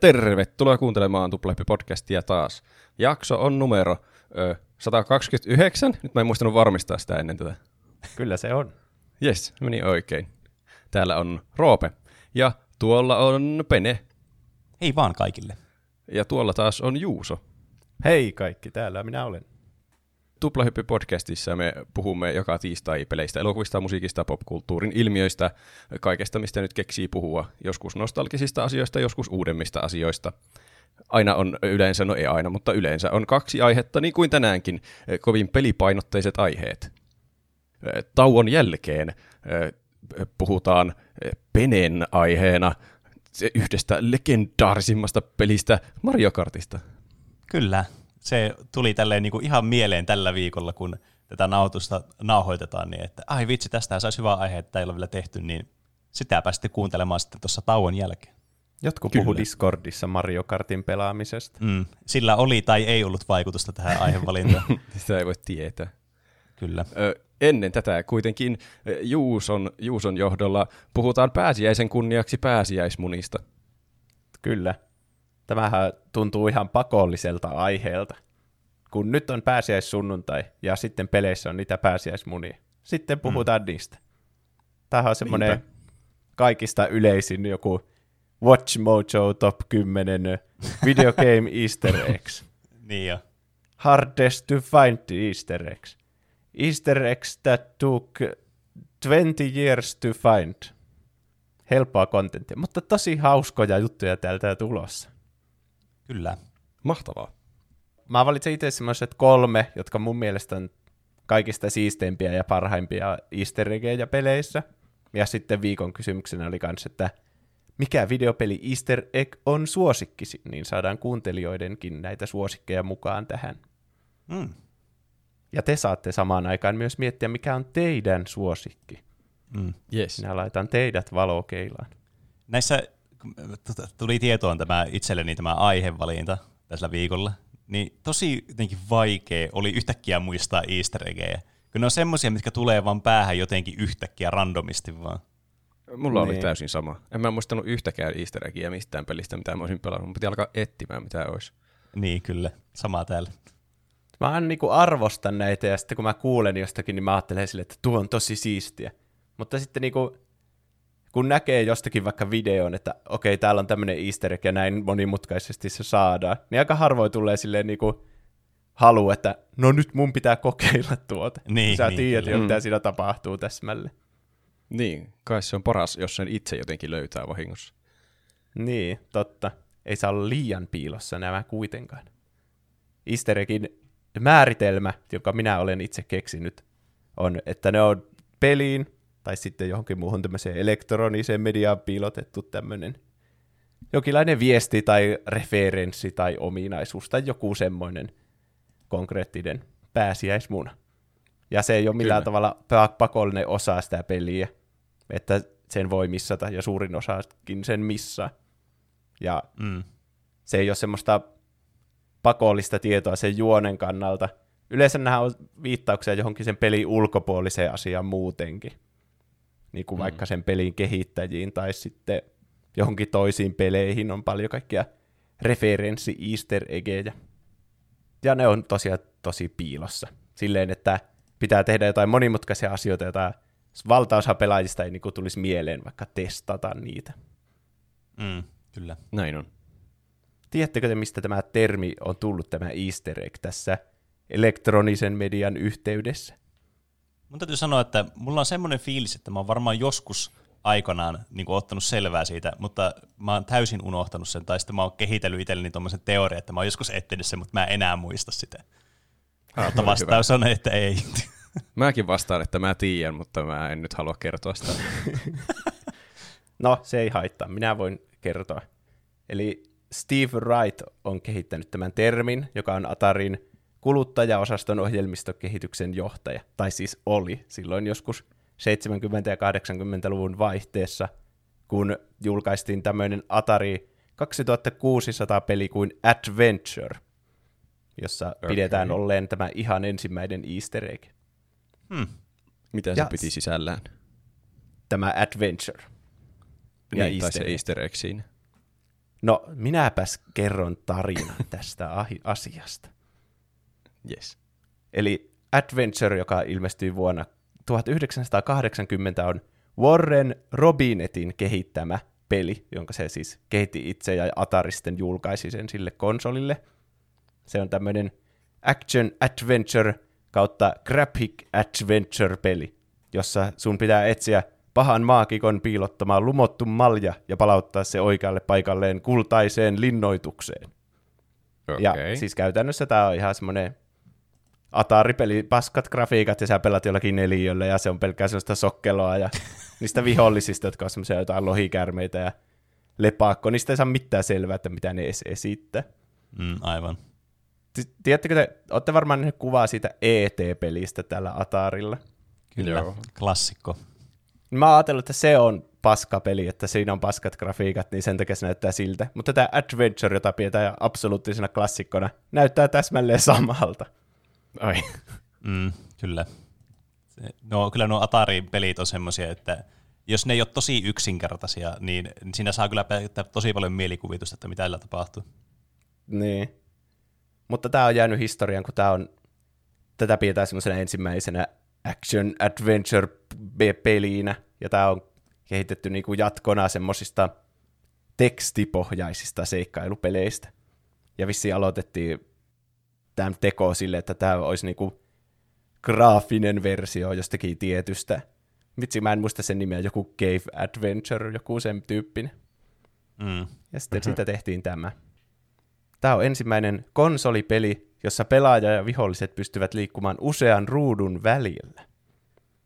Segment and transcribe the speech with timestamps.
[0.00, 2.62] Tervetuloa kuuntelemaan Tuplahyppi-podcastia taas.
[2.98, 3.96] Jakso on numero
[4.38, 5.92] ö, 129.
[6.02, 7.54] Nyt mä en muistanut varmistaa sitä ennen tätä.
[8.16, 8.72] Kyllä se on.
[9.24, 10.28] Yes, meni oikein.
[10.90, 11.90] Täällä on Roope.
[12.34, 14.04] Ja tuolla on Pene.
[14.80, 15.56] Hei vaan kaikille.
[16.12, 17.40] Ja tuolla taas on Juuso.
[18.04, 19.44] Hei kaikki, täällä minä olen.
[20.40, 25.50] Tuplahyppi-podcastissa me puhumme joka tiistai peleistä, elokuvista, musiikista, popkulttuurin ilmiöistä,
[26.00, 27.48] kaikesta mistä nyt keksii puhua.
[27.64, 30.32] Joskus nostalgisista asioista, joskus uudemmista asioista.
[31.08, 34.82] Aina on yleensä, no ei aina, mutta yleensä on kaksi aihetta, niin kuin tänäänkin,
[35.20, 36.92] kovin pelipainotteiset aiheet.
[38.14, 39.14] Tauon jälkeen
[40.38, 40.94] puhutaan
[41.52, 42.72] Penen aiheena
[43.54, 46.80] yhdestä legendaarisimmasta pelistä Mario Kartista.
[47.50, 47.84] Kyllä,
[48.20, 53.22] se tuli tälleen niin kuin ihan mieleen tällä viikolla, kun tätä nauhoitusta nauhoitetaan, niin että
[53.26, 55.70] ai vitsi, tästä saisi hyvä aihe, että ei ole vielä tehty, niin
[56.12, 58.34] sitä pääsitte kuuntelemaan sitten tuossa tauon jälkeen.
[58.82, 61.58] Jotkut puhuu Discordissa Mario Kartin pelaamisesta.
[61.62, 64.64] Mm, sillä oli tai ei ollut vaikutusta tähän aihevalintaan.
[64.96, 65.90] Sitä ei voi tietää.
[66.56, 66.84] Kyllä.
[66.98, 68.58] Ö, ennen tätä kuitenkin
[69.02, 73.38] Juuson, Juuson johdolla puhutaan pääsiäisen kunniaksi pääsiäismunista.
[74.42, 74.74] Kyllä.
[75.50, 78.14] Tämähän tuntuu ihan pakolliselta aiheelta.
[78.90, 82.56] Kun nyt on pääsiäissunnuntai ja sitten peleissä on niitä pääsiäismunia.
[82.82, 83.66] Sitten puhutaan mm.
[83.66, 83.98] niistä.
[84.90, 85.64] Tämähän on semmoinen
[86.34, 87.80] kaikista yleisin joku
[88.42, 90.38] Watch Mojo Top 10
[90.84, 92.44] Video Game Easter eggs.
[92.82, 93.18] niin jo.
[93.76, 95.98] Hardest to find the Easter eggs.
[96.54, 98.10] Easter eggs that took
[99.02, 100.54] 20 years to find.
[101.70, 105.10] Helppoa kontenttia, mutta tosi hauskoja juttuja täältä tulossa.
[106.10, 106.36] Kyllä.
[106.82, 107.32] Mahtavaa.
[108.08, 110.70] Mä valitsin itse semmoiset kolme, jotka mun mielestä on
[111.26, 114.62] kaikista siisteimpiä ja parhaimpia easter eggejä peleissä.
[115.12, 117.10] Ja sitten viikon kysymyksenä oli kans, että
[117.78, 123.56] mikä videopeli easter egg on suosikkisi, niin saadaan kuuntelijoidenkin näitä suosikkeja mukaan tähän.
[124.26, 124.48] Mm.
[125.52, 129.04] Ja te saatte samaan aikaan myös miettiä, mikä on teidän suosikki.
[129.56, 129.74] Mm.
[129.94, 130.18] Yes.
[130.18, 131.90] Minä laitan teidät valokeilaan.
[132.48, 132.82] Näissä
[133.98, 136.38] tuli tietoon tämä itselleni tämä aihevalinta
[136.68, 137.32] tällä viikolla,
[137.66, 141.40] niin tosi jotenkin vaikea oli yhtäkkiä muistaa easter eggejä.
[141.72, 145.18] Kun ne on semmoisia, mitkä tulee vaan päähän jotenkin yhtäkkiä randomisti vaan.
[145.96, 146.42] Mulla oli Niin.
[146.42, 147.00] täysin sama.
[147.10, 150.06] En mä muistanut yhtäkään easter eggiä mistään pelistä, mitä mä olisin pelannut.
[150.06, 151.52] Mun piti alkaa etsimään, mitä olisi.
[151.96, 152.50] Niin, kyllä.
[152.74, 153.30] Sama täällä.
[154.20, 157.62] Mä aina niin arvostan näitä ja sitten kun mä kuulen jostakin, niin mä ajattelen sille,
[157.62, 158.90] että tuo on tosi siistiä.
[159.36, 160.10] Mutta sitten niin kuin,
[161.12, 165.68] kun näkee jostakin vaikka videon, että okei, täällä on tämmöinen easter egg ja näin monimutkaisesti
[165.68, 167.94] se saadaan, niin aika harvoin tulee silleen niin kuin
[168.74, 171.40] halu, että no nyt mun pitää kokeilla tuota.
[171.48, 173.94] Niin, Sä niin, tiedät jo, mitä siinä tapahtuu täsmälleen.
[174.70, 177.74] Niin, kai se on paras, jos sen itse jotenkin löytää vahingossa.
[178.54, 179.50] Niin, totta.
[179.86, 182.04] Ei saa olla liian piilossa nämä kuitenkaan.
[183.06, 183.68] Easter eggin
[184.20, 186.64] määritelmä, joka minä olen itse keksinyt,
[187.16, 188.06] on, että ne on
[188.40, 188.86] peliin
[189.22, 192.94] tai sitten johonkin muuhun tämmöiseen elektroniseen mediaan piilotettu tämmöinen
[193.92, 198.08] jonkinlainen viesti tai referenssi tai ominaisuus tai joku semmoinen
[198.88, 200.76] konkreettinen pääsiäismuna.
[201.50, 202.24] Ja se ei ole millään Kyllä.
[202.24, 204.48] tavalla pa- pakollinen osa sitä peliä,
[205.10, 208.30] että sen voi missata, ja suurin osakin sen missaa.
[209.20, 209.82] Ja Mm.
[210.44, 211.20] se ei ole semmoista
[212.22, 214.28] pakollista tietoa sen juonen kannalta.
[214.70, 215.30] Yleensä nämä on
[215.62, 218.72] viittauksia johonkin sen pelin ulkopuoliseen asiaan muutenkin.
[219.72, 220.02] Niin kuin Mm.
[220.02, 222.22] vaikka sen pelin kehittäjiin tai sitten
[222.76, 224.84] johonkin toisiin peleihin on paljon kaikkia
[225.42, 227.12] referenssi easter eggejä.
[228.24, 230.08] Ja ne on tosiaan tosi piilossa.
[230.34, 231.00] Silleen, että
[231.38, 233.32] pitää tehdä jotain monimutkaisia asioita, joita
[233.88, 237.12] valtaosa pelaajista ei niin tulisi mieleen vaikka testata niitä.
[238.16, 238.42] Mm.
[238.74, 238.96] Kyllä.
[239.12, 239.46] Näin on.
[240.50, 243.78] Tiedättekö te, mistä tämä termi on tullut, tämä easter egg tässä
[244.30, 246.34] elektronisen median yhteydessä?
[247.30, 250.32] Mun täytyy sanoa, että mulla on semmoinen fiilis, että mä oon varmaan joskus
[250.64, 254.82] aikanaan niin kuin, ottanut selvää siitä, mutta mä oon täysin unohtanut sen, tai sitten mä
[254.82, 257.96] oon kehitellyt itselleni tuommoisen teorian, että mä oon joskus etsinyt sen, mutta mä en enää
[257.96, 258.64] muista sitä.
[259.56, 259.90] Ah, mutta hyvä.
[259.90, 260.96] vastaus on, että ei.
[261.74, 264.72] Mäkin vastaan, että mä tiedän, mutta mä en nyt halua kertoa sitä.
[266.62, 267.48] No, se ei haittaa.
[267.48, 268.60] Minä voin kertoa.
[269.28, 269.62] Eli
[269.92, 273.49] Steve Wright on kehittänyt tämän termin, joka on Atarin
[273.80, 276.40] kuluttajaosaston ohjelmistokehityksen johtaja.
[276.56, 281.08] Tai siis oli silloin joskus 70- ja 80-luvun vaihteessa,
[281.68, 287.00] kun julkaistiin tämmöinen Atari 2600 peli kuin Adventure,
[288.02, 288.48] jossa okay.
[288.48, 291.04] pidetään olleen tämä ihan ensimmäinen easter egg.
[291.94, 292.06] Hmm.
[292.72, 293.80] Mitä se Ja piti sisällään?
[294.88, 295.82] Tämä Adventure.
[296.96, 297.50] Ja niin, tai easter se egg.
[297.50, 298.22] easter egg siinä.
[299.22, 301.90] No, minäpäs kerron tarinan tästä
[302.24, 302.88] asiasta.
[304.10, 304.38] Yes.
[304.92, 307.24] Eli Adventure, joka ilmestyi vuonna
[307.66, 309.40] 1980, on
[309.78, 311.98] Warren Robinetin kehittämä
[312.28, 316.62] peli, jonka se siis kehitti itse ja Atari sitten julkaisi sen sille konsolille.
[317.46, 318.12] Se on tämmöinen
[318.62, 319.94] action adventure
[320.30, 322.74] kautta graphic adventure peli,
[323.12, 324.42] jossa sun pitää etsiä
[324.74, 330.70] pahan maakikon piilottamaan lumottu malja ja palauttaa se oikealle paikalleen kultaiseen linnoitukseen.
[331.68, 331.82] Okay.
[331.82, 333.76] Ja siis käytännössä tämä on ihan semmoinen
[334.72, 339.30] Atari-peli, paskat grafiikat, ja sä pelat jollakin neliöllä, ja se on pelkkää sellaista sokkeloa, ja
[339.80, 342.32] niistä vihollisista, jotka on semmoisia jotain lohikärmeitä ja
[342.98, 345.82] lepakko, niistä ei saa mitään selvää, että mitä ne edes esittää.
[346.38, 346.98] Mm, aivan.
[347.72, 351.96] Ti- Tiedättekö te, olette varmaan nähneet kuvaa siitä ET-pelistä tällä Atarilla.
[352.54, 352.96] Kyllä, Joo.
[353.18, 353.76] klassikko.
[354.50, 358.36] Mä oon ajatellut, että se on paskapeli, että siinä on paskat grafiikat, niin sen takia
[358.36, 359.06] se näyttää siltä.
[359.14, 363.86] Mutta tämä Adventure, jota pidetään absoluuttisena klassikkona, näyttää täsmälleen samalta.
[364.60, 364.82] Ai.
[365.44, 366.26] Mm, kyllä.
[367.08, 369.64] Se, no, kyllä nuo Atari-pelit on semmoisia, että
[370.06, 374.48] jos ne ei ole tosi yksinkertaisia, niin siinä saa kyllä päättää tosi paljon mielikuvitusta, että
[374.48, 375.22] mitä tällä tapahtuu.
[376.06, 376.54] Niin.
[377.48, 379.08] Mutta tämä on jäänyt historiaan, kun tämä on,
[379.96, 381.46] tätä pidetään semmoisena ensimmäisenä
[381.84, 383.08] action adventure
[383.82, 385.02] pelinä, ja tämä on
[385.44, 387.28] kehitetty niinku jatkona semmoisista
[388.16, 390.52] tekstipohjaisista seikkailupeleistä.
[391.18, 392.29] Ja vissiin aloitettiin
[393.16, 395.02] tämän teko sille, että tämä olisi niinku
[395.82, 398.20] graafinen versio jostakin tietystä.
[398.80, 402.30] Vitsi, mä en muista sen nimeä, joku Cave Adventure, joku sen tyyppinen.
[403.18, 403.46] Mm.
[403.72, 404.92] Ja sitten siitä tehtiin tämä.
[406.00, 411.86] Tämä on ensimmäinen konsolipeli, jossa pelaaja ja viholliset pystyvät liikkumaan usean ruudun välillä.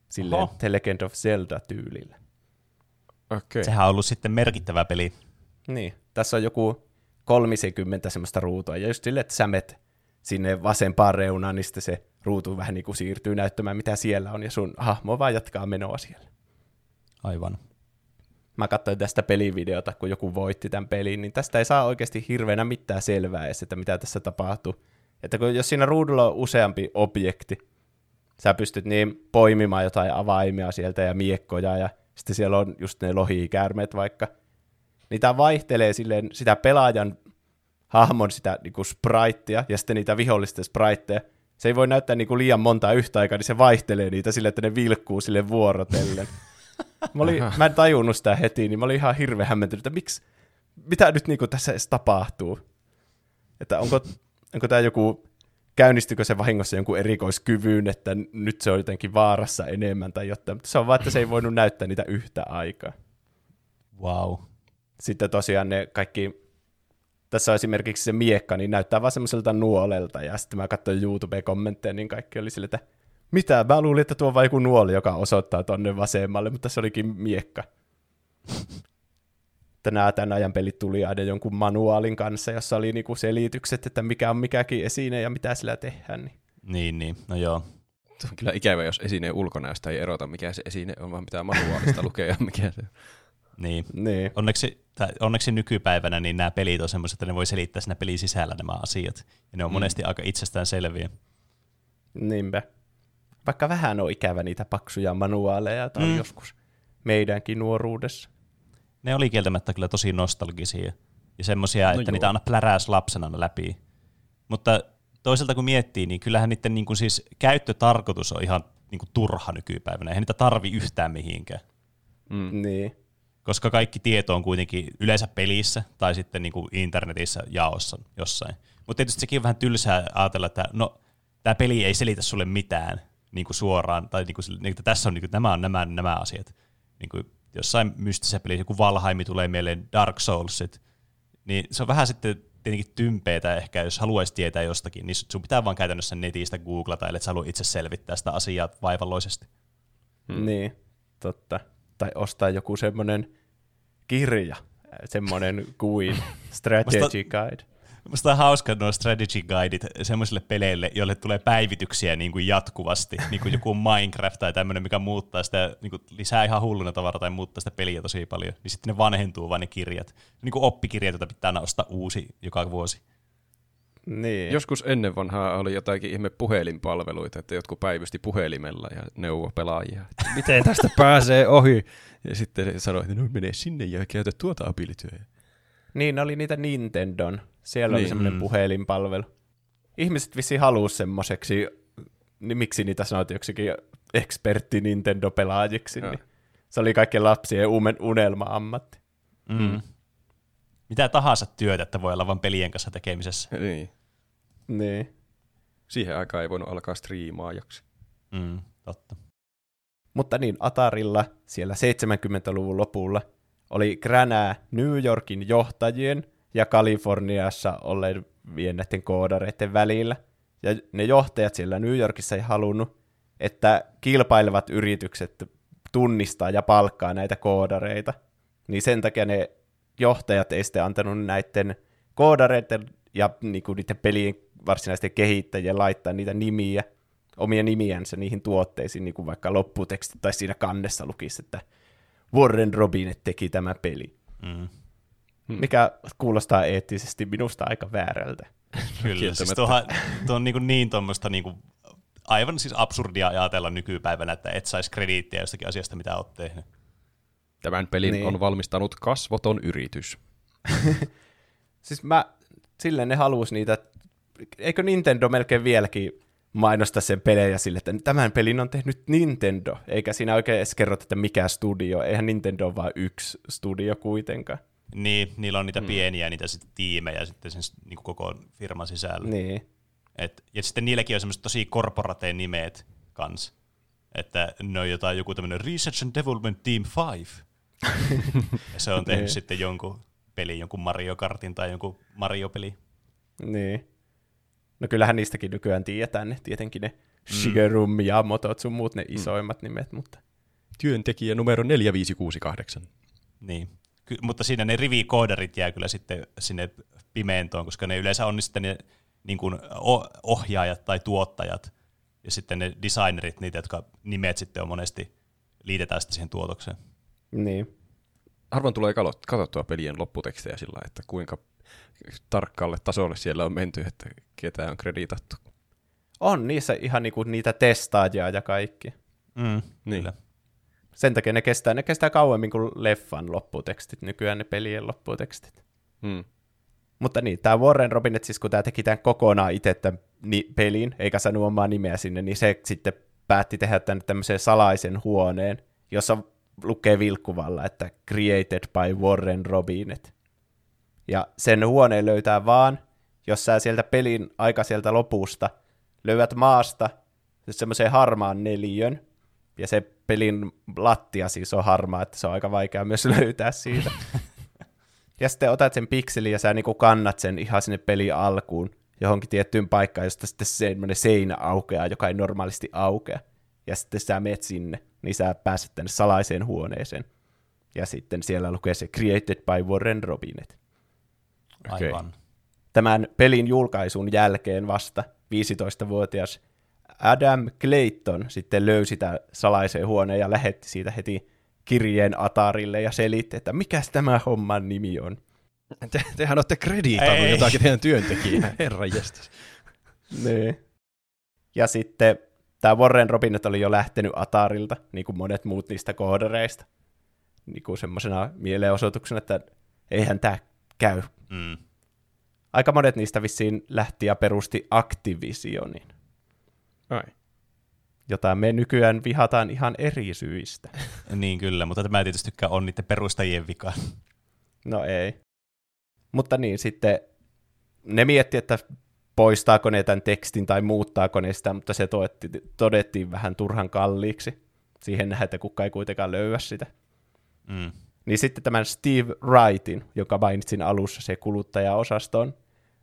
[0.08, 0.54] Silleen Oho.
[0.58, 2.16] The Legend of Zelda-tyylillä.
[3.30, 3.64] Okei.
[3.64, 5.12] Sehän on ollut sitten merkittävä peli.
[5.68, 5.94] Niin.
[6.14, 6.88] Tässä on joku
[7.24, 9.83] 30 semmoista ruutua, ja just silleen, että sä met
[10.24, 14.42] sinne vasempaan reunaan, niin sitten se ruutu vähän niin kuin siirtyy näyttämään, mitä siellä on,
[14.42, 16.28] ja sun hahmo vaan jatkaa menoa siellä.
[17.24, 17.58] Aivan.
[18.56, 22.64] Mä katsoin tästä pelivideota, kun joku voitti tämän pelin, niin tästä ei saa oikeasti hirveänä
[22.64, 24.84] mitään selvää edes, että mitä tässä tapahtuu.
[25.22, 27.58] Että kun jos siinä ruudulla on useampi objekti,
[28.40, 33.12] sä pystyt niin poimimaan jotain avaimia sieltä ja miekkoja, ja sitten siellä on just ne
[33.12, 34.28] lohikäärmeet vaikka.
[35.10, 37.18] Niitä vaihtelee silleen sitä pelaajan
[37.94, 41.20] hahmon sitä niinku spraittia ja sitten niitä vihollisten spraitteja.
[41.56, 44.62] Se ei voi näyttää niinku liian monta yhtä aikaa, niin se vaihtelee niitä sille, että
[44.62, 46.28] ne vilkkuu sille vuorotellen.
[47.14, 50.22] Mä, olin, mä en tajunnut sitä heti, niin mä olin ihan hirveän hämmentynyt, että miksi,
[50.90, 52.58] mitä nyt niinku tässä edes tapahtuu?
[53.60, 54.00] Että onko,
[54.54, 55.28] onko tämä joku,
[55.76, 60.68] käynnistykö se vahingossa jonkun erikoiskyvyn, että nyt se on jotenkin vaarassa enemmän tai jotain, mutta
[60.68, 62.92] se on vaan, että se ei voinut näyttää niitä yhtä aikaa.
[64.02, 64.34] Wow.
[65.00, 66.43] Sitten tosiaan ne kaikki,
[67.34, 71.92] tässä on esimerkiksi se miekka, niin näyttää vaan semmoiselta nuolelta, ja sitten mä katsoin YouTube-kommentteja,
[71.92, 72.78] niin kaikki oli sille, että
[73.30, 76.80] mitä, mä luulin, että tuo on vain joku nuoli, joka osoittaa tonne vasemmalle, mutta se
[76.80, 77.64] olikin miekka.
[79.76, 84.02] Että nämä tämän ajan pelit tuli aina jonkun manuaalin kanssa, jossa oli niinku selitykset, että
[84.02, 86.24] mikä on mikäkin esine ja mitä sillä tehdään.
[86.24, 86.38] Niin.
[86.62, 87.16] Niin, niin.
[87.28, 87.62] No joo.
[88.18, 91.42] Se on kyllä ikävä, jos esineen ulkonäöstä ei erota, mikä se esine on, vaan pitää
[91.42, 92.88] manuaalista lukea ja mikä se on.
[93.58, 93.84] Niin.
[93.92, 94.30] niin.
[94.36, 98.18] Onneksi, tai onneksi nykypäivänä niin nämä pelit on semmoiset, että ne voi selittää siinä pelin
[98.18, 99.26] sisällä nämä asiat.
[99.52, 101.10] Ja ne on monesti aika itsestään selviä.
[102.14, 102.62] Niinpä.
[103.46, 106.16] Vaikka vähän on ikävä niitä paksuja manuaaleja, tai Mm.
[106.16, 106.54] joskus
[107.04, 108.28] meidänkin nuoruudessa.
[109.02, 110.92] Ne oli kieltämättä kyllä tosi nostalgisia.
[111.38, 112.12] Ja semmoisia, No että joo.
[112.12, 113.76] niitä aina pläräs lapsena läpi.
[114.48, 114.80] Mutta
[115.22, 119.52] toisaalta kun miettii, niin kyllähän niiden niin kuin siis käyttötarkoitus on ihan niin kuin turha
[119.52, 120.10] nykypäivänä.
[120.10, 121.60] Eihän niitä tarvi yhtään mihinkään.
[122.30, 122.62] Mm.
[122.62, 122.96] Niin.
[123.44, 128.56] Koska kaikki tieto on kuitenkin yleensä pelissä tai sitten niin kuin internetissä jaossa jossain.
[128.86, 131.00] Mutta tietysti sekin on vähän tylsää ajatella, että no,
[131.42, 133.00] tämä peli ei selitä sulle mitään
[133.32, 135.84] niin kuin suoraan, tai niin kuin, niin, että tässä on, niin kuin, nämä on nämä,
[135.84, 136.54] nämä asiat.
[137.00, 140.82] Niin kuin jossain mystisessä pelissä, joku Valheimi tulee mieleen, Dark Soulsit,
[141.44, 145.64] niin se on vähän sitten tietenkin tympeetä ehkä, jos haluaisi tietää jostakin, niin sun pitää
[145.64, 149.46] vaan käytännössä netistä googlata, ellei sä itse selvittää sitä asiaa vaivalloisesti.
[150.28, 150.46] Mm.
[150.46, 150.76] Niin,
[151.20, 151.60] totta.
[151.98, 153.30] Tai ostaa joku semmoinen
[154.08, 154.56] kirja,
[155.04, 156.16] semmoinen kuin
[156.50, 157.64] strategy guide.
[158.10, 163.40] Musta on hauska nuo strategy guideit semmoisille peleille, joille tulee päivityksiä niin kuin jatkuvasti, niin
[163.40, 167.30] kuin joku Minecraft tai tämmöinen, mikä muuttaa sitä, niin kuin lisää ihan hulluna tavaraa tai
[167.30, 170.14] muuttaa sitä peliä tosi paljon, niin sitten ne vanhentuu vaan ne kirjat.
[170.42, 173.00] Niin kuin oppikirjat, joita pitää aina ostaa uusi joka vuosi.
[174.06, 174.52] Niin.
[174.52, 180.00] Joskus ennen vanhaa oli jotakin ihme puhelinpalveluita, että jotkut päivysti puhelimella ja neuvo pelaajia.
[180.10, 181.84] että Miten tästä pääsee ohi?
[182.28, 185.18] Ja sitten sanoi, että no mene sinne ja käytä tuota abilityä.
[185.94, 187.40] Niin, oli niitä Nintendon.
[187.62, 188.08] Siellä oli Niin.
[188.08, 188.38] semmoinen Mm.
[188.38, 189.24] puhelinpalvelu.
[189.98, 191.68] Ihmiset vissi halusi semmoiseksi,
[192.40, 193.72] niin miksi niitä sanot joksikin
[194.14, 196.18] ekspertti Nintendo-pelaajiksi, niin
[196.70, 197.68] se oli kaikkien lapsien
[198.00, 198.98] unelma-ammatti.
[199.48, 199.80] Mm.
[200.88, 203.48] Mitä tahansa työtä, että voi olla vain pelien kanssa tekemisessä.
[203.58, 203.90] Niin.
[204.68, 205.14] Niin.
[205.88, 207.82] Siihen aikaan ei voinut alkaa striimaajaksi.
[208.30, 209.16] Mm, totta.
[210.14, 213.22] Mutta niin, Atarilla siellä 70-luvun lopulla
[213.70, 220.16] oli kränää New Yorkin johtajien ja Kaliforniassa olevien näiden koodareiden välillä.
[220.62, 222.96] Ja ne johtajat siellä New Yorkissa ei halunnut,
[223.40, 225.50] että kilpailevat yritykset
[225.92, 228.14] tunnistaa ja palkkaa näitä koodareita.
[228.68, 229.50] Niin sen takia ne
[229.98, 231.76] johtajat ei sitten antanut näiden
[232.14, 234.34] koodareiden ja niinku niiden pelien
[234.66, 236.84] varsinaisten kehittäjien laittaa niitä nimiä,
[237.36, 241.60] omia nimiänsä niihin tuotteisiin, niin kuin vaikka lopputeksti tai siinä kannessa lukisi, että
[242.34, 244.16] Warren Robinet teki tämä peli.
[244.42, 244.68] Mm.
[245.48, 248.46] Mikä kuulostaa eettisesti minusta aika väärältä.
[249.02, 249.84] Kyllä, siis tuohan,
[250.26, 251.56] tuo on niin, niin tuommoista niin kuin,
[252.28, 256.64] aivan siis absurdia ajatella nykypäivänä, että et saisi krediittiä jostakin asiasta, mitä olet tehnyt.
[257.64, 258.26] Tämän pelin Niin.
[258.26, 260.18] on valmistanut kasvoton yritys.
[261.82, 262.24] Siis mä,
[262.80, 263.78] silleen ne halus niitä,
[264.58, 266.12] eikö Nintendo melkein vieläkin
[266.52, 271.02] mainosta sen pelejä sille, että tämän pelin on tehnyt Nintendo, eikä siinä oikein edes kerrota,
[271.02, 274.58] että mikä studio, eihän Nintendo ole vaan yksi studio kuitenkaan.
[274.94, 275.86] Niin, niillä on niitä mm.
[275.86, 279.28] pieniä niitä sit tiimejä sitten sen niin kuin koko firman sisällä.
[279.28, 279.66] Niin,
[280.18, 283.54] Et, ja sitten niilläkin on semmoiset tosi korporateen nimet kans.
[284.14, 286.84] Että ne on jotain joku tämmöinen Research and Development Team
[287.18, 287.42] 5.
[288.74, 289.30] ja se on tehnyt Niin.
[289.32, 290.00] sitten jonkun
[290.34, 292.74] pelin, jonkun Mario Kartin tai jonkun Mario-peli.
[293.42, 293.88] niin.
[294.80, 296.94] No kyllähän niistäkin nykyään tiedetään ne, tietenkin ne
[297.32, 300.18] Shigeru Miyamotot sun muut ne isoimmat nimet, mutta
[300.78, 302.82] Työntekijä numero 4568.
[303.40, 303.68] Niin.
[304.04, 306.70] Ky- mutta siinä ne rivikoodarit jää kyllä sitten sinne
[307.14, 308.78] pimentoon, koska ne yleensä on sitten ne
[309.24, 309.58] niin kuin
[310.22, 311.72] ohjaajat tai tuottajat,
[312.24, 315.14] ja sitten ne designerit, niitä, jotka nimet sitten on monesti,
[315.62, 316.76] liitetään sitten siihen tuotokseen.
[317.34, 317.78] Niin.
[318.50, 321.38] Harvoin tulee kalo- katsottua pelien lopputekstejä sillä, että kuinka
[322.30, 325.36] tarkkaalle tasolle siellä on menty, että ketä on kreditattu.
[326.20, 328.88] On niissä ihan niinku niitä testaajia ja kaikki.
[329.34, 330.02] Mm, Niin.
[330.02, 330.12] kyllä.
[330.94, 335.64] Sen takia ne kestää, ne kestää kauemmin kuin leffan lopputekstit, nykyään ne pelien lopputekstit.
[336.02, 336.24] Hmm.
[336.98, 340.94] Mutta niin, tämä Warren Robinet, siis kun tämä teki tämän kokonaan itse tämän ni- pelin,
[340.98, 342.92] eikä saanut omaa nimeä sinne, niin se sitten
[343.28, 346.18] päätti tehdä tämän tämmöisen salaisen huoneen, jossa
[346.62, 350.14] lukee vilkkuvalla, että created by Warren Robinet.
[351.08, 352.78] Ja sen huoneen löytää vaan,
[353.26, 355.50] jos sä sieltä pelin aika sieltä lopusta
[356.04, 356.90] löydät maasta
[357.50, 359.00] semmoisen harmaan neliön,
[359.58, 363.90] ja se pelin lattia siis on harmaa, että se on aika vaikea myös löytää siitä.
[365.20, 368.70] Ja sitten otat sen pikselin ja sä niinku kannat sen ihan sinne pelin alkuun
[369.00, 373.18] johonkin tiettyyn paikkaan, josta sitten semmoinen seinä aukeaa, joka ei normaalisti aukea.
[373.66, 377.04] Ja sitten sä meet sinne, niin sä pääset tänne salaiseen huoneeseen.
[377.74, 380.58] Ja sitten siellä lukee se Created by Warren Robinet.
[381.72, 381.86] Okei.
[381.86, 382.12] Aivan.
[382.72, 386.40] Tämän pelin julkaisun jälkeen vasta 15-vuotias
[386.98, 391.26] Adam Clayton sitten löysi tämän salaisen huoneen ja lähetti siitä heti
[391.64, 395.16] kirjeen Atarille ja selitti, että mikä tämä homman nimi on.
[395.90, 397.30] Te, tehän olette krediitannut Ei.
[397.30, 399.30] jotakin teidän työntekijää, herra jestas.
[400.24, 400.58] Niin.
[401.54, 402.18] Ja sitten
[402.64, 406.66] tämä Warren Robinet oli jo lähtenyt Atarilta, niin kuin monet muut niistä koodareista.
[407.46, 409.40] Niin kuin semmoisena mielenosoituksena, että
[409.90, 410.38] eihän tämä
[410.78, 411.02] käy.
[411.30, 411.56] Mm.
[412.52, 415.88] Aika monet niistä vissiin lähti ja perusti Activisionin,
[416.90, 417.02] Ai.
[418.08, 420.68] jota me nykyään vihataan ihan eri syistä.
[421.16, 423.72] Niin kyllä, mutta tämä tietystikään on niiden perustajien vika.
[424.64, 425.20] No ei.
[426.12, 427.00] Mutta niin, sitten
[427.82, 428.58] ne mietti, että
[429.16, 434.44] poistaako ne tämän tekstin tai muuttaako ne sitä, mutta se todetti, todettiin vähän turhan kalliiksi.
[434.82, 436.66] Siihen nähdään, että kukaan ei kuitenkaan löyä sitä.
[437.48, 437.72] Mm.
[438.06, 442.34] Niin sitten tämän Steve Wrightin, joka mainitsin alussa, se kuluttajaosaston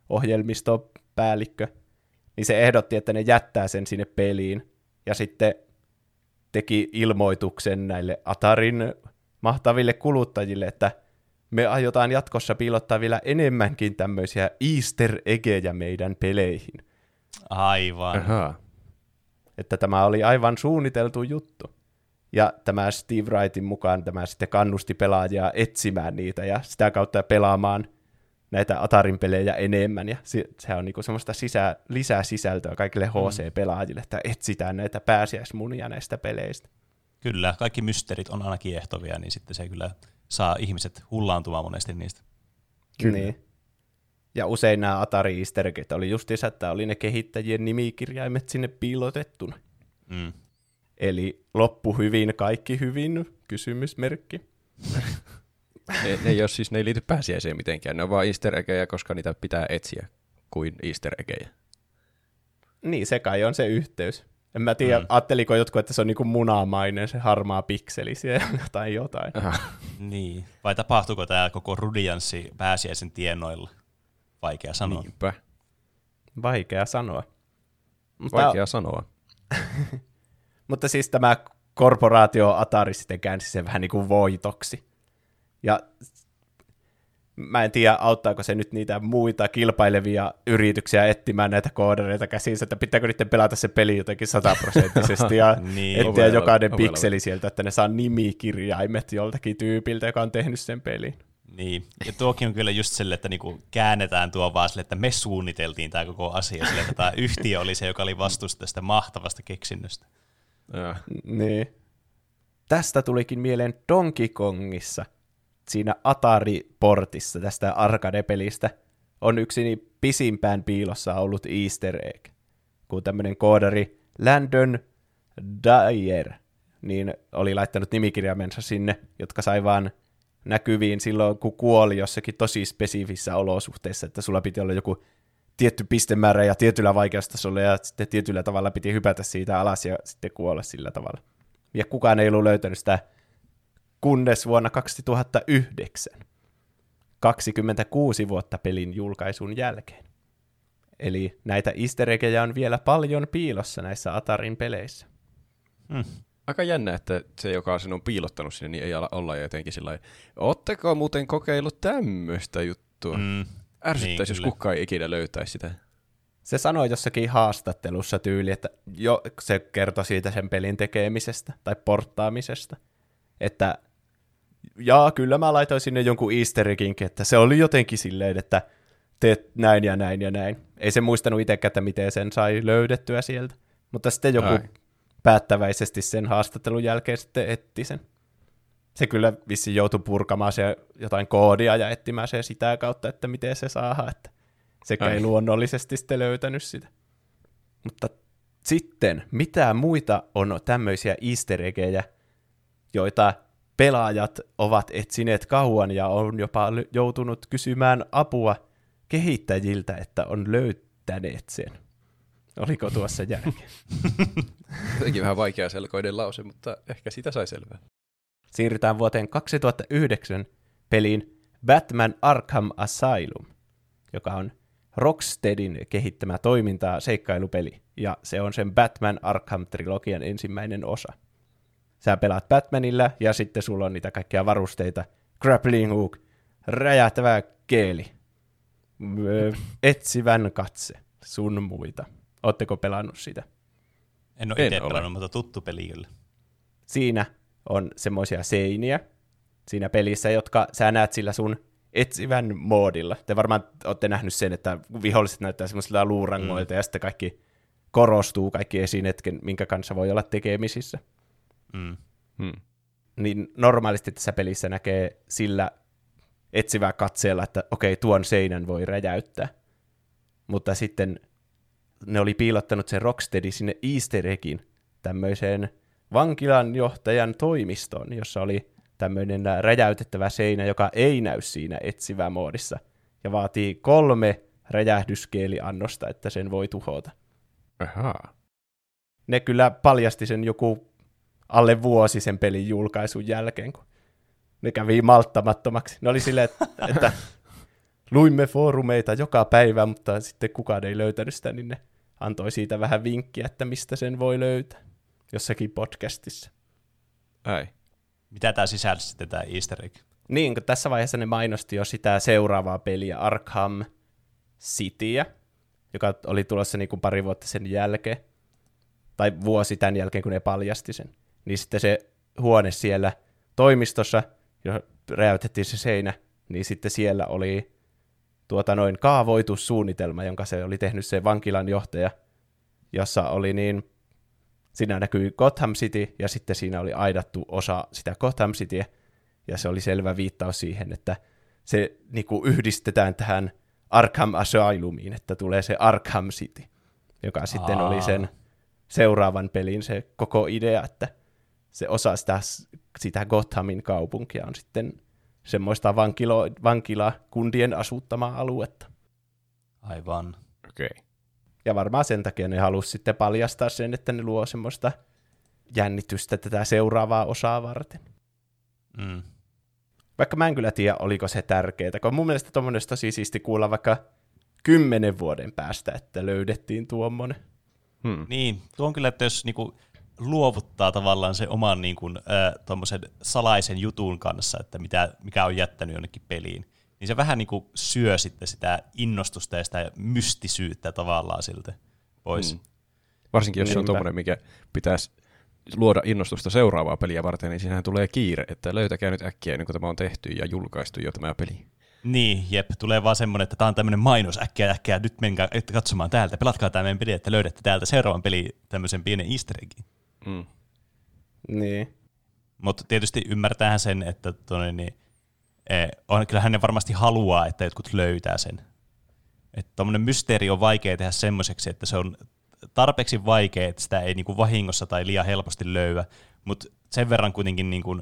[0.08, 1.68] ohjelmistopäällikkö,
[2.36, 4.72] niin se ehdotti, että ne jättää sen sinne peliin.
[5.06, 5.54] Ja sitten
[6.52, 8.94] teki ilmoituksen näille Atarin
[9.40, 10.90] mahtaville kuluttajille, että
[11.52, 16.84] me aiotaan jatkossa piilottaa vielä enemmänkin tämmöisiä easter eggejä meidän peleihin.
[17.50, 18.16] Aivan.
[18.16, 18.54] Ahaa.
[19.58, 21.74] Että tämä oli aivan suunniteltu juttu.
[22.32, 27.86] Ja tämä Steve Wrightin mukaan tämä sitten kannusti pelaajia etsimään niitä ja sitä kautta pelaamaan
[28.50, 30.08] näitä Atarin pelejä enemmän.
[30.08, 35.88] Ja se, se on niinku semmoista sisä, lisää sisältöä kaikille HC-pelaajille, että etsitään näitä pääsiäismunia
[35.88, 36.68] näistä peleistä.
[37.22, 39.90] Kyllä, kaikki mysteerit on aina kiehtovia, niin sitten se kyllä
[40.28, 42.20] saa ihmiset hullaantumaan monesti niistä.
[43.02, 43.18] Kyllä.
[43.18, 43.44] Niin.
[44.34, 49.58] Ja usein nämä Atari easter eggit oli justiinsa, että oli ne kehittäjien nimikirjaimet sinne piilotettuna.
[50.10, 50.32] Mm.
[50.98, 54.40] Eli loppu hyvin, kaikki hyvin, kysymysmerkki.
[55.88, 58.86] Ne, ne, ei ole, siis, ne ei liity pääsiäiseen mitenkään, ne on vaan easter eggejä,
[58.86, 60.06] koska niitä pitää etsiä
[60.50, 61.48] kuin easter eggejä.
[62.82, 64.24] Niin, se kai on se yhteys.
[64.54, 65.06] En mä tiedä, mm.
[65.08, 69.32] ajatteliko jotkut, että se on niinku munamainen, se harmaa pikseli siellä tai jotain.
[69.36, 69.52] Aha.
[69.98, 70.44] Niin.
[70.64, 73.70] Vai tapahtuuko tämä koko rudianssi pääsiäisen tienoilla?
[74.42, 75.02] Vaikea sanoa.
[75.02, 75.32] Niinpä.
[76.42, 77.22] Vaikea sanoa.
[78.18, 79.02] Mutta, Vaikea sanoa.
[80.68, 81.36] mutta siis tämä
[81.74, 84.84] korporaatio Atari sitten käänsi sen vähän niin kuin voitoksi.
[85.62, 85.80] Ja
[87.36, 92.76] mä en tiedä, auttaako se nyt niitä muita kilpailevia yrityksiä etsimään näitä koodareita käsinsä, että
[92.76, 95.96] pitääkö niiden pelata se peli jotenkin sataprosenttisesti ja Niin.
[96.00, 96.88] etsiä Ovella- jokainen ovella.
[96.90, 101.18] pikseli sieltä, että ne saa nimikirjaimet joltakin tyypiltä, joka on tehnyt sen pelin.
[101.56, 105.10] Niin, ja tuokin on kyllä just sille, että niinku käännetään tuo vaan sille, että me
[105.10, 109.42] suunniteltiin tämä koko asia sille, että tämä yhtiö oli se, joka oli vastuussa tästä mahtavasta
[109.42, 110.06] keksinnöstä.
[110.72, 111.66] Ja, Niin.
[112.68, 115.04] Tästä tulikin mieleen Donkey Kongissa,
[115.68, 118.70] siinä Atari-portissa tästä arcade-pelistä,
[119.20, 122.28] on yksi niin pisimpään piilossa ollut easter egg,
[122.88, 124.78] kun tämmöinen koodari Landon
[125.64, 126.32] Dyer
[126.82, 129.90] niin oli laittanut nimikirjaimensa sinne, jotka sai vaan
[130.44, 135.04] näkyviin silloin, kun kuoli jossakin tosi spesifissä olosuhteissa, että sulla piti olla joku
[135.56, 140.30] tietty pistemäärä ja tietyllä vaikeustasolla ja sitten tietyllä tavalla piti hypätä siitä alas ja sitten
[140.34, 141.20] kuolla sillä tavalla.
[141.74, 142.98] Ja kukaan ei ollut löytänyt sitä
[144.02, 146.12] kunnes vuonna 2009,
[147.20, 150.04] 26 vuotta pelin julkaisun jälkeen.
[150.98, 155.06] Eli näitä easter eggejä on vielä paljon piilossa näissä Atarin peleissä.
[155.92, 156.04] Hmm.
[156.46, 159.88] aika jännä, että se, joka sen on piilottanut sinne, niin ei ala olla jotenkin sillä
[159.88, 160.04] lailla,
[160.36, 163.16] Ootteko muuten kokeillut tämmöistä juttua?
[163.16, 163.22] Mm.
[163.22, 163.44] Mm.
[163.86, 164.50] Ärsyttäisi, Niin, jos kyllä.
[164.50, 165.70] kukaan ei ikinä löytäisi sitä.
[166.42, 172.76] Se sanoi jossakin haastattelussa tyyli, että jo, se kertoi siitä sen pelin tekemisestä tai porttaamisesta,
[173.40, 173.78] että
[174.78, 178.62] jaa, kyllä mä laitoin sinne jonkun easter egginkin, että se oli jotenkin silleen, että
[179.20, 180.56] teet näin ja näin ja näin.
[180.76, 183.54] Ei se muistanut itsekään, että miten sen sai löydettyä sieltä,
[183.92, 184.60] mutta sitten joku Ai.
[185.22, 188.00] päättäväisesti sen haastattelun jälkeen sitten etti sen.
[188.94, 193.56] Se kyllä vissi joutui purkamaan se jotain koodia ja etsimään se sitä kautta, että miten
[193.56, 194.30] se saadaan, että
[194.84, 195.12] sekä Ai.
[195.12, 196.88] ei luonnollisesti sitten löytänyt sitä.
[197.84, 198.08] Mutta
[198.64, 201.60] sitten, mitä muita on tämmöisiä easter
[202.94, 203.34] joita
[203.82, 208.56] pelaajat ovat etsineet kauan ja on jopa joutunut kysymään apua
[209.08, 211.72] kehittäjiltä, että on löytäneet sen.
[212.58, 213.68] Oliko tuossa järkeä?
[214.98, 217.78] Jotenkin vähän vaikea selkoinen lause, mutta ehkä sitä sai selvää.
[218.52, 220.44] Siirrytään vuoteen 2009
[220.90, 223.46] peliin Batman Arkham Asylum,
[224.12, 224.52] joka on
[224.96, 231.12] Rocksteadin kehittämä toiminta seikkailupeli, ja se on sen Batman Arkham-trilogian ensimmäinen osa.
[232.04, 235.04] Sä pelaat Batmanilla, ja sitten sulla on niitä kaikkia varusteita,
[235.40, 236.18] grappling hook,
[236.66, 238.06] räjähtävä keeli,
[239.82, 242.04] etsivän katse, sun muita.
[242.42, 243.42] Ootteko pelannut sitä?
[244.36, 244.88] En ole itse ole.
[244.88, 246.08] pelannut, mutta tuttu peli kyllä.
[246.86, 247.26] siinä
[247.68, 249.00] on semmoisia seiniä
[249.68, 251.56] siinä pelissä, jotka sä näet sillä sun
[251.92, 253.16] etsivän moodilla.
[253.26, 256.76] Te varmaan olette nähnyt sen, että viholliset näyttää semmoisilla luurangoilta mm.
[256.76, 257.40] ja sitten kaikki
[257.90, 260.98] korostuu, kaikki esineet, minkä kanssa voi olla tekemisissä.
[261.72, 261.96] Mm.
[262.38, 262.52] Hmm.
[263.16, 265.70] Niin normaalisti tässä pelissä näkee sillä
[266.52, 269.48] etsivää katseella, että okei, tuon seinän voi räjäyttää.
[270.46, 271.20] Mutta sitten
[272.06, 274.60] ne oli piilottanut sen Rocksteady sinne easter eggin
[275.02, 275.68] tämmöiseen
[276.12, 282.78] vankilan johtajan toimistoon, jossa oli tämmöinen räjäytettävä seinä, joka ei näy siinä etsivä moodissa,
[283.24, 287.10] ja vaatii kolme räjähdyskeeliannosta, että sen voi tuhota.
[287.78, 288.34] Ahaa.
[289.26, 290.91] Ne kyllä paljasti sen joku
[291.52, 293.84] alle vuosi sen pelin julkaisun jälkeen, kun
[294.62, 295.98] ne kävi malttamattomaksi.
[296.00, 297.12] Ne oli silleen, että, että
[298.10, 301.80] luimme foorumeita joka päivä, mutta sitten kukaan ei löytänyt sitä, niin ne
[302.20, 304.80] antoi siitä vähän vinkkiä, että mistä sen voi löytää
[305.32, 306.50] jossakin podcastissa.
[307.44, 307.66] Ai.
[308.30, 309.94] Mitä tämä sisälsi sitten tämä easter egg?
[310.28, 313.84] Niin, kun tässä vaiheessa ne mainosti jo sitä seuraavaa peliä, Arkham
[314.60, 315.26] Cityä,
[315.92, 318.16] joka oli tulossa niin kuin pari vuotta sen jälkeen,
[319.16, 321.14] tai vuosi tämän jälkeen, kun ne paljasti sen.
[321.44, 321.98] Niin sitten se
[322.40, 323.12] huone siellä
[323.56, 324.22] toimistossa,
[324.64, 326.12] jo räjäytettiin se seinä,
[326.48, 327.72] niin sitten siellä oli
[328.48, 332.10] tuota noin kaavoitussuunnitelma, jonka se oli tehnyt se vankilan johtaja,
[332.92, 333.90] jossa oli niin,
[334.72, 338.84] siinä näkyi Gotham City, ja sitten siinä oli aidattu osa sitä Gotham Cityä,
[339.48, 341.16] ja se oli selvä viittaus siihen, että
[341.64, 343.52] se niinku yhdistetään tähän
[343.90, 346.62] Arkham Asylumiin, että tulee se Arkham City,
[347.22, 347.88] joka sitten Aa.
[347.88, 348.28] oli sen
[348.88, 351.08] seuraavan pelin se koko idea, että
[351.72, 352.40] se osa sitä,
[352.98, 354.92] sitä Gothamin kaupunkia on sitten
[355.44, 358.86] semmoista vankilo, vankilakundien asuttamaa aluetta.
[359.82, 360.36] Aivan.
[360.68, 360.86] Okei.
[360.86, 361.04] Okay.
[361.64, 364.92] Ja varmaan sen takia ne halusi sitten paljastaa sen, että ne luo semmoista
[365.76, 368.00] jännitystä tätä seuraavaa osaa varten.
[368.98, 369.22] Mm.
[370.18, 373.40] Vaikka mä en kyllä tiedä, oliko se tärkeää, kun mun mielestä tuommoinen olisi tosi siisti
[373.40, 373.96] kuulla vaikka
[374.62, 377.36] kymmenen vuoden päästä, että löydettiin tuommoinen.
[378.08, 378.26] Hmm.
[378.28, 379.78] Niin, tuo on kyllä, että jos niinku
[380.18, 386.22] luovuttaa tavallaan se oman niinku, äh, salaisen jutun kanssa, että mitä, mikä on jättänyt jonnekin
[386.28, 386.66] peliin,
[387.00, 391.74] niin se vähän niinku syö sitten sitä innostusta ja sitä mystisyyttä tavallaan siltä
[392.22, 392.52] pois.
[392.52, 392.60] Hmm.
[393.32, 394.36] Varsinkin jos se on tuommoinen, mikä
[394.72, 395.10] pitäisi
[395.76, 399.74] luoda innostusta seuraavaa peliä varten, niin siinähän tulee kiire, että löytäkää nyt äkkiä ennen kuin
[399.74, 401.66] tämä on tehty ja julkaistu jo tämä peli.
[402.04, 406.10] Niin, jep, tulee vaan semmoinen, että tämä on tämmöinen mainos, äkkiä, äkkiä, nyt menkää katsomaan
[406.10, 409.84] täältä, pelatkaa tämä meidän peli, että löydätte täältä seuraavan peli tämmöisen pienen easter eggin.
[410.26, 410.46] Mm.
[411.48, 411.94] Niin.
[412.58, 414.94] Mutta tietysti ymmärtäähän sen, että tonne, niin,
[415.70, 418.60] eh, on, kyllähän ne varmasti haluaa, että jotkut löytää sen.
[419.54, 422.16] Että tuommoinen mysteeri on vaikea tehdä semmoiseksi, että se on
[422.74, 426.04] tarpeeksi vaikea, että sitä ei niinku vahingossa tai liian helposti löyä,
[426.44, 428.00] mutta sen verran kuitenkin niinku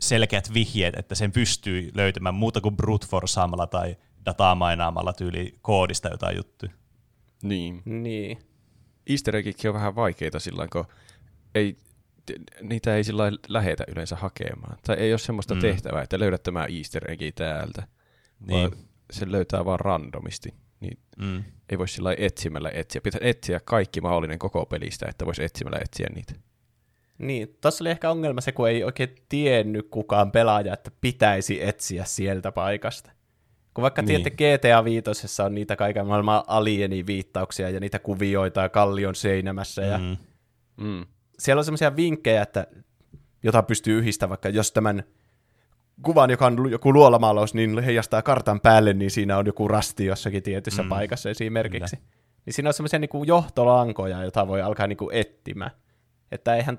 [0.00, 6.08] selkeät vihjeet, että sen pystyy löytämään muuta kuin brute forceaamalla tai dataa mainaamalla tyyli koodista
[6.08, 6.72] jotain juttuja.
[7.42, 7.82] Niin.
[7.84, 8.38] Niin.
[9.06, 9.34] Easter
[9.68, 10.94] on vähän vaikeita sillä lailla, kun
[11.54, 11.76] ei,
[12.62, 14.78] niitä ei sillä lähetä yleensä hakemaan.
[14.86, 15.60] Tai ei ole semmoista Mm.
[15.60, 17.82] tehtävää, että löydät tämä Easter eggi täältä.
[18.46, 18.60] Niin.
[18.70, 18.72] Vaan
[19.12, 20.54] se löytää vaan randomisti.
[20.80, 21.44] Niin Mm.
[21.70, 23.00] ei voi sillä etsimällä etsiä.
[23.00, 26.32] Pitää etsiä kaikki mahdollinen koko pelistä, että voisi etsimällä etsiä niitä.
[27.18, 32.04] Niin, tuossa oli ehkä ongelma se, kun ei oikein tiennyt kukaan pelaaja, että pitäisi etsiä
[32.04, 33.10] sieltä paikasta.
[33.74, 34.22] Kun vaikka Niin.
[34.22, 34.36] niin.
[34.36, 39.82] tiedätte GTA 5 on niitä kaiken maailman alieni-viittauksia ja niitä kuvioita ja kallion seinämässä.
[39.82, 40.16] Ja Mm.
[40.76, 41.06] Mm.
[41.38, 42.66] Siellä on semmoisia vinkkejä, että
[43.42, 45.02] jota pystyy yhdistämään, vaikka jos tämän
[46.02, 50.42] kuvan, joka on joku luolamaalaus, niin heijastaa kartan päälle, niin siinä on joku rasti jossakin
[50.42, 50.86] tietyssä Mm.
[50.86, 50.90] mm.
[50.90, 51.96] paikassa esimerkiksi.
[51.96, 52.08] Kyllä.
[52.46, 55.70] Niin siinä on semmoisia niin johtolankoja, joita voi alkaa niin kuin etsimään.
[56.32, 56.78] Että eihän,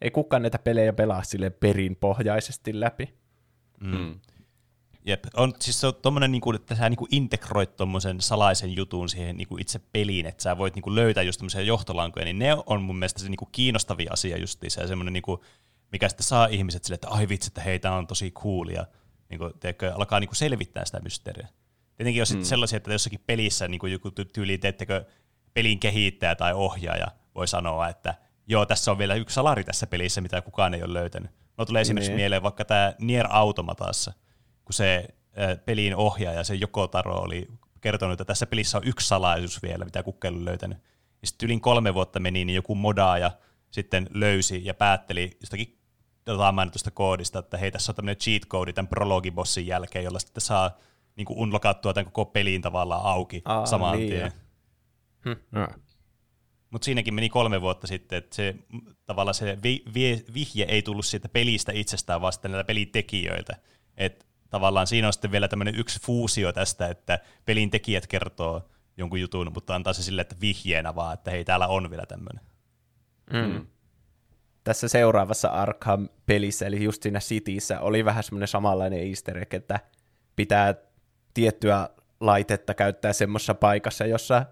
[0.00, 3.14] ei kukaan näitä pelejä pelaa sille perinpohjaisesti läpi.
[3.80, 4.20] Mm.
[5.06, 9.36] Jep, on, siis se on tommonen, niinku, että sä niinku integroit tommosen salaisen jutun siihen
[9.36, 12.96] niinku itse peliin, että sä voit niinku löytää just tämmöisiä johtolankoja, niin ne on mun
[12.96, 15.44] mielestä se niinku kiinnostavia asia justiinsa ja semmoinen, niinku,
[15.92, 18.86] mikä sitten saa ihmiset sille, että ai vitsi, että hei, tää on tosi cool ja
[19.28, 21.48] niinku, teekö, alkaa niinku selvittää sitä mysteeriä.
[21.96, 22.42] Tietenkin jos mm.
[22.42, 25.04] sellaisia, että jossakin pelissä niinku joku ty- tyyli, teettekö
[25.54, 28.14] pelin kehittäjä tai ohjaaja voi sanoa, että
[28.46, 31.30] joo, tässä on vielä yksi salari tässä pelissä, mitä kukaan ei ole löytänyt.
[31.58, 32.16] No tulee esimerkiksi Niin.
[32.16, 34.12] mieleen vaikka tämä Nier Automatassa,
[34.66, 35.08] kun se
[35.64, 37.48] pelin ohjaaja, se Joko Taro oli
[37.80, 40.78] kertonut, että tässä pelissä on yksi salaisuus vielä, mitä ole löytänyt.
[41.22, 43.30] Ja sitten yli kolme vuotta meni, niin joku modaaja
[43.70, 45.78] sitten löysi ja päätteli jostakin
[46.26, 50.40] jotain mainitusta koodista, että hei, tässä on tämmöinen cheat code tämän prologibossin jälkeen, jolla sitten
[50.40, 50.78] saa
[51.16, 54.32] niin kuin unlockattua tämän koko pelin tavallaan auki Aa, saman niin tien.
[55.24, 55.36] jo.
[55.62, 55.68] Ah.
[56.70, 58.54] Mutta siinäkin meni kolme vuotta sitten, että se,
[59.04, 63.56] tavallaan se vi, vi, vihje ei tullut siitä pelistä itsestään, vaan sitten näiltä pelin tekijöiltä.
[64.50, 69.52] Tavallaan siinä on sitten vielä tämmöinen yksi fuusio tästä, että pelin tekijät kertoo jonkun jutun,
[69.54, 72.44] mutta antaa se sille, että vihjeenä vaan, että hei, täällä on vielä tämmöinen.
[73.32, 73.66] Mm.
[74.64, 79.80] Tässä seuraavassa Arkham-pelissä, eli just siinä Cityssä, oli vähän semmoinen samanlainen easter egg, että
[80.36, 80.74] pitää
[81.34, 81.88] tiettyä
[82.20, 84.46] laitetta käyttää semmoisessa paikassa, jossa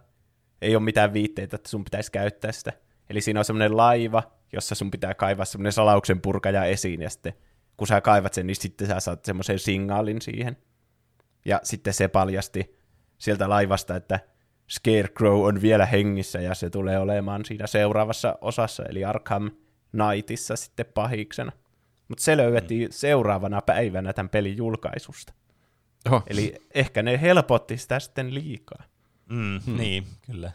[0.62, 2.72] ei ole mitään viitteitä, että sun pitäisi käyttää sitä.
[3.10, 7.34] Eli siinä on semmoinen laiva, jossa sun pitää kaivaa semmoinen salauksen purkaja esiin, ja sitten
[7.76, 10.56] kun sä kaivat sen, niin sitten sä saat semmoisen signaalin siihen.
[11.44, 12.78] Ja sitten se paljasti
[13.18, 14.20] sieltä laivasta, että
[14.70, 19.50] Scarecrow on vielä hengissä, ja se tulee olemaan siinä seuraavassa osassa, eli Arkham
[19.90, 21.52] Knightissa sitten pahiksena.
[22.08, 22.92] Mutta se löydettiin mm.
[22.92, 25.32] seuraavana päivänä tämän pelin julkaisusta.
[26.06, 26.22] Oho.
[26.26, 28.84] Eli ehkä ne helpotti sitä sitten liikaa.
[29.28, 29.76] Mm, hmm.
[29.76, 30.52] Niin, kyllä.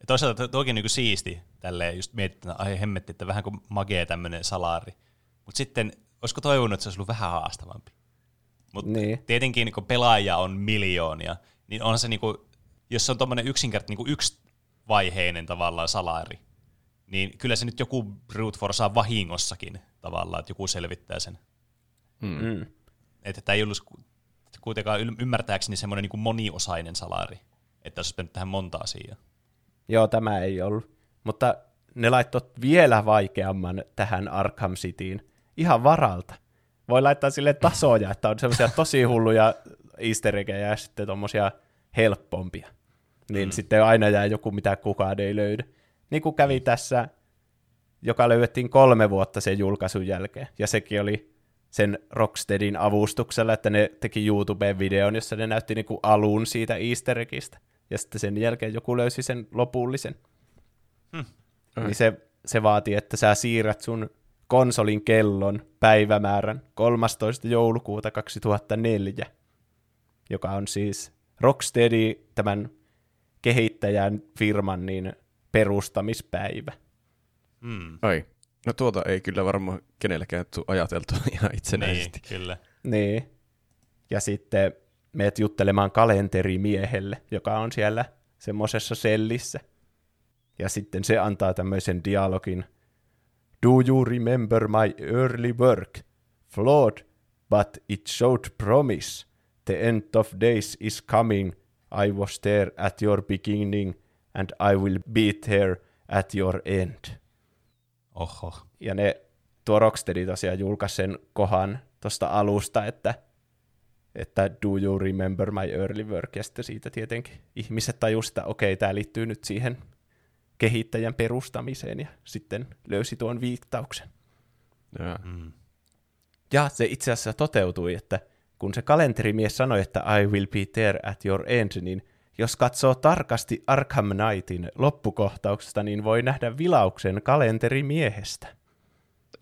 [0.00, 4.06] Ja toisaalta toki niin siisti tälleen just miettiä, että ai hemmetti, että vähän kuin magee
[4.06, 4.92] tämmöinen salari.
[5.46, 7.92] Mutta sitten, olisiko toivonut, että se olisi ollut vähän haastavampi?
[8.74, 9.18] Mutta Niin.
[9.26, 12.36] tietenkin kun pelaaja on miljoonia, niin on se, niin kuin,
[12.90, 14.38] jos se on tuommoinen yksinkertainen niin yksi
[14.88, 16.38] vaiheinen tavallaan salari,
[17.06, 21.38] niin kyllä se nyt joku brute force vahingossakin tavallaan, että joku selvittää sen.
[22.22, 22.28] Mm.
[22.28, 22.66] Mm.
[23.22, 24.00] Että tämä ei ollut ku-
[24.60, 27.40] kuitenkaan ymmärtääkseni semmoinen niin moniosainen salari,
[27.82, 29.16] että olisi pitänyt tähän monta asiaa.
[29.88, 30.90] Joo, tämä ei ollut.
[31.24, 31.54] Mutta
[31.94, 36.34] ne laittoi vielä vaikeamman tähän Arkham Cityin ihan varalta.
[36.88, 39.54] voi laittaa sille tasoja, että on semmoisia tosi hulluja
[39.98, 41.52] easter eggejä ja sitten tommosia
[41.96, 42.68] helpompia.
[43.30, 43.52] Niin mm.
[43.52, 45.64] sitten aina jää joku, mitä kukaan ei löydä.
[46.10, 47.08] Niin kuin kävi tässä,
[48.02, 50.48] joka löydettiin kolme vuotta sen julkaisun jälkeen.
[50.58, 51.36] Ja sekin oli
[51.70, 57.18] sen Rocksteadin avustuksella, että ne teki YouTubeen videon, jossa ne näytti niinku alun siitä easter
[57.18, 57.58] eggistä.
[57.90, 60.14] Ja sitten sen jälkeen joku löysi sen lopullisen.
[61.16, 61.24] Hmm.
[61.76, 62.12] Niin se,
[62.46, 64.10] se vaatii, että sä siirrät sun
[64.46, 67.48] konsolin kellon päivämäärän 13.
[67.48, 69.26] joulukuuta 2004,
[70.30, 72.70] joka on siis Rocksteady, tämän
[73.42, 75.12] kehittäjän firman niin
[75.52, 76.72] perustamispäivä.
[77.62, 77.98] Hmm.
[78.02, 78.24] Ai,
[78.66, 82.20] no tuota ei kyllä varmaan kenelläkään tule ajateltu ihan itsenäisesti.
[82.22, 82.56] Niin, kyllä.
[82.82, 83.30] Niin.
[84.10, 84.72] Ja sitten
[85.12, 88.04] meet juttelemaan kalenterimiehelle, joka on siellä
[88.38, 89.60] semmoisessa sellissä.
[90.58, 92.64] Ja sitten se antaa tämmöisen dialogin.
[93.66, 96.00] Do you remember my early work?
[96.46, 97.02] Flawed,
[97.50, 99.26] but it showed promise.
[99.64, 101.52] The end of days is coming.
[101.90, 103.94] I was there at your beginning,
[104.34, 105.76] and I will be there
[106.08, 107.18] at your end.
[108.14, 108.52] Oho.
[108.80, 109.16] Ja ne,
[109.64, 113.14] tuo Rocksteady tosiaan julkaisi sen kohan tuosta alusta, että
[114.14, 118.72] että do you remember my early work, ja sitten siitä tietenkin ihmiset tajusivat, että okei,
[118.72, 119.78] okay, tämä liittyy nyt siihen
[120.58, 124.08] kehittäjän perustamiseen, ja sitten löysi tuon viittauksen.
[124.98, 125.52] Ja, mm.
[126.52, 128.20] ja se itse asiassa toteutui, että
[128.58, 132.02] kun se kalenterimies sanoi, että I will be there at your end, niin
[132.38, 138.46] jos katsoo tarkasti Arkham Knightin loppukohtauksesta, niin voi nähdä vilauksen kalenterimiehestä.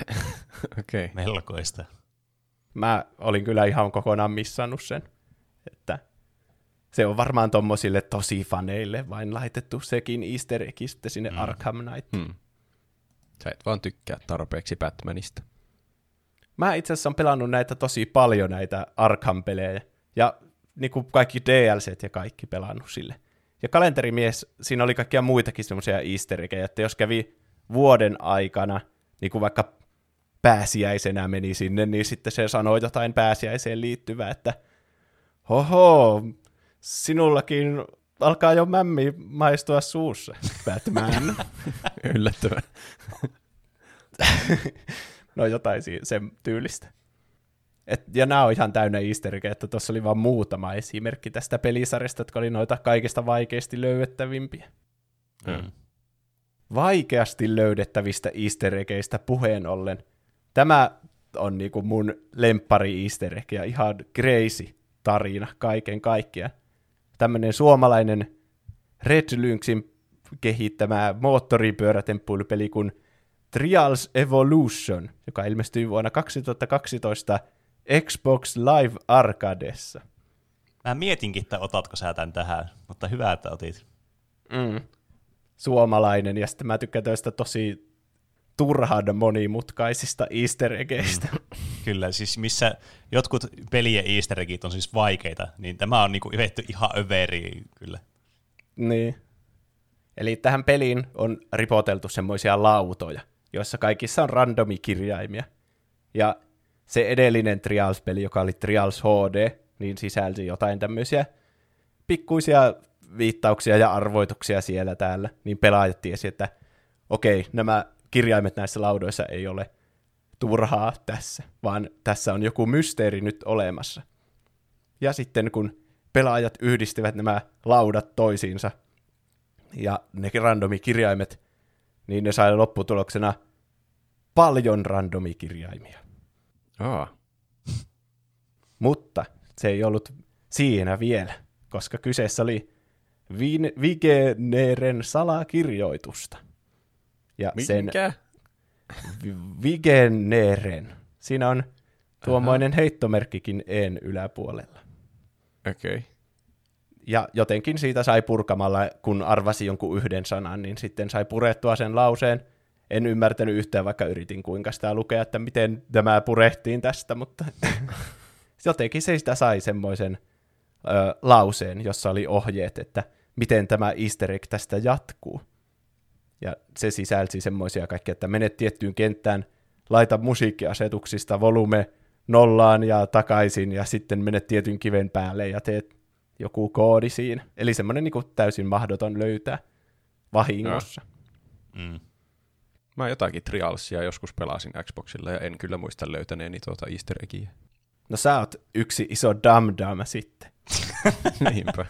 [0.79, 1.05] Okei.
[1.05, 1.15] Okay.
[1.25, 1.85] Melkoista
[2.75, 5.03] mä olin kyllä ihan kokonaan missannut sen.
[5.73, 5.99] Että
[6.95, 11.39] se on varmaan tommosille tosi faneille vain laitettu sekin easter egg sitten sinne mm.
[11.39, 12.13] Arkham Knight.
[12.13, 12.35] Mm.
[13.45, 15.43] Sä et vaan tykkää tarpeeksi Batmanista.
[16.57, 19.81] Mä itse asiassa on pelannut näitä tosi paljon, näitä Arkham-pelejä.
[20.17, 20.39] Ja
[20.75, 23.15] niin kuin kaikki DLCt ja kaikki pelannut sille.
[23.63, 27.37] Ja kalenterimies, siinä oli kaikkia muitakin semmoisia easter eggejä, että jos kävi
[27.73, 28.81] vuoden aikana,
[29.21, 29.73] niin kuin vaikka
[30.43, 34.55] pääsiäisenä meni sinne, niin sitten se sanoi jotain pääsiäiseen liittyvää, että
[35.49, 36.23] hoho,
[36.85, 37.85] sinullakin
[38.21, 41.37] alkaa jo mämmi maistua suussa, Batman.
[42.15, 42.63] Yllättävän.
[45.37, 46.93] no jotain sen tyylistä.
[47.87, 52.21] Et, ja nämä on ihan täynnä easter että tuossa oli vain muutama esimerkki tästä pelisarjasta,
[52.21, 54.69] jotka oli noita kaikista vaikeasti löydettävimpiä.
[55.47, 55.73] Mm.
[56.75, 58.75] Vaikeasti löydettävistä easter
[59.19, 59.99] puheen ollen–
[60.55, 60.91] Tämä
[61.37, 62.15] on niinku mun
[63.23, 66.51] egg ja ihan crazy tarina kaiken kaikkiaan.
[67.19, 68.37] Tämmöinen suomalainen
[69.03, 69.95] Red Lynxin
[70.41, 72.93] kehittämä moottoripyörätemppuilupeli kuin
[73.51, 77.39] Trials Evolution, joka ilmestyi vuonna 2012
[78.07, 80.01] Xbox Live Arcadessa.
[80.85, 83.87] Mä mietinkin, että otatko sä tämän tähän, mutta hyvä, että otit.
[84.53, 84.81] Mm.
[85.57, 87.94] Suomalainen, ja sitten mä tykkään tästä tosi
[88.57, 91.29] turhan monimutkaisista easter eggeistä.
[91.33, 91.39] Mm.
[91.85, 92.75] Kyllä, siis missä
[93.13, 97.99] jotkut pelien easter eggit on siis vaikeita, niin tämä on niinku yvetty ihan överi kyllä.
[98.77, 99.15] Niin.
[100.17, 103.21] Eli tähän peliin on ripoteltu semmoisia lautoja,
[103.53, 105.45] joissa kaikissa on randomikirjaimia.
[106.15, 106.37] Ja
[106.87, 111.25] se edellinen Trials-peli, joka oli Trials HD, niin sisälsi jotain tämmöisiä
[112.07, 112.75] pikkuisia
[113.19, 116.49] viittauksia ja arvoituksia siellä täällä, niin pelaajat tiesi, että
[117.11, 117.85] okei, nämä
[118.15, 119.71] kirjaimet näissä laudoissa ei ole
[120.39, 124.03] turhaa tässä, vaan tässä on joku mysteeri nyt olemassa.
[125.01, 125.77] Ja sitten kun
[126.13, 128.71] pelaajat yhdistivät nämä laudat toisiinsa,
[129.73, 131.41] ja ne randomikirjaimet,
[132.07, 133.35] niin ne sai lopputuloksena
[134.35, 135.99] paljon randomikirjaimia.
[136.81, 137.09] Oh.
[138.85, 139.25] Mutta
[139.59, 140.13] se ei ollut
[140.51, 141.35] siinä vielä,
[141.69, 142.71] koska kyseessä oli
[143.81, 146.54] Vigeneren salakirjoitusta.
[147.39, 147.67] Ja Minkä?
[147.67, 147.91] sen
[149.63, 150.93] Vigeneren.
[151.19, 151.63] Siinä on
[152.25, 152.77] tuommoinen Aha.
[152.77, 154.79] heittomerkkikin en yläpuolella.
[155.71, 155.97] Okei.
[155.97, 156.03] Okay.
[157.07, 161.95] Ja jotenkin siitä sai purkamalla, kun arvasi jonkun yhden sanan, niin sitten sai purettua sen
[161.95, 162.45] lauseen.
[162.91, 167.45] En ymmärtänyt yhtään, vaikka yritin kuinka sitä lukea, että miten tämä purehtiin tästä, mutta
[168.65, 170.19] jotenkin se sitä sai semmoisen
[170.89, 173.03] ö, lauseen, jossa oli ohjeet, että
[173.37, 175.41] miten tämä easter egg tästä jatkuu.
[176.45, 179.45] Ja se sisälsi semmoisia kaikkia, että menet tiettyyn kenttään,
[179.91, 181.91] laita musiikkiasetuksista volume
[182.27, 185.97] nollaan ja takaisin, ja sitten menet tietyn kiven päälle ja teet
[186.39, 187.45] joku koodi siinä.
[187.57, 189.59] Eli semmoinen niin täysin mahdoton löytää
[190.33, 191.03] vahingossa.
[191.77, 192.01] Mm.
[192.97, 197.51] Mä jotakin Trialsia joskus pelasin Xboxilla ja en kyllä muista löytäneeni tuota easter eggiä.
[198.09, 200.51] No sä oot yksi iso dam sitten.
[201.51, 201.87] Niinpä.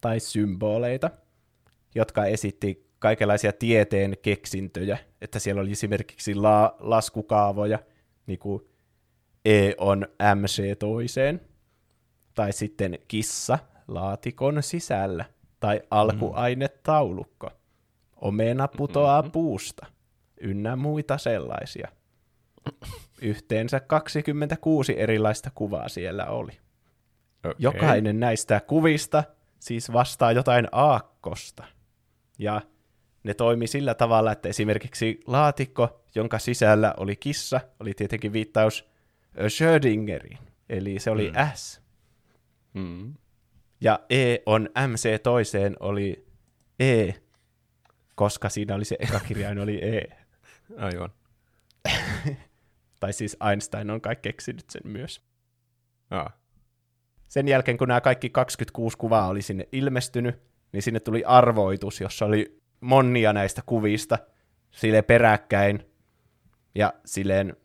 [0.00, 1.10] tai symboleita,
[1.94, 7.78] jotka esitti kaikenlaisia tieteen keksintöjä, että siellä oli esimerkiksi la- laskukaavoja,
[8.26, 8.68] niin kuin
[9.44, 11.40] E on MC toiseen,
[12.34, 15.24] tai sitten kissa laatikon sisällä,
[15.60, 17.50] tai alkuainetaulukko,
[18.16, 19.32] omena putoaa mm-hmm.
[19.32, 19.86] puusta,
[20.40, 21.88] ynnä muita sellaisia.
[23.22, 26.52] Yhteensä 26 erilaista kuvaa siellä oli.
[27.38, 27.54] Okay.
[27.58, 29.24] Jokainen näistä kuvista
[29.58, 31.64] siis vastaa jotain aakkosta.
[32.38, 32.60] Ja
[33.24, 38.88] ne toimi sillä tavalla, että esimerkiksi laatikko, jonka sisällä oli kissa, oli tietenkin viittaus
[39.48, 41.36] Schrödingeriin, eli se oli mm.
[41.54, 41.82] S.
[42.74, 43.14] Mm.
[43.80, 46.26] Ja E on MC toiseen oli
[46.80, 47.12] E,
[48.14, 50.16] koska siinä oli se eka kirjain oli E.
[50.76, 51.10] Aivan.
[53.04, 55.20] Tai siis Einstein on kai keksinyt sen myös.
[56.10, 56.34] Ah.
[57.28, 62.24] Sen jälkeen, kun nämä kaikki 26 kuvaa oli sinne ilmestynyt, niin sinne tuli arvoitus, jossa
[62.24, 64.18] oli monia näistä kuvista
[64.70, 65.86] sille peräkkäin
[66.74, 67.56] ja silleen,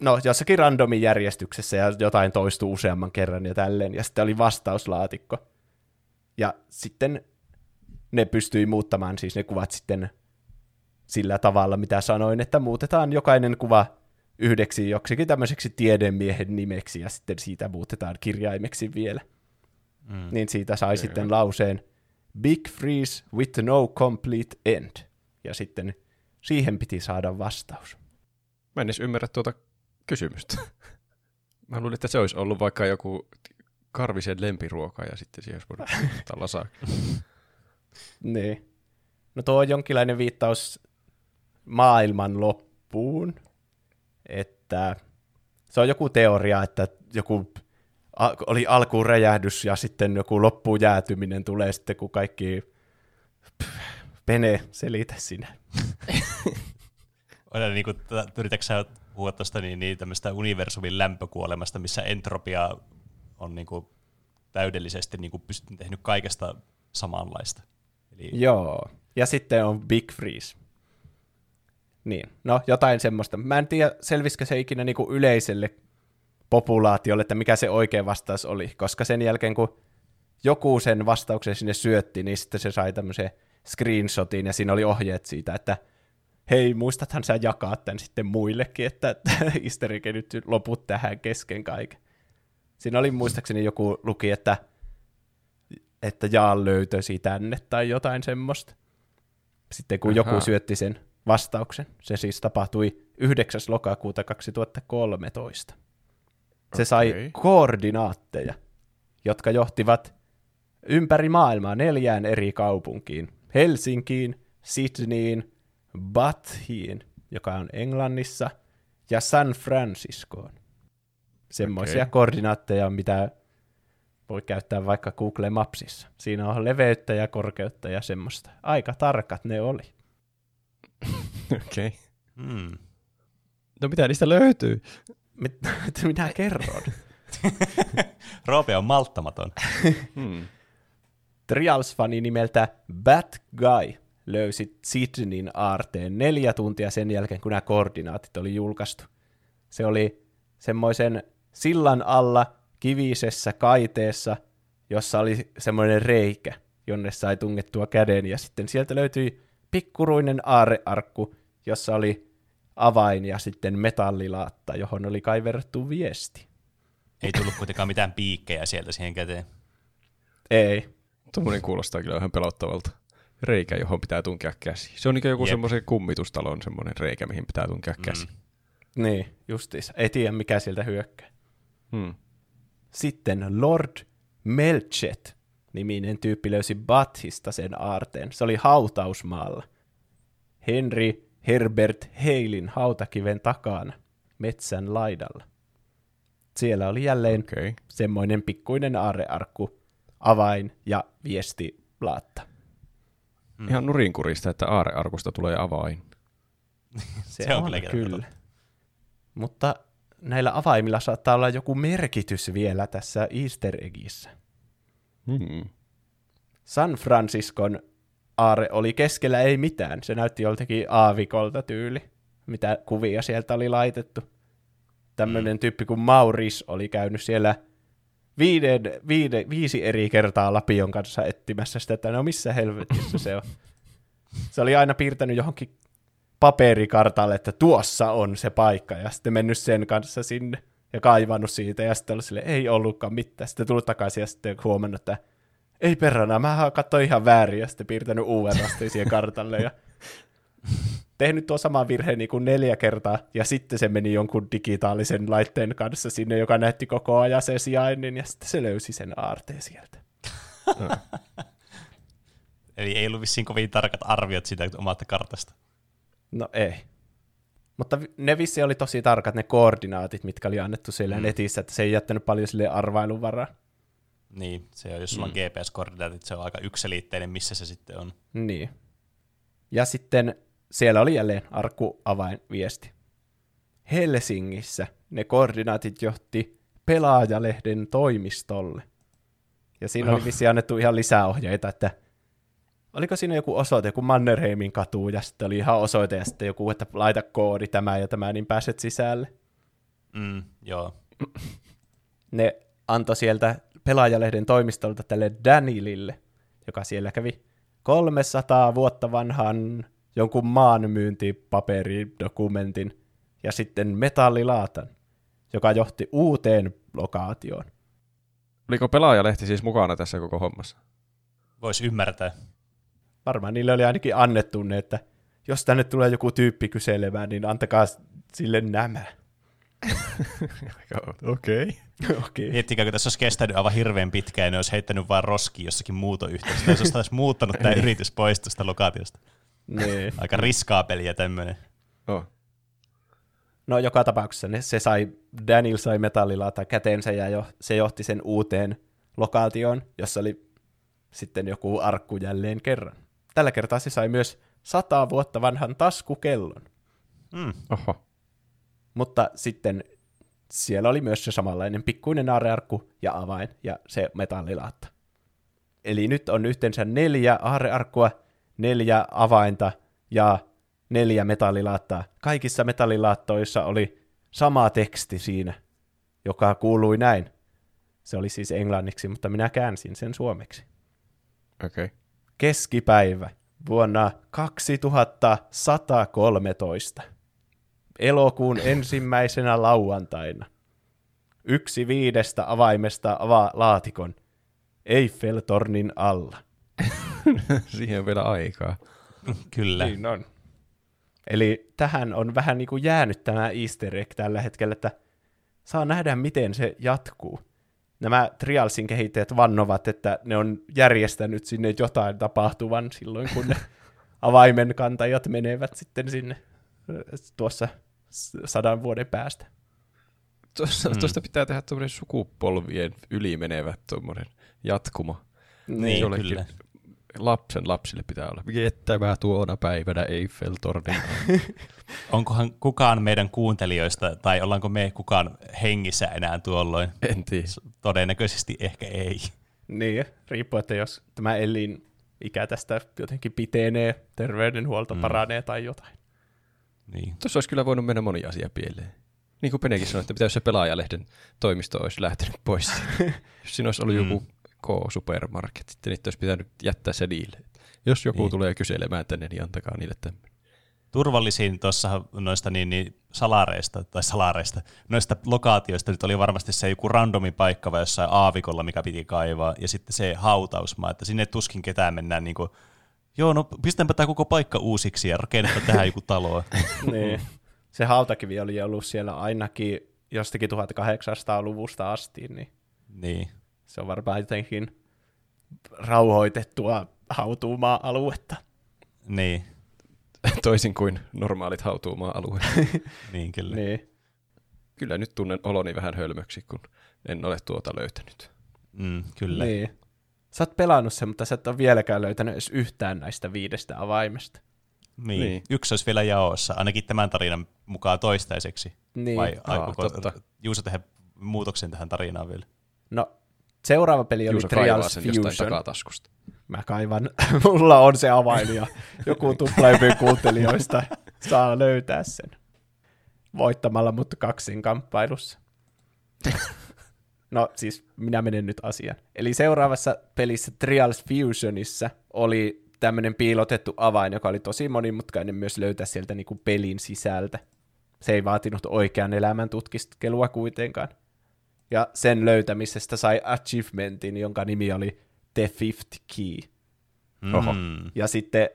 [0.00, 5.38] no jossakin randomin järjestyksessä ja jotain toistuu useamman kerran ja tälleen, ja sitten oli vastauslaatikko.
[6.36, 7.24] Ja sitten
[8.12, 10.10] ne pystyi muuttamaan siis ne kuvat sitten
[11.06, 14.05] sillä tavalla, mitä sanoin, että muutetaan jokainen kuva
[14.38, 19.20] yhdeksi joksikin tämmöiseksi tiedemiehen nimeksi ja sitten siitä muutetaan kirjaimeksi vielä.
[20.08, 20.28] Mm.
[20.30, 21.02] Niin siitä sai Kyllä.
[21.02, 21.82] sitten lauseen
[22.40, 24.90] Big Freeze with no complete end.
[25.44, 25.94] Ja sitten
[26.40, 27.96] siihen piti saada vastaus.
[28.76, 29.52] Mä en edes ymmärrä tuota
[30.06, 30.56] kysymystä.
[31.68, 33.28] Mä luulin, että se olisi ollut vaikka joku
[33.92, 36.66] karvisen lempiruoka ja sitten siihen olisi voinut lasaa.
[38.34, 38.72] niin.
[39.34, 40.80] No tuo on jonkinlainen viittaus
[41.64, 43.34] maailman loppuun,
[44.28, 44.96] että
[45.70, 47.52] se on joku teoria, että joku
[48.46, 52.62] oli alkuun räjähdys ja sitten joku loppuun jäätyminen tulee sitten, kun kaikki
[54.26, 55.56] Pene, selitä sinä.
[57.54, 57.96] Olen niin kuin,
[58.38, 58.84] yritätkö sä
[59.14, 62.70] puhua tuosta niin, niin tämmöistä universumin lämpökuolemasta, missä entropia
[63.38, 63.86] on niin kuin,
[64.52, 65.42] täydellisesti niin kuin,
[65.78, 66.54] tehnyt kaikesta
[66.92, 67.62] samanlaista.
[68.12, 68.30] Eli...
[68.32, 70.56] Joo, ja sitten on Big Freeze.
[72.06, 73.36] Niin, no jotain semmoista.
[73.36, 75.70] Mä en tiedä, selvisikö se ikinä niin kuin yleiselle
[76.50, 79.80] populaatiolle, että mikä se oikea vastaus oli, koska sen jälkeen kun
[80.44, 83.30] joku sen vastauksen sinne syötti, niin sitten se sai tämmöisen
[83.66, 85.76] screenshotin ja siinä oli ohjeet siitä, että
[86.50, 92.00] hei, muistathan sä jakaa tämän sitten muillekin, että, että Isterike nyt loput tähän kesken kaiken.
[92.78, 94.56] Siinä oli muistaakseni joku luki, että,
[96.02, 98.74] että Jaan löytösi tänne tai jotain semmoista.
[99.72, 100.16] Sitten kun Aha.
[100.16, 103.60] joku syötti sen vastauksen, se siis tapahtui 9.
[103.68, 105.74] lokakuuta 2013.
[106.74, 107.30] Se sai okay.
[107.32, 108.54] koordinaatteja,
[109.24, 110.14] jotka johtivat
[110.88, 113.28] ympäri maailmaa neljään eri kaupunkiin.
[113.54, 115.52] Helsinkiin, Sydneyin,
[115.98, 118.50] Bathiin, joka on Englannissa,
[119.10, 120.50] ja San Franciscoon.
[121.50, 122.10] Semmoisia okay.
[122.10, 123.30] koordinaatteja, mitä
[124.28, 126.08] voi käyttää vaikka Google Mapsissa.
[126.18, 128.50] Siinä on leveyttä ja korkeutta ja semmoista.
[128.62, 129.95] Aika tarkat ne oli.
[131.66, 131.86] Okei.
[131.86, 131.90] Okay.
[132.36, 132.78] Hmm.
[133.80, 134.82] No mitä niistä löytyy?
[135.40, 135.58] Mit,
[136.02, 136.82] minä kerron.
[138.46, 139.52] Roope on malttamaton.
[140.14, 140.46] hmm.
[141.46, 142.68] Trials-fani nimeltä
[143.02, 143.94] Bat Guy
[144.26, 149.04] löysi Sydneyn aarteen neljä tuntia sen jälkeen, kun nämä koordinaatit oli julkaistu.
[149.70, 150.26] Se oli
[150.58, 151.22] semmoisen
[151.52, 154.36] sillan alla kivisessä kaiteessa
[154.90, 156.52] jossa oli semmoinen reikä,
[156.86, 161.34] jonne sai tungettua käden, ja sitten sieltä löytyi pikkuruinen aarearkku,
[161.66, 162.30] jossa oli
[162.76, 166.46] avain ja sitten metallilaatta, johon oli kaiverrettu viesti.
[167.22, 169.44] Ei tullut kuitenkaan mitään piikkejä sieltä siihen käteen.
[170.50, 170.88] Ei.
[171.34, 172.90] Tuommoinen kuulostaa kyllä ihan pelottavalta.
[173.42, 174.92] Reikä, johon pitää tunkea käsi.
[174.96, 175.50] Se on niin joku Jep.
[175.50, 178.28] semmoisen kummitustalon semmoinen reikä, mihin pitää tunkea käsi.
[178.96, 179.92] Niin, justiis.
[179.96, 181.28] Ei tiedä, mikä sieltä hyökkää.
[181.92, 182.14] Hmm.
[182.94, 183.96] Sitten Lord
[184.44, 185.35] Melchet
[185.76, 188.32] niminen tyyppi löysi Bathista sen aarteen.
[188.32, 189.64] Se oli hautausmaalla.
[190.66, 193.92] Henry Herbert Heilin hautakiven takana
[194.38, 195.44] metsän laidalla.
[196.56, 197.40] Siellä oli jälleen.
[197.40, 197.72] Okay.
[197.88, 199.80] semmoinen pikkuinen aarrearkku,
[200.20, 202.42] avain ja viestilaatta.
[203.58, 203.68] Mm.
[203.68, 206.02] Ihan nurinkurista, että aarearkusta tulee avain.
[207.24, 208.26] Se, Se on on, kyllä kyllä.
[209.34, 209.74] Mutta
[210.22, 214.30] näillä avaimilla saattaa olla joku merkitys vielä tässä Easter eggissä.
[215.26, 215.64] Hmm.
[216.64, 217.80] San Franciscon
[218.36, 220.02] aare oli keskellä ei mitään.
[220.02, 222.02] Se näytti joltakin aavikolta tyyli,
[222.46, 224.20] mitä kuvia sieltä oli laitettu.
[225.16, 225.58] Tämmöinen mm.
[225.58, 227.54] tyyppi kuin Maurice oli käynyt siellä
[228.38, 233.42] viiden, viide, viisi eri kertaa Lapion kanssa etsimässä sitä, että no missä helvetissä se on.
[234.50, 235.78] Se oli aina piirtänyt johonkin
[236.40, 240.62] paperikartalle, että tuossa on se paikka, ja sitten mennyt sen kanssa sinne
[240.92, 243.48] ja kaivannut siitä, ja sitten ollut sille, ei ollutkaan mitään.
[243.48, 245.16] Sitten tullut takaisin ja sitten huomannut, että
[245.80, 249.70] ei perhana, mä katsoin ihan väärin, ja sitten piirtänyt uuden rastin siihen kartalle, ja
[251.18, 255.74] tehnyt tuo sama virhe niin kuin neljä kertaa, ja sitten se meni jonkun digitaalisen laitteen
[255.76, 259.98] kanssa sinne, joka näytti koko ajan sen sijainnin, ja sitten se löysi sen aarteen sieltä.
[262.76, 265.54] Eli ei ollut vissiin kovin tarkat arviot siitä omasta kartasta.
[266.32, 266.74] No ei.
[267.76, 271.20] Mutta ne vissi oli tosi tarkat ne koordinaatit, mitkä oli annettu siellä Mm.
[271.20, 271.26] mm.
[271.26, 273.46] netissä, että se ei jättänyt paljon sille arvailun varaa.
[274.30, 278.12] Niin, se on, jos sulla on GPS-koordinaatit, se on aika yksilitteinen, missä se sitten on.
[278.32, 278.70] Niin.
[279.70, 280.34] Ja sitten
[280.70, 282.90] siellä oli jälleen arkku avainviesti.
[283.92, 288.82] Helsingissä ne koordinaatit johti pelaajalehden toimistolle.
[289.80, 290.24] Ja siinä oli Oh.
[290.24, 291.90] vissi annettu ihan lisäohjeita, että
[292.96, 296.70] oliko siinä joku osoite, joku Mannerheimin katu, ja sitten oli ihan osoite, ja sitten joku,
[296.70, 299.32] että laita koodi tämä ja tämä, niin pääset sisälle.
[300.12, 300.94] Mm, joo.
[302.30, 302.56] ne
[302.88, 306.20] antoi sieltä pelaajalehden toimistolta tälle Danielille,
[306.66, 307.42] joka siellä kävi
[307.82, 309.86] 300 vuotta vanhan
[310.16, 313.02] jonkun maanmyyntipaperidokumentin
[313.42, 314.88] ja sitten metallilaatan,
[315.52, 317.64] joka johti uuteen lokaatioon.
[318.68, 320.76] Oliko pelaajalehti siis mukana tässä koko hommassa?
[321.62, 322.55] Voisi ymmärtää.
[323.26, 324.98] Varmaan niille oli ainakin annettu ne, että
[325.48, 327.86] jos tänne tulee joku tyyppi kyselemään, niin antakaa
[328.34, 329.04] sille nämä.
[331.24, 331.62] Okei.
[331.62, 332.16] Okay.
[332.26, 332.50] Okei.
[332.50, 335.94] Miettikää, kun tässä olisi kestänyt aivan hirveän pitkään, ja ne olisi heittänyt vaan roski jossakin
[335.94, 336.70] muutoyhteydessä.
[336.70, 339.18] Jos olisi muuttanut tämä yritys pois tästä lokaatiosta.
[339.66, 340.12] Niin.
[340.18, 341.56] Aika riskaa peliä tämmöinen.
[342.08, 342.24] Oh.
[343.66, 345.08] No joka tapauksessa ne, se sai,
[345.46, 348.76] Daniel sai metallilaata käteensä ja jo, se johti sen uuteen
[349.16, 350.50] lokaatioon, jossa oli
[351.10, 352.96] sitten joku arkku jälleen kerran.
[353.36, 356.62] Tällä kertaa se sai myös sata vuotta vanhan taskukellon,
[357.34, 357.52] Mm.
[357.70, 358.06] Oho.
[358.94, 359.84] mutta sitten
[360.50, 364.88] siellä oli myös se samanlainen pikkuinen aarearkku ja avain ja se metallilaatta.
[365.84, 368.10] Eli nyt on yhteensä neljä aarearkkua,
[368.58, 369.72] neljä avainta
[370.10, 370.38] ja
[370.88, 372.04] neljä metallilaattaa.
[372.22, 375.54] Kaikissa metallilaattoissa oli sama teksti siinä,
[376.24, 377.30] joka kuului näin.
[378.04, 380.64] Se oli siis englanniksi, mutta minä käänsin sen suomeksi.
[381.64, 381.84] Okei.
[381.84, 381.96] Okay.
[382.38, 383.30] Keskipäivä
[383.68, 387.02] vuonna 2113.
[387.98, 390.46] Elokuun ensimmäisenä lauantaina.
[391.44, 394.14] Yksi viidestä avaimesta avaa laatikon
[394.86, 396.36] Eiffeltornin alla.
[397.76, 398.76] Siihen on vielä aikaa.
[399.50, 399.86] Kyllä.
[399.86, 400.24] Niin on.
[401.26, 404.90] Eli tähän on vähän niin kuin jäänyt tämä easter egg tällä hetkellä, että
[405.64, 407.40] saa nähdä, miten se jatkuu.
[408.00, 413.56] Nämä Trialsin kehittäjät vannovat, että ne on järjestänyt sinne jotain tapahtuvan silloin, kun ne
[414.22, 416.42] avaimen kantajat menevät sitten sinne
[416.90, 417.04] ö,
[417.36, 417.68] tuossa
[418.44, 419.46] sadan vuoden päästä.
[420.56, 420.98] Tuosta, Mm.
[420.98, 424.26] tuosta pitää tehdä tuommoinen sukupolvien yli menevä tuommoinen
[424.64, 425.24] jatkuma.
[425.66, 426.46] Niin, jollekin kyllä.
[427.18, 428.42] Lapsen lapsille pitää olla.
[428.46, 430.96] Viettävää tuona päivänä Eiffeltornin.
[432.12, 436.88] Onkohan kukaan meidän kuuntelijoista, tai ollaanko me kukaan hengissä enää tuolloin?
[437.08, 437.48] en tiedä.
[437.80, 439.18] Todennäköisesti ehkä ei.
[439.68, 441.86] Niin, riippuu, että jos tämä elin
[442.24, 445.00] ikä tästä jotenkin pitenee, terveydenhuolto Mm.
[445.00, 445.96] paranee tai jotain.
[446.94, 447.16] Niin.
[447.22, 448.92] Tuossa olisi kyllä voinut mennä moni asia pieleen.
[449.42, 451.06] Niin kuin Penekin sanoi, että pitäisi se pelaajalehden
[451.40, 452.72] toimisto olisi lähtenyt pois.
[453.44, 454.10] Jos siinä olisi ollut Mm.
[454.10, 454.26] joku
[454.62, 455.68] K-supermarket.
[455.68, 457.38] Sitten niitä olisi pitänyt jättää se niille.
[457.86, 458.30] Jos joku Niin.
[458.30, 460.30] tulee kyselemään tänne, niin antakaa niille tämmöinen.
[460.92, 466.88] Turvallisin tuossa noista niin, niin salareista, tai salareista, noista lokaatioista nyt oli varmasti se joku
[466.88, 471.62] randomi paikka vai jossain aavikolla, mikä piti kaivaa, ja sitten se hautausmaa, että sinne tuskin
[471.62, 472.48] ketään mennään niin kuin,
[473.16, 476.44] joo, no pistänpä tämä koko paikka uusiksi ja rakenneta tähän joku talo.
[476.92, 477.20] niin.
[477.70, 479.80] Se hautakivi oli ollut siellä ainakin
[480.10, 482.52] jostakin 1800-luvusta asti, niin
[482.88, 483.28] niin.
[483.66, 484.80] Se on varmaan jotenkin
[485.78, 488.36] rauhoitettua hautuumaa-aluetta.
[489.08, 489.44] Niin,
[490.42, 492.44] Toisin kuin normaalit hautuumaa-alueet.
[493.12, 493.56] niin kyllä.
[493.56, 493.90] Niin.
[494.76, 496.60] Kyllä nyt tunnen oloni vähän hölmöksi, kun
[497.08, 498.30] en ole tuota löytänyt.
[498.72, 499.44] Mm, kyllä.
[499.44, 499.78] Niin.
[500.30, 504.40] Sä oot pelannut sen, mutta sä et ole vieläkään löytänyt edes yhtään näistä viidestä avaimesta.
[504.96, 505.20] Niin.
[505.20, 505.42] Niin.
[505.50, 508.72] Yksi olisi vielä jaossa, ainakin tämän tarinan mukaan toistaiseksi.
[508.94, 509.16] Niin.
[509.16, 510.12] Vai aikooko totta.
[510.42, 510.80] Juuso tehdä
[511.14, 512.46] muutoksen tähän tarinaan vielä?
[512.90, 513.12] No,
[513.66, 515.50] seuraava peli oli Juuso Trials Fusion.
[515.50, 516.10] takataskusta.
[516.48, 517.10] Mä kaivan,
[517.44, 518.66] mulla on se avain ja
[519.06, 520.82] joku tuplaimpi kuuntelijoista
[521.28, 522.30] saa löytää sen
[523.36, 525.38] voittamalla mut kaksin kamppailussa.
[527.30, 528.96] No siis minä menen nyt asiaan.
[529.14, 535.86] Eli seuraavassa pelissä Trials Fusionissa oli tämmöinen piilotettu avain, joka oli tosi monimutkainen myös löytää
[535.86, 537.38] sieltä niinku pelin sisältä.
[538.02, 540.88] Se ei vaatinut oikean elämän tutkiskelua kuitenkaan.
[541.70, 544.98] Ja sen löytämisestä sai achievementin, jonka nimi oli
[545.34, 546.36] The Fifth Key.
[547.34, 547.52] Oho.
[547.52, 547.90] Mm.
[547.94, 548.48] Ja sitten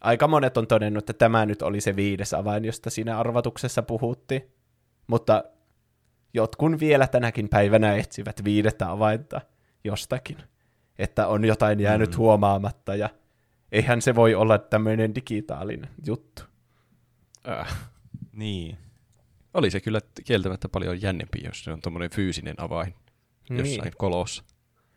[0.00, 4.42] aika monet on todennut, että tämä nyt oli se viides avain, josta siinä arvatuksessa puhuttiin.
[5.06, 5.44] Mutta
[6.34, 9.40] jotkun vielä tänäkin päivänä etsivät viidettä avainta
[9.84, 10.36] jostakin.
[10.98, 12.16] Että on jotain jäänyt Mm.
[12.16, 13.08] huomaamatta ja
[13.72, 16.42] eihän se voi olla tämmöinen digitaalinen juttu.
[17.48, 17.88] Äh.
[18.32, 18.78] Niin.
[19.58, 22.94] Oli se kyllä kieltämättä paljon jännempi, jos se on tuommoinen fyysinen avain
[23.50, 23.92] jossain Niin.
[23.98, 24.44] kolossa.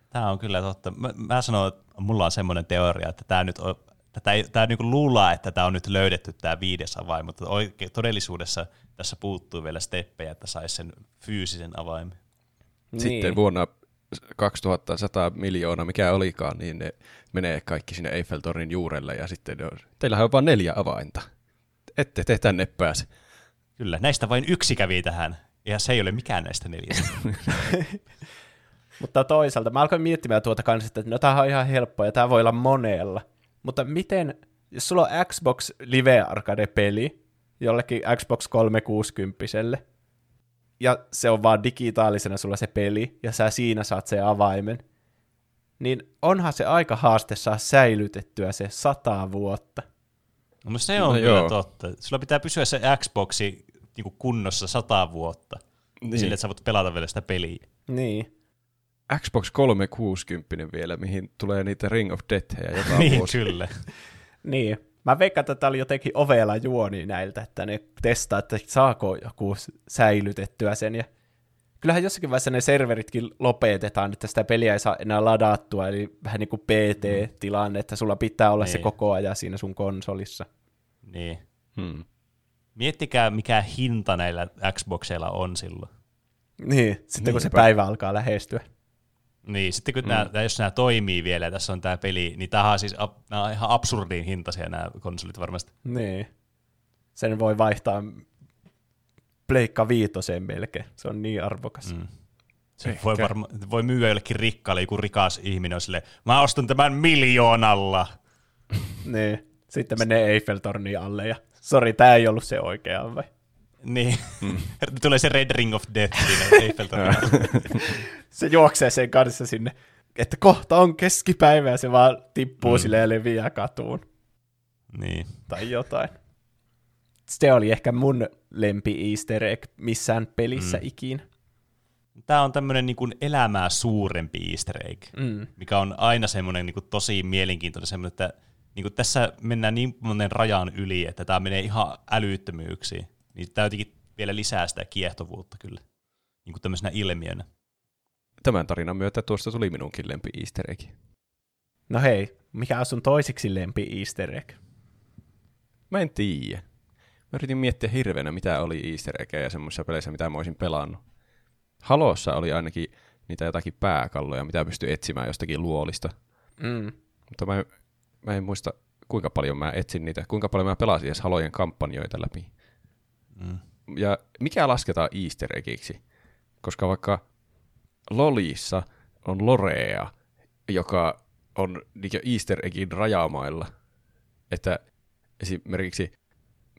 [0.10, 0.92] Tämä on kyllä totta.
[0.92, 3.76] Mä, mä sanon, että mulla on semmoinen teoria, että tämä nyt on,
[4.12, 8.66] tätä tämä niinku luulaa, että tämä on nyt löydetty tämä viides avain, mutta oike, todellisuudessa
[8.96, 12.18] tässä puuttuu vielä steppejä, että saisi sen fyysisen avaimen.
[12.98, 13.68] Sitten vuonna
[14.36, 16.94] 2100 miljoonaa, mikä olikaan, niin ne
[17.34, 21.22] menee kaikki sinne Eiffeltornin juurelle ja sitten ne on, teillähän on vain neljä avainta.
[21.98, 23.06] Ette te tänne pääse.
[23.82, 27.10] Kyllä, näistä vain yksi kävi tähän, ja se ei ole mikään näistä neljästä.
[29.02, 32.30] Mutta toisaalta mä alkoin miettimään tuota kanssa, että no tämähän on ihan helppoa ja tämä
[32.30, 33.22] voi olla monella.
[33.64, 34.36] Mutta miten,
[34.72, 37.26] jos sulla on Xbox Live Arcade-peli
[37.60, 39.46] jollekin Xbox 360
[40.80, 44.78] ja se on vaan digitaalisena sulla se peli, ja sä siinä saat se avaimen,
[45.80, 49.82] niin onhan se aika haaste saa säilytettyä se sata vuotta.
[50.66, 51.50] No se on No kyllä joo.
[51.50, 51.88] totta.
[52.00, 55.60] Sulla pitää pysyä se Xboxi niin kunnossa sata vuotta,
[56.02, 56.20] niin.
[56.20, 57.68] sille että sä voit pelata vielä sitä peliä.
[57.88, 58.38] Niin.
[59.20, 63.38] Xbox 360 vielä, mihin tulee niitä Ring of Deathejä joka niin, vuosi.
[63.38, 63.68] kyllä.
[64.44, 64.78] Niin.
[65.04, 69.56] Mä veikkaan, että tämä oli jotenkin ovela juoni näiltä, että ne testaa, että saako joku
[69.88, 70.96] säilytettyä sen.
[70.96, 71.04] Ja
[71.80, 76.40] kyllähän jossakin vaiheessa ne serveritkin lopetetaan, että sitä peliä ei saa enää ladattua, eli vähän
[76.40, 78.84] niin kuin PT-tilanne, että sulla pitää olla se Niin.
[78.84, 80.46] koko ajan siinä sun konsolissa.
[81.14, 81.38] Niin.
[81.82, 82.04] Hmm.
[82.76, 85.92] Miettikää, mikä hinta näillä Xboxeilla on silloin.
[86.66, 88.60] Niin, sitten kun se päivä alkaa lähestyä.
[89.48, 90.10] Niin, sitten kun mm.
[90.10, 92.96] nämä, jos nämä toimii vielä ja tässä on tämä peli, niin tämähän on siis
[93.30, 95.72] nämä on ihan absurdin hintaisia nämä konsolit varmasti.
[95.84, 96.28] Niin.
[97.14, 98.04] Sen voi vaihtaa
[99.48, 100.86] pleikka viitoseen melkein.
[100.96, 101.94] Se on niin arvokas.
[101.94, 102.08] Mm.
[102.78, 106.94] Se voi, varma, voi myyä jollekin rikkaalle, joku rikas ihminen on silleen, mä ostan tämän
[106.94, 108.08] miljoonalla.
[109.06, 109.48] Niin.
[109.70, 113.24] Sitten menee Eiffeltornin alle ja sori, tämä ei ollut se oikea vai?
[113.84, 114.58] Niin, mm.
[115.02, 117.14] tulee se Red Ring of Death siinä Eiffeltornilla.
[118.30, 119.72] se juoksee sen kanssa sinne,
[120.16, 122.80] että kohta on keskipäivä ja se vaan tippuu mm.
[122.80, 124.02] Silleen ja leviää katuun
[124.98, 125.28] niin.
[125.48, 126.10] tai jotain.
[127.26, 130.84] Se oli ehkä mun lempi easter egg missään pelissä mm.
[130.84, 130.88] Mm.
[130.88, 131.24] ikinä.
[132.26, 135.48] Tämä on tämmöinen niin kuin elämää suurempi easter egg, Mm.
[135.56, 138.34] mikä on aina semmoinen niin kuin tosi mielenkiintoinen, semmoinen, että
[138.76, 143.08] niin kuin tässä mennään niin monen rajan yli, että tämä menee ihan älyttömyyksiin.
[143.34, 145.82] Niin tämä jotenkin vielä lisää sitä kiehtovuutta kyllä,
[146.46, 147.46] niin kuin tämmöisenä ilmiönä.
[148.44, 150.82] Tämän tarinan myötä tuosta tuli minunkin lempi easter egg.
[151.90, 154.52] No hei, mikä on sun toisiksi lempi easter egg?
[155.90, 156.62] Mä en tiedä.
[157.32, 161.02] Mä yritin miettiä hirveänä, mitä oli easter eggejä semmoisissa peleissä, mitä mä olisin pelannut.
[161.84, 162.88] Halossa oli ainakin
[163.28, 166.10] niitä jotakin pääkalloja, mitä pystyi etsimään jostakin luolista.
[166.60, 166.92] Mm.
[167.30, 167.64] Mutta mä,
[168.26, 168.74] mä en muista,
[169.08, 172.52] kuinka paljon mä etsin niitä, kuinka paljon mä pelasin edes Halojen kampanjoita läpi.
[173.36, 173.60] Mm.
[173.98, 176.02] Ja mikä lasketaan easter eggiksi?
[176.62, 177.26] Koska vaikka
[178.10, 178.84] Lolissa
[179.28, 180.12] on Lorea,
[180.70, 181.24] joka
[181.56, 181.82] on
[182.26, 183.68] Easter Eggin rajamailla.
[184.52, 184.80] Että
[185.40, 186.12] esimerkiksi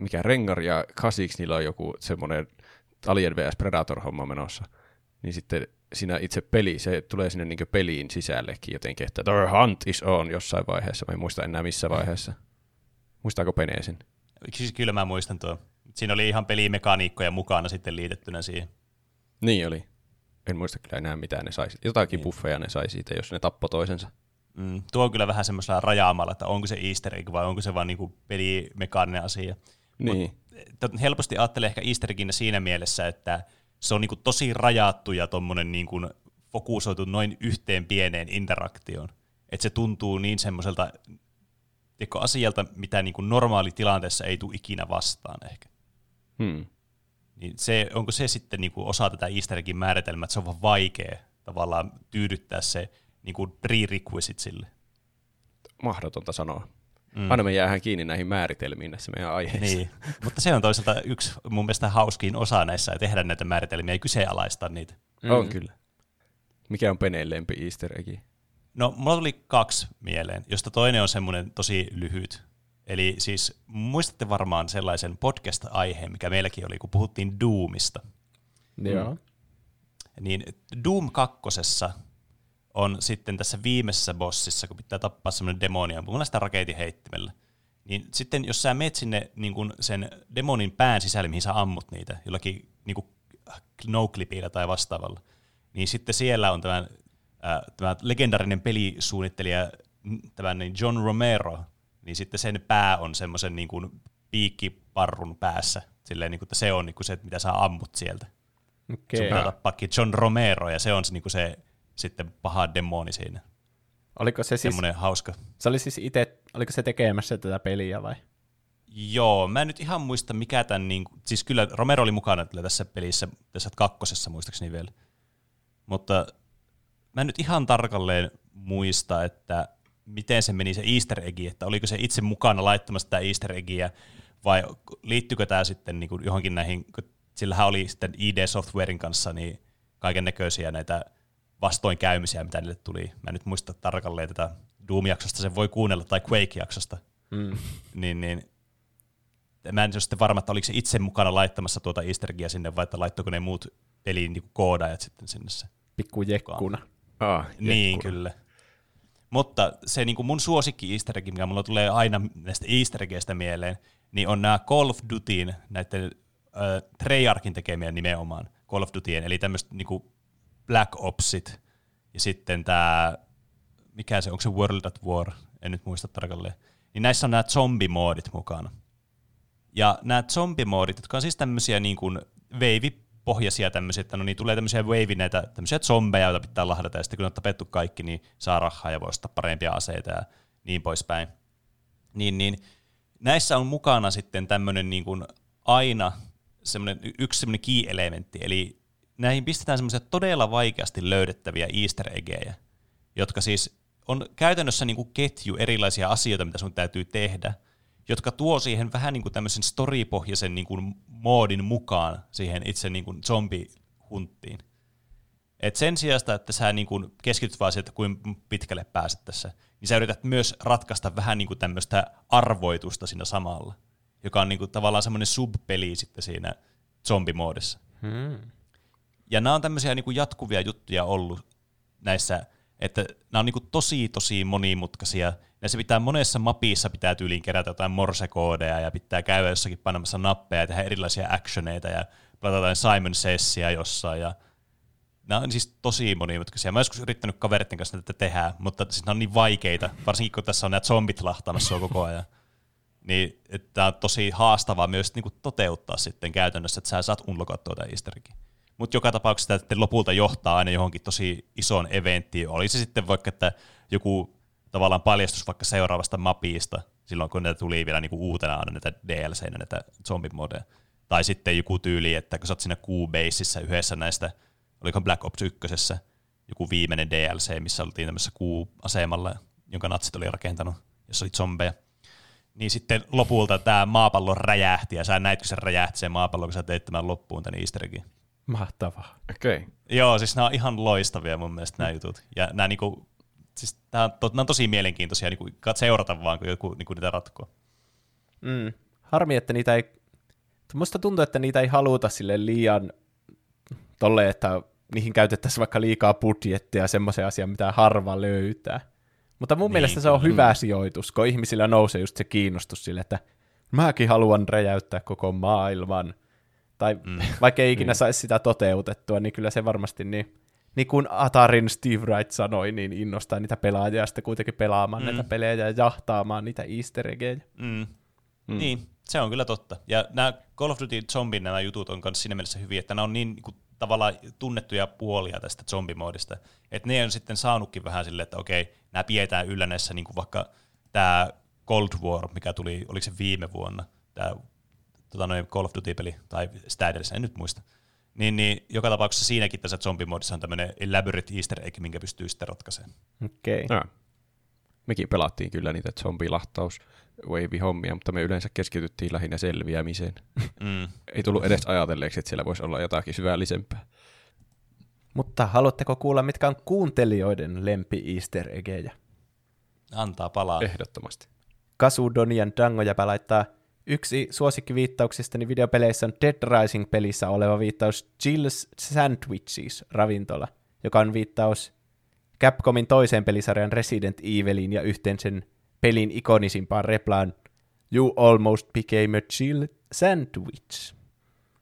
[0.01, 2.47] mikä Rengar ja Kasix, niillä on joku semmoinen
[3.07, 4.65] Alien vs Predator-homma menossa.
[5.23, 9.87] Niin sitten siinä itse peli, se tulee sinne niin peliin sisällekin jotenkin, että the hunt
[9.87, 11.07] is on jossain vaiheessa.
[11.09, 12.33] Mä en muista enää missä vaiheessa.
[13.23, 13.99] Muistaako Pene sen?
[14.55, 15.59] Siis kyllä mä muistan tuo.
[15.95, 18.69] Siinä oli ihan pelimekaniikkoja mukana sitten liitettynä siihen.
[19.41, 19.85] Niin oli.
[20.47, 21.79] En muista kyllä enää mitään ne saisi.
[21.85, 22.25] Jotakin niin.
[22.25, 24.11] buffeja ne sai siitä, jos ne tappo toisensa.
[24.57, 27.75] Mm, tuo on kyllä vähän semmoisella rajaamalla, että onko se easter egg vai onko se
[27.75, 29.57] vaan niinku pelimekaaninen asia.
[29.99, 30.33] Niin.
[30.83, 33.45] Mut, helposti ajattelee ehkä easter egginä siinä mielessä, että
[33.83, 36.01] se on niinku tosi rajattu ja tommonen niinku
[36.49, 39.09] fokusoitu noin yhteen pieneen interaktioon.
[39.49, 40.93] Että se tuntuu niin semmoiselta
[42.21, 45.69] asialta, mitä niinku normaali tilanteessa ei tule ikinä vastaan ehkä.
[46.39, 46.67] Hmm.
[47.37, 50.63] Niin se, onko se sitten niinku osa tätä easter eggin määritelmää, että se on vaan
[50.63, 52.91] vaikea tavallaan tyydyttää se
[53.23, 54.67] niinku prerequisite sille?
[55.83, 56.69] Mahdotonta sanoa.
[57.17, 57.31] Mm.
[57.31, 59.77] Aina me jäähän kiinni näihin määritelmiin näissä meidän aiheissa.
[59.77, 59.91] Niin.
[60.25, 63.99] Mutta se on toisaalta yksi mun mielestä hauskiin osa näissä, ja tehdä näitä määritelmiä ja
[63.99, 64.95] kyseenalaistaa niitä.
[65.23, 65.31] Mm.
[65.31, 65.73] On kyllä.
[66.69, 68.21] Mikä on Peneen lempi easter egg?
[68.75, 72.43] No, mulla tuli kaksi mieleen, josta toinen on semmoinen tosi lyhyt.
[72.87, 78.01] Eli siis muistatte varmaan sellaisen podcast-aiheen, mikä meilläkin oli, kun puhuttiin Doomista.
[78.79, 79.11] Joo.
[79.11, 79.19] Mm.
[80.21, 80.45] Niin
[80.85, 81.91] Doom kakkosessa
[82.75, 87.33] on sitten tässä viimeisessä bossissa, kun pitää tappaa semmoinen demonia, mulla sitä raketin heittimellä.
[87.85, 91.91] Niin sitten jos sä meet sinne niin kun sen demonin pään sisälle, mihin sä ammut
[91.91, 92.97] niitä, jollakin niin
[93.87, 94.11] no
[94.53, 95.21] tai vastaavalla,
[95.73, 96.77] niin sitten siellä on tämä,
[97.45, 99.71] äh, tämä legendarinen pelisuunnittelija,
[100.35, 101.59] tämä niin John Romero,
[102.03, 104.01] niin sitten sen pää on semmoisen niin kuin
[104.31, 108.27] piikkiparrun päässä, silleen, niin kuin, että se on niin kuin se, mitä sä ammut sieltä.
[108.93, 109.17] Okay.
[109.17, 111.59] Sun pitää tappaakin John Romero, ja se on se, niin kuin se
[111.97, 113.41] sitten paha demoni siinä.
[114.19, 114.61] Oliko se siis...
[114.63, 115.35] Semmoinen hauska.
[115.59, 118.15] Se oli siis itse, oliko se tekemässä tätä peliä vai?
[118.95, 122.85] Joo, mä en nyt ihan muista mikä tämän, niin, siis kyllä Romero oli mukana tässä
[122.85, 124.91] pelissä, tässä kakkosessa muistaakseni vielä.
[125.87, 126.27] Mutta
[127.13, 129.69] mä en nyt ihan tarkalleen muista, että
[130.07, 133.91] miten se meni se easter egg, että oliko se itse mukana laittamassa tätä easter eggiä,
[134.45, 134.63] vai
[135.03, 136.87] liittyykö tämä sitten niin kuin johonkin näihin,
[137.35, 139.63] sillähän oli sitten ID Softwarein kanssa niin
[139.99, 141.05] kaiken näköisiä näitä
[141.63, 143.03] vastoinkäymisiä, mitä niille tuli.
[143.05, 144.51] Mä en nyt muista tarkalleen tätä
[144.89, 146.97] Doom-jaksosta, sen voi kuunnella, tai Quake-jaksosta.
[147.31, 147.57] Mm.
[147.95, 148.43] niin, niin,
[149.73, 152.77] mä en ole sitten varma, että oliko se itse mukana laittamassa tuota easter eggia sinne,
[152.77, 153.67] vai että laittoiko ne muut
[154.03, 155.67] pelin niin koodaajat sitten sinne se.
[155.97, 156.79] Pikku jekkuna.
[157.21, 158.31] Ah, niin, kyllä.
[159.31, 163.79] Mutta se niin kuin mun suosikki easter egg, mikä mulla tulee aina näistä easter mieleen,
[164.13, 166.11] niin on nämä Call of Dutyin, näiden
[166.57, 170.03] äh, Treyarchin tekemiä nimenomaan Call of Dutyin, eli tämmöistä niin
[170.67, 171.61] Black Opsit,
[172.15, 173.19] ja sitten tämä,
[173.93, 175.33] mikä se, onko se World at War,
[175.63, 176.55] en nyt muista tarkalleen,
[176.95, 178.71] niin näissä on nämä zombimoodit mukana.
[179.77, 182.21] Ja nämä zombimoodit, jotka on siis tämmöisiä niin kuin
[182.61, 187.03] veivipohjaisia tämmöisiä, että no niin tulee tämmöisiä wave näitä tämmöisiä zombeja, joita pitää lahdata, ja
[187.03, 190.23] sitten kun on tapettu kaikki, niin saa rahaa ja voi ostaa parempia aseita ja
[190.65, 191.29] niin poispäin.
[192.15, 192.57] Niin, niin
[193.21, 195.25] näissä on mukana sitten tämmöinen niin kuin
[195.65, 196.13] aina
[196.63, 198.82] semmoinen, yksi semmoinen key-elementti, eli
[199.19, 202.55] näihin pistetään semmoisia todella vaikeasti löydettäviä easter eggejä,
[203.17, 207.55] jotka siis on käytännössä niin kuin ketju erilaisia asioita, mitä sun täytyy tehdä,
[208.09, 213.05] jotka tuo siihen vähän niin kuin tämmöisen storypohjaisen niin kuin moodin mukaan siihen itse niin
[213.05, 214.59] kuin zombihunttiin.
[215.61, 219.53] Et sen sijaan, että sä niin kuin keskityt vaan siihen, että kuinka pitkälle pääset tässä,
[219.81, 223.75] niin sä yrität myös ratkaista vähän niin kuin tämmöistä arvoitusta siinä samalla,
[224.25, 226.53] joka on niin kuin tavallaan semmoinen subpeli sitten siinä
[227.09, 227.79] zombimoodissa.
[228.03, 228.51] Hmm.
[229.33, 231.47] Ja nämä on tämmöisiä niin kuin jatkuvia juttuja ollut
[232.01, 232.47] näissä,
[232.79, 235.33] että nämä on niin kuin tosi tosi monimutkaisia.
[235.67, 240.63] Se pitää monessa mapissa pitää tyyliin kerätä jotain morsekoodeja ja pitää käydä jossakin panemassa nappeja
[240.63, 242.05] ja tehdä erilaisia actioneita ja
[242.41, 244.21] pelata Simon Sessia jossain.
[244.21, 244.35] Ja
[245.29, 246.73] nämä on siis tosi monimutkaisia.
[246.73, 250.45] Mä joskus yrittänyt kaveritten kanssa tätä tehdä, mutta siis nämä on niin vaikeita, varsinkin kun
[250.45, 252.25] tässä on nämä zombit lahtamassa koko ajan.
[253.09, 257.23] Niin, että tämä on tosi haastavaa myös niin kuin toteuttaa sitten käytännössä, että sä saat
[257.27, 258.15] unlokattua tätä easter
[258.83, 262.49] mutta joka tapauksessa tämä lopulta johtaa aina johonkin tosi isoon eventtiin.
[262.49, 263.53] Oli se sitten vaikka, että
[263.91, 264.37] joku
[264.71, 269.43] tavallaan paljastus vaikka seuraavasta mapista, silloin kun ne tuli vielä niinku uutena aina näitä DLC,
[269.43, 270.63] näitä zombimodeja.
[271.09, 274.31] Tai sitten joku tyyli, että kun sä oot siinä Q-baseissa yhdessä näistä,
[274.81, 275.95] oliko Black Ops 1,
[276.49, 279.35] joku viimeinen DLC, missä oltiin tämmöisessä Q-asemalla,
[279.67, 280.75] jonka natsit oli rakentanut,
[281.09, 281.73] jossa oli zombeja.
[282.55, 286.53] Niin sitten lopulta tämä maapallo räjähti, ja sä näit, kun se räjähti se maapallo, kun
[286.53, 287.89] sä teit tämän loppuun tämän easter.
[288.47, 289.19] Mahtavaa.
[289.31, 289.57] Okei.
[289.57, 289.69] Okay.
[289.91, 292.23] Joo, siis nämä on ihan loistavia mun mielestä nämä jutut.
[292.37, 293.07] Ja nämä niinku,
[293.57, 296.87] siis nämä on, to, nämä on tosi mielenkiintoisia niin kuin, seurata vaan, kun joku niin
[296.87, 297.49] kuin niitä ratkoo.
[298.41, 298.73] Mm.
[299.03, 299.85] Harmi, että niitä ei...
[300.75, 302.93] Musta tuntuu, että niitä ei haluta sille liian
[303.99, 304.63] tolle, että
[304.95, 308.81] niihin käytettäisiin vaikka liikaa budjettia semmoisen asian, mitä harva löytää.
[309.39, 313.01] Mutta mun niin, mielestä se on hyvä sijoitus, kun ihmisillä nousee just se kiinnostus sille,
[313.01, 313.19] että
[313.71, 316.15] mäkin haluan räjäyttää koko maailman.
[316.83, 317.19] Tai mm.
[317.41, 317.97] vaikka ei ikinä niin.
[317.97, 320.35] saisi sitä toteutettua, niin kyllä se varmasti niin,
[320.77, 325.07] niin kuin Atarin Steve Wright sanoi, niin innostaa niitä pelaajia sitten kuitenkin pelaamaan mm.
[325.07, 327.41] näitä pelejä ja jahtaamaan niitä easter eggejä.
[327.59, 327.87] Mm.
[328.47, 328.59] Mm.
[328.59, 329.77] Niin, se on kyllä totta.
[329.87, 333.05] Ja nämä Call of Duty Zombin nämä jutut on myös siinä mielessä hyviä, että nämä
[333.05, 336.37] on niin, niin kuin, tavallaan tunnettuja puolia tästä zombimoodista,
[336.73, 340.17] että ne on sitten saanutkin vähän silleen, että okei, nämä pidetään yllä näissä niin kuin
[340.17, 340.49] vaikka
[340.93, 341.29] tämä
[341.67, 344.33] Cold War, mikä tuli, oliko se viime vuonna, tämä
[345.13, 347.63] tota noin Call of Duty-peli, tai sitä edellisen, en nyt muista.
[348.15, 352.49] Niin, niin joka tapauksessa siinäkin tässä zombimoodissa on tämmöinen elaborate easter egg, minkä pystyy sitten
[352.49, 352.95] ratkaisemaan.
[353.25, 353.65] Okei.
[353.65, 353.81] Okay.
[354.87, 356.79] Mekin pelattiin kyllä niitä zombilahtaus
[357.27, 360.15] wave-hommia, mutta me yleensä keskityttiin lähinnä selviämiseen.
[360.61, 360.89] Mm.
[361.15, 363.87] Ei tullut edes ajatelleeksi, että siellä voisi olla jotakin syvällisempää.
[365.15, 368.93] Mutta haluatteko kuulla, mitkä on kuuntelijoiden lempi easter eggejä?
[369.95, 370.63] Antaa palaa.
[370.63, 371.29] Ehdottomasti.
[371.77, 373.45] Kasudonian Dangojäpä laittaa
[373.87, 380.49] yksi suosikkiviittauksistani videopeleissä on Dead Rising-pelissä oleva viittaus Jill's Sandwiches ravintola,
[380.85, 381.73] joka on viittaus
[382.41, 385.45] Capcomin toiseen pelisarjan Resident Eviliin ja yhteen sen
[385.81, 387.35] pelin ikonisimpaan replaan
[387.95, 390.95] You almost became a chill sandwich.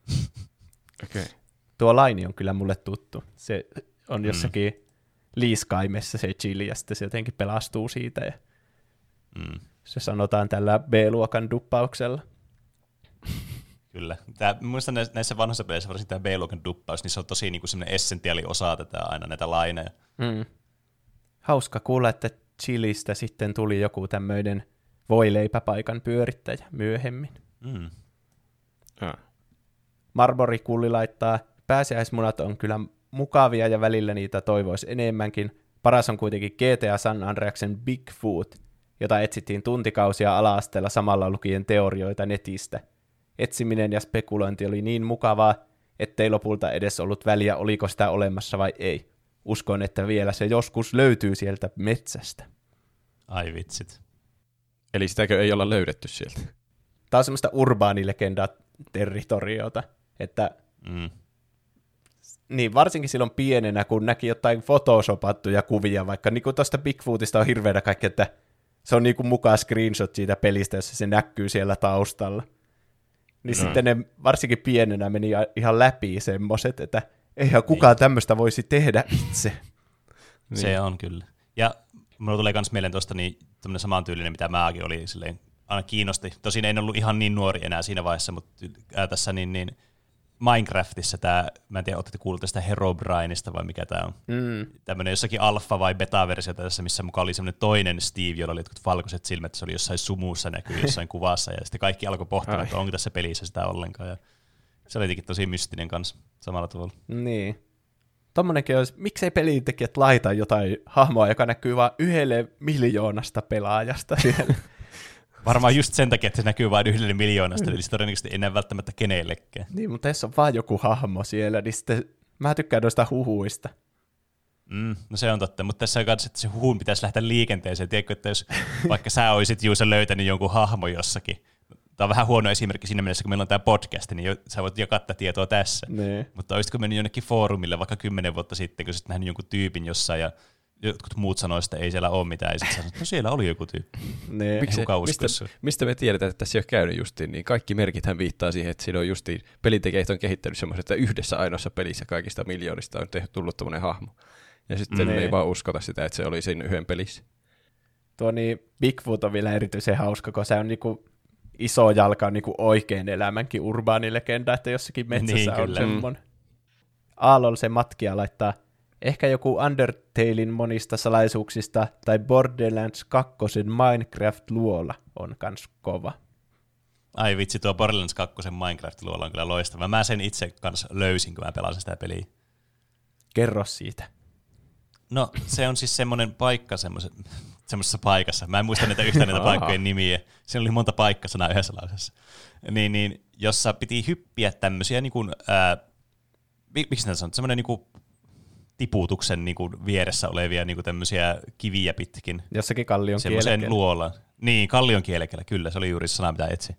[1.05, 1.25] Okay.
[1.79, 3.25] Tuo laini on kyllä mulle tuttu.
[3.37, 3.67] Se
[4.09, 4.81] on jossakin mm.
[5.37, 8.21] liiskaimessa se chili, ja sitten se jotenkin pelastuu siitä.
[8.21, 8.33] Ja
[9.39, 9.61] mm.
[9.85, 12.23] Se sanotaan tällä B-luokan duppauksella.
[13.93, 14.17] Kyllä.
[14.39, 17.69] Tämä, muistan näissä vanhoissa peleissä varsinkin tämä B-luokan duppaus, niin se on tosi niin kuin
[17.69, 19.91] semmoinen essentiaali osa tätä aina näitä laineja.
[20.19, 20.45] Mm.
[21.41, 22.31] Hauska kuulla, että
[22.63, 24.63] Chilistä sitten tuli joku tämmöinen
[25.09, 27.31] voileipäpaikan pyörittäjä myöhemmin.
[27.61, 27.91] Mm.
[29.01, 29.15] Ah.
[30.15, 35.61] Marmori Kulli laittaa, pääsiäismunat on kyllä mukavia ja välillä niitä toivoisi enemmänkin.
[35.83, 38.55] Paras on kuitenkin GTA San Andreasen Bigfoot,
[39.01, 42.81] jota etsittiin tuntikausia ala-asteella samalla lukien teorioita netistä.
[43.39, 45.55] Etsiminen ja spekulointi oli niin mukavaa,
[45.99, 49.11] ettei lopulta edes ollut väliä, oliko sitä olemassa vai ei.
[49.45, 52.45] Uskon, että vielä se joskus löytyy sieltä metsästä.
[53.29, 54.01] Ai vitsit.
[54.95, 56.41] Eli sitäkö ei olla löydetty sieltä?
[57.11, 58.49] Tämä on semmoista urbaanilegendaa
[58.93, 59.83] territoriota,
[60.21, 60.51] että
[60.89, 61.11] mm.
[62.49, 67.47] niin varsinkin silloin pienenä, kun näki jotain photoshopattuja kuvia, vaikka niin kuin tuosta Bigfootista on
[67.47, 68.27] hirveänä kaikki, että
[68.85, 72.43] se on niin kuin mukaan screenshot siitä pelistä, jossa se näkyy siellä taustalla.
[73.43, 73.65] Niin no.
[73.65, 77.03] sitten ne varsinkin pienenä meni ihan läpi semmoset, että
[77.37, 77.99] eihän kukaan niin.
[77.99, 79.53] tämmöistä voisi tehdä itse.
[80.51, 80.59] niin.
[80.59, 81.25] Se on kyllä.
[81.57, 81.75] Ja
[82.19, 86.33] mulla tulee myös mieleen tuosta niin tämmöinen samantyylinen, mitä mäkin oli silleen, aina kiinnosti.
[86.43, 89.77] Tosin en ollut ihan niin nuori enää siinä vaiheessa, mutta ää, tässä niin, niin
[90.41, 94.15] Minecraftissa tämä, mä en tiedä, olette kuulleet tästä Herobrineista vai mikä tämä on.
[94.27, 94.67] Mm.
[94.85, 98.85] Tämmöinen jossakin alfa- vai beta-versio tässä, missä mukaan oli semmoinen toinen Steve, jolla oli jotkut
[98.87, 102.77] valkoiset silmät, se oli jossain sumussa näkyy jossain kuvassa, ja sitten kaikki alkoi pohtimaan, että
[102.77, 104.09] onko tässä pelissä sitä ollenkaan.
[104.09, 104.17] Ja
[104.89, 106.93] se oli jotenkin tosi mystinen kanssa samalla tavalla.
[107.09, 107.65] Niin.
[108.35, 114.55] Tommonenkin olisi, miksei pelintekijät laita jotain hahmoa, joka näkyy vain yhdelle miljoonasta pelaajasta siellä.
[115.47, 118.55] Varmaan just sen takia, että se näkyy vain yhdelle miljoonasta, eli se todennäköisesti ei näe
[118.55, 119.67] välttämättä kenellekään.
[119.71, 122.05] Niin, mutta jos on vain joku hahmo siellä, niin sitten
[122.39, 123.69] mä tykkään noista huhuista.
[124.71, 127.89] Mm, no se on totta, mutta tässä on myös, että se huhun pitäisi lähteä liikenteeseen.
[127.89, 128.47] Tiedätkö, että jos
[128.89, 131.43] vaikka sä olisit Juusa löytänyt jonkun hahmo jossakin,
[131.97, 134.63] tämä on vähän huono esimerkki siinä mielessä, kun meillä on tämä podcast, niin jo, sä
[134.63, 135.87] voit jakaa tätä tietoa tässä.
[135.91, 136.31] Nee.
[136.35, 140.21] Mutta olisitko mennyt jonnekin foorumille vaikka kymmenen vuotta sitten, kun sä nähnyt jonkun tyypin jossain
[140.21, 140.33] ja
[140.83, 143.67] jotkut muut sanoisivat, että ei siellä ole mitään, ja sitten sanoit, no siellä oli joku
[143.67, 143.99] tyyppi.
[144.29, 144.61] Nee.
[144.61, 145.27] Miksi, mistä,
[145.63, 148.85] mistä, me tiedetään, että tässä ei ole käynyt justiin, niin kaikki merkithän viittaa siihen, että
[148.85, 153.29] siinä on justiin, pelintekijät on kehittänyt semmoisen, että yhdessä ainoassa pelissä kaikista miljoonista on tehty,
[153.33, 154.15] tullut tämmöinen hahmo.
[154.69, 155.15] Ja sitten mm.
[155.15, 157.23] me ei vaan uskota sitä, että se oli siinä yhden pelissä.
[158.17, 161.05] Tuo niin Bigfoot on vielä erityisen hauska, kun se on niinku
[161.59, 166.23] iso jalka on niinku oikein elämänkin urbaanilegenda, että jossakin metsässä niin, on semmoinen.
[167.17, 168.53] Aalol se matkia laittaa
[169.03, 176.13] ehkä joku Undertalein monista salaisuuksista tai Borderlands 2 Minecraft-luola on kans kova.
[177.17, 179.89] Ai vitsi, tuo Borderlands 2 Minecraft-luola on kyllä loistava.
[179.89, 182.27] Mä sen itse kanssa löysin, kun mä pelasin sitä peliä.
[183.35, 184.11] Kerro siitä.
[185.11, 188.47] No, se on siis semmoinen paikka semmoisessa paikassa.
[188.47, 190.21] Mä en muista näitä yhtään näitä paikkojen nimiä.
[190.47, 192.13] Siinä oli monta paikkasanaa yhdessä lausessa.
[192.71, 195.77] Niin, niin, jossa piti hyppiä tämmöisiä, niin kuin, ää,
[196.75, 197.89] miksi näitä on, semmoinen niin
[198.81, 202.43] tiputuksen niin kuin vieressä olevia niin kuin tämmöisiä kiviä pitkin.
[202.55, 203.75] Jossakin kallion Semmoisen kielekkeellä.
[203.75, 204.13] luolan.
[204.41, 206.73] Niin, kallion kielekellä, kyllä, se oli juuri se sana, mitä etsi.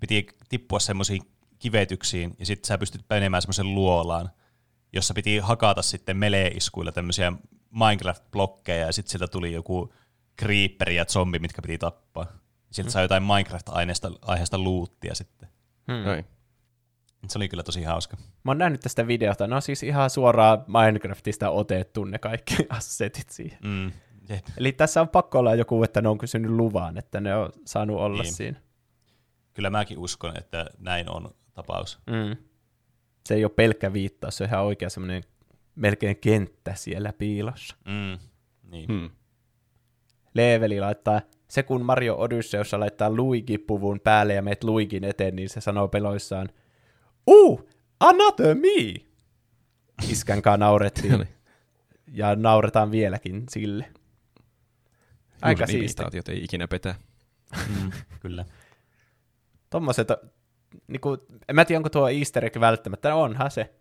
[0.00, 1.22] Piti tippua semmoisiin
[1.58, 4.30] kivetyksiin, ja sitten sä pystyt menemään semmoisen luolaan,
[4.92, 7.32] jossa piti hakata sitten melee-iskuilla tämmöisiä
[7.70, 9.92] Minecraft-blokkeja, ja sitten sieltä tuli joku
[10.40, 12.26] creeperi ja zombi, mitkä piti tappaa.
[12.70, 15.48] Sieltä sai jotain Minecraft-aiheesta aiheesta luuttia sitten.
[15.92, 16.04] Hmm.
[16.04, 16.24] Noin.
[17.28, 18.16] Se oli kyllä tosi hauska.
[18.44, 19.46] Mä oon nähnyt tästä videota.
[19.46, 23.58] No siis ihan suoraan Minecraftista otettu ne kaikki assetit siihen.
[23.64, 23.92] Mm.
[24.28, 24.44] Jep.
[24.56, 27.96] Eli tässä on pakko olla joku, että ne on kysynyt luvan, että ne on saanut
[28.00, 28.34] olla Niin.
[28.34, 28.60] siinä.
[29.54, 31.98] Kyllä mäkin uskon, että näin on tapaus.
[32.06, 32.36] Mm.
[33.26, 35.22] Se ei ole pelkkä viittaus, se on ihan oikea semmoinen
[35.74, 37.76] melkein kenttä siellä piilossa.
[37.84, 38.18] Mm.
[38.70, 38.88] Niin.
[38.88, 39.10] Hmm.
[40.34, 45.60] Leeveli laittaa, se kun Mario Odysseussa laittaa Luigi-puvun päälle ja meet Luigin eteen, niin se
[45.60, 46.48] sanoo peloissaan,
[47.26, 47.68] Uh!
[50.10, 51.28] Iskän kanssa naurettiin.
[52.12, 53.92] Ja nauretaan vieläkin sille.
[55.42, 56.02] Aika siisti.
[56.28, 56.94] ei ikinä petä.
[57.68, 57.90] Mm.
[58.20, 58.44] Kyllä.
[59.70, 60.08] Tommoset,
[60.88, 61.18] niinku,
[61.48, 63.74] en mä tiedä, onko tuo easter egg välttämättä, onhan se.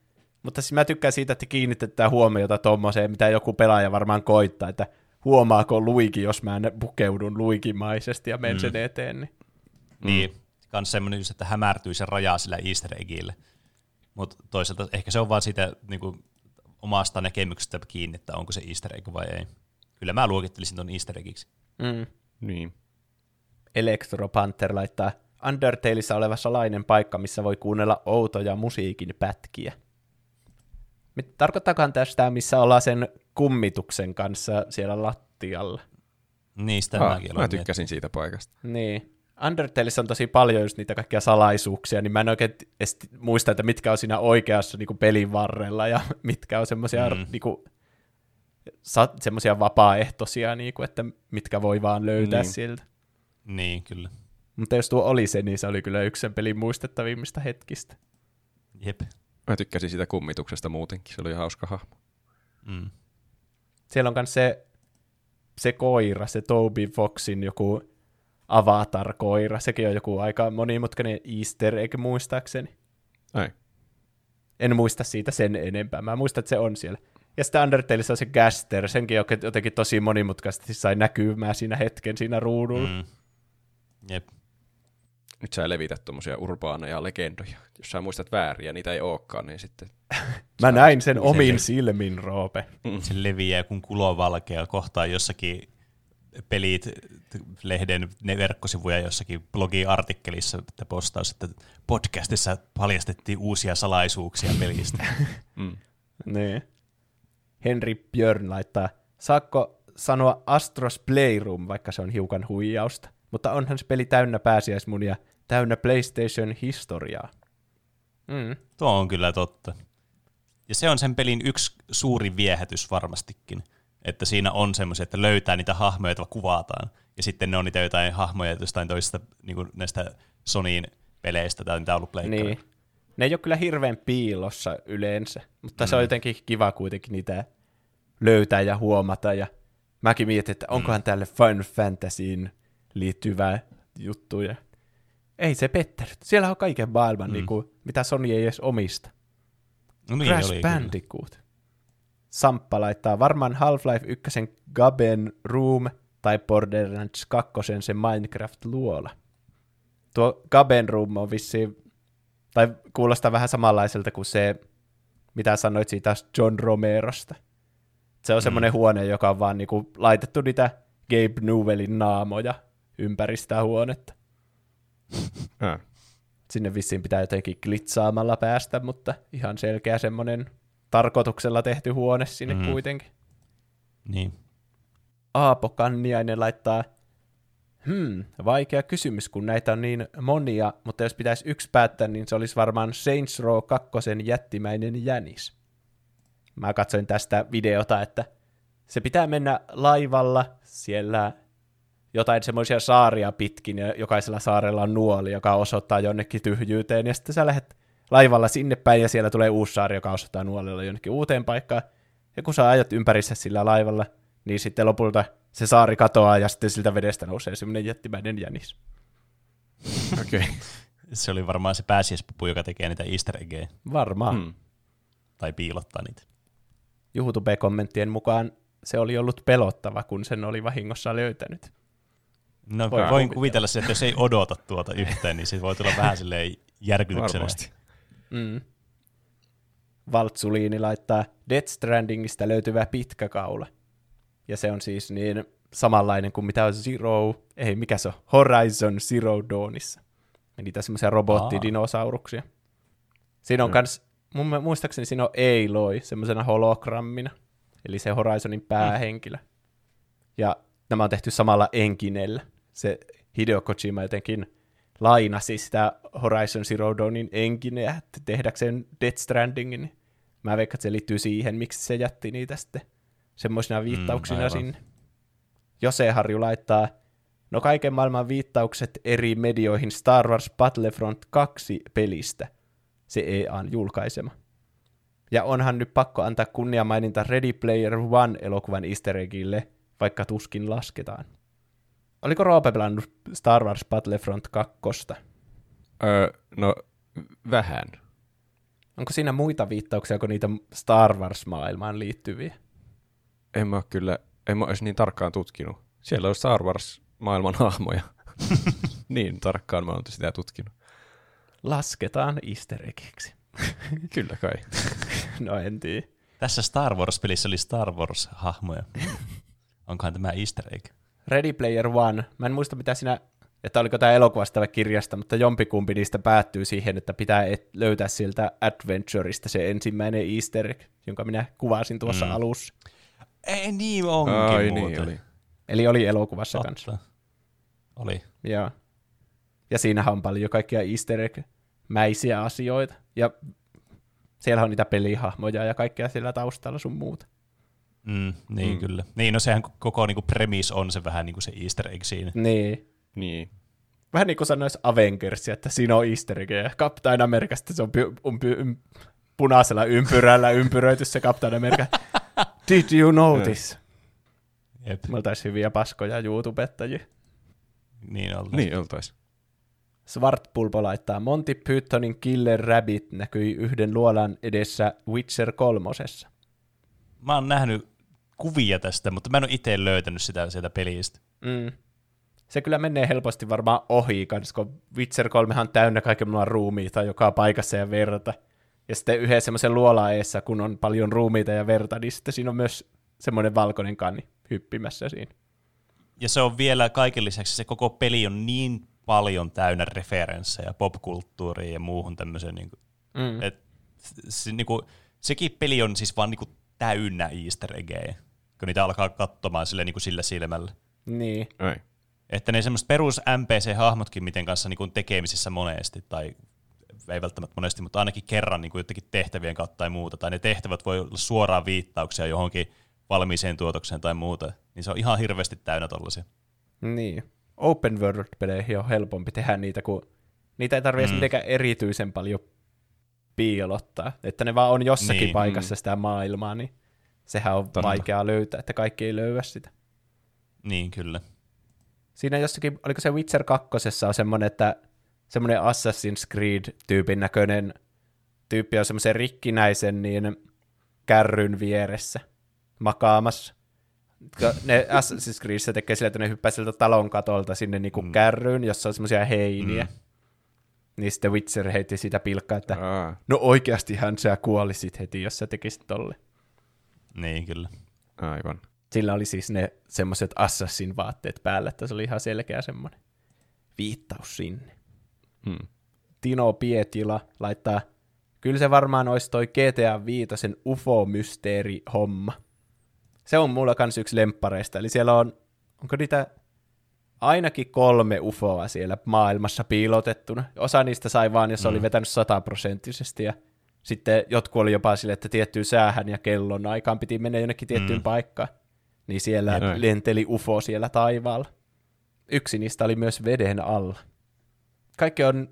[0.43, 4.87] Mutta siis mä tykkään siitä, että kiinnitetään huomiota tommoseen, mitä joku pelaaja varmaan koittaa, että
[5.25, 8.59] huomaako Luigi, jos mä pukeudun Luigimaisesti ja menen Mm.
[8.59, 9.19] sen eteen.
[9.19, 9.29] Niin.
[10.03, 10.40] Niin,
[10.71, 13.35] kans semmoinen just, että hämärtyy se raja sillä easter eggille.
[14.13, 16.23] Mutta toisaalta ehkä se on vaan siitä niin kuin,
[16.81, 19.47] omasta näkemyksestä kiinni, että onko se easter egg vai ei.
[19.95, 21.47] Kyllä mä luokittelisin ton easter eggiksi.
[21.79, 22.05] Mm.
[22.41, 22.73] Niin.
[23.75, 25.11] Electro Panther laittaa
[25.47, 29.73] Undertaleissa oleva salainen paikka, missä voi kuunnella outoja musiikin pätkiä.
[31.15, 35.81] Mit- Tarkoittakaan tästä, missä ollaan sen kummituksen kanssa siellä lattialla.
[36.55, 38.53] Niistä Ah, mäkin mä tykkäsin siitä paikasta.
[38.63, 39.20] Niin.
[39.47, 43.63] Undertaleissa on tosi paljon just niitä kaikkia salaisuuksia, niin mä en oikein edes muista, että
[43.63, 47.25] mitkä on siinä oikeassa niin pelin varrella ja mitkä on semmoisia Mm.
[47.31, 47.41] niin
[48.81, 52.51] sa- semmoisia vapaaehtoisia, niin kuin, että mitkä voi vaan löytää niin.
[52.53, 52.83] sieltä.
[53.45, 54.09] Niin, kyllä.
[54.55, 57.95] Mutta jos tuo oli se, niin se oli kyllä yksi sen pelin muistettavimmista hetkistä.
[58.85, 59.01] Jep.
[59.47, 61.97] Mä tykkäsin sitä kummituksesta muutenkin, se oli hauska hahmo.
[62.65, 62.89] Mm.
[63.87, 64.65] Siellä on myös se,
[65.57, 67.90] se koira, se Toby Foxin joku
[68.51, 69.59] avatar-koira.
[69.59, 72.75] Sekin on joku aika monimutkainen easter egg muistaakseni.
[73.33, 73.49] Ai.
[74.59, 76.01] En muista siitä sen enempää.
[76.01, 76.99] Mä muistan, että se on siellä.
[77.37, 82.39] Ja sitten Undertaleissa on se Gaster, senkin jotenkin tosi monimutkaisesti sai näkymään siinä hetken siinä
[82.39, 82.87] ruudulla.
[82.87, 82.93] Mm.
[82.95, 83.03] Mm.
[84.09, 84.27] Jep.
[85.41, 87.57] Nyt sä levität tuommoisia urbaaneja legendoja.
[87.77, 89.89] Jos sä muistat väärin ja niitä ei olekaan, niin sitten...
[90.61, 92.65] Mä näin sen se- omin silmin, Roope.
[92.99, 95.69] Se leviää kun kulovalkea kohtaa jossakin
[96.49, 96.89] pelit
[97.63, 101.47] lehden ne verkkosivuja jossakin blogiartikkelissa, että postaus, että
[101.87, 105.05] podcastissa paljastettiin uusia salaisuuksia pelistä.
[105.55, 105.77] Mm.
[106.25, 106.61] Niin.
[107.65, 113.85] Henri Björn laittaa, saakko sanoa Astros Playroom, vaikka se on hiukan huijausta, mutta onhan se
[113.85, 115.15] peli täynnä pääsiäismunia,
[115.47, 117.29] täynnä PlayStation historiaa.
[118.27, 118.55] Mm.
[118.77, 119.75] Tuo on kyllä totta.
[120.69, 123.63] Ja se on sen pelin yksi suuri viehätys varmastikin,
[124.05, 127.79] että siinä on semmoisia, että löytää niitä hahmoja, joita kuvataan, ja sitten ne on niitä
[127.79, 130.15] jotain hahmoja jostain toisesta niin kuin näistä
[130.47, 130.87] Sonyin
[131.21, 132.29] peleistä tai mitä on ollut.
[132.29, 132.59] Niin.
[133.17, 135.87] Ne ei ole kyllä hirveän piilossa yleensä, mutta mm.
[135.87, 137.45] se on jotenkin kiva kuitenkin niitä
[138.21, 139.33] löytää ja huomata.
[139.33, 139.47] Ja
[140.01, 141.03] mäkin mietin, että onkohan mm.
[141.03, 142.51] tälle Final Fantasyin
[142.93, 143.59] liittyvää
[143.99, 144.55] juttuja.
[145.39, 146.17] Ei se pettänyt.
[146.23, 147.33] Siellä on kaiken maailman, mm.
[147.33, 149.09] niin kuin, mitä Sony ei edes omista.
[150.09, 150.61] No niin, Crash.
[150.61, 151.40] Bandicoot.
[152.31, 154.39] Samppa laittaa varmaan Half-Life 1
[154.73, 155.85] Gaben Room
[156.21, 159.09] tai Borderlands 2 se Minecraft-luola.
[160.13, 161.75] Tuo Gaben Room on vissiin,
[162.53, 164.55] tai kuulostaa vähän samanlaiselta kuin se,
[165.35, 167.35] mitä sanoit siitä John Romerosta.
[168.23, 168.43] Se on mm.
[168.43, 170.69] semmoinen huone, joka on vaan niinku laitettu niitä
[171.09, 172.53] Gabe Newellin naamoja
[172.97, 174.13] ympäri sitä huonetta.
[175.59, 175.79] Ah.
[176.51, 180.45] Sinne vissiin pitää jotenkin glitsaamalla päästä, mutta ihan selkeä semmoinen
[180.91, 182.71] tarkoituksella tehty huone sinne mm.
[182.71, 183.11] kuitenkin.
[184.07, 184.33] Niin.
[185.33, 186.83] Aapo Kanniainen laittaa,
[187.85, 192.35] hmm, vaikea kysymys, kun näitä on niin monia, mutta jos pitäisi yksi päättää, niin se
[192.35, 193.89] olisi varmaan Saints Row 2
[194.23, 195.57] jättimäinen jänis.
[196.55, 198.25] Mä katsoin tästä videota, että
[198.87, 201.31] se pitää mennä laivalla siellä
[202.13, 207.33] jotain semmoisia saaria pitkin, ja jokaisella saarella on nuoli, joka osoittaa jonnekin tyhjyyteen, ja sitten
[207.33, 207.80] sä lähdet
[208.11, 211.81] laivalla sinne päin, ja siellä tulee uusi saari, joka osoittaa nuolella jonnekin uuteen paikkaan,
[212.37, 214.05] ja kun sä ajat ympärissä sillä laivalla,
[214.45, 218.75] niin sitten lopulta se saari katoaa, ja sitten siltä vedestä nousee semmoinen jättimäinen jänis.
[220.21, 220.39] Okei.
[220.39, 220.53] Okay.
[221.13, 224.35] Se oli varmaan se pääsiäispupu, joka tekee niitä easter eggejä Varmaan.
[224.35, 224.45] Hmm.
[224.45, 224.53] Mm.
[225.37, 226.23] tai piilottaa niitä.
[227.15, 228.51] YouTube-kommenttien mukaan
[228.83, 231.73] se oli ollut pelottava, kun sen oli vahingossa löytänyt.
[232.65, 233.33] No Voi voin kuvitella.
[233.33, 237.41] kuvitella se, että jos ei odota tuota yhteen, niin se voi tulla vähän silleen järkytyksenä.
[237.41, 237.71] Varmasti.
[238.31, 238.61] Mm.
[240.11, 243.67] Valtsuliini laittaa Death Strandingista löytyvä pitkä kaula.
[244.47, 248.99] Ja se on siis niin samanlainen kuin mitä on Zero, ei mikä se on, Horizon
[248.99, 250.01] Zero Dawnissa.
[250.57, 252.43] Ja niitä semmoisia robottidinosauruksia.
[253.41, 253.73] Siinä on Joo.
[253.73, 254.01] kans,
[254.33, 257.29] mun mu- muistaakseni siinä on Aloy semmoisena hologrammina,
[257.85, 259.37] eli se Horizonin päähenkilö.
[260.37, 260.57] Ja
[260.89, 262.41] nämä on tehty samalla enkinellä.
[262.73, 262.99] Se
[263.37, 264.53] Hideo Kojima jotenkin
[265.01, 269.81] lainasi sitä Horizon Zero Dawnin enkineä että tehdäkseen Death Strandingin.
[269.81, 269.97] niin
[270.43, 272.81] Mä veikkaan, että se liittyy siihen, miksi se jätti niitä sitten
[273.35, 274.51] semmoisina viittauksina aivan.
[274.51, 274.77] sinne.
[275.81, 276.87] Jose Harju laittaa,
[277.51, 282.47] no kaiken maailman viittaukset eri medioihin Star Wars Battlefront 2 pelistä,
[283.07, 284.31] se EAN julkaisema.
[285.31, 289.67] Ja onhan nyt pakko antaa kunniamaininta Ready Player One elokuvan easter eggille,
[289.99, 291.25] vaikka tuskin lasketaan.
[292.21, 294.73] Oliko Roope pelannut Star Wars Battlefront 2?
[296.03, 296.75] Öö, no,
[297.51, 297.85] vähän.
[298.97, 302.55] Onko siinä muita viittauksia kuin niitä Star Wars-maailmaan liittyviä?
[303.53, 305.77] En mä kyllä, en mä edes niin tarkkaan tutkinut.
[306.01, 308.01] Siellä on Star Wars-maailman hahmoja.
[309.09, 310.73] niin tarkkaan mä oon sitä tutkinut.
[311.63, 313.33] Lasketaan easter eggiksi.
[314.15, 314.53] Kyllä kai.
[315.39, 316.07] no en tiedä.
[316.39, 318.83] Tässä Star Wars-pelissä oli Star Wars-hahmoja.
[319.87, 321.00] Onkohan tämä easter egg?
[321.27, 322.25] Ready Player One.
[322.37, 323.17] Mä en muista mitä siinä,
[323.63, 328.07] että oliko tämä elokuvasta vai kirjasta, mutta jompikumpi niistä päättyy siihen, että pitää et- löytää
[328.07, 332.31] sieltä Adventureista se ensimmäinen easter egg, jonka minä kuvasin tuossa Mm.
[332.31, 332.73] alussa.
[333.47, 334.91] Ei niin onkin Ai muuten.
[334.97, 335.19] niin oli.
[335.69, 336.91] Eli oli elokuvassa kanssa.
[336.91, 337.05] Totta.
[337.95, 338.21] Oli.
[338.43, 338.69] Joo.
[339.71, 342.93] Ja siinähän on paljon kaikkia easter egg-mäisiä asioita.
[343.15, 343.31] Ja
[344.39, 347.25] siellä on niitä pelihahmoja ja kaikkea siellä taustalla sun muuta.
[348.05, 348.79] Mm, niin Mm.
[348.79, 349.03] kyllä.
[349.15, 352.31] Niin, no sehän koko niinku premise on se vähän niinku se easter egg siinä.
[352.35, 352.89] Niin.
[353.15, 353.49] Niin.
[354.13, 356.71] Vähän niin kuin sanoisi Avengers, että siinä on easter eggejä.
[356.77, 358.99] Captain Amerikasta se on py- um, py- ym-
[359.37, 361.85] punaisella ympyrällä ympyröity se Captain America.
[362.69, 363.77] Did you notice?
[364.85, 366.99] Jep, Me oltais hyviä paskoja YouTubettajia.
[368.07, 368.55] niin ollaan.
[368.55, 369.13] Niin oltais.
[370.05, 376.29] Svartpulpo laittaa Monty Pythonin Killer Rabbit näkyi yhden luolan edessä Witcher kolmosessa.
[377.21, 377.87] Mä oon nähnyt
[378.41, 381.19] kuvia tästä, mutta mä en ole itse löytänyt sitä sieltä pelistä.
[381.41, 381.71] Mm.
[382.47, 387.31] Se kyllä menee helposti varmaan ohi, kun Witcher 3 on täynnä kaiken maailman ruumiita joka
[387.31, 388.33] paikassa ja verta.
[388.87, 392.49] Ja sitten yhden semmoisen luola eessä, kun on paljon ruumiita ja verta, niin sitten siinä
[392.49, 395.31] on myös semmoinen valkoinen kanni hyppimässä siinä.
[396.21, 401.73] Ja se on vielä kaiken lisäksi, se koko peli on niin paljon täynnä referenssejä popkulttuuriin
[401.73, 402.55] ja muuhun tämmöiseen.
[402.55, 402.79] Niin kuin,
[403.13, 403.41] Mm.
[403.41, 403.59] et,
[404.29, 404.81] se, niin kuin,
[405.21, 408.15] sekin peli on siis vaan niin kuin, täynnä easter eggejä,
[408.61, 410.71] kun niitä alkaa katsomaan sille, niin kuin sillä silmällä.
[411.05, 411.49] Niin.
[411.59, 411.75] Ai.
[412.29, 416.35] Että ne semmoiset perus NPC-hahmotkin, miten kanssa niin kuin tekemisissä monesti, tai
[417.09, 420.39] ei välttämättä monesti, mutta ainakin kerran niin kuin jotenkin tehtävien kautta tai muuta, tai ne
[420.39, 422.71] tehtävät voi olla suoraan viittauksia johonkin
[423.09, 426.23] valmiiseen tuotokseen tai muuta, niin se on ihan hirveästi täynnä tollasia.
[426.81, 427.23] Niin.
[427.57, 430.07] Open World-peleihin on helpompi tehdä niitä, kun
[430.57, 431.11] niitä ei tarvitse mm.
[431.11, 431.15] Mm.
[431.15, 432.39] mitenkään erityisen paljon
[433.35, 434.11] piilottaa.
[434.23, 435.25] Että ne vaan on jossakin niin.
[435.25, 435.33] Niin.
[435.33, 436.69] paikassa sitä maailmaa, niin
[437.31, 437.83] sehän on Totta.
[437.83, 439.69] vaikeaa löytää, että kaikki ei löyä sitä.
[440.63, 441.21] Niin, kyllä.
[442.13, 443.67] Siinä jossakin, oliko se Witcher 2
[444.07, 444.75] on semmoinen, että
[445.27, 447.73] semmoinen Assassin's Creed-tyypin näköinen
[448.49, 450.35] tyyppi on semmoisen rikkinäisen niin
[451.05, 452.19] kärryn vieressä
[452.79, 453.53] makaamassa.
[454.39, 458.11] Ka- Ne Assassin's Creedissä tekee sillä, että ne hyppää sieltä talon katolta sinne niinku Mm.
[458.11, 459.83] kärryyn, jossa on semmoisia heiniä.
[459.83, 459.89] Mm.
[460.97, 465.47] Niin sitten Witcher heitti siitä pilkkaa, että Aa, no oikeastihan sä kuolisit heti, jos sä
[465.47, 466.15] tekisit tolle.
[467.17, 467.69] Niin, kyllä.
[468.17, 468.61] aivan.
[468.91, 472.99] Sillä oli siis ne semmoiset Assassin vaatteet päällä, että se oli ihan selkeä semmoinen
[473.77, 474.75] viittaus sinne.
[475.45, 475.67] Hmm.
[476.21, 477.81] Tino Pietila laittaa,
[478.41, 480.35] kyllä se varmaan olisi toi GTA 5
[480.65, 482.33] UFO-mysteeri-homma.
[483.25, 485.33] Se on mulla kans yksi lemppareista, eli siellä on,
[485.81, 486.27] onko niitä
[487.21, 490.43] ainakin kolme UFOa siellä maailmassa piilotettuna.
[490.59, 491.69] Osa niistä sai vaan, jos mm.
[491.69, 493.33] oli vetänyt sataprosenttisesti, ja
[493.83, 497.99] sitten jotkut oli jopa sille, että tiettyyn säähän ja kellon aikaan piti mennä jonnekin tiettyyn
[497.99, 498.03] mm.
[498.03, 498.49] Paikkaan.
[499.07, 499.63] Niin siellä Jep.
[499.77, 501.45] lenteli UFO siellä taivaalla.
[502.31, 503.99] Yksi niistä oli myös veden alla.
[504.97, 505.49] Kaikki on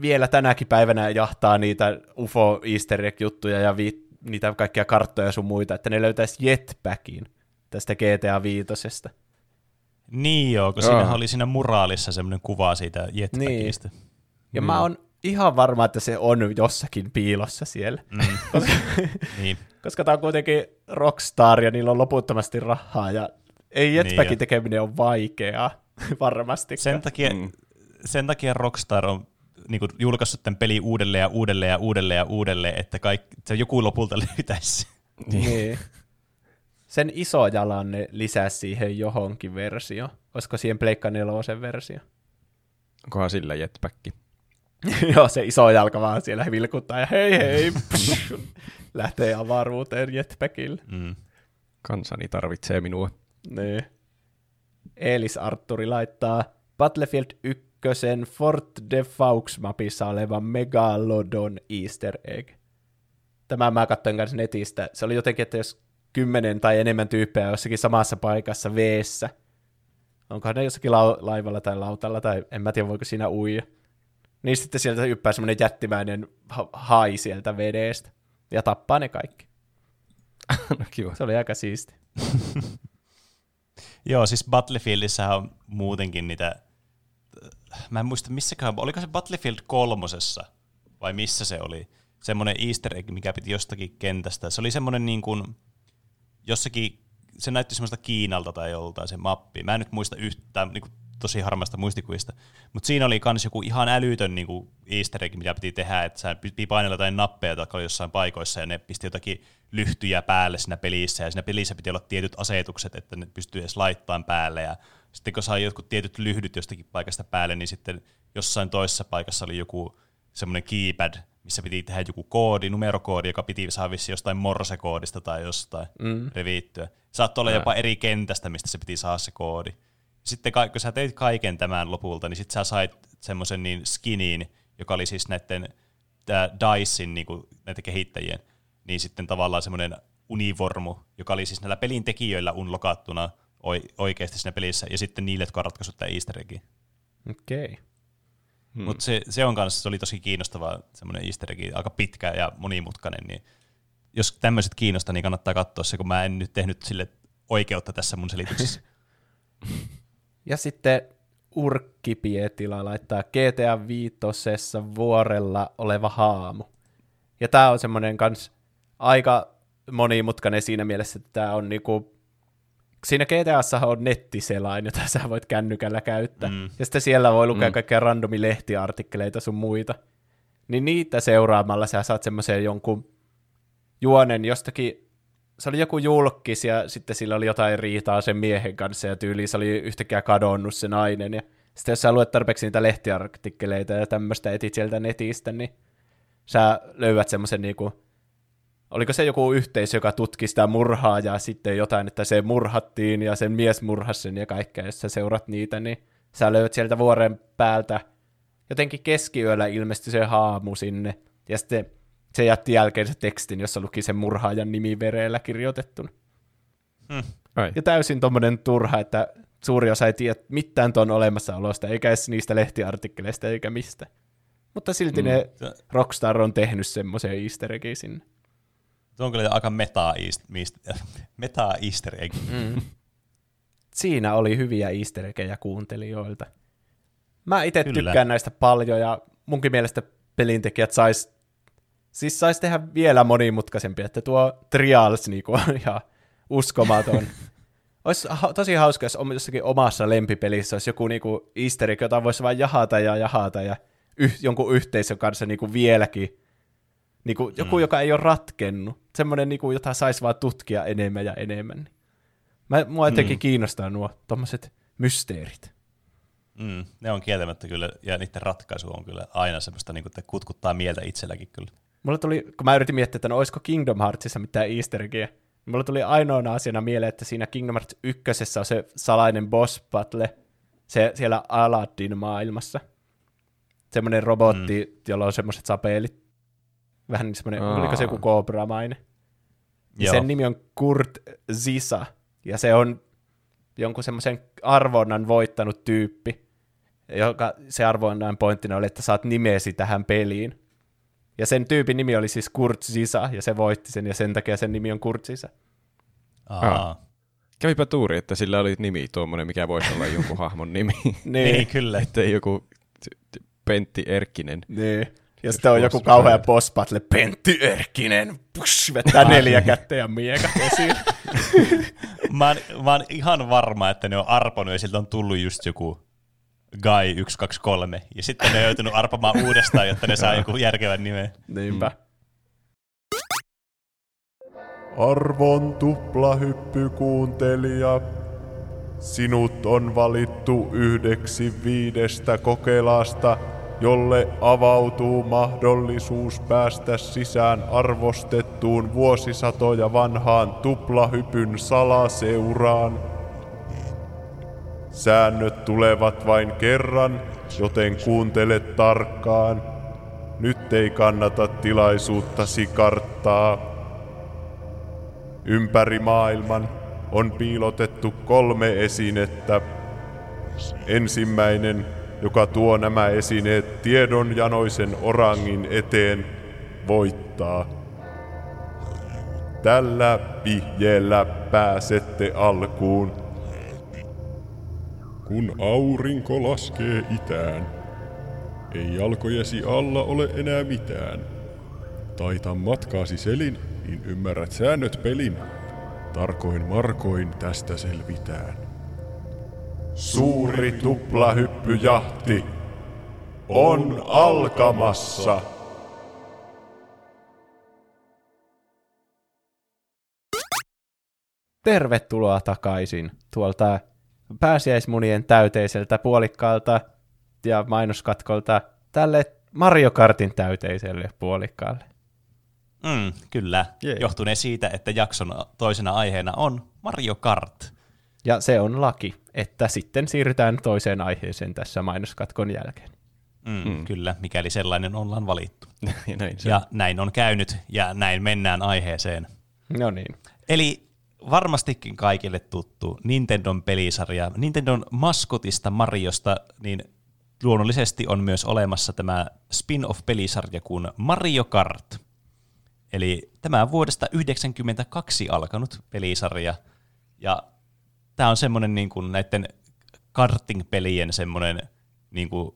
[0.00, 5.44] vielä tänäkin päivänä jahtaa niitä UFO easter egg-juttuja ja vi- niitä kaikkia karttoja ja sun
[5.44, 7.24] muita, että ne löytäisi jetpackin
[7.70, 8.64] tästä GTA 5.
[10.10, 10.92] Niin joo, kun Joo.
[11.00, 13.88] siinä oli siinä muraalissa semmoinen kuva siitä jetpackista.
[14.52, 14.66] Ja Mm.
[14.66, 18.02] mä oon ihan varma, että se on jossakin piilossa siellä.
[18.10, 18.18] Mm.
[18.52, 18.72] Koska,
[19.40, 19.56] niin.
[19.82, 23.28] koska tämä on kuitenkin Rockstar ja niillä on loputtomasti rahaa ja
[23.70, 24.38] ei jetpackin Niin.
[24.38, 25.70] tekeminen ole vaikeaa
[26.20, 26.76] varmasti.
[26.76, 27.52] Sen takia, Mm.
[28.04, 29.26] sen takia Rockstar on
[29.68, 33.54] niin kuin, julkaissut tämän peli uudelleen ja uudelleen ja uudelleen ja uudelleen, että kaikki, se
[33.54, 34.86] joku lopulta löytäisi.
[35.26, 35.78] Niin.
[36.86, 40.08] Sen iso jalan ne lisäsi siihen johonkin versio.
[40.34, 41.98] Olisiko siihen Pleikka 4 versio?
[43.04, 44.12] Onkohan sillä jetpacki?
[45.14, 48.34] Joo, se iso jalka vaan siellä vilkuttaa ja hei hei, psh,
[48.94, 50.82] lähtee avaruuteen jetpackille.
[50.92, 51.16] Mm.
[51.82, 53.10] Kansani tarvitsee minua.
[53.50, 53.82] Niin.
[54.96, 56.44] Eelis Arturi laittaa
[56.78, 57.70] Battlefield 1
[58.26, 62.50] Fort de Faux mapissa oleva Megalodon easter egg.
[63.48, 64.90] Tämä mä katsoin kanssa netistä.
[64.92, 69.30] Se oli jotenkin, että jos kymmenen tai enemmän tyyppejä jossakin samassa paikassa veessä,
[70.30, 73.62] onkohan ne jossakin lau- laivalla tai lautalla, tai en mä tiedä voiko siinä uija.
[74.42, 78.10] Niin sitten sieltä yppää semmoinen jättimäinen ha- hai sieltä vedestä
[78.50, 79.46] ja tappaa ne kaikki.
[80.78, 81.14] no kiva.
[81.14, 81.94] Se oli aika siisti.
[84.06, 86.62] Joo, siis Battlefieldissä on muutenkin niitä,
[87.90, 90.44] mä en muista missäkään, oliko se Battlefield kolmosessa
[91.00, 91.88] vai missä se oli,
[92.22, 94.50] semmoinen easter egg, mikä piti jostakin kentästä.
[94.50, 95.56] Se oli semmoinen niin kuin,
[96.46, 97.04] jossakin,
[97.38, 99.62] se näytti semmoista Kiinalta tai joltain se mappi.
[99.62, 102.32] Mä en nyt muista yhtään niin kuin, tosi harmasta muistikuvista,
[102.72, 106.20] mutta siinä oli myös joku ihan älytön niin kuin easter egg, mitä piti tehdä, että
[106.20, 110.58] sä piti painella jotain nappeja, jotka oli jossain paikoissa, ja ne pisti jotakin lyhtyjä päälle
[110.58, 114.62] siinä pelissä, ja siinä pelissä piti olla tietyt asetukset, että ne pystyy edes laittamaan päälle,
[114.62, 114.76] ja
[115.12, 118.02] sitten kun sai jotkut tietyt lyhdyt jostakin paikasta päälle, niin sitten
[118.34, 120.00] jossain toisessa paikassa oli joku
[120.32, 121.14] semmoinen keypad,
[121.44, 126.30] missä piti tehdä joku koodi, numerokoodi, joka piti saada jostain morsekoodista tai jostain Mm.
[126.34, 126.88] reviittyä.
[127.12, 129.70] Saattoi olla jopa eri kentästä, mistä se piti saada se koodi.
[130.22, 132.90] Sitten kun sä teit kaiken tämän lopulta, niin sitten sä sait
[133.20, 135.68] semmoisen niin skiniin, joka oli siis näiden
[136.26, 137.26] tää DICEin niin
[137.66, 138.38] näiden kehittäjien,
[138.84, 139.96] niin sitten tavallaan semmoinen
[140.28, 143.30] univormu, joka oli siis näillä pelin tekijöillä unlokattuna
[143.62, 146.62] oi- oikeasti siinä pelissä, ja sitten niille, jotka on ratkaissut tämä easter eggin.
[147.30, 147.64] Okei.
[147.64, 147.76] Okay.
[148.74, 148.84] Hmm.
[148.84, 152.52] Mutta se, se on kanssa, se oli tosi kiinnostava semmoinen easter egg, aika pitkä ja
[152.56, 153.44] monimutkainen, niin
[154.12, 157.08] jos tämmöiset kiinnostaa, niin kannattaa katsoa se, kun mä en nyt tehnyt sille
[157.48, 158.80] oikeutta tässä mun selityksessä.
[160.46, 161.02] Ja sitten
[161.56, 164.16] Urkki Pietila laittaa GTA 5
[164.94, 166.64] vuorella oleva haamu.
[167.40, 168.52] Ja tämä on semmoinen kans
[168.98, 169.54] aika
[169.90, 172.14] monimutkainen siinä mielessä, että tämä on niinku,
[173.06, 176.50] siinä GTAssa on nettiselain, jota sä voit kännykällä käyttää.
[176.50, 176.70] Mm.
[176.78, 177.72] Ja sitten siellä voi lukea Mm.
[177.72, 179.94] kaikkea randomi lehtiartikkeleita sun muita.
[180.68, 183.10] Niin niitä seuraamalla sä saat semmoisen jonkun
[184.00, 185.09] juonen jostakin,
[185.60, 189.46] se oli joku julkis ja sitten sillä oli jotain riitaa sen miehen kanssa ja tyyli
[189.46, 191.34] se oli yhtäkkiä kadonnut se nainen.
[191.34, 191.42] Ja
[191.74, 195.70] sitten jos sä luet tarpeeksi niitä lehtiartikkeleita ja tämmöistä etit sieltä netistä, niin
[196.46, 197.92] sä löydät semmoisen niinku,
[198.90, 203.36] oliko se joku yhteisö, joka tutki sitä murhaa ja sitten jotain, että se murhattiin ja
[203.36, 205.96] sen mies murhasi sen ja kaikkea, jos sä seurat niitä, niin
[206.32, 208.00] sä löydät sieltä vuoren päältä
[208.70, 211.90] jotenkin keskiyöllä ilmestyi se haamu sinne ja sitten
[212.34, 216.08] se jätti jälkeen se tekstin, jossa luki sen murhaajan nimi vereellä kirjoitettuna.
[217.56, 217.72] Ai.
[217.76, 219.28] Ja täysin tommonen turha, että
[219.64, 224.06] suuri osa ei tiedä mitään tuon olemassaolosta, eikä edes niistä lehtiartikkeleista eikä mistä.
[224.74, 225.28] Mutta silti mm.
[225.28, 225.50] ne
[225.92, 228.24] Rockstar on tehnyt semmoisen easter eggin sinne.
[229.14, 230.14] Se on kyllä aika meta,
[231.36, 232.34] meta easter egg.
[232.34, 232.80] Mm.
[233.94, 236.46] Siinä oli hyviä easter eggejä kuuntelijoilta.
[237.44, 240.02] Mä itse tykkään näistä paljon ja munkin mielestä
[240.36, 241.34] pelintekijät sais,
[242.12, 246.00] siis sais tehdä vielä monimutkaisempia, että tuo Trials niinku on ihan
[246.50, 247.26] uskomaton.
[248.04, 252.24] Olisi ha- tosi hauska, jos om- jossakin omassa lempipelissä olisi joku niinku easter egg, jota
[252.24, 253.76] voisi vain jahata ja jahata ja
[254.16, 256.36] yh- jonkun yhteisön kanssa niinku vieläkin.
[257.24, 257.80] Niinku, joku, Mm.
[257.80, 258.98] joka ei ole ratkennut.
[259.16, 261.88] Semmoinen, niinku, jota saisi vaan tutkia enemmän ja enemmän.
[262.68, 263.40] Mä, mua jotenkin Mm.
[263.40, 265.72] kiinnostaa nuo tommoset mysteerit.
[266.54, 270.22] Mm, ne on kieltämättä kyllä, ja niiden ratkaisu on kyllä aina semmoista, niin kuin, että
[270.26, 271.70] kutkuttaa mieltä itselläkin kyllä.
[272.02, 275.72] Mulla tuli, kun mä yritin miettiä, että no olisiko Kingdom Heartsissa mitään easter eggia, niin
[275.72, 278.22] mulla tuli ainoana asiana mieleen, että siinä Kingdom Hearts 1
[278.58, 280.36] on se salainen boss battle,
[280.86, 282.80] se siellä Aladdin maailmassa.
[283.90, 285.00] Semmoinen robotti, mm.
[285.08, 286.24] jolla on semmoiset sapelit.
[287.10, 287.80] Vähän niin semmoinen, Aa.
[287.80, 288.96] oliko se joku Cobra-mainen?
[289.98, 291.18] Ja sen nimi on Kurt
[291.52, 292.06] Zisa,
[292.44, 293.00] ja se on
[293.78, 296.48] jonkun semmoisen arvonnan voittanut tyyppi,
[297.16, 300.59] joka se arvonnan pointtina oli, että saat nimesi tähän peliin.
[301.40, 304.56] Ja sen tyypin nimi oli siis Kurt Zisa, ja se voitti sen, ja sen takia
[304.56, 305.48] sen nimi on Kurt Zisa.
[306.48, 307.06] Aa.
[307.58, 310.92] Kävipä tuuri, että sillä oli nimi tuommoinen, mikä voisi olla jonkun hahmon nimi.
[311.24, 312.00] Niin, kyllä.
[312.00, 312.68] Että joku
[313.64, 314.60] Pentti Erkkinen.
[314.68, 315.06] Niin.
[315.42, 320.50] Ja sitten on joku kauhea boss battle, Pentti Erkkinen, push, vetää neljä kättä ja miekat
[320.56, 320.94] esiin.
[322.38, 325.66] mä, oon, mä oon ihan varma, että ne on arponut ja siltä on tullut just
[325.66, 326.09] joku
[326.78, 331.32] Guy 123, ja sitten ne on joutunut arpamaan uudestaan, jotta ne saa joku järkevän nimen.
[331.48, 331.90] Niinpä.
[334.98, 338.00] Arvon tuplahyppykuuntelija,
[338.98, 343.36] sinut on valittu yhdeksi viidestä kokelasta,
[343.80, 353.09] jolle avautuu mahdollisuus päästä sisään arvostettuun vuosisatoja vanhaan tuplahypyn salaseuraan.
[354.90, 357.20] Säännöt tulevat vain kerran,
[357.58, 359.62] joten kuuntele tarkkaan.
[360.40, 363.58] Nyt ei kannata tilaisuuttasi karttaa.
[365.44, 366.68] Ympäri maailman
[367.12, 369.60] on piilotettu kolme esinettä.
[370.86, 371.86] Ensimmäinen,
[372.22, 376.26] joka tuo nämä esineet tiedonjanoisen orangin eteen,
[376.88, 377.66] voittaa.
[379.62, 383.29] Tällä vihjeellä pääsette alkuun.
[385.30, 387.66] Kun aurinko laskee itään,
[388.74, 391.20] ei jalkojesi alla ole enää mitään.
[392.16, 395.36] Taita matkaasi selin, niin ymmärrät säännöt pelin.
[396.12, 398.56] Tarkoin markoin tästä selvitään.
[399.94, 402.44] Suuri tuplahyppyjahti
[403.48, 405.40] on alkamassa.
[411.64, 413.80] Tervetuloa takaisin tuolta
[414.40, 416.80] pääsiäismunien täyteiseltä puolikkaalta
[417.44, 418.60] ja mainoskatkolta
[418.92, 419.24] tälle
[419.54, 421.84] Mario Kartin täyteiselle puolikkaalle.
[422.86, 423.96] Mm, kyllä, Jee.
[424.00, 427.72] johtuneen siitä, että jakson toisena aiheena on Mario Kart.
[428.24, 432.90] Ja se on laki, että sitten siirrytään toiseen aiheeseen tässä mainoskatkon jälkeen.
[433.46, 433.84] Mm, mm.
[433.84, 435.68] Kyllä, mikäli sellainen ollaan valittu.
[436.06, 439.26] Ja näin se Ja näin on käynyt, ja näin mennään aiheeseen.
[439.78, 440.16] No niin.
[440.48, 440.89] Eli
[441.30, 444.30] varmastikin kaikille tuttu Nintendon pelisarja.
[444.36, 446.84] Nintendon maskotista Mariosta, niin
[447.42, 451.98] luonnollisesti on myös olemassa tämä spin-off-pelisarja kuin Mario Kart.
[452.92, 456.54] Eli tämä vuodesta 1992 alkanut pelisarja,
[457.18, 457.42] ja
[458.16, 459.48] tämä on semmoinen niin kuin näiden
[460.12, 461.62] karting-pelien semmoinen
[462.10, 462.54] niin kuin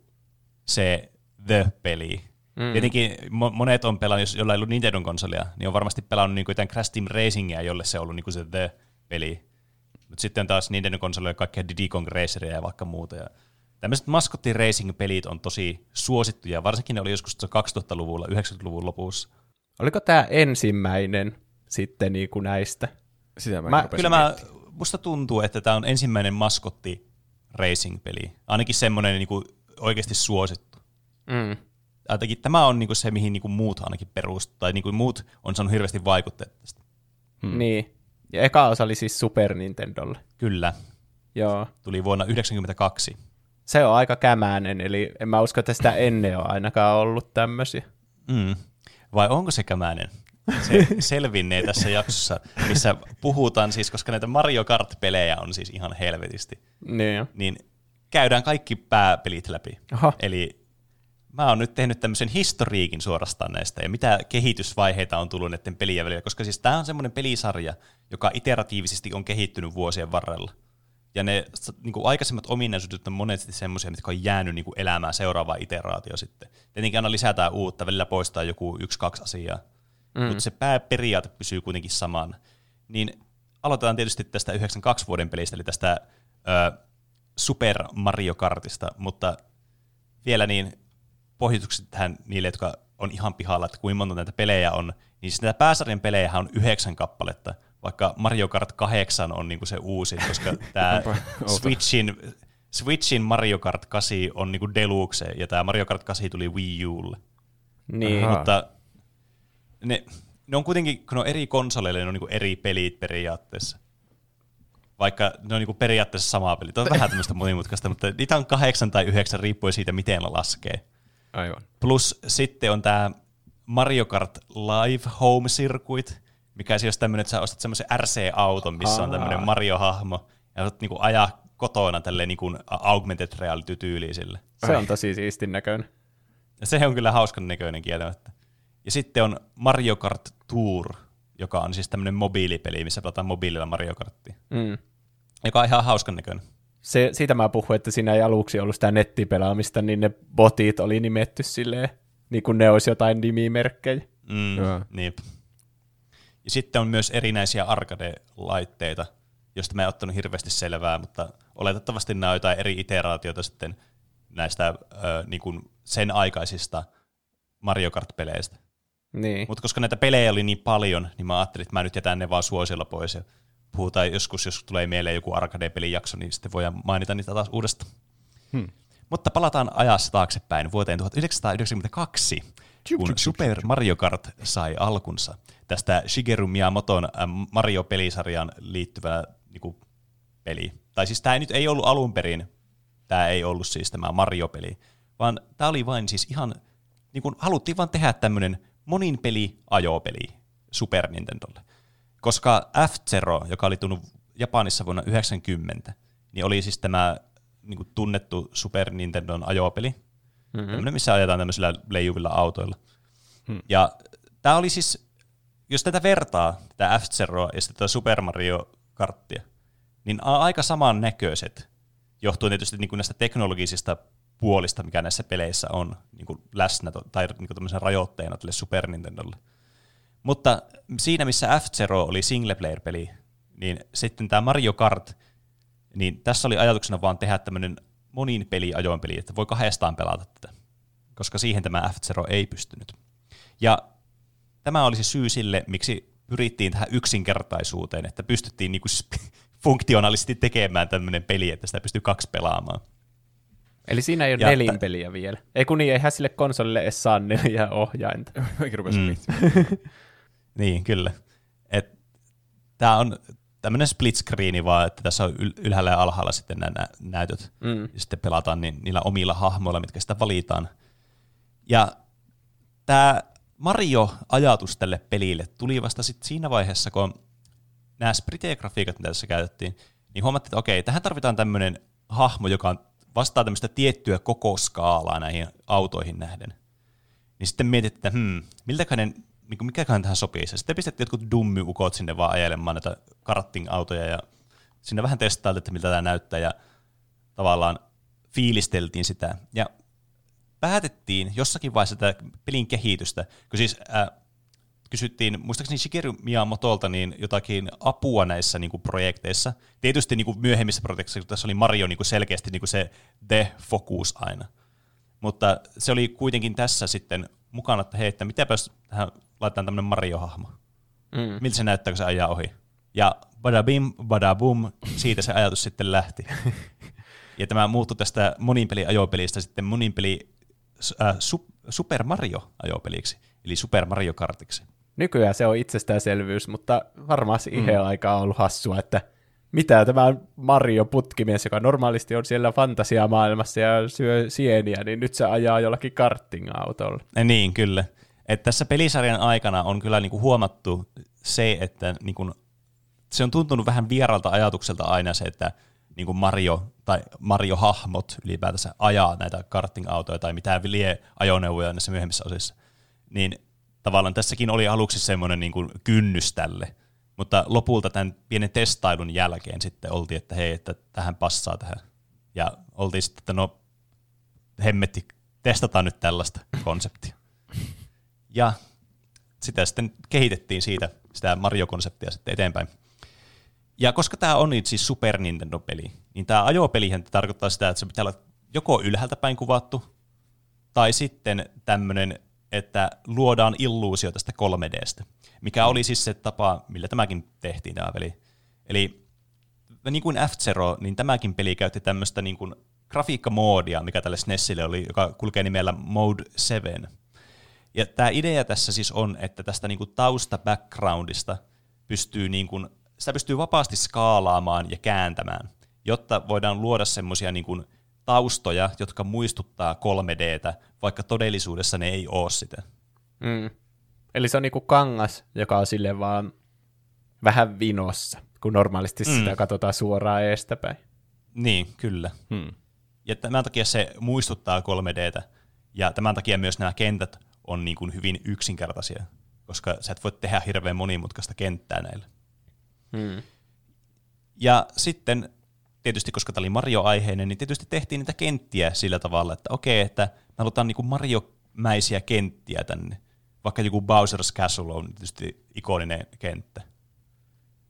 [0.65, 1.13] se
[1.47, 2.25] the-peli.
[2.57, 2.73] Mm.
[2.73, 6.35] Tietenkin mo- monet on pelannut, jos jolla ei ollut Nintendon konsolia, niin on varmasti pelannut
[6.35, 9.41] niin kuin jotain Crash Team Racingia, jolle se on ollut niin kuin se the-peli.
[10.09, 13.17] Mutta sitten taas Nintendo konsolia kaikkea Diddy Kong Raceria ja vaikka muuta.
[13.17, 13.27] Ja
[13.81, 19.29] tämmöiset maskotti racing-pelit on tosi suosittuja, varsinkin ne oli joskus 2000-luvulla, 90-luvun lopussa.
[19.79, 21.37] Oliko tämä ensimmäinen
[21.69, 22.89] sitten niin kuin näistä?
[23.39, 24.35] Sitä mä, Mä- mä Kyllä mä,
[24.71, 27.09] musta tuntuu, että tämä on ensimmäinen maskotti
[27.55, 28.33] racing-peli.
[28.47, 29.45] Ainakin semmoinen niin kuin
[29.81, 30.79] oikeasti suosittu.
[31.27, 31.57] Mm.
[32.09, 34.95] Ainakin tämä on niin kuin se, mihin niin kuin muut ainakin perustuu, tai niin kuin
[34.95, 36.81] muut on saanut hirveästi vaikutteita tästä.
[37.43, 37.59] Hmm.
[37.59, 37.95] Niin.
[38.33, 40.19] Ja eka osa oli siis Super Nintendolle.
[40.39, 40.73] Kyllä,
[41.35, 41.67] Joo.
[41.83, 43.17] tuli vuonna 1992.
[43.65, 47.83] Se on aika kämäinen, eli en mä usko, että sitä ennen on ainakaan ollut tämmöisiä.
[48.31, 48.55] Mm.
[49.15, 50.09] Vai onko se kämäinen?
[50.63, 56.59] Se selvinnee tässä jaksossa, missä puhutaan siis, koska näitä Mario Kart-pelejä on siis ihan helvetisti,
[56.87, 57.27] Niin.
[57.35, 57.57] niin
[58.11, 59.79] käydään kaikki pääpelit läpi.
[59.93, 60.13] Aha.
[60.23, 60.64] Eli
[61.37, 66.05] mä oon nyt tehnyt tämmöisen historiikin suorastaan näistä, ja mitä kehitysvaiheita on tullut näiden pelien
[66.05, 67.75] välillä, koska siis tämä on semmoinen pelisarja,
[68.11, 70.53] joka iteratiivisesti on kehittynyt vuosien varrella.
[71.15, 71.45] Ja ne
[71.83, 76.17] niin kuin aikaisemmat ominaisuudet on monesti semmoisia, mitkä on jäänyt niin kuin elämään seuraavaan iteraatio
[76.17, 76.49] sitten.
[76.73, 79.59] Tietenkin aina lisätään uutta, välillä poistaa joku yksi, kaksi asiaa,
[80.15, 80.23] mm.
[80.23, 82.37] mutta se pääperiaate pysyy kuitenkin saman.
[82.89, 83.21] Niin
[83.63, 86.01] aloitetaan tietysti tästä 92 vuoden pelistä, eli tästä
[86.49, 86.79] ö,
[87.39, 89.37] Super Mario Kartista, mutta
[90.27, 90.84] vielä niin
[91.45, 95.43] pohjutukset tähän niille, jotka on ihan pihalla, että kuinka monta näitä pelejä on, niin siis
[95.43, 100.55] näitä pääsarjan pelejä on yhdeksän kappaletta, vaikka Mario Kart 8 on niinku se uusi, koska
[100.73, 101.03] tämä
[101.61, 102.17] Switchin,
[102.71, 107.17] Switchin Mario Kart 8 on niinku deluxe, ja tämä Mario Kart 8 tuli Wii Ulle.
[107.93, 108.25] Niin.
[108.25, 108.37] Aha.
[108.37, 108.69] Mutta
[109.85, 110.05] ne,
[110.47, 113.79] ne on kuitenkin, kun ne on eri konsoleille, ne on niinku eri pelit periaatteessa.
[114.99, 116.73] Vaikka ne on niinku periaatteessa sama peli.
[116.73, 120.29] Tämä on vähän tämmöistä monimutkaista, mutta niitä on kahdeksan tai yhdeksän riippuen siitä, miten ne
[120.29, 120.94] laskee.
[121.35, 121.63] Aivan.
[121.81, 123.11] Plus sitten on tämä
[123.67, 126.23] Mario Kart Live Home Circuit,
[126.55, 130.97] mikä siis tämmöinen, että sä ostat semmoisen RC-auton, missä on tämmöinen Mario-hahmo, ja voit niinku
[131.01, 134.41] ajaa kotona tälleen niinku augmented reality-tyyliin sille.
[134.67, 135.89] Se on tosi siistin näköinen.
[136.61, 138.31] Ja se on kyllä hauskan näköinen kieltämättä.
[138.85, 140.95] Ja sitten on Mario Kart Tour,
[141.39, 144.79] joka on siis tämmöinen mobiilipeli, missä pelataan mobiililla Mario Karttia, Mm.
[145.45, 146.45] joka on ihan hauskan näköinen.
[146.85, 151.01] Se, siitä mä puhuin, että siinä ei aluksi ollut sitä nettipelaamista, niin ne botit oli
[151.01, 151.89] nimetty silleen,
[152.31, 154.03] niin kuin ne olisi jotain nimimerkkejä.
[154.29, 154.81] Mm, Joo.
[154.91, 155.19] niip.
[156.45, 159.07] Ja sitten on myös erinäisiä arcade-laitteita,
[159.57, 163.77] joista mä en ottanut hirveästi selvää, mutta oletettavasti nämä on jotain eri iteraatioita sitten
[164.29, 166.85] näistä ö, niin kuin sen aikaisista
[167.61, 168.57] Mario Kart-peleistä.
[169.13, 169.47] Niin.
[169.49, 172.31] Mutta koska näitä pelejä oli niin paljon, niin mä ajattelin, että mä nyt jätän ne
[172.31, 173.23] vaan suosiolla pois ja
[173.77, 177.91] puhutaan joskus, jos tulee mieleen joku arcade-pelin jakso, niin sitten voidaan mainita niitä taas uudestaan.
[178.53, 178.69] Hmm.
[179.11, 182.43] Mutta palataan ajassa taaksepäin vuoteen 1992,
[182.97, 185.39] kun Super Mario Kart sai alkunsa
[185.69, 187.09] tästä Shigeru Miyamoton
[187.51, 189.77] Mario-pelisarjaan liittyvä niin
[190.45, 190.73] peli.
[190.93, 192.49] Tai siis tämä nyt ei ollut alun perin,
[193.09, 194.79] tämä ei ollut siis tämä Mario-peli,
[195.19, 196.55] vaan tämä oli vain siis ihan,
[197.13, 200.35] niin kuin haluttiin vaan tehdä tämmöinen monin peli ajopeli
[200.71, 201.61] Super Nintendolle.
[202.25, 204.01] Koska F-Zero, joka oli tullut
[204.39, 205.93] Japanissa vuonna 90,
[206.33, 207.17] niin oli siis tämä
[207.63, 209.89] niin kuin tunnettu Super Nintendon ajopeli.
[209.89, 210.67] Mm-hmm.
[210.67, 212.77] Tämmöinen, missä ajetaan tämmöisillä leijuvilla autoilla.
[213.49, 213.63] Hmm.
[213.69, 213.93] Ja
[214.43, 215.09] tämä oli siis,
[215.71, 219.43] jos tätä vertaa, tätä F-Zeroa ja sitten tätä Super Mario Karttia,
[220.05, 221.69] niin aika saman näköiset,
[222.23, 223.97] johtuen tietysti niin kuin näistä teknologisista
[224.39, 229.37] puolista, mikä näissä peleissä on niin kuin läsnä tai niin kuin rajoitteena tälle Super Nintendolle.
[230.25, 230.63] Mutta
[230.99, 233.11] siinä, missä F-Zero oli single player peli,
[233.57, 235.17] niin sitten tämä Mario Kart,
[235.95, 237.77] niin tässä oli ajatuksena vaan tehdä tämmöinen
[238.13, 240.55] monin peli ajoinpeli, että voi kahdestaan pelata tätä,
[241.15, 242.93] koska siihen tämä F-Zero ei pystynyt.
[243.61, 243.79] Ja
[244.63, 248.89] tämä oli se syy sille, miksi pyrittiin tähän yksinkertaisuuteen, että pystyttiin niinku
[249.65, 252.81] funktionaalisesti tekemään tämmöinen peli, että sitä pystyy kaksi pelaamaan.
[253.89, 255.39] Eli siinä ei ole Ja nelinpeliä vielä.
[255.55, 258.33] Ei kun niin, eihän sille konsolille edes saa neljä ohjainta.
[258.59, 259.77] Mäkin rupesin Mm.
[260.55, 261.13] Niin, kyllä.
[262.79, 263.19] Tämä on
[263.61, 267.53] tämmöinen split screeni vaan, että tässä on yl- ylhäällä ja alhaalla sitten nämä nä- näytöt.
[267.61, 267.83] Mm.
[267.83, 270.69] Ja sitten pelataan niin, niillä omilla hahmoilla, mitkä sitä valitaan.
[271.69, 271.93] Ja
[272.87, 273.23] tämä
[273.59, 277.15] Mario-ajatus tälle pelille tuli vasta sit siinä vaiheessa, kun
[277.99, 279.77] nämä sprite-grafiikat, mitä tässä käytettiin,
[280.15, 282.77] niin huomattiin, että okei, tähän tarvitaan tämmöinen hahmo, joka
[283.15, 286.55] vastaa tämmöistä tiettyä koko skaalaa näihin autoihin nähden.
[287.39, 289.15] Niin sitten mietittiin, että hmm, miltäköinen,
[289.49, 290.43] niin kuin mikäköhän tähän sopii.
[290.53, 294.19] Ja sitten pistettiin jotkut dummiukot sinne vaan ajelemaan näitä karting-autoja ja
[294.83, 296.55] sinne vähän testailtiin, että miltä tämä näyttää ja
[297.35, 297.79] tavallaan
[298.31, 299.35] fiilisteltiin sitä.
[299.55, 299.67] Ja
[300.61, 304.11] päätettiin jossakin vaiheessa tätä pelin kehitystä, kun siis äh,
[304.91, 309.53] kysyttiin, muistaakseni Shigeru Miyamotolta niin jotakin apua näissä niin kuin, projekteissa.
[309.81, 312.91] Tietysti niin kuin, myöhemmissä projekteissa, kun tässä oli Mario niin kuin, selkeästi niin kuin, se
[313.29, 314.45] the focus aina.
[315.21, 319.09] Mutta se oli kuitenkin tässä sitten mukana, että hei, että mitäpä jos tähän
[319.45, 320.49] laitetaan tämmöinen Mario-hahmo.
[321.15, 321.39] Mm.
[321.41, 322.51] Miltä se näyttää, kun se ajaa ohi?
[322.95, 326.27] Ja badabim, badabum, siitä se ajatus sitten lähti.
[327.39, 330.19] ja tämä muuttui tästä moninpeli ajopelistä sitten moninpeli
[331.03, 334.63] äh, su, Super Mario ajopeliksi, eli Super Mario Kartiksi.
[334.97, 337.87] Nykyään se on itsestäänselvyys, mutta varmaan siihen mm.
[337.87, 339.01] aikaan on ollut hassua, että
[339.53, 345.25] mitä tämä Mario putkimies, joka normaalisti on siellä fantasiamaailmassa ja syö sieniä, niin nyt se
[345.25, 347.05] ajaa jollakin karting-autolla.
[347.17, 347.85] Ja niin, kyllä.
[348.27, 352.31] Et tässä pelisarjan aikana on kyllä niinku huomattu se, että niinku,
[353.13, 355.53] se on tuntunut vähän vieralta ajatukselta aina se, että
[355.97, 362.55] niinku Mario tai Mario-hahmot ylipäätänsä ajaa näitä karting-autoja tai mitään lie ajoneuvoja näissä myöhemmissä osissa.
[363.11, 363.39] Niin
[363.83, 366.77] tavallaan tässäkin oli aluksi semmoinen niinku kynnys tälle,
[367.17, 371.81] mutta lopulta tämän pienen testailun jälkeen sitten oltiin, että hei, että tähän passaa tähän.
[372.35, 373.61] Ja oltiin sitten, että no
[374.65, 375.09] hemmetti,
[375.43, 377.24] testataan nyt tällaista konseptia.
[378.35, 378.53] Ja
[379.43, 382.69] sitä sitten kehitettiin siitä, sitä Mario-konseptia sitten eteenpäin.
[383.79, 387.87] Ja koska tämä on nyt siis Super Nintendo-peli, niin tämä ajopelihän tarkoittaa sitä, että se
[387.87, 388.19] pitää olla
[388.55, 389.85] joko ylhäältä päin kuvattu,
[390.73, 392.19] tai sitten tämmöinen,
[392.53, 395.05] että luodaan illuusio tästä 3Dstä,
[395.41, 398.15] mikä oli siis se tapa, millä tämäkin tehtiin tämä peli.
[398.67, 399.09] Eli
[399.91, 402.55] niin kuin F-Zero, niin tämäkin peli käytti tämmöistä niin kuin
[402.89, 406.89] grafiikkamoodia, mikä tälle SNESille oli, joka kulkee nimellä Mode 7.
[407.75, 411.37] Ja tämä idea tässä siis on, että tästä niinku tausta-backgroundista
[411.87, 412.67] pystyy, niinku,
[412.99, 415.49] sitä pystyy vapaasti skaalaamaan ja kääntämään,
[415.85, 417.65] jotta voidaan luoda semmoisia niinku
[418.05, 422.63] taustoja, jotka muistuttaa 3Dtä, vaikka todellisuudessa ne ei ole sitä.
[423.21, 423.51] Mm.
[424.15, 426.33] Eli se on niinku kangas, joka on sille vaan
[427.25, 429.11] vähän vinossa, kun normaalisti mm.
[429.11, 430.77] sitä katsotaan suoraan eestäpäin.
[431.35, 432.11] Niin, kyllä.
[432.31, 432.53] Hmm.
[433.05, 435.23] Ja tämän takia se muistuttaa 3Dtä,
[435.75, 439.05] ja tämän takia myös nämä kentät on niin kuin hyvin yksinkertaisia,
[439.47, 442.07] koska sä et voi tehdä hirveän monimutkaista kenttää näillä.
[442.93, 443.23] Mm.
[444.37, 445.29] Ja sitten
[445.83, 450.09] tietysti koska tämä oli Mario-aiheinen, niin tietysti tehtiin niitä kenttiä sillä tavalla, että okei, että
[450.29, 453.01] me halutaan niin Mario-mäisiä kenttiä tänne.
[453.45, 456.63] Vaikka joku Bowser's Castle on tietysti ikoninen kenttä.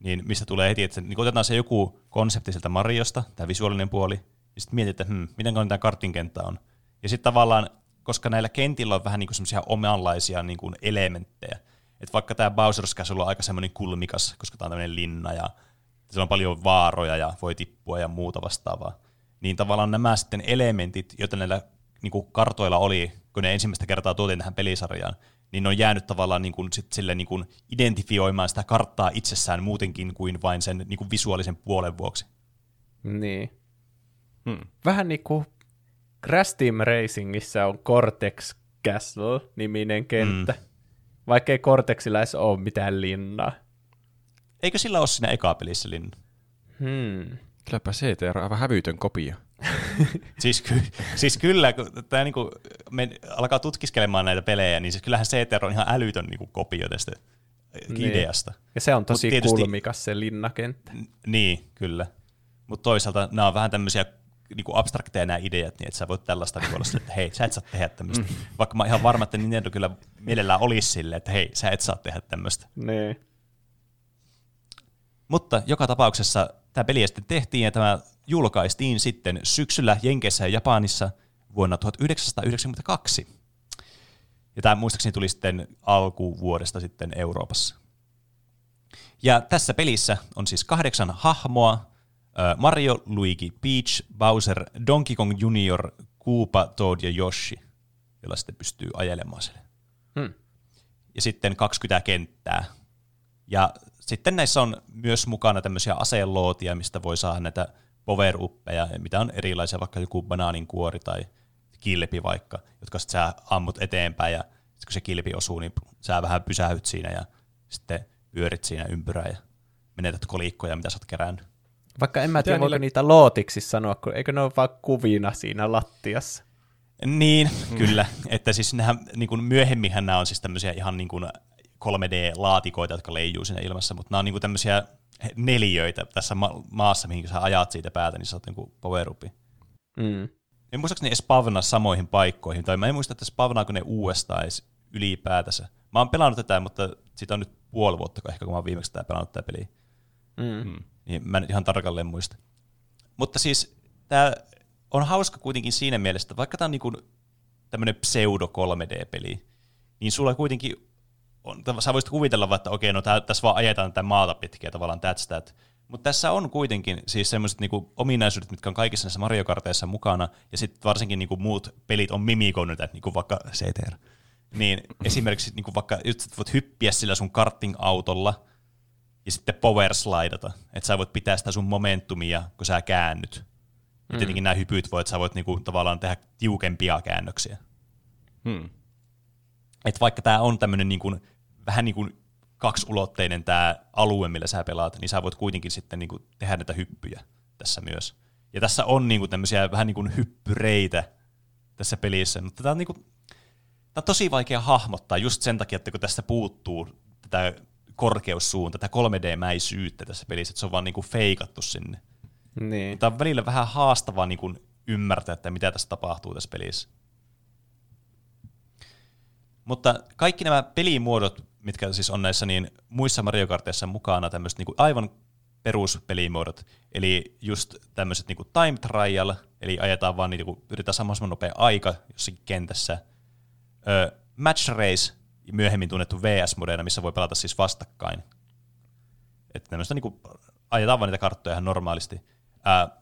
[0.00, 4.14] Niin mistä tulee heti, että niin otetaan se joku konsepti sieltä Mariosta, tämä visuaalinen puoli,
[4.54, 6.58] ja sitten mietitään, että hmm, miten tämä kartin kenttä on.
[7.02, 7.70] Ja sitten tavallaan,
[8.04, 11.58] koska näillä kentillä on vähän niin semmoisia omanlaisia niin kuin elementtejä,
[12.00, 15.50] että vaikka tämä Bowser's Castle on aika semmoinen kulmikas, koska tämä on tämmöinen linna ja
[16.10, 18.98] siellä on paljon vaaroja ja voi tippua ja muuta vastaavaa,
[19.40, 21.62] niin tavallaan nämä sitten elementit, joita näillä
[22.02, 25.14] niin kuin kartoilla oli, kun ne ensimmäistä kertaa tuotiin tähän pelisarjaan,
[25.52, 29.62] niin ne on jäänyt tavallaan niin kuin, sit sille niin kuin identifioimaan sitä karttaa itsessään
[29.62, 32.26] muutenkin kuin vain sen niin kuin visuaalisen puolen vuoksi.
[33.02, 33.50] Niin.
[34.50, 34.60] Hmm.
[34.84, 35.46] Vähän niin kuin
[36.26, 38.54] Crash Team Racingissä on Cortex
[38.88, 40.64] Castle-niminen kenttä, hmm.
[41.26, 43.52] vaikka ei Cortexilla edes ole mitään linnaa.
[44.62, 46.16] Eikö sillä ole siinä eka pelissä linna?
[46.80, 47.38] Hmm.
[47.64, 49.34] Kylläpä CTR on aivan hävytön kopio.
[50.38, 50.82] siis, ky-
[51.14, 52.50] siis kyllä, kun tämä niinku,
[52.90, 57.12] me alkaa tutkiskelemaan näitä pelejä, niin siis kyllähän CTR on ihan älytön niinku kopio tästä
[57.88, 58.10] niin.
[58.10, 58.52] ideasta.
[58.74, 60.92] Ja se on tosi tietysti, kulmikas se linnakenttä.
[60.92, 62.06] N- niin, kyllä.
[62.66, 64.04] Mutta toisaalta nämä on vähän tämmöisiä
[64.56, 67.52] niinku abstrakteja nämä ideat, niin että sä voit tällaista niin olla että hei, sä et
[67.52, 68.24] saa tehdä tämmöistä.
[68.24, 68.34] Mm.
[68.58, 69.90] Vaikka mä ihan varma, että Nintendo kyllä
[70.20, 72.68] mielellään olisi silleen, että hei, sä et saa tehdä tämmöistä.
[72.74, 73.20] Niin.
[75.28, 81.10] Mutta joka tapauksessa tämä peli sitten tehtiin ja tämä julkaistiin sitten syksyllä Jenkeissä ja Japanissa
[81.54, 83.26] vuonna 1992.
[84.56, 87.74] Ja tämä muistaakseni tuli sitten alkuvuodesta sitten Euroopassa.
[89.22, 91.90] Ja tässä pelissä on siis kahdeksan hahmoa,
[92.56, 97.56] Mario, Luigi, Peach, Bowser, Donkey Kong Junior, Koopa, Toad ja Yoshi,
[98.22, 99.58] jolla sitten pystyy ajelemaan sille.
[100.20, 100.34] Hmm.
[101.14, 102.64] Ja sitten 20 kenttää.
[103.46, 107.68] Ja sitten näissä on myös mukana tämmöisiä aselootia, mistä voi saada näitä
[108.04, 108.36] power
[108.98, 111.26] mitä on erilaisia, vaikka joku banaaninkuori tai
[111.80, 116.22] kilpi vaikka, jotka sitten sä ammut eteenpäin ja sitten kun se kilpi osuu, niin sä
[116.22, 117.24] vähän pysähyt siinä ja
[117.68, 119.36] sitten pyörit siinä ympyrää ja
[119.96, 121.53] menetät kolikkoja, mitä sä oot kerännyt.
[122.00, 125.72] Vaikka en mä tiedä, voiko niitä lootiksi sanoa, kun eikö ne ole vaan kuvina siinä
[125.72, 126.44] lattiassa?
[127.06, 127.78] Niin, mm.
[127.78, 128.06] kyllä.
[128.28, 131.24] Että siis nehän, niin kuin myöhemminhän nämä on siis tämmöisiä ihan niin kuin
[131.84, 134.82] 3D-laatikoita, jotka leijuu siinä ilmassa, mutta nämä on niin kuin tämmöisiä
[135.36, 139.32] neliöitä tässä ma- maassa, mihin sä ajat siitä päätä, niin sä oot niin power upi.
[139.96, 140.28] Mm.
[140.72, 144.68] En muistaakseni ne spavnaa samoihin paikkoihin, tai mä en muista, että spavnaako ne uudestaan edes
[144.92, 145.68] ylipäätänsä.
[145.92, 148.92] Mä oon pelannut tätä, mutta siitä on nyt puoli vuotta, ehkä kun mä oon viimeksi
[148.92, 149.68] tätä pelannut tätä peliä.
[150.36, 150.70] Mm.
[150.70, 150.84] Mm.
[151.04, 152.36] Niin mä en ihan tarkalleen muista.
[153.16, 153.76] Mutta siis
[154.08, 154.32] tämä
[154.90, 156.92] on hauska kuitenkin siinä mielessä, että vaikka tämä on niinku
[157.70, 159.46] tämmöinen pseudo 3D-peli,
[160.00, 160.76] niin sulla kuitenkin
[161.44, 165.00] on, sä voisit kuvitella, että okei, no tää, tässä vaan ajetaan tätä maata pitkiä tavallaan
[165.00, 165.54] that's that.
[165.88, 170.28] Mutta tässä on kuitenkin siis semmoiset niinku ominaisuudet, mitkä on kaikissa näissä Mario Karteissa mukana,
[170.52, 173.96] ja sitten varsinkin niinku muut pelit on mimikoinut, niinku vaikka CTR.
[174.54, 178.44] Niin esimerkiksi niinku vaikka just voit hyppiä sillä sun karting-autolla,
[179.26, 183.44] ja sitten power slidata, että sä voit pitää sitä sun momentumia, kun sä käännyt.
[184.08, 184.18] Ja mm.
[184.18, 187.58] tietenkin nämä hypyt voit, sä voit niinku tavallaan tehdä tiukempia käännöksiä.
[188.44, 188.70] Hmm.
[189.84, 191.16] Et vaikka tämä on tämmöinen niinku
[191.66, 192.24] vähän niin kuin
[192.56, 196.72] kaksulotteinen tämä alue, millä sä pelaat, niin sä voit kuitenkin sitten niin kuin tehdä näitä
[196.72, 197.20] hyppyjä
[197.58, 198.16] tässä myös.
[198.52, 201.04] Ja tässä on niin kuin tämmöisiä vähän niin kuin hyppyreitä
[201.76, 205.76] tässä pelissä, mutta tämä on, niin kuin, tämä on tosi vaikea hahmottaa just sen takia,
[205.76, 206.88] että kun tästä puuttuu
[207.22, 207.54] tätä
[207.96, 212.00] korkeussuunta, tätä 3D-mäisyyttä tässä pelissä, että se on vaan niin kuin feikattu sinne.
[212.60, 212.98] Niin.
[212.98, 216.88] Tämä on välillä vähän haastavaa niin kuin ymmärtää, että mitä tässä tapahtuu tässä pelissä.
[219.64, 224.74] Mutta kaikki nämä pelimuodot, mitkä siis on näissä niin muissa Mario Karteissa mukana, tämmöiset niin
[224.76, 225.10] aivan
[225.62, 231.52] peruspelimuodot, eli just tämmöiset niin time trial, eli ajetaan vaan niin kuin, yritetään mahdollisimman nopea
[231.54, 232.98] aika jossakin kentässä,
[233.88, 235.12] Ö, match race,
[235.52, 238.22] myöhemmin tunnettu VS-modeena, missä voi pelata siis vastakkain.
[239.54, 240.20] Että tämmöistä niin
[240.70, 242.20] ajetaan vaan niitä karttoja ihan normaalisti.
[242.56, 243.00] Ö,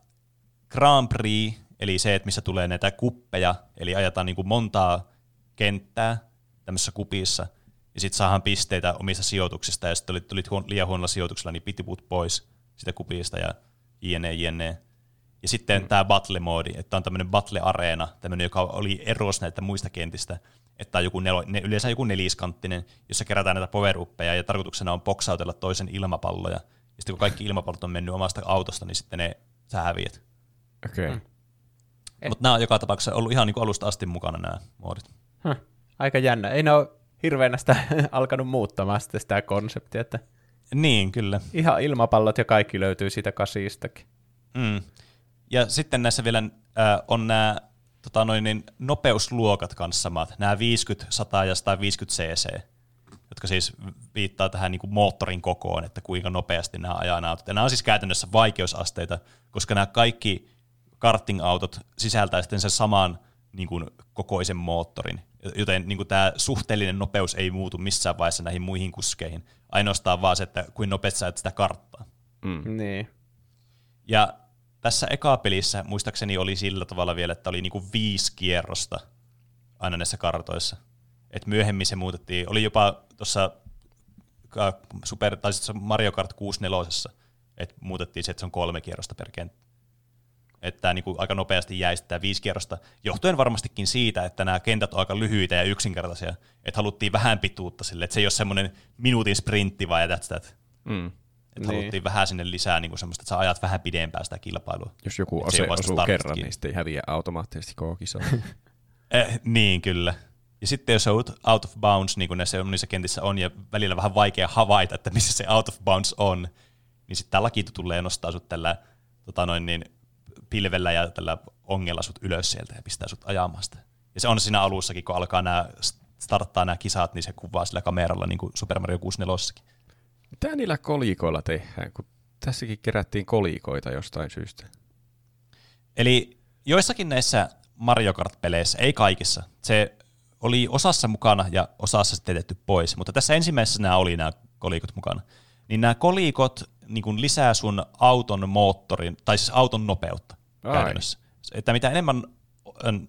[0.68, 5.08] Grand Prix, eli se, että missä tulee näitä kuppeja, eli ajetaan kuin montaa
[5.56, 6.18] kenttää,
[6.64, 7.46] tämmöisessä kupissa,
[7.94, 11.62] ja sitten saadaan pisteitä omista sijoituksista, ja sitten tulit, tulit huon, liian huonolla sijoituksella, niin
[11.62, 13.54] piti pois sitä kupista, ja
[14.00, 14.78] jne, jne.
[15.42, 15.88] Ja sitten mm.
[15.88, 20.38] tämä battle-moodi, että on tämmöinen battle-areena, tämmöinen, joka oli eros näitä muista kentistä,
[20.78, 23.96] että on joku nelo, ne, yleensä joku neliskanttinen, jossa kerätään näitä power
[24.36, 26.56] ja tarkoituksena on boksautella toisen ilmapalloja.
[26.56, 29.36] Ja sitten kun kaikki ilmapallot on mennyt omasta autosta, niin sitten ne
[29.66, 30.22] sä häviät.
[30.86, 31.06] Okei.
[31.06, 31.16] Okay.
[31.16, 32.28] Mm.
[32.28, 35.04] Mutta nämä on joka tapauksessa ollut ihan niin kuin alusta asti mukana nämä moodit.
[35.44, 35.56] Huh
[36.02, 36.48] aika jännä.
[36.48, 36.88] Ei ne ole
[37.22, 37.76] hirveänä sitä
[38.12, 40.18] alkanut muuttamaan sitä, sitä konseptia, että
[40.74, 41.40] niin, kyllä.
[41.52, 44.06] Ihan ilmapallot ja kaikki löytyy siitä kasistakin.
[44.54, 44.80] Mm.
[45.52, 47.56] Ja sitten näissä vielä äh, on nämä
[48.02, 52.60] tota noin, niin, nopeusluokat kanssa samat, nämä 50, 100 ja 150 cc,
[53.30, 53.72] jotka siis
[54.14, 57.48] viittaa tähän niin kuin moottorin kokoon, että kuinka nopeasti nämä ajaa nämä autot.
[57.48, 59.18] Ja nämä on siis käytännössä vaikeusasteita,
[59.50, 60.48] koska nämä kaikki
[60.98, 63.18] karting-autot sisältää sitten sen saman
[63.52, 65.20] niin kuin, kokoisen moottorin,
[65.56, 69.44] joten niin kuin, tämä suhteellinen nopeus ei muutu missään vaiheessa näihin muihin kuskeihin.
[69.72, 72.04] Ainoastaan vaan se, että kuin nopeasti sä sitä karttaa.
[72.44, 72.76] Mm.
[72.76, 73.08] Niin.
[74.08, 74.34] Ja
[74.82, 79.00] tässä eka pelissä muistaakseni oli sillä tavalla vielä, että oli niinku viisi kierrosta
[79.78, 80.76] aina näissä kartoissa.
[81.30, 82.50] Et myöhemmin se muutettiin.
[82.50, 83.50] Oli jopa tuossa
[85.04, 87.12] Super, tai Mario Kart 64,
[87.56, 89.58] että muutettiin se, että se on kolme kierrosta per kenttä.
[90.62, 95.00] Että niinku aika nopeasti jäi tämä viisi kierrosta, johtuen varmastikin siitä, että nämä kentät on
[95.00, 96.34] aika lyhyitä ja yksinkertaisia,
[96.64, 100.56] että haluttiin vähän pituutta sille, että se ei ole semmoinen minuutin sprintti vai that's that.
[100.84, 101.10] Mm.
[101.56, 101.76] Että Niin.
[101.78, 104.92] haluttiin vähän sinne lisää niin semmoista, että sä ajat vähän pidempään sitä kilpailua.
[105.04, 108.18] Jos joku Et ase osuu kerran, niin sitten ei häviä automaattisesti koko kisa.
[109.10, 110.14] Eh, niin, kyllä.
[110.60, 113.96] Ja sitten jos olet out of bounds, niin kuin näissä monissa kentissä on, ja välillä
[113.96, 116.48] vähän vaikea havaita, että missä se out of bounds on,
[117.08, 118.76] niin sitten tämä laki tulee ja nostaa sut tällä
[119.24, 119.84] tota noin, niin,
[120.50, 123.78] pilvellä ja tällä ongella sut ylös sieltä ja pistää sut ajamaan sitä.
[124.14, 125.68] Ja se on siinä alussakin, kun alkaa nämä
[126.18, 129.62] starttaa nämä kisat, niin se kuvaa sillä kameralla niin kuin Super Mario 64.
[130.32, 132.04] Mitä niillä kolikoilla tehdään, kun
[132.40, 134.66] tässäkin kerättiin kolikoita jostain syystä?
[135.96, 139.96] Eli joissakin näissä Mario Kart-peleissä, ei kaikissa, se
[140.40, 144.94] oli osassa mukana ja osassa sitten jätetty pois, mutta tässä ensimmäisessä nämä oli nämä kolikot
[144.94, 145.20] mukana.
[145.68, 150.72] Niin nämä kolikot niin kuin lisää sun auton moottorin, tai siis auton nopeutta Ai.
[150.72, 151.18] käytännössä.
[151.54, 152.22] Että mitä enemmän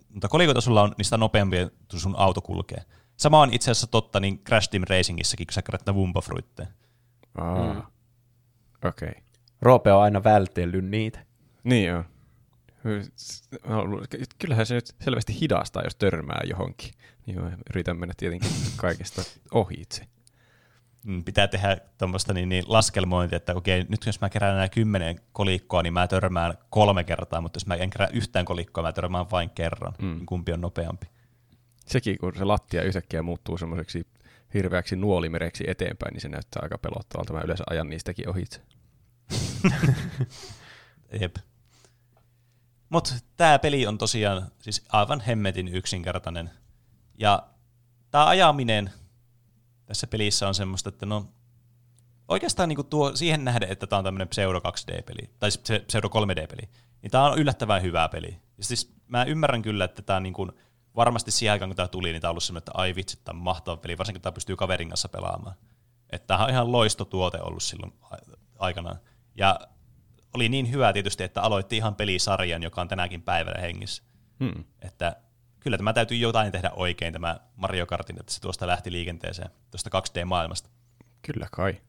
[0.10, 1.58] mutta kolikoita sulla on, niin sitä nopeampi
[1.96, 2.84] sun auto kulkee.
[3.18, 5.82] Sama on itse asiassa totta niin Crash Team Racingissakin, kun sä kerät.
[7.38, 7.74] Aa.
[7.74, 7.82] Mm.
[8.88, 9.10] Okei.
[9.10, 9.22] Okay.
[9.62, 11.26] Roope on aina vältellyt niitä.
[11.64, 12.06] Niin on.
[14.04, 16.92] Että Kyllähän se nyt selvästi hidastaa, jos törmää johonkin.
[17.26, 20.08] Niin mä yritän mennä tietenkin kaikesta ohitse.
[21.06, 25.20] Mm, pitää tehdä tuommoista niin, niin laskelmointia, että okei, nyt jos mä kerään nämä kymmenen
[25.32, 29.32] kolikkoa, niin mä törmään kolme kertaa, mutta jos mä en kerää yhtään kolikkoa, mä törmään
[29.32, 29.94] vain kerran.
[30.02, 30.26] Mm.
[30.26, 31.08] Kumpi on nopeampi?
[31.86, 34.08] Sekin, kun se lattia yhtäkkiä muuttuu semmoiseksi
[34.54, 37.34] hirveäksi nuolimereksi eteenpäin, niin se näyttää aika pelottavalta.
[37.34, 38.62] Mä yleensä ajan niistäkin ohitse.
[41.22, 41.36] Jep.
[42.90, 46.50] Mutta tämä peli on tosiaan siis aivan hemmetin yksinkertainen.
[47.18, 47.48] Ja
[48.12, 48.92] tämä ajaminen
[49.86, 51.34] tässä pelissä on semmoista, että no
[52.28, 56.70] oikeastaan niinku tuo siihen nähden, että tämä on tämmöinen pseudo 2D-peli, tai pse- pseudo 3D-peli,
[57.02, 58.38] niin tämä on yllättävän hyvä peli.
[58.58, 60.52] Ja siis mä ymmärrän kyllä, että tämä niinku,
[60.96, 63.38] varmasti siihen aikaan, kun tämä tuli, niin tämä on ollut semmoinen, että ai vitsi, tämä
[63.38, 65.56] on mahtava peli, varsinkin kun tämä pystyy kaverin kanssa pelaamaan.
[66.10, 67.94] Että tämä on ihan loistotuote ollut silloin
[68.60, 69.00] aikanaan.
[69.36, 69.60] Ja
[70.34, 74.04] oli niin hyvä tietysti, että aloitti ihan pelisarjan, joka on tänäkin päivänä hengissä.
[74.40, 74.64] Hmm.
[74.82, 75.16] Että
[75.60, 79.90] kyllä tämä täytyy jotain tehdä oikein, tämä Mario Kartin, että se tuosta lähti liikenteeseen, tuosta
[80.00, 80.70] 2D-maailmasta.
[81.22, 81.82] Kyllä kai.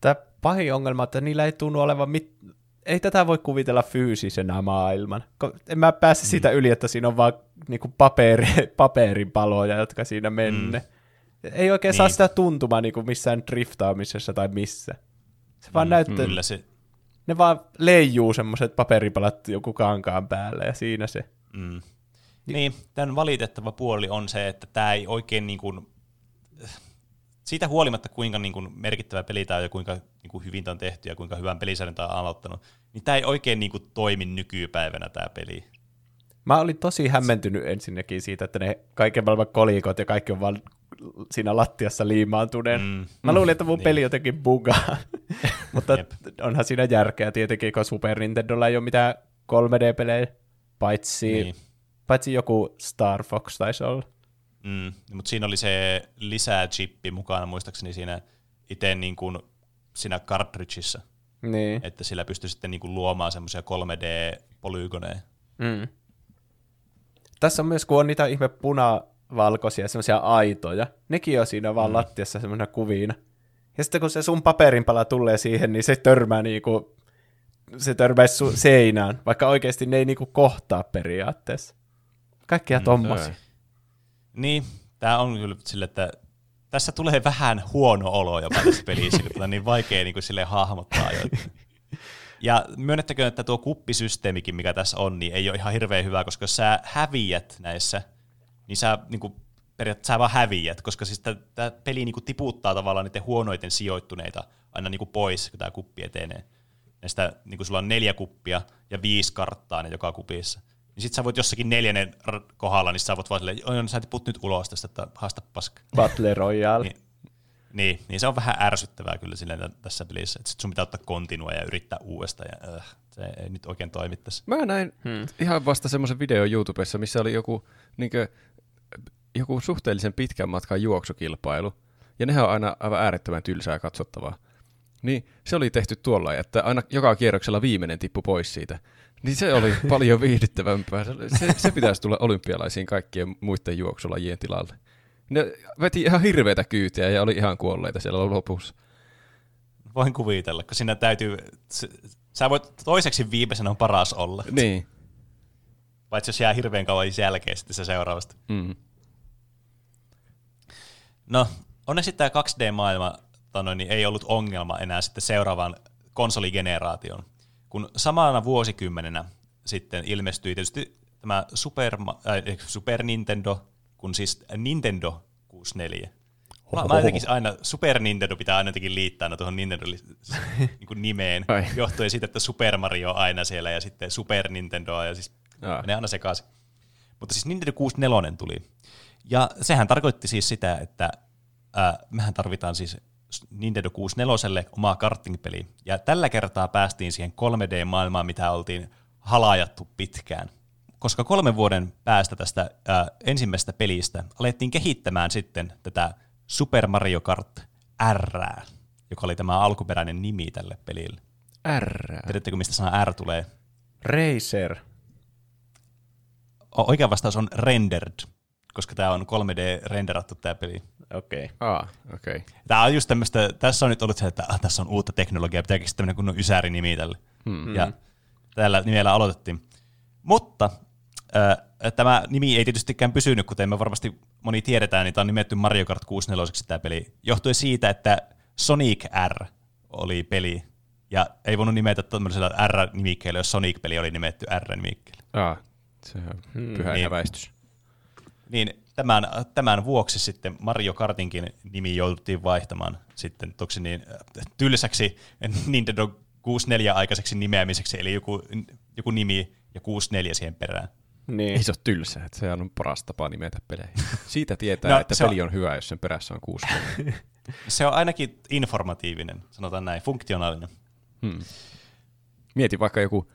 [0.00, 2.38] Tämä pahin ongelma, että niillä ei tunnu olevan mit...
[2.86, 5.24] Ei tätä voi kuvitella fyysisenä maailman.
[5.68, 7.32] En mä pääse siitä yli, että siinä on vaan
[7.68, 8.46] niinku paperi,
[8.76, 10.78] paperipaloja, jotka siinä menne.
[10.78, 11.50] Mm.
[11.52, 11.96] Ei oikein niin.
[11.96, 12.12] saa Niin.
[12.12, 14.94] sitä tuntumaa niinku missään driftaamisessa tai missä.
[15.60, 15.90] Se vaan mm.
[15.90, 16.64] näyttää, Kyllä se,
[17.26, 21.24] ne vaan leijuu semmoiset paperipalat joku kankaan päällä ja siinä se.
[21.52, 21.80] mm.
[22.46, 25.86] Niin, tämän valitettava puoli on se, että tämä ei oikein niin kuin,
[27.44, 30.72] siitä huolimatta kuinka niin kuin merkittävä peli tämä on ja kuinka niin kuin hyvin tämä
[30.72, 32.62] on tehty ja kuinka hyvän pelisarjan tämä on aloittanut,
[32.92, 35.64] niin tämä ei oikein niin kuin toimi nykypäivänä tämä peli.
[36.44, 40.62] Mä olin tosi hämmentynyt ensinnäkin siitä, että ne kaiken maailman kolikot ja kaikki on vaan
[41.32, 42.80] siinä lattiassa liimaantuneen.
[42.80, 43.06] Mm.
[43.22, 43.84] Mä luulin, että mun Niin.
[43.84, 44.96] peli jotenkin bugaa.
[45.72, 46.10] Mutta Jep.
[46.42, 49.14] onhan siinä järkeä tietenkin, kun Super Nintendolla ei ole mitään
[49.52, 50.26] 3D-pelejä,
[50.78, 51.32] paitsi.
[51.32, 51.54] Niin.
[52.06, 54.02] paitsi joku Star Fox taisi olla.
[54.64, 58.20] Mm, mutta siinä oli se lisää chippi mukana muistaakseni siinä
[58.70, 59.38] itse niin kuin
[59.96, 61.00] siinä cartridgeissa,
[61.42, 61.80] Niin.
[61.84, 65.18] että sillä pystyi sitten niin kuin luomaan semmoisia 3D-polygoneja.
[65.58, 65.88] Mm.
[67.40, 71.94] Tässä on myös, kun on niitä ihme punavalkoisia semmoisia aitoja, nekin on siinä vaan mm.
[71.94, 73.14] lattiassa semmoisena kuvina.
[73.78, 76.96] Ja sitten kun se sun paperinpala tulee siihen, niin se törmää niinku,
[77.76, 81.74] se törmäisi su- seinään, vaikka oikeasti ne ei niinku kohtaa periaatteessa.
[82.46, 83.26] Kaikkia mm, tommosia.
[83.26, 83.32] Ai.
[84.34, 84.64] Niin,
[84.98, 86.10] tämä on kyllä sille, että
[86.70, 90.46] tässä tulee vähän huono olo jopa tässä pelissä, kun on niin vaikea niin kuin silleen
[90.46, 91.52] hahmottaa ajoittain.
[92.40, 96.42] Ja myönnettäkö, että tuo kuppisysteemikin, mikä tässä on, niin ei ole ihan hirveän hyvä, koska
[96.42, 98.02] jos sä häviät näissä,
[98.66, 99.32] niin sä niin kuin,
[99.76, 101.20] periaatteessa sä vaan häviät, koska siis
[101.54, 105.70] tämä peli niin kuin, tiputtaa tavallaan niiden huonoiten sijoittuneita aina niin kuin, pois, kun tämä
[105.70, 106.44] kuppi etenee.
[107.02, 110.60] ja sitä, niin kuin sulla on neljä kuppia ja viisi karttaa ne joka kupissa,
[110.96, 112.14] niin sit sä voit jossakin neljännen
[112.56, 115.82] kohdalla, niin sä voit vaan silleen, "Oi, sä tiput nyt ulos tästä, että haasta paska.
[115.96, 116.84] Battle Royale.
[116.84, 116.96] Niin,
[117.72, 120.82] niin, niin, se on vähän ärsyttävää kyllä silleen tä- tässä pelissä, että sit sun pitää
[120.82, 124.44] ottaa kontinua ja yrittää uudestaan, ja äh, se ei nyt oikein toimi tässä.
[124.46, 125.26] Mä näin hmm.
[125.40, 128.28] ihan vasta semmoisen videon YouTubessa, missä oli joku, niinkö,
[129.34, 131.74] joku suhteellisen pitkän matkan juoksukilpailu.
[132.18, 134.38] Ja nehän on aina aivan äärettömän tylsää katsottavaa.
[135.02, 138.78] Niin se oli tehty tuolla, että aina joka kierroksella viimeinen tippu pois siitä.
[139.24, 141.04] Niin se oli paljon viihdyttävämpää.
[141.04, 141.14] Se,
[141.56, 144.74] se, pitäisi tulla olympialaisiin kaikkien muiden juoksulajien tilalle.
[145.30, 148.74] Ne veti ihan hirveitä kyytiä ja oli ihan kuolleita siellä lopussa.
[149.94, 151.36] Voin kuvitella, kun siinä täytyy,
[152.32, 154.86] sä voit toiseksi viimeisenä on paras olla, Niin.
[156.08, 158.36] paitsi jos jää hirveän kauan jälkeen sitten se seuraavasta.
[158.48, 158.74] Mm.
[161.26, 161.46] No,
[161.86, 163.14] onneksi tämä 2D-maailma
[163.52, 165.76] tano, niin ei ollut ongelma enää sitten seuraavan
[166.12, 167.24] konsoligeneraation.
[167.74, 169.24] Kun samana vuosikymmenenä
[169.66, 176.10] sitten ilmestyi tietysti tämä Super, äh, Super Nintendo, kun siis Nintendo 64.
[176.74, 179.86] Mä, mä jotenkin aina, Super Nintendo pitää aina jotenkin liittää aina tuohon Nintendo
[180.58, 181.66] niin kuin nimeen, Ai.
[181.76, 185.32] johtuen siitä, että Super Mario on aina siellä ja sitten Super Nintendoa ja siis
[185.80, 186.46] menee aina sekaisin.
[187.20, 188.56] Mutta siis Nintendo 64 tuli.
[189.24, 191.10] Ja sehän tarkoitti siis sitä, että
[191.72, 192.96] ää, mehän tarvitaan siis
[193.50, 195.66] Nintendo 64 omaa karting-peli.
[195.84, 200.50] Ja tällä kertaa päästiin siihen 3D-maailmaan, mitä oltiin halajattu pitkään.
[200.98, 206.14] Koska kolmen vuoden päästä tästä ää, ensimmäisestä pelistä alettiin kehittämään sitten tätä
[206.46, 207.60] Super Mario Kart
[208.12, 208.40] R,
[209.10, 211.20] joka oli tämä alkuperäinen nimi tälle pelille.
[211.80, 212.20] R.
[212.26, 213.46] Tiedättekö, mistä sana R tulee?
[214.02, 214.76] Racer.
[216.78, 218.14] O- Oikea vastaus on rendered,
[218.74, 220.82] koska tämä on 3D-renderattu tämä peli.
[221.14, 221.44] Okei.
[221.44, 221.56] Okay.
[221.60, 222.36] Ah, okei.
[222.36, 222.54] Okay.
[222.66, 225.62] Tämä on just tämmöistä, tässä on nyt ollut se, että ah, tässä on uutta teknologiaa,
[225.62, 227.18] pitää keksiä tämmöinen kunnon ysäri-nimi tälle.
[227.50, 227.74] Hmm.
[227.74, 227.92] Ja
[228.54, 229.68] tällä nimellä aloitettiin.
[230.22, 230.70] Mutta
[231.36, 235.54] äh, tämä nimi ei tietystikään pysynyt, kuten me varmasti moni tiedetään, niin tämä on nimetty
[235.54, 238.18] Mario Kart 64 tämä peli, johtuen siitä, että
[238.56, 239.44] Sonic R
[239.90, 240.62] oli peli,
[241.10, 245.22] ja ei voinut nimetä tämmöisellä R-nimikkeellä, jos Sonic-peli oli nimetty R-nimikkeellä.
[245.32, 245.58] Ah,
[246.06, 246.94] se on pyhä Niin.
[246.94, 247.10] niin.
[247.10, 247.53] väistys.
[248.54, 249.24] Niin tämän,
[249.54, 254.04] tämän vuoksi sitten Mario Kartinkin nimi jouduttiin vaihtamaan sitten toksi niin
[254.38, 255.16] äh, tylsäksi
[255.66, 258.42] Nintendo 64-aikaiseksi nimeämiseksi, eli joku,
[258.96, 260.88] joku nimi ja 64 siihen perään.
[261.26, 261.52] Niin.
[261.56, 263.88] Ei se ole tylsää, että se on paras tapa nimetä pelejä.
[264.26, 266.66] Siitä tietää, No, että se on- peli on hyvä, jos sen perässä on kuusi.
[267.68, 270.68] Se on ainakin informatiivinen, sanotaan näin, funktionaalinen.
[271.22, 271.38] Hmm.
[272.54, 273.32] Mieti vaikka joku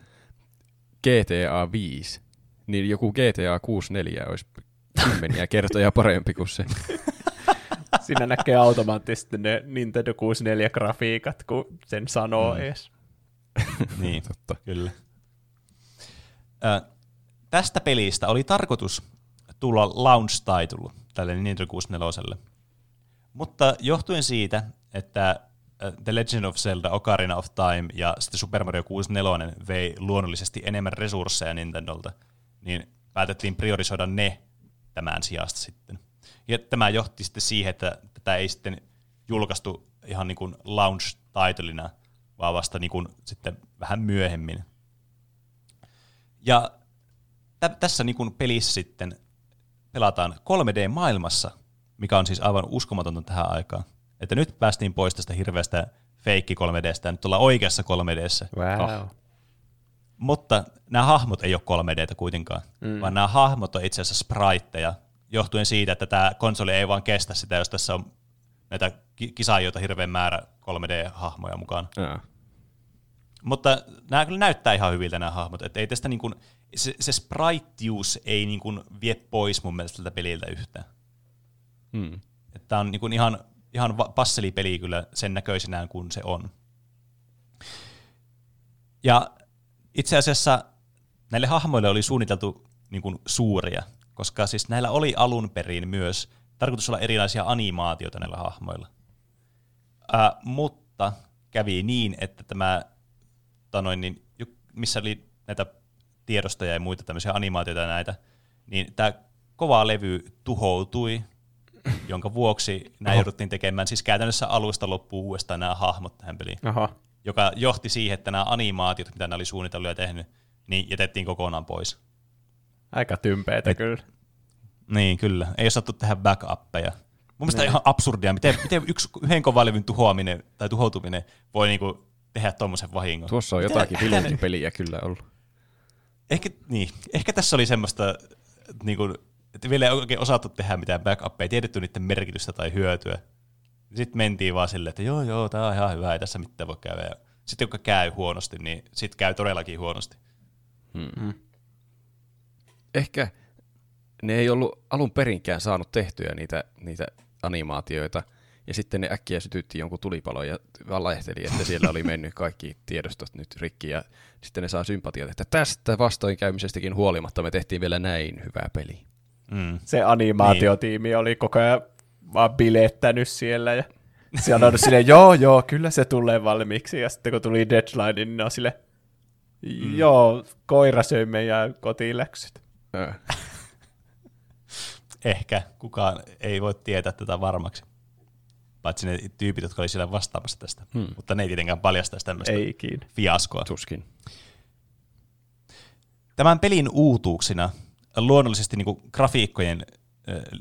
[1.03, 2.21] GTA 5,
[2.67, 4.45] niin joku GTA 64 olisi
[5.03, 6.65] kymmeniä kertoja parempi kuin se.
[8.01, 12.61] Siinä näkee automaattisesti ne Nintendo 64-grafiikat, kun sen sanoo mm.
[12.61, 12.91] ees.
[14.01, 14.55] Niin, Totta.
[14.65, 14.91] kyllä.
[16.63, 16.81] Ö,
[17.49, 19.03] tästä pelistä oli tarkoitus
[19.59, 22.37] tulla launch title tälle Nintendo 64.
[23.33, 24.63] Mutta johtuen siitä,
[24.93, 25.39] että
[26.03, 30.93] The Legend of Zelda Ocarina of Time ja sitten Super Mario 64 vei luonnollisesti enemmän
[30.93, 32.11] resursseja Nintendolta,
[32.61, 34.41] niin päätettiin priorisoida ne
[35.05, 35.99] tämän sijasta sitten.
[36.47, 38.81] Ja tämä johti sitten siihen, että tätä ei sitten
[39.27, 41.89] julkaistu ihan niin kuin launch titleina,
[42.37, 44.63] vaan vasta niin kuin sitten vähän myöhemmin.
[46.41, 46.71] Ja
[47.59, 49.19] tä- tässä niin kuin pelissä sitten
[49.91, 51.51] pelataan 3D-maailmassa,
[51.97, 53.83] mikä on siis aivan uskomatonta tähän aikaan.
[54.19, 58.47] Että nyt päästiin pois tästä hirveästä feikki 3Dstä ja nyt ollaan oikeassa 3Dssä.
[58.57, 59.01] Wow.
[59.01, 59.18] Oh.
[60.19, 63.01] Mutta nämä hahmot ei ole 3Dtä kuitenkaan, mm.
[63.01, 64.93] vaan nämä hahmot on itse asiassa spriteja,
[65.31, 68.11] johtuen siitä, että tämä konsoli ei vaan kestä sitä, jos tässä on
[68.69, 71.89] näitä ki- kisaajoita hirveän määrä 3D-hahmoja mukaan.
[71.97, 72.19] Jaa.
[73.43, 73.77] Mutta
[74.11, 76.35] nämä kyllä näyttää ihan hyviltä nämä hahmot, että ei tästä niin kuin,
[76.75, 80.85] se, se spriteus ei niin kuin vie pois mun mielestä tältä peliltä yhtään.
[81.97, 82.19] Hmm.
[82.67, 83.39] Tämä on niin kuin ihan,
[83.73, 86.49] ihan passelipeli kyllä sen näköisenään kuin se on.
[89.03, 89.31] Ja
[89.93, 90.65] itse asiassa
[91.31, 93.83] näille hahmoille oli suunniteltu niin kuin suuria,
[94.13, 98.87] koska siis näillä oli alun perin myös tarkoitus olla erilaisia animaatioita näillä hahmoilla.
[100.13, 101.13] Ää, mutta
[101.51, 102.81] kävi niin, että tämä,
[103.71, 105.65] tanoin, niin, ju- missä oli näitä
[106.25, 108.15] tiedostoja ja muita tämmöisiä animaatioita ja näitä,
[108.65, 109.13] niin tämä
[109.55, 111.23] kova levy tuhoutui,
[112.07, 116.89] jonka vuoksi nämä jouduttiin tekemään siis käytännössä alusta loppuun uudestaan nämä hahmot tähän peliin, Aha.
[117.25, 120.27] Joka johti siihen, että nämä animaatiot, mitä ne oli suunnitellut ja tehnyt,
[120.67, 121.99] niin jätettiin kokonaan pois.
[122.91, 124.03] Aika tympeetä kyllä.
[124.87, 125.47] Niin, kyllä.
[125.57, 126.91] Ei osattu tehdä backuppeja.
[126.91, 127.69] Mun mielestä Niin.
[127.69, 131.23] ihan absurdia, miten, miten yksi, yhden kovan levyn tuhoaminen tai tuhoutuminen
[131.53, 133.29] voi niinku tehdä tuommoisen vahingon.
[133.29, 135.23] Tuossa on jotakin mitä ne- viluntipeliä kyllä ollut.
[136.29, 138.15] Ehkä, niin, ehkä tässä oli semmoista,
[138.83, 139.15] niin kuin,
[139.55, 143.17] että vielä ei oikein osattu tehdä mitään backupia, ei tiedetty niiden merkitystä tai hyötyä.
[143.95, 146.77] Sitten mentiin vaan silleen, että joo, joo, tämä on ihan hyvä, ei tässä mitään voi
[146.81, 147.01] käydä.
[147.01, 150.17] Ja sitten joka käy huonosti, niin sitten käy todellakin huonosti.
[152.95, 153.27] Ehkä
[154.23, 157.05] ne ei ollut alun perinkään saanut tehtyä niitä, niitä
[157.43, 158.23] animaatioita,
[158.67, 160.59] ja sitten ne äkkiä sytytti jonkun tulipalon ja
[160.89, 164.03] valehteli, että siellä oli mennyt kaikki tiedostot nyt rikki, ja
[164.43, 168.99] sitten ne saa sympatiat, että tästä vastoinkäymisestäkin huolimatta me tehtiin vielä näin hyvää peli.
[169.51, 169.79] Mm.
[169.85, 171.81] Se animaatiotiimi oli koko ajan
[172.33, 173.83] vaan bilettänyt siellä ja
[174.45, 176.99] sanonut silleen, joo, joo, kyllä se tulee valmiiksi.
[176.99, 178.79] Ja sitten kun tuli deadline, niin ne on sille,
[179.95, 182.61] joo, koira söi meidän kotiläksyt.
[182.95, 183.13] Ö.
[185.25, 187.83] Ehkä kukaan ei voi tietää tätä varmaksi.
[188.81, 190.85] Paitsi ne tyypit, jotka oli siellä vastaamassa tästä.
[190.93, 191.07] Hmm.
[191.15, 192.99] Mutta ne ei tietenkään paljastaisi tämmöistä Eikin.
[193.15, 193.63] fiaskoa.
[193.63, 194.03] Tuskin.
[196.35, 197.69] Tämän pelin uutuuksina
[198.17, 199.85] luonnollisesti niin grafiikkojen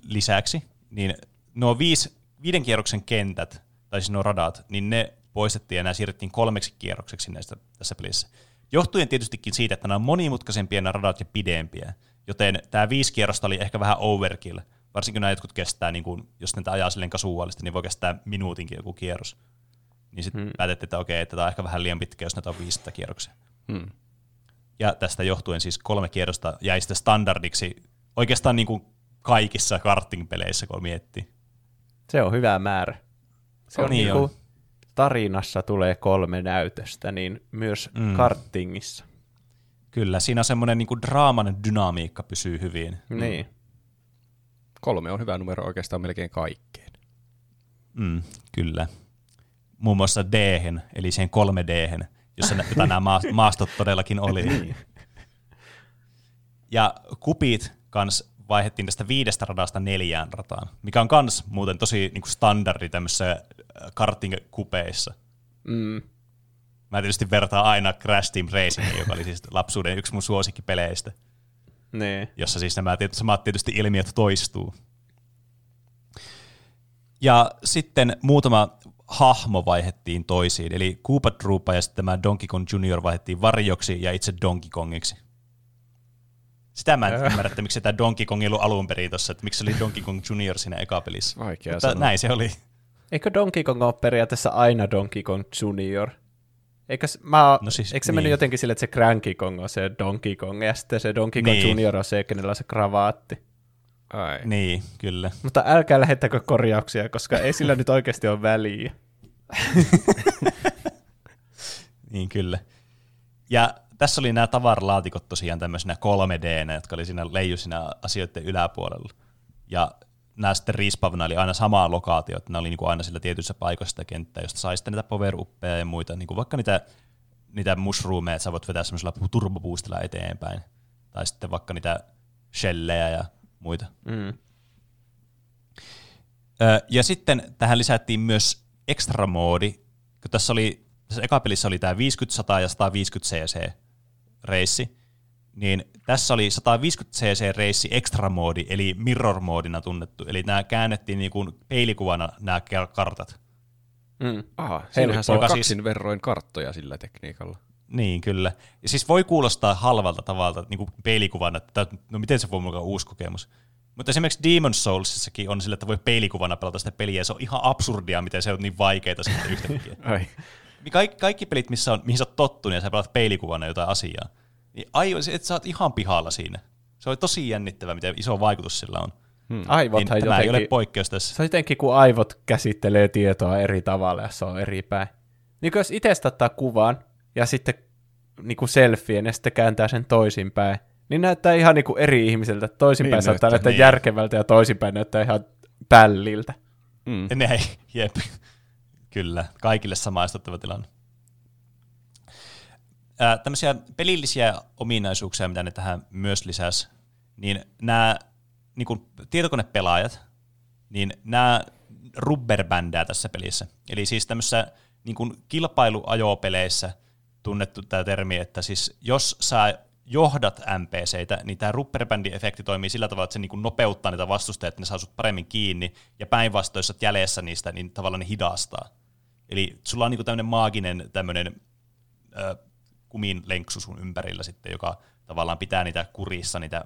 [0.03, 1.15] lisäksi, niin
[1.59, 6.31] nuo viisi, viiden kierroksen kentät, tai siis nuo radat, niin ne poistettiin ja nämä siirrettiin
[6.31, 8.29] kolmeksi kierrokseksi näistä tässä pelissä.
[8.73, 11.95] Johtuen tietystikin siitä, että nämä on monimutkaisempia nämä radat ja pidempiä,
[12.27, 14.59] joten tämä viisi kierrosta oli ehkä vähän overkill.
[14.95, 18.77] Varsinkin nämä jotkut kestää, niin kuin, jos ne ajaa silleen kasuaalisesti, niin voi kestää minuutinkin
[18.77, 19.37] joku kierros.
[20.13, 20.51] Niin sitten hmm.
[20.57, 23.33] päätettiin, että okei, että tämä on ehkä vähän liian pitkä, jos näitä on viisi kierroksia.
[23.73, 23.91] Hmm.
[24.79, 27.77] Ja tästä johtuen siis kolme kierrosta jäi sitten standardiksi
[28.17, 28.83] oikeastaan niin kuin
[29.23, 31.38] kaikissa karting-peleissä, kun miettii.
[32.11, 32.99] Se on hyvä määrä.
[33.69, 34.31] Se on Niin niin kuin on.
[34.95, 38.03] tarinassa tulee kolme näytöstä, niin myös Mm.
[38.05, 38.17] mm.
[38.17, 39.05] kartingissa.
[39.91, 42.99] Kyllä, siinä semmoinen niin kuin draaman dynamiikka pysyy hyvin.
[43.09, 43.21] Mm.
[43.21, 43.47] Niin.
[44.81, 46.93] Kolme on hyvä numero oikeastaan melkein kaikkeen.
[47.95, 48.23] Mm,
[48.53, 48.87] kyllä.
[49.79, 50.61] Muun muassa d
[50.95, 51.99] eli siihen 3 d
[52.37, 54.75] jossa nä- jota nämä maa- maastot todellakin oli.
[56.71, 62.23] ja kupit kans vaihdettiin tästä viidestä radasta neljään rataan, mikä on kans muuten tosi niin
[62.23, 65.15] kuin standardi tämmöisissä äh, karting-kupeissa.
[65.65, 66.03] Mm.
[66.91, 71.13] Mä tietysti vertaan aina Crash Team Racing, joka oli siis lapsuuden yksi mun suosikkipeleistä,
[71.93, 72.29] Niin.
[72.37, 74.75] jossa siis nämä samat tietysti ilmiöt toistuu.
[77.21, 83.03] Ja sitten muutama hahmo vaihettiin toisiin, eli Koopa Troopa ja sitten tämä Donkey Kong Junior
[83.03, 85.17] vaihettiin varjoksi ja itse Donkey Kongiksi.
[86.79, 89.45] Sitä mä en ymmärrä, että miksi tämä Donkey Kong ei ollut alun perin tossa, että
[89.45, 91.41] miksi se oli Donkey Kong Junior siinä ekapelissä.
[91.41, 92.01] Vaikea Mutta sanoa.
[92.01, 92.51] näin se oli.
[93.13, 96.11] Eikö Donkey Kong ole periaatteessa aina Donkey Kong Junior?
[96.89, 98.17] Eikö, mä, No siis, eikö se niin.
[98.17, 101.43] mennyt jotenkin sille, että se Cranky Kong on se Donkey Kong, ja sitten se Donkey
[101.43, 101.69] Kong Niin.
[101.69, 103.39] Junior on se, kenellä on se kravaatti.
[104.13, 104.39] Ai.
[104.45, 105.31] Niin, kyllä.
[105.43, 108.93] Mutta älkää lähettäkö korjauksia, koska ei sillä nyt oikeasti ole väliä.
[112.11, 112.59] Niin kyllä.
[113.51, 118.43] Ja tässä oli nämä tavaralaatikot tosiaan tämmöisenä 3 d jotka oli siinä leiju siinä asioiden
[118.43, 119.13] yläpuolella.
[119.71, 119.91] Ja
[120.37, 124.43] nämä sitten respawnaili aina samaa lokaatiota, ne oli niinku aina sillä tietyissä paikoissa sitä kenttää,
[124.43, 125.35] josta sai sitten niitä power
[125.79, 126.81] ja muita, niinku vaikka niitä,
[127.53, 130.61] niitä mushroomeja, että sä voit vetää semmoisella turboboostilla eteenpäin,
[131.11, 132.01] tai sitten vaikka niitä
[132.55, 133.25] shellejä ja
[133.61, 133.87] muita.
[134.05, 134.39] Mm.
[136.89, 142.37] Ja sitten tähän lisättiin myös extra moodi, kun tässä oli, tässä ekapelissä oli tämä 50,
[142.37, 143.88] 100 ja 150 cc
[144.45, 144.99] reissi,
[145.55, 151.19] niin tässä oli 150 cc reissi extra moodi, eli mirror moodina tunnettu, eli nämä käännettiin
[151.19, 152.61] niin kuin peilikuvana nämä
[152.93, 153.41] kartat.
[154.21, 154.45] Mm.
[154.57, 157.59] Aha, siinähän saa kaksin siis- verroin karttoja sillä tekniikalla.
[157.89, 158.53] Niin, kyllä.
[158.83, 162.81] Ja siis voi kuulostaa halvalta tavalta niin kuin peilikuvana, että no miten se voi olla
[162.81, 163.49] uusi kokemus.
[163.95, 167.41] Mutta esimerkiksi Demon Soulsissakin on sillä, että voi peilikuvana pelata sitä peliä, ja se on
[167.41, 169.97] ihan absurdia, miten se on niin vaikeaa sitten yhtäkkiä.
[170.13, 170.27] Ai.
[170.93, 174.29] Kaikki, kaikki pelit, missä on, mihin sä oot tottunut ja sä pelaat peilikuvana jotain asiaa,
[174.73, 176.59] niin aivan, että sä oot ihan pihalla siinä.
[176.99, 179.13] Se on tosi jännittävää, miten iso vaikutus sillä on.
[179.49, 179.57] Hmm.
[179.57, 181.35] Niin, Aivothan tämä ei ole jotenkin, poikkeus tässä.
[181.35, 185.09] se on jotenkin, kun aivot käsittelee tietoa eri tavalla, ja se on eri päin.
[185.61, 186.99] Niin jos itsestä ottaa kuvan,
[187.35, 187.75] ja sitten
[188.43, 190.79] niin kuin selfien, ja sitten kääntää sen toisinpäin,
[191.09, 192.69] niin näyttää ihan niin kuin eri ihmiseltä.
[192.69, 193.81] Toisinpäin Niin niin saattaa näyttää, näyttää niin.
[193.81, 195.45] järkevältä, ja toisinpäin näyttää ihan
[195.89, 196.55] pälliltä.
[197.07, 197.29] Mm.
[197.35, 197.61] Näin,
[197.95, 198.17] jep.
[199.11, 200.89] Kyllä, kaikille samaistuttava tilanne.
[203.19, 206.89] Ää, tämmöisiä pelillisiä ominaisuuksia, mitä ne tähän myös lisäsi,
[207.37, 208.19] niin nämä
[208.77, 210.21] niin kuin tietokonepelaajat,
[210.91, 211.61] niin nämä
[212.17, 213.67] rubberbändää tässä pelissä.
[213.91, 214.67] Eli siis tämmöisissä
[215.05, 216.91] niin kuin kilpailuajopeleissä
[217.43, 223.25] tunnettu tämä termi, että siis jos sä johdat NPCitä, niin tämä rubberbändi-efekti toimii sillä tavalla,
[223.25, 226.79] että se niin kuin nopeuttaa niitä vastustajia, että ne saa sut paremmin kiinni, ja päinvastoin,
[226.79, 228.89] jos jäljessä niistä, niin tavallaan ne hidastaa.
[229.49, 231.61] Eli sulla on niinku tämmöinen maaginen tämmöinen
[232.37, 232.57] ö,
[233.09, 236.85] kumin lenksu sun ympärillä sitten, joka tavallaan pitää niitä kurissa, niitä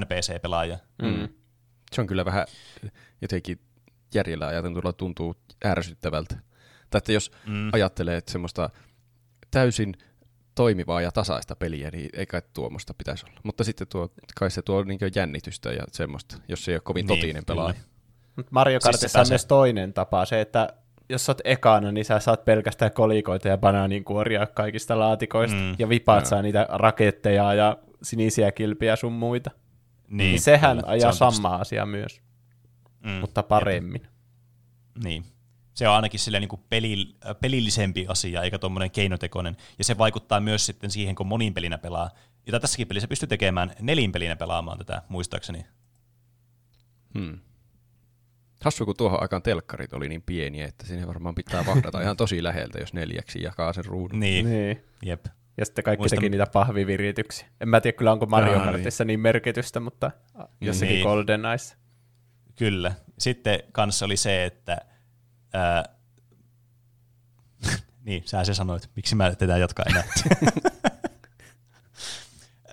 [0.00, 0.78] NPC-pelaajia.
[1.02, 1.28] Mm.
[1.92, 2.46] Se on kyllä vähän
[3.22, 3.60] jotenkin
[4.14, 6.34] järjellä ajateltuna tuntuu ärsyttävältä.
[6.90, 7.70] Tai että jos mm.
[7.72, 8.70] ajattelee, että semmoista
[9.50, 9.96] täysin
[10.54, 13.40] toimivaa ja tasaista peliä, niin ei kai tuommoista pitäisi olla.
[13.42, 14.08] Mutta sitten tuo,
[14.38, 17.80] kai se tuo niin jännitystä ja semmoista, jos se ei ole kovin niin, totinen pelaaja.
[18.50, 20.74] Mario siis Kartissa siis on myös toinen tapa, se, että
[21.08, 25.88] jos sä oot ekana, niin sä saat pelkästään kolikoita ja banaaninkuoria kaikista laatikoista, mm, ja
[25.88, 29.50] vipaat saa niitä raketteja ja sinisiä kilpiä sun muita.
[30.08, 32.20] Niin, niin sehän kyllä, ajaa se samaa asiaa myös,
[33.04, 34.02] mm, mutta paremmin.
[34.02, 34.12] Jep.
[35.04, 35.24] Niin.
[35.74, 39.56] Se on ainakin sille niin kuin peli, pelillisempi asia, eikä tuommoinen keinotekoinen.
[39.78, 42.10] Ja se vaikuttaa myös sitten siihen, kun monin pelinä pelaa.
[42.46, 45.66] Jota tässäkin pelissä pystyy tekemään nelin pelinä pelaamaan tätä, muistaakseni.
[47.18, 47.38] Hmm.
[48.62, 52.42] Hassu, kun tuohon aikaan telkkarit oli niin pieniä, että sinne varmaan pitää vahdata ihan tosi
[52.42, 54.20] läheltä, jos neljäksi jakaa sen ruudun.
[54.20, 54.84] Niin, niin.
[55.02, 55.26] jep.
[55.56, 56.16] Ja sitten kaikki Muistan...
[56.18, 57.46] teki niitä pahvivirityksiä.
[57.60, 59.08] En mä tiedä kyllä, onko Mario Kartissa niin.
[59.08, 60.10] niin merkitystä, mutta
[60.60, 61.02] jossakin niin.
[61.02, 61.76] Golden Eyes.
[62.56, 62.92] Kyllä.
[63.18, 64.78] Sitten kanssa oli se, että
[65.52, 65.84] ää,
[68.06, 68.90] niin, sä se sanoit.
[68.96, 70.04] Miksi mä tätä jatkaa enää?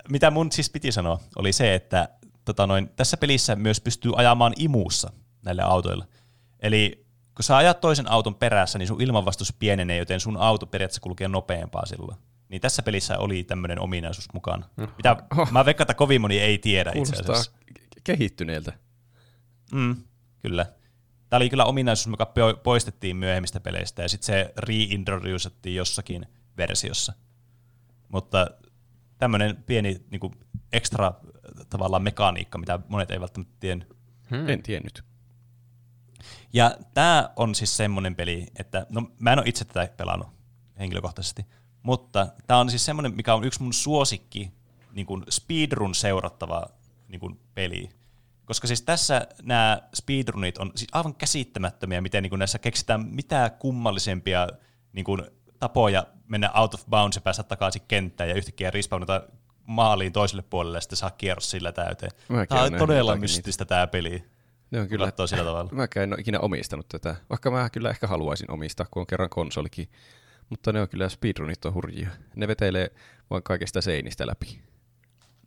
[0.09, 2.09] Mitä mun siis piti sanoa, oli se, että
[2.45, 5.11] tota noin, tässä pelissä myös pystyy ajamaan imuussa
[5.41, 6.05] näille autoille.
[6.59, 7.05] Eli
[7.35, 11.27] kun sä ajat toisen auton perässä, niin sun ilmanvastus pienenee, joten sun auto periaatteessa kulkee
[11.27, 12.17] nopeampaa silloin.
[12.49, 14.69] Niin tässä pelissä oli tämmöinen ominaisuus mukana.
[14.97, 15.51] Mitä oh.
[15.51, 17.51] mä veikkaan, että kovin moni ei tiedä Kuulostaa itse asiassa.
[18.03, 18.73] kehittyneeltä.
[19.71, 19.95] Mm,
[20.39, 20.65] kyllä.
[21.29, 22.33] Tämä oli kyllä ominaisuus, joka
[22.63, 26.25] poistettiin myöhemmistä peleistä, ja sitten se reintroducettiin jossakin
[26.57, 27.13] versiossa.
[28.09, 28.47] Mutta
[29.17, 30.33] tämmöinen pieni niin kuin
[30.73, 31.13] ekstra
[31.69, 33.87] tavallaan mekaniikka, mitä monet ei välttämättä tiennyt.
[34.29, 34.49] Hmm.
[34.49, 35.03] En tiennyt.
[36.53, 40.27] Ja tämä on siis semmoinen peli, että no mä en ole itse tätä pelannut
[40.79, 41.45] henkilökohtaisesti,
[41.83, 44.51] mutta tämä on siis semmoinen, mikä on yksi mun suosikki
[44.91, 46.65] niin kuin speedrun seurattava
[47.07, 47.89] niin kuin peli.
[48.45, 53.49] Koska siis tässä nämä speedrunit on siis aivan käsittämättömiä, miten niin kuin näissä keksitään mitä
[53.49, 54.47] kummallisempia
[54.93, 55.21] niin kuin
[55.59, 59.23] tapoja mennä out of bounds ja päästä takaisin kenttään ja yhtäkkiä respawnata
[59.65, 62.11] maaliin toiselle puolelle ja sitten saa kierros sillä täyteen.
[62.29, 64.23] Mäkin tämä on todella mystistä tämä peli.
[64.71, 65.71] Ne on kyllä, sillä tavalla.
[65.71, 69.29] Mä en ole ikinä omistanut tätä, vaikka mä kyllä ehkä haluaisin omistaa, kun on kerran
[69.29, 69.89] konsolikin.
[70.49, 72.09] Mutta ne on kyllä speedrunit on hurjia.
[72.35, 72.91] Ne vetelee
[73.29, 74.61] vain kaikista seinistä läpi.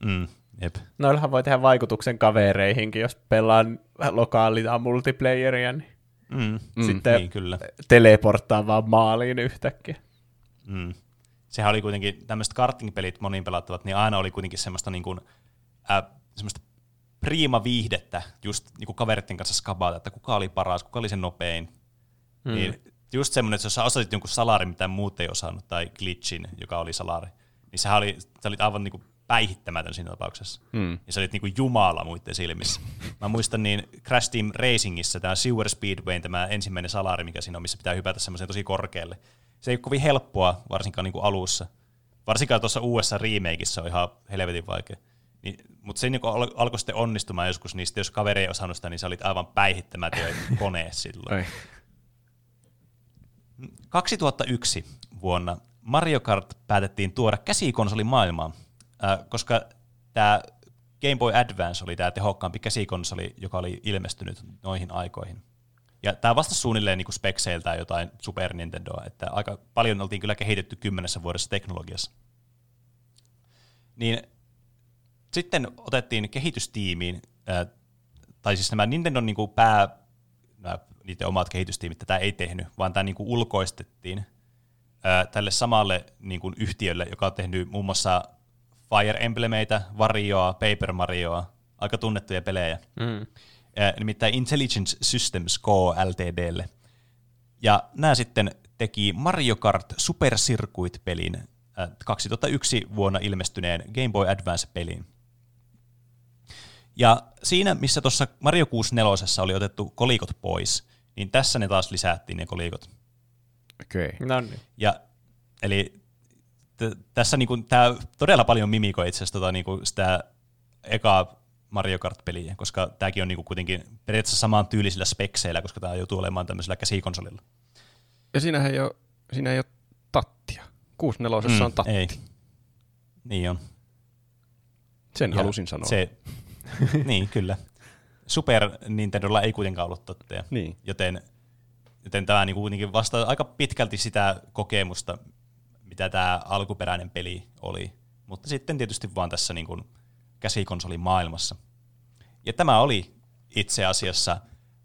[0.05, 0.29] Mm,
[0.61, 0.75] jep.
[0.99, 3.81] Noillahan voi tehdä vaikutuksen kavereihinkin, jos pelaan
[4.11, 5.93] lokaalia multiplayeria, niin
[6.29, 7.59] mm, mm, sitten niin, kyllä.
[7.89, 9.97] teleporttaa vaan maaliin yhtäkkiä.
[10.67, 10.95] Mm.
[11.49, 15.21] Sehän oli kuitenkin, tämmöiset karting-pelit moniin pelattavat, niin aina oli kuitenkin semmoista, niin kuin,
[15.91, 16.03] äh,
[16.37, 16.61] semmoista
[17.23, 21.17] priima viihdettä just niin kuin kaveritten kanssa skabata, että kuka oli paras, kuka oli se
[21.17, 21.73] nopein.
[22.45, 22.55] Mm.
[22.55, 26.49] Niin just semmoinen, että jos sä osasit jonkun salarin, mitä muut ei osannut, tai glitchin,
[26.61, 27.29] joka oli salari,
[27.71, 30.61] niin sehän oli, sä olit aivan niin kuin päihittämätön siinä tapauksessa.
[30.73, 30.99] Mm.
[31.07, 32.81] Ja sä olit niin kuin jumala muiden silmissä.
[33.21, 37.63] Mä muistan niin Crash Team Racingissä tämä Sewer Speedway, tämä ensimmäinen salari, mikä siinä on,
[37.63, 39.19] missä pitää hypätä semmoiseen tosi korkealle.
[39.61, 41.67] Se ei ole kovin helppoa, varsinkaan niin kuin alussa.
[42.27, 44.97] Varsinkaan tuossa uudessa remakeissa on ihan helvetin vaikea.
[45.43, 48.77] Niin, mutta se niin al- alkoi sitten onnistumaan joskus, niin sitten jos kaveri ei osannut
[48.77, 51.39] sitä, niin sä olit aivan päihittämätön kone silloin.
[51.39, 51.47] Ei.
[53.89, 54.85] 2001
[55.21, 58.53] vuonna Mario Kart päätettiin tuoda käsikonsoli maailmaan,
[59.05, 59.61] äh, koska
[60.13, 60.41] tämä
[61.01, 65.43] Game Boy Advance oli tämä tehokkaampi käsikonsoli, joka oli ilmestynyt noihin aikoihin.
[66.03, 70.77] Ja tämä vastasi suunnilleen niin spekseiltään jotain Super Nintendoa, että aika paljon oltiin kyllä kehitetty
[70.77, 72.11] kymmenessä vuodessa teknologiassa.
[73.97, 74.23] Niin
[75.33, 77.67] sitten otettiin kehitystiimiin, äh,
[78.43, 79.89] tai siis nämä Nintendon niin kuin pää,
[80.59, 86.07] nämä niiden omat kehitystiimit tätä ei tehnyt, vaan tämä niin kuin ulkoistettiin äh, tälle samalle
[86.21, 88.23] niin kuin yhtiölle, joka on tehnyt muun muassa
[88.89, 92.79] Fire Emblemeitä, Varioa, Paper Marioa, aika tunnettuja pelejä.
[93.01, 93.27] Mm.
[93.81, 95.95] Äh, nimittäin Intelligence Systems Co.
[96.05, 96.69] Ltdlle.
[97.63, 101.49] Ja nämä sitten teki Mario Kart Super Circuit-pelin
[102.05, 105.05] 2001 vuonna ilmestyneen Game Boy Advance-pelin.
[106.97, 112.37] Ja siinä, missä tuossa Mario 64 oli otettu kolikot pois, niin tässä ne taas lisättiin
[112.37, 112.91] ne kolikot.
[113.83, 114.07] Okei.
[114.07, 114.27] Okay.
[114.27, 114.61] No niin.
[114.77, 115.01] Ja,
[115.63, 116.03] eli
[116.77, 120.25] t- tässä niinku, tämä todella paljon mimikoi itse asiassa tota, niinku, sitä
[120.85, 126.19] ekaa Mario Kart-peliä, koska tämäkin on niinku kuitenkin periaatteessa samaan tyylisillä spekseillä, koska tämä joutuu
[126.19, 127.43] olemaan tämmöisellä käsikonsolilla.
[128.35, 128.95] Ja siinähän ei ole,
[129.33, 129.65] siinä ei ole
[130.13, 130.65] tattia.
[130.97, 131.91] 64 mm, on tatti.
[131.91, 132.09] Ei.
[133.25, 133.59] Niin on.
[135.17, 135.89] Sen ja halusin sanoa.
[135.89, 136.11] Se,
[137.05, 137.57] niin, kyllä.
[138.27, 140.45] Super Nintendolla ei kuitenkaan ollut totteja.
[140.51, 140.77] Niin.
[140.85, 141.23] Joten
[142.05, 145.19] Joten tämä niin kuitenkin vastaa aika pitkälti sitä kokemusta,
[145.85, 147.93] mitä tämä alkuperäinen peli oli.
[148.27, 149.85] Mutta sitten tietysti vaan tässä niin kuin
[150.41, 151.57] käsikonsolin maailmassa.
[152.47, 153.15] Ja tämä oli
[153.57, 154.41] itse asiassa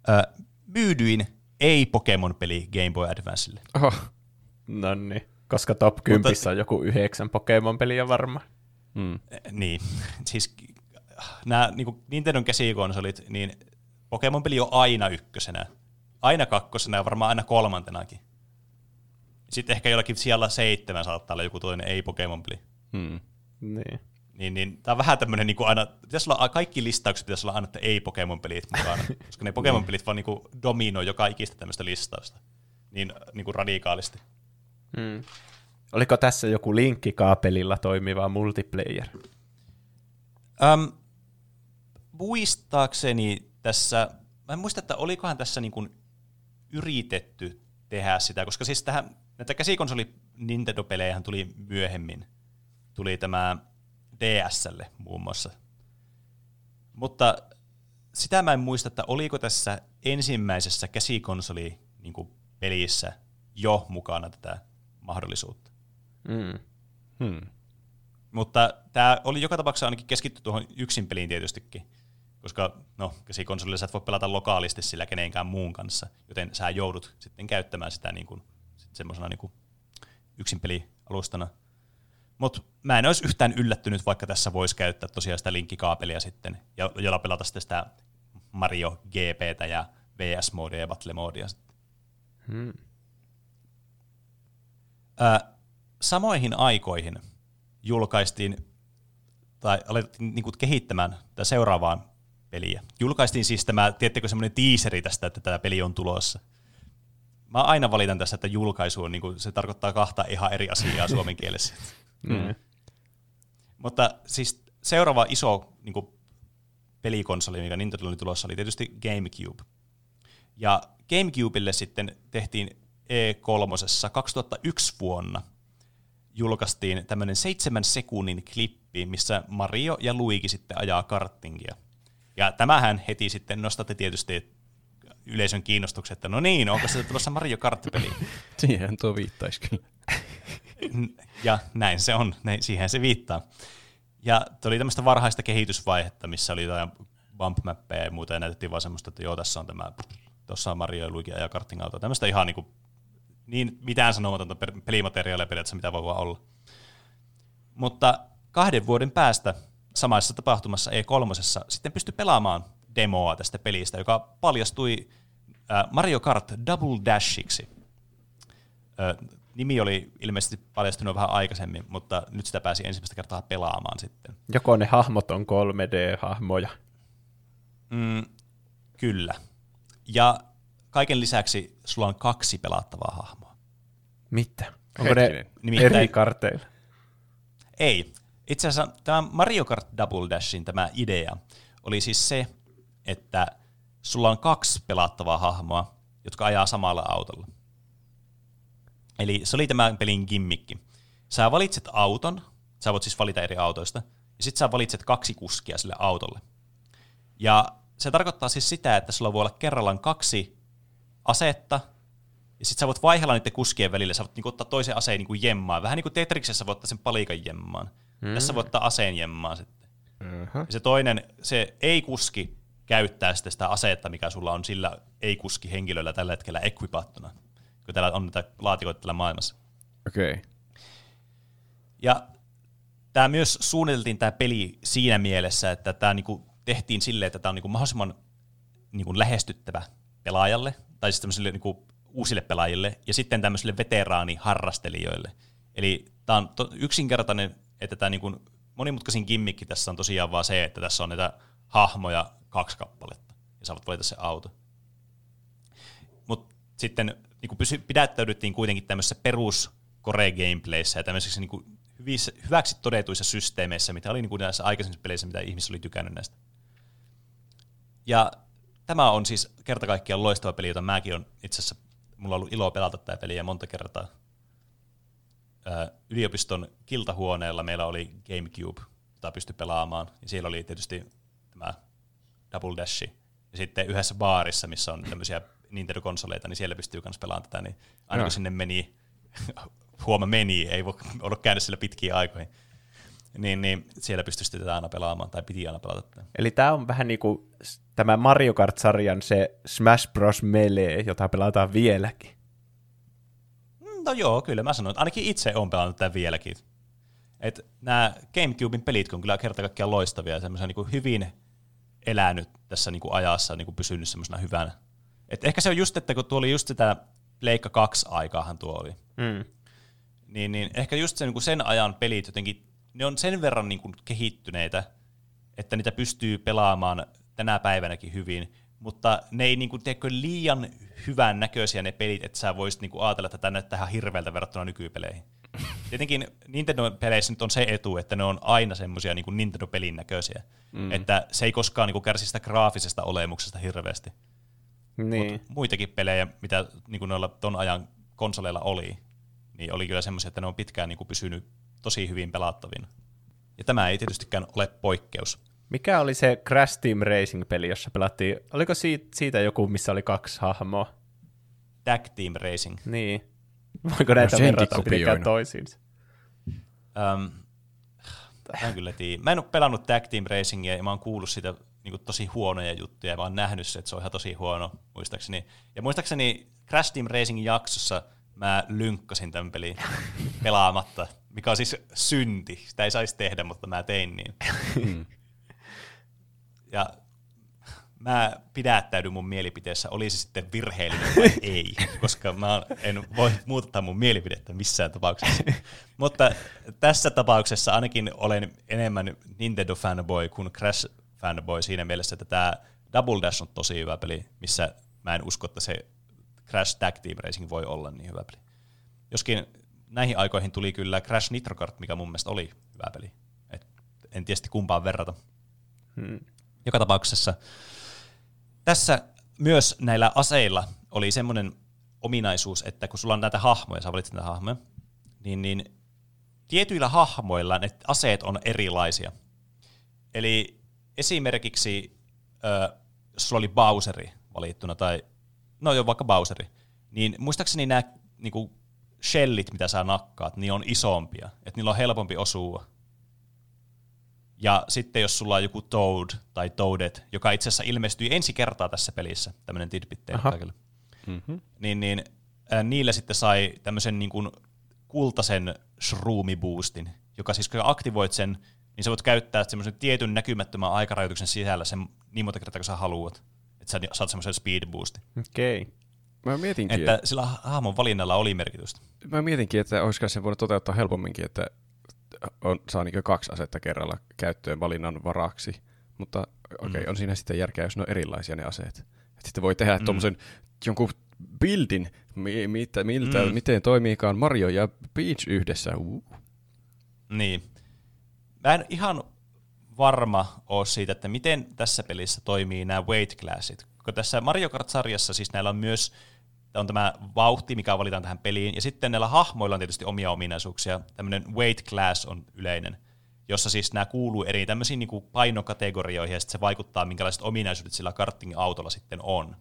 [0.10, 0.34] ö,
[0.68, 1.28] myydyin
[1.60, 3.62] ei-Pokemon-peli Game Boy Advancelle.
[3.76, 3.94] Oho.
[4.68, 6.50] No niin, koska top 10 Mutta...
[6.50, 8.46] on joku yhdeksän Pokemon-peliä varmaan.
[8.96, 9.20] Hmm.
[9.52, 9.82] Niin,
[10.32, 10.56] siis
[11.46, 13.60] nämä niin Nintendon käsikonsolit, niin
[14.10, 15.66] Pokemon-peli on aina ykkösenä,
[16.22, 18.20] aina kakkosena ja varmaan aina kolmantenakin.
[19.50, 22.60] Sitten ehkä jollakin siellä seitsemän saattaa olla joku toinen ei-Pokemon-peli.
[22.94, 23.20] Hmm.
[23.62, 24.00] Niin.
[24.38, 27.66] Niin, niin tämä on vähän tämmöinen niin aina, pitäisi olla, kaikki listaukset pitäisi olla aina,
[27.66, 32.40] että ei Pokemon-pelit mukana, koska ne Pokemon-pelit vaan niin kuin dominoi joka ikistä tämmöistä listausta
[32.92, 34.20] niin, niin kuin radikaalisti.
[34.98, 35.24] Hmm.
[35.92, 39.08] Oliko tässä joku linkkikaapelilla toimiva multiplayer?
[40.74, 40.92] Um,
[42.18, 44.10] muistaakseni tässä,
[44.48, 45.90] mä en muista, että olikohan tässä niin kuin
[46.72, 52.26] yritetty tehdä sitä, koska siis tähän, näitä käsikonsoli Nintendo-pelejä tuli myöhemmin.
[52.94, 53.58] Tuli tämä
[54.20, 55.50] DSlle muun muassa.
[56.94, 57.38] Mutta
[58.14, 62.14] sitä mä en muista, että oliko tässä ensimmäisessä käsikonsoli niin
[62.60, 63.14] pelissä
[63.56, 64.62] jo mukana tätä
[65.02, 65.72] mahdollisuutta.
[66.28, 66.60] Mm.
[67.20, 67.42] Hmm.
[68.32, 71.88] Mutta tämä oli joka tapauksessa ainakin keskitty tuohon yksin peliin tietystikin,
[72.42, 77.16] koska no, käsikonsolilla sä et voi pelata lokaalisti sillä kenenkään muun kanssa, joten sä joudut
[77.20, 78.44] sitten käyttämään sitä niin kuin,
[78.94, 79.52] semmoisena niin
[80.38, 81.48] yksin pelialustana.
[82.38, 86.92] Mutta mä en olisi yhtään yllättynyt, vaikka tässä voisi käyttää tosiaan sitä linkkikaapelia sitten, ja
[86.96, 87.86] jolla pelata sitten sitä
[88.52, 89.86] Mario GPtä ja
[90.20, 91.76] VS-moodia ja Battle-moodia sitten.
[92.48, 92.74] Hmm.
[95.22, 95.40] Ö,
[96.02, 97.16] samoihin aikoihin
[97.84, 98.68] julkaistiin,
[99.60, 102.04] tai alettiin niin kehittämään tätä seuraavaan
[102.58, 102.84] peliä.
[103.00, 106.40] Julkaistiin siis tämä, tiettekö semmoinen tiiseri tästä, että tämä peli on tulossa.
[107.48, 111.08] Mä aina valitan tässä, että julkaisu on, niin kuin, se tarkoittaa kahta ihan eri asiaa
[111.08, 111.74] suomen kielessä.
[112.22, 112.56] Mm.
[113.78, 116.08] Mutta siis seuraava iso niin kuin,
[117.02, 119.64] pelikonsoli, mikä Nintendo oli tulossa, oli tietysti GameCube.
[120.56, 122.70] Ja GameCubelle sitten tehtiin
[123.04, 125.42] E3 2001 vuonna
[126.34, 131.76] julkaistiin tämmöinen seitsemän sekunnin klippi, missä Mario ja Luigi sitten ajaa karttingia.
[132.38, 134.58] Ja tämähän heti sitten nostatte tietysti
[135.26, 138.12] yleisön kiinnostuksen, että no niin, onko se tulossa Mario Kart-peli?
[138.58, 139.88] Siihen tuo viittaisi kyllä.
[141.44, 143.42] ja näin se on, näin, siihen se viittaa.
[144.24, 146.92] Ja tuli tämmöistä varhaista kehitysvaihetta, missä oli jotain
[147.38, 149.92] bump mappeja ja muuta, ja näytettiin vaan semmoista, että joo, tässä on tämä,
[150.46, 152.00] tuossa on Mario ja Luigi ja karting auto.
[152.00, 152.68] Tämmöistä ihan niin, kuin,
[153.48, 154.56] niin mitään sanomatonta
[154.86, 156.42] pelimateriaalia periaatteessa, mitä voi vaan olla.
[157.76, 158.20] Mutta
[158.52, 159.54] kahden vuoden päästä
[159.98, 162.66] samassa tapahtumassa E3 sitten pystyi pelaamaan
[162.96, 165.08] demoa tästä pelistä, joka paljastui
[165.92, 167.70] Mario Kart Double Dashiksi
[169.58, 174.36] nimi oli ilmeisesti paljastunut vähän aikaisemmin, mutta nyt sitä pääsi ensimmäistä kertaa pelaamaan sitten.
[174.54, 176.70] Joko ne hahmot on 3D-hahmoja?
[177.90, 178.26] Mm,
[178.98, 179.34] kyllä.
[180.08, 180.40] Ja
[180.90, 183.56] kaiken lisäksi sulla on kaksi pelattavaa hahmoa.
[184.30, 184.74] Mitä?
[185.00, 186.66] Onko ne Nimittäin, eri karteilla?
[187.80, 188.14] Ei.
[188.48, 191.38] Itse asiassa tämä Mario Kart Double Dashin tämä idea
[191.84, 192.48] oli siis se,
[193.06, 193.48] että
[194.02, 195.96] sulla on kaksi pelattavaa hahmoa,
[196.26, 197.48] jotka ajaa samalla autolla.
[199.20, 200.78] Eli se oli tämän pelin gimmikki.
[201.30, 202.42] Sä valitset auton,
[202.84, 204.02] sä voit siis valita eri autoista,
[204.38, 206.42] ja sitten sä valitset kaksi kuskia sille autolle.
[207.40, 207.66] Ja
[207.98, 210.58] se tarkoittaa siis sitä, että sulla voi olla kerrallaan kaksi
[211.26, 211.80] asetta,
[212.60, 215.34] ja sitten sä voit vaihella niiden kuskien välillä, sä voit niinku ottaa toisen aseen niinku
[215.34, 215.84] jemmaan.
[215.84, 217.92] Vähän niin kuin Tetriksessä voit ottaa sen palikan jemmaan.
[218.22, 218.34] Mm.
[218.34, 219.90] Tässä voit ottaa aseen jemmaan sitten.
[220.22, 220.62] Uh-huh.
[220.62, 226.14] Ja se toinen, se ei-kuski käyttää sitten sitä asetta, mikä sulla on sillä ei-kuski henkilöllä
[226.14, 227.32] tällä hetkellä equipattuna
[227.88, 229.56] kun täällä on näitä laatikoita täällä maailmassa.
[230.08, 230.32] Okei.
[230.32, 230.44] Okay.
[232.02, 232.28] Ja
[233.14, 237.56] tämä myös suunniteltiin tämä peli siinä mielessä, että tämä niinku tehtiin silleen, että tämä on
[237.56, 238.16] niinku mahdollisimman
[238.92, 239.82] niinku lähestyttävä
[240.24, 245.32] pelaajalle, tai siis tämmöisille niinku uusille pelaajille, ja sitten tämmöisille veteraaniharrastelijoille.
[245.76, 248.42] Eli tämä on to- yksinkertainen, että tämä niinku
[248.76, 251.34] monimutkaisin gimmikki tässä on tosiaan vaan se, että tässä on näitä
[251.68, 253.34] hahmoja kaksi kappaletta,
[253.68, 254.52] ja voit valita se auto.
[256.28, 259.72] Mutta sitten niin kuin pysy, pidättäydyttiin kuitenkin tämmöisessä perus
[260.04, 264.64] core gameplayssä ja tämmöisissä niin kuin hyvissä, hyväksi todetuissa systeemeissä, mitä oli niin kuin näissä
[264.64, 266.38] aikaisemmissa peleissä, mitä ihmiset oli tykännyt näistä.
[268.06, 268.32] Ja
[268.86, 271.76] tämä on siis kerta kaikkiaan loistava peli, jota mäkin on itse asiassa,
[272.18, 274.08] mulla on ollut ilo pelata tätä peliä monta kertaa.
[276.10, 278.82] Yliopiston kiltahuoneella meillä oli Gamecube,
[279.16, 281.06] jota pystyi pelaamaan, ja siellä oli tietysti
[281.50, 281.74] tämä
[282.52, 283.04] Double Dash,
[283.52, 287.76] ja sitten yhdessä baarissa, missä on tämmöisiä Nintendo-konsoleita, niin siellä pystyy myös pelaamaan tätä, niin
[288.08, 288.26] aina Joo.
[288.26, 288.96] kun sinne meni,
[290.06, 292.50] huoma meni, ei voi ollut käynyt siellä pitkiä aikoihin,
[293.38, 296.26] niin, niin siellä pystyi tätä aina pelaamaan, tai piti aina pelata tätä.
[296.38, 297.52] Eli tämä on vähän niin kuin
[297.96, 300.44] tämä Mario Kart-sarjan se Smash Bros.
[300.44, 302.37] Melee, jota pelataan vieläkin.
[304.08, 306.56] No joo, kyllä mä sanon, että ainakin itse on pelannut tätä vieläkin.
[307.40, 311.28] Et nämä Gamecubein pelit on kyllä kerta kaikkiaan loistavia ja semmoisia niin hyvin
[312.06, 314.72] elänyt tässä niin kuin ajassa, niin kuin pysynyt semmoisena hyvänä.
[315.30, 316.96] Et ehkä se on just, että kun tuo oli just sitä
[317.40, 319.46] Pleikka 2 aikaahan tuo oli, Mm.
[320.28, 323.70] niin, niin ehkä just sen, niin kuin sen ajan pelit jotenkin, ne on sen verran
[323.70, 324.84] niin kuin kehittyneitä,
[325.58, 327.06] että niitä pystyy pelaamaan
[327.36, 330.68] tänä päivänäkin hyvin, mutta ne ei niin kuin, tiedätkö, liian
[331.08, 334.34] hyvän näköisiä ne pelit, että sä voisit niin kuin ajatella, että tämä näyttää ihan hirveältä
[334.34, 335.24] verrattuna nykypeleihin.
[335.90, 340.44] Tietenkin Nintendo-peleissä nyt on se etu, että ne on aina semmoisia niin kuin Nintendo-pelin näköisiä,
[340.72, 340.92] mm.
[340.92, 344.10] että se ei koskaan niin kuin kärsi sitä graafisesta olemuksesta hirveästi.
[344.98, 345.32] Niin.
[345.32, 348.98] Mut muitakin pelejä, mitä niin kuin noilla ton ajan konsoleilla oli,
[349.58, 351.48] niin oli kyllä semmoisia, että ne on pitkään niin kuin pysynyt
[351.82, 352.88] tosi hyvin pelattavina.
[353.58, 355.40] Ja tämä ei tietystikään ole poikkeus.
[355.70, 360.42] Mikä oli se Crash Team Racing-peli, jossa pelattiin, oliko siitä, siitä joku, missä oli kaksi
[360.42, 360.94] hahmoa?
[361.84, 362.78] Tag Team Racing.
[362.86, 363.22] Niin.
[363.84, 365.78] Voiko näitä senkin verrata mitenkään toisiinsa?
[366.48, 367.32] Um,
[368.62, 369.24] mä en kyllä tiedä.
[369.24, 371.54] Mä en ole pelannut Tag Team Racingia ja mä oon kuullut siitä
[371.84, 374.72] niin tosi huonoja juttuja ja mä oon nähnyt se, että se on ihan tosi huono
[374.96, 375.46] muistaakseni.
[375.76, 378.04] Ja muistaakseni Crash Team Racing jaksossa
[378.36, 379.76] mä lynkkasin tämän pelin
[380.44, 382.64] pelaamatta, mikä on siis synti.
[382.68, 384.36] Sitä ei saisi tehdä, mutta mä tein niin.
[386.72, 386.90] Ja
[388.00, 393.82] mä pidättäydyn mun mielipiteessä, oli se sitten virheellinen vai ei, koska mä en voi muuttaa
[393.82, 395.44] mun mielipidettä missään tapauksessa.
[395.98, 396.32] Mutta
[396.80, 402.54] tässä tapauksessa ainakin olen enemmän Nintendo-fanboy kuin Crash-fanboy siinä mielessä, että tämä
[402.94, 405.86] Double Dash on tosi hyvä peli, missä mä en usko, että se
[406.48, 408.44] Crash Tag Team Racing voi olla niin hyvä peli.
[409.12, 409.46] Joskin
[409.88, 413.12] näihin aikoihin tuli kyllä Crash Nitro Kart, mikä mun mielestä oli hyvä peli.
[413.50, 413.68] Et
[414.12, 415.14] en tietysti kumpaan verrata.
[415.96, 416.20] Hmm.
[416.68, 417.34] Joka tapauksessa
[418.66, 419.04] tässä
[419.40, 421.54] myös näillä aseilla oli semmoinen
[422.02, 424.56] ominaisuus, että kun sulla on näitä hahmoja, sä valitset näitä hahmoja,
[425.24, 425.66] niin, niin
[426.48, 429.12] tietyillä hahmoilla ne aseet on erilaisia.
[430.14, 430.60] Eli
[430.98, 431.98] esimerkiksi,
[433.14, 435.04] jos sulla oli Bowseri valittuna, tai
[435.62, 436.50] no joo, vaikka Bowseri,
[436.92, 437.84] niin muistaakseni nämä
[438.18, 438.54] niinku,
[439.04, 442.66] shellit, mitä sä nakkaat, niin on isompia, että niillä on helpompi osua.
[444.38, 448.70] Ja sitten jos sulla on joku Toad tai Toadet, joka itse asiassa ilmestyi ensi kertaa
[448.70, 450.54] tässä pelissä, tämmöinen tidbit teille kaikille,
[451.08, 451.42] Mm-hmm.
[451.60, 452.04] niin, niin
[452.52, 454.30] ää, niillä sitten sai tämmöisen niin kuin
[454.88, 458.38] kultaisen shroom-boostin, joka siis kun aktivoit sen,
[458.76, 462.76] niin sä voit käyttää semmoisen tietyn näkymättömän aikarajoituksen sisällä sen niin monta kertaa, kun sä
[462.76, 463.24] haluat.
[463.62, 465.04] Että sä saat semmoisen speed boostin.
[465.20, 465.62] Okei.
[465.62, 465.74] Okay.
[466.26, 468.80] Mä mietinkin, Että sillä hahmon valinnalla oli merkitystä.
[469.12, 471.48] mä mietinkin, että olisiko se voinut toteuttaa helpomminkin, että
[472.42, 475.62] on, saa niin kaksi asetta kerralla käyttöön valinnan varaksi.
[475.98, 476.90] Mutta okei, okay, Mm.
[476.90, 478.86] on siinä sitten järkeä, jos ne on erilaisia ne aseet.
[479.18, 479.82] Et sitten voi tehdä Mm.
[479.82, 479.86] mm.
[479.86, 480.18] tuommoisen
[480.66, 480.90] jonkun
[481.40, 483.34] buildin, mi, mitä, miltä, mm.
[483.34, 485.72] miten toimiikaan Mario ja Peach yhdessä.
[485.78, 486.04] Uh.
[487.10, 487.44] Niin.
[488.44, 489.04] Mä en ihan
[489.78, 493.66] varma ole siitä, että miten tässä pelissä toimii nämä weight classit.
[493.86, 495.94] Kun tässä Mario Kart-sarjassa siis näillä on myös
[496.60, 500.80] on tämä vauhti, mikä valitaan tähän peliin, ja sitten näillä hahmoilla on tietysti omia ominaisuuksia.
[500.96, 502.78] Tämmöinen weight class on yleinen,
[503.30, 507.74] jossa siis nämä kuuluu eri tämmöisiin niin kuin painokategorioihin, ja sitten se vaikuttaa, minkälaiset ominaisuudet
[507.74, 509.36] sillä karting-autolla sitten on.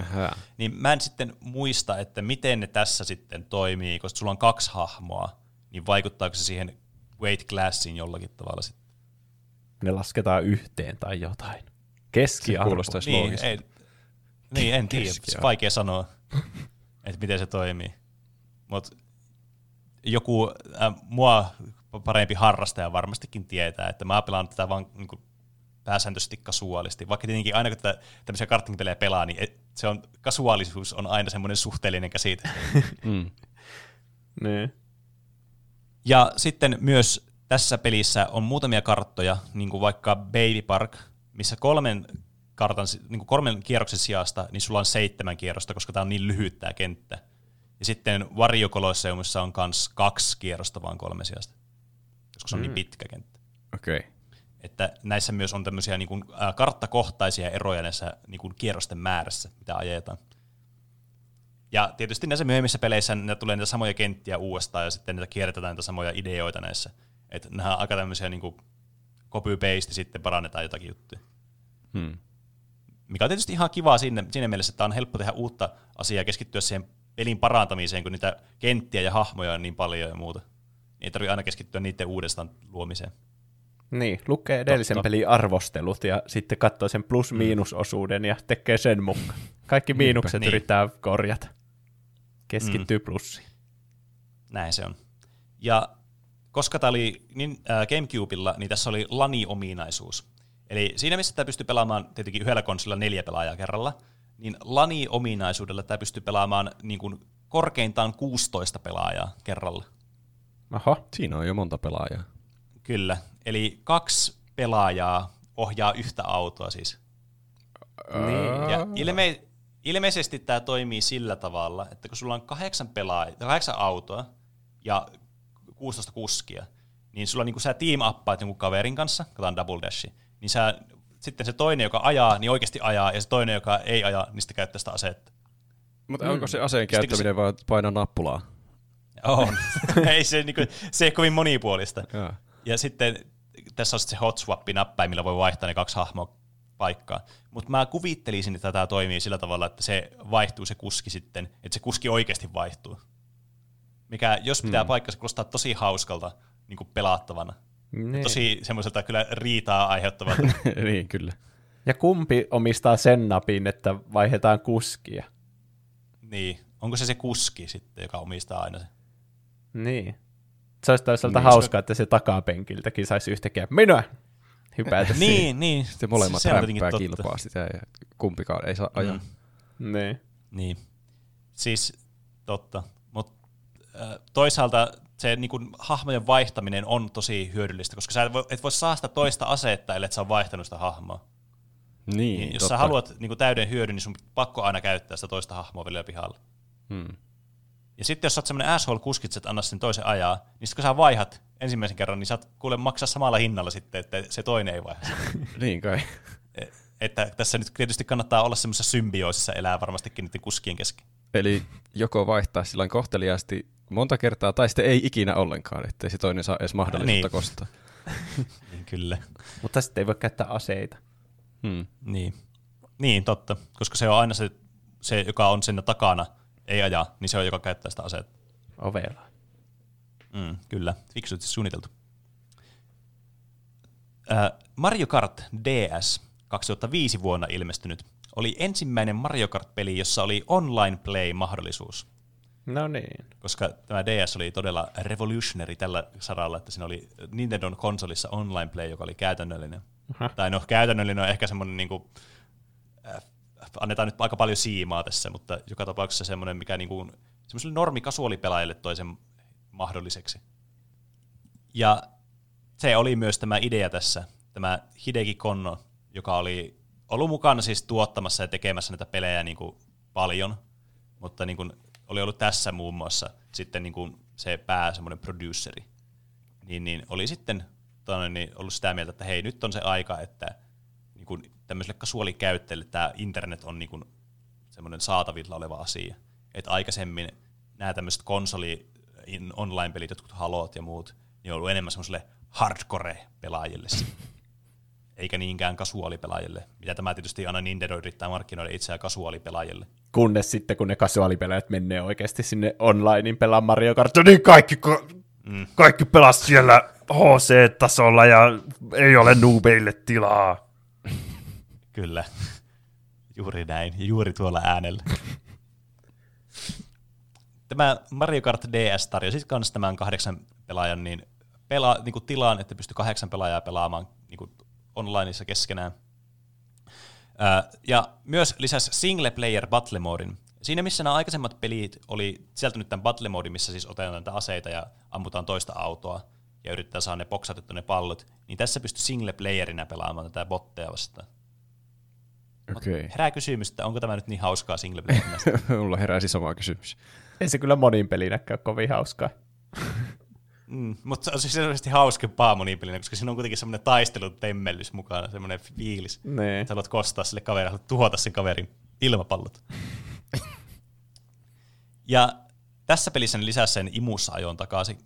[0.00, 0.30] Häh.
[0.58, 4.70] Niin mä en sitten muista, että miten ne tässä sitten toimii, koska sulla on kaksi
[4.72, 5.36] hahmoa,
[5.70, 6.78] niin vaikuttaako se siihen
[7.20, 8.84] weight classiin jollakin tavalla sitten?
[9.84, 11.64] Ne lasketaan yhteen tai jotain.
[11.64, 12.68] Se Keskiarvo.
[12.68, 13.58] kuulostaisi Niin, ei,
[14.54, 15.10] niin, en tiedä.
[15.24, 16.04] Se vaikea sanoa,
[17.04, 17.94] että miten se toimii.
[18.68, 18.96] Mutta
[20.04, 20.50] joku
[20.82, 21.50] äh, mua
[22.04, 25.22] parempi harrastaja varmastikin tietää, että mä pelaan tätä vaan niin kuin,
[25.84, 27.08] pääsääntöisesti kasuaalisti.
[27.08, 31.30] Vaikka tietenkin aina kun tätä, tämmöisiä kartingpelejä pelaa, niin et, se on, kasuaalisuus on aina
[31.30, 32.48] semmoinen suhteellinen käsite.
[33.04, 33.30] Mm.
[34.42, 34.74] Niin.
[36.04, 40.96] Ja sitten myös tässä pelissä on muutamia karttoja, niin kuin vaikka Baby Park,
[41.32, 42.06] missä kolmen,
[42.60, 46.26] kartan, niin kuin kolmen kierroksen sijasta, niin sulla on seitsemän kierrosta, koska tämä on niin
[46.26, 47.18] lyhyt tämä kenttä.
[47.78, 51.54] Ja sitten Wario Colosseumissa on myös kaksi kierrosta vaan kolme sijasta,
[52.34, 52.62] koska se on mm.
[52.62, 53.38] niin pitkä kenttä.
[53.74, 53.98] Okei.
[53.98, 54.10] Okay.
[54.60, 59.50] Että näissä myös on tämmöisiä niin kuin, ä, karttakohtaisia eroja näissä niin kuin kierrosten määrässä,
[59.58, 60.18] mitä ajetaan.
[61.72, 65.72] Ja tietysti näissä myöhemmissä peleissä ne tulee niitä samoja kenttiä uudestaan ja sitten niitä kierrätetään
[65.72, 66.90] niitä samoja ideoita näissä.
[67.28, 68.54] Että nämä on aika tämmöisiä niin
[69.30, 71.20] copy-paste sitten parannetaan jotakin juttuja.
[71.92, 72.18] Hmm.
[73.10, 75.68] Mikä on tietysti ihan kivaa siinä, siinä mielessä, että on helppo tehdä uutta
[75.98, 80.14] asiaa ja keskittyä siihen pelin parantamiseen, kun niitä kenttiä ja hahmoja on niin paljon ja
[80.14, 80.38] muuta.
[80.38, 80.48] Niin
[81.00, 83.10] ei tarvitse aina keskittyä niiden uudestaan luomiseen.
[83.90, 85.06] Niin, lukee edellisen Totta.
[85.06, 89.38] pelin arvostelut ja sitten katsoo sen plus-miinusosuuden ja tekee sen mukaan.
[89.66, 90.48] Kaikki miinukset Niin.
[90.48, 91.48] yrittää korjata.
[92.48, 93.46] Keskittyy plussiin.
[94.50, 94.94] Näin se on.
[95.58, 95.88] Ja
[96.50, 100.29] koska tämä oli niin, äh, Gamecubella, niin tässä oli LANI-ominaisuus.
[100.70, 103.98] Eli siinä, missä tämä pystyy pelaamaan tietenkin yhdellä konsolilla neljä pelaajaa kerralla,
[104.38, 109.84] niin LANI-ominaisuudella tämä pystyy pelaamaan niin kuin korkeintaan 16 pelaajaa kerralla.
[110.72, 112.22] Oho, Siinä on jo monta pelaajaa.
[112.82, 113.16] Kyllä.
[113.46, 116.98] Eli kaksi pelaajaa ohjaa yhtä autoa siis.
[118.14, 118.70] niin.
[118.70, 119.44] Ja ilme-
[119.84, 124.24] ilmeisesti tämä toimii sillä tavalla, että kun sulla on kahdeksan, pelaa- kahdeksan autoa
[124.84, 125.06] ja
[125.74, 126.66] 16 kuskia,
[127.12, 130.74] niin sulla niin kun sä team appaat jonkun kaverin kanssa, katsotaan double dashi, niin sä,
[131.20, 134.42] sitten se toinen, joka ajaa, niin oikeasti ajaa, ja se toinen, joka ei aja, niin
[134.42, 135.32] sitten käyttää sitä asetta.
[136.08, 138.42] Mutta onko se aseen Sitten kun käyttäminen vaan painaa nappulaa?
[139.24, 139.56] On.
[140.10, 142.02] ei se, niin kuin, se ei kovin monipuolista.
[142.12, 142.32] Joo.
[142.64, 143.24] Ja sitten
[143.76, 146.36] tässä on sitten se hot swap-näppäin, millä voi vaihtaa ne kaksi hahmoa
[146.78, 147.20] paikkaa.
[147.50, 151.74] Mutta mä kuvittelisin, että tämä toimii sillä tavalla, että se vaihtuu se kuski sitten, että
[151.74, 153.00] se kuski oikeasti vaihtuu.
[154.08, 154.88] Mikä, jos pitää hmm.
[154.88, 156.32] paikkansa, kuulostaa tosi hauskalta
[156.68, 157.54] niin kuin pelattavana.
[157.92, 158.22] Niin.
[158.22, 160.42] Tosi semmoiselta kyllä riitaa aiheuttavalta.
[160.84, 161.32] niin, kyllä.
[161.86, 165.24] Ja kumpi omistaa sen napin, että vaihdetaan kuskia?
[166.30, 166.60] niin.
[166.80, 168.86] Onko se se kuski sitten, joka omistaa aina se?
[169.72, 170.14] Niin.
[170.84, 174.02] Se olisi toisaalta Niin, hauskaa, että se takapenkiltäkin saisi yhtäkkiä minä
[174.78, 175.36] hypätä siihen.
[175.36, 175.84] niin, niin.
[175.84, 177.80] Sitten molemmat Se on rämpää kilpaa sitä ja
[178.18, 179.20] kumpikaan ei saa ajaa.
[179.78, 179.92] Mm.
[179.92, 180.20] Niin.
[180.50, 180.76] Niin.
[181.54, 181.98] Siis
[182.46, 182.82] totta.
[183.12, 183.32] Mutta
[184.00, 188.62] äh, toisaalta se niin kun, hahmojen vaihtaminen on tosi hyödyllistä, koska sä et voi, et
[188.62, 191.24] voi saa sitä toista asetta, ellei sä ole vaihtanut sitä hahmoa.
[192.06, 192.68] Niin, Niin, jos totta.
[192.74, 196.04] sä haluat niin kun, täyden hyödyn, niin sun pakko aina käyttää sitä toista hahmoa vielä
[196.04, 196.38] pihalla.
[196.90, 197.16] Hmm.
[197.98, 200.82] Ja sitten jos sä oot semmonen asshole kuskit, että anna sen toisen ajaa, niin sitten
[200.84, 204.74] kun sä vaihat ensimmäisen kerran, niin saat kuule maksaa samalla hinnalla sitten, että se toinen
[204.74, 205.00] ei vaiha.
[205.60, 206.00] Niin kai.
[206.54, 206.66] E-
[207.00, 211.06] että tässä nyt tietysti kannattaa olla semmoisessa symbioosissa elää varmastikin niiden kuskien kesken.
[211.34, 211.62] Eli
[211.94, 216.56] joko vaihtaa sillä kohteliaasti monta kertaa, tai sitten ei ikinä ollenkaan, ettei se toinen saa
[216.60, 217.30] edes mahdollisuutta Niin.
[217.30, 217.66] kostaa.
[218.72, 219.18] Niin kyllä.
[219.62, 220.96] Mutta sitten ei voi käyttää aseita.
[221.62, 221.86] Hmm.
[222.04, 222.34] Niin.
[222.98, 223.56] Niin, totta.
[223.72, 224.50] Koska se on aina se,
[225.00, 226.26] se joka on sen takana,
[226.66, 228.32] ei aja, niin se on, joka käyttää sitä aseetta.
[228.78, 229.20] Ovella.
[230.32, 231.88] Mm, kyllä, fiksusti suunniteltu.
[234.32, 238.04] Äh, Mario Kart DS 2005 vuonna ilmestynyt
[238.36, 242.06] oli ensimmäinen Mario Kart-peli, jossa oli online play-mahdollisuus.
[242.74, 243.26] No niin.
[243.38, 248.88] Koska tämä DS oli todella revolutionary tällä saralla, että siinä oli Nintendon konsolissa online play,
[248.90, 249.80] joka oli käytännöllinen.
[250.14, 250.28] Aha.
[250.36, 252.04] Tai no, käytännöllinen on ehkä semmoinen, niin kuin,
[253.06, 253.22] äh,
[253.80, 257.12] annetaan nyt aika paljon siimaa tässä, mutta joka tapauksessa semmoinen, mikä niin kuin,
[257.46, 259.18] semmoiselle normikasuaalipelaajille toi sen
[259.72, 260.40] mahdolliseksi.
[261.74, 262.02] Ja
[262.76, 265.78] se oli myös tämä idea tässä, tämä Hideki Konno,
[266.14, 269.76] joka oli ollut mukana siis tuottamassa ja tekemässä näitä pelejä niin kuin
[270.12, 270.56] paljon,
[271.18, 271.72] mutta niin kuin
[272.10, 275.84] oli ollut tässä muun muassa sitten niin kuin se pää semmoinen produceri,
[276.64, 277.64] niin, niin oli sitten
[278.04, 280.54] tonne, niin ollut sitä mieltä, että hei, nyt on se aika, että
[281.14, 284.04] niin kuin tämmöiselle kasuaalikäyttäjälle tämä internet on niin kuin
[284.70, 286.14] semmoinen saatavilla oleva asia.
[286.54, 287.28] Että aikaisemmin
[287.78, 288.90] nämä tämmöiset konsoli
[289.26, 293.88] in- online-pelit, jotkut halot ja muut, niin on ollut enemmän semmoiselle hardcore-pelaajille
[295.20, 299.86] eikä niinkään kasuaalipelaajille, mitä tämä tietysti aina Nintendo yrittää markkinoida itseään kasuaalipelaajille.
[300.12, 304.78] Kunnes sitten, kun ne kasuaalipelaajat menee oikeasti sinne onlinein pelaa Mario Kart, niin kaikki,
[305.46, 305.66] Mm.
[305.74, 308.38] kaikki pelas siellä HC-tasolla ja
[308.94, 310.68] ei ole nuubeille tilaa.
[311.92, 312.24] Kyllä.
[313.36, 315.02] Juuri näin, juuri tuolla äänellä.
[317.68, 321.22] Tämä Mario Kart DS tarjosi myös tämän kahdeksan pelaajan niin
[321.68, 324.50] pela, niin kuin tilaan, että pystyy kahdeksan pelaajaa pelaamaan niin kuin
[324.96, 325.92] onlineissa keskenään.
[327.88, 330.38] Ja myös lisäsi single player battle modin.
[330.62, 334.70] Siinä missä nämä aikaisemmat pelit oli sisältynyt tämän battle modin, missä siis otetaan näitä aseita
[334.70, 336.20] ja ammutaan toista autoa
[336.64, 340.90] ja yritetään saada ne boksatettu ne pallot, niin tässä pystyy single playerinä pelaamaan tätä botteja
[340.90, 341.26] vastaan.
[342.76, 343.08] Okei.
[343.10, 345.38] Herää kysymys, että onko tämä nyt niin hauskaa single playerinä?
[345.82, 346.96] Mulla heräsi sama kysymys.
[347.40, 349.30] ei se kyllä monin pelinäkään kovin hauskaa.
[350.70, 355.30] mm, mutta se on siis selvästi hauskempaa monipelinä, koska siinä on kuitenkin semmoinen taistelutemmellys mukana,
[355.30, 356.20] semmoinen fiilis.
[356.24, 356.66] Niin.
[356.66, 358.70] Sä haluat kostaa sille kaverille, haluat tuhota sen kaverin
[359.00, 359.64] ilmapallot.
[362.08, 362.32] ja
[362.86, 364.98] tässä pelissä ne lisäsi sen imussa ajon takaisin,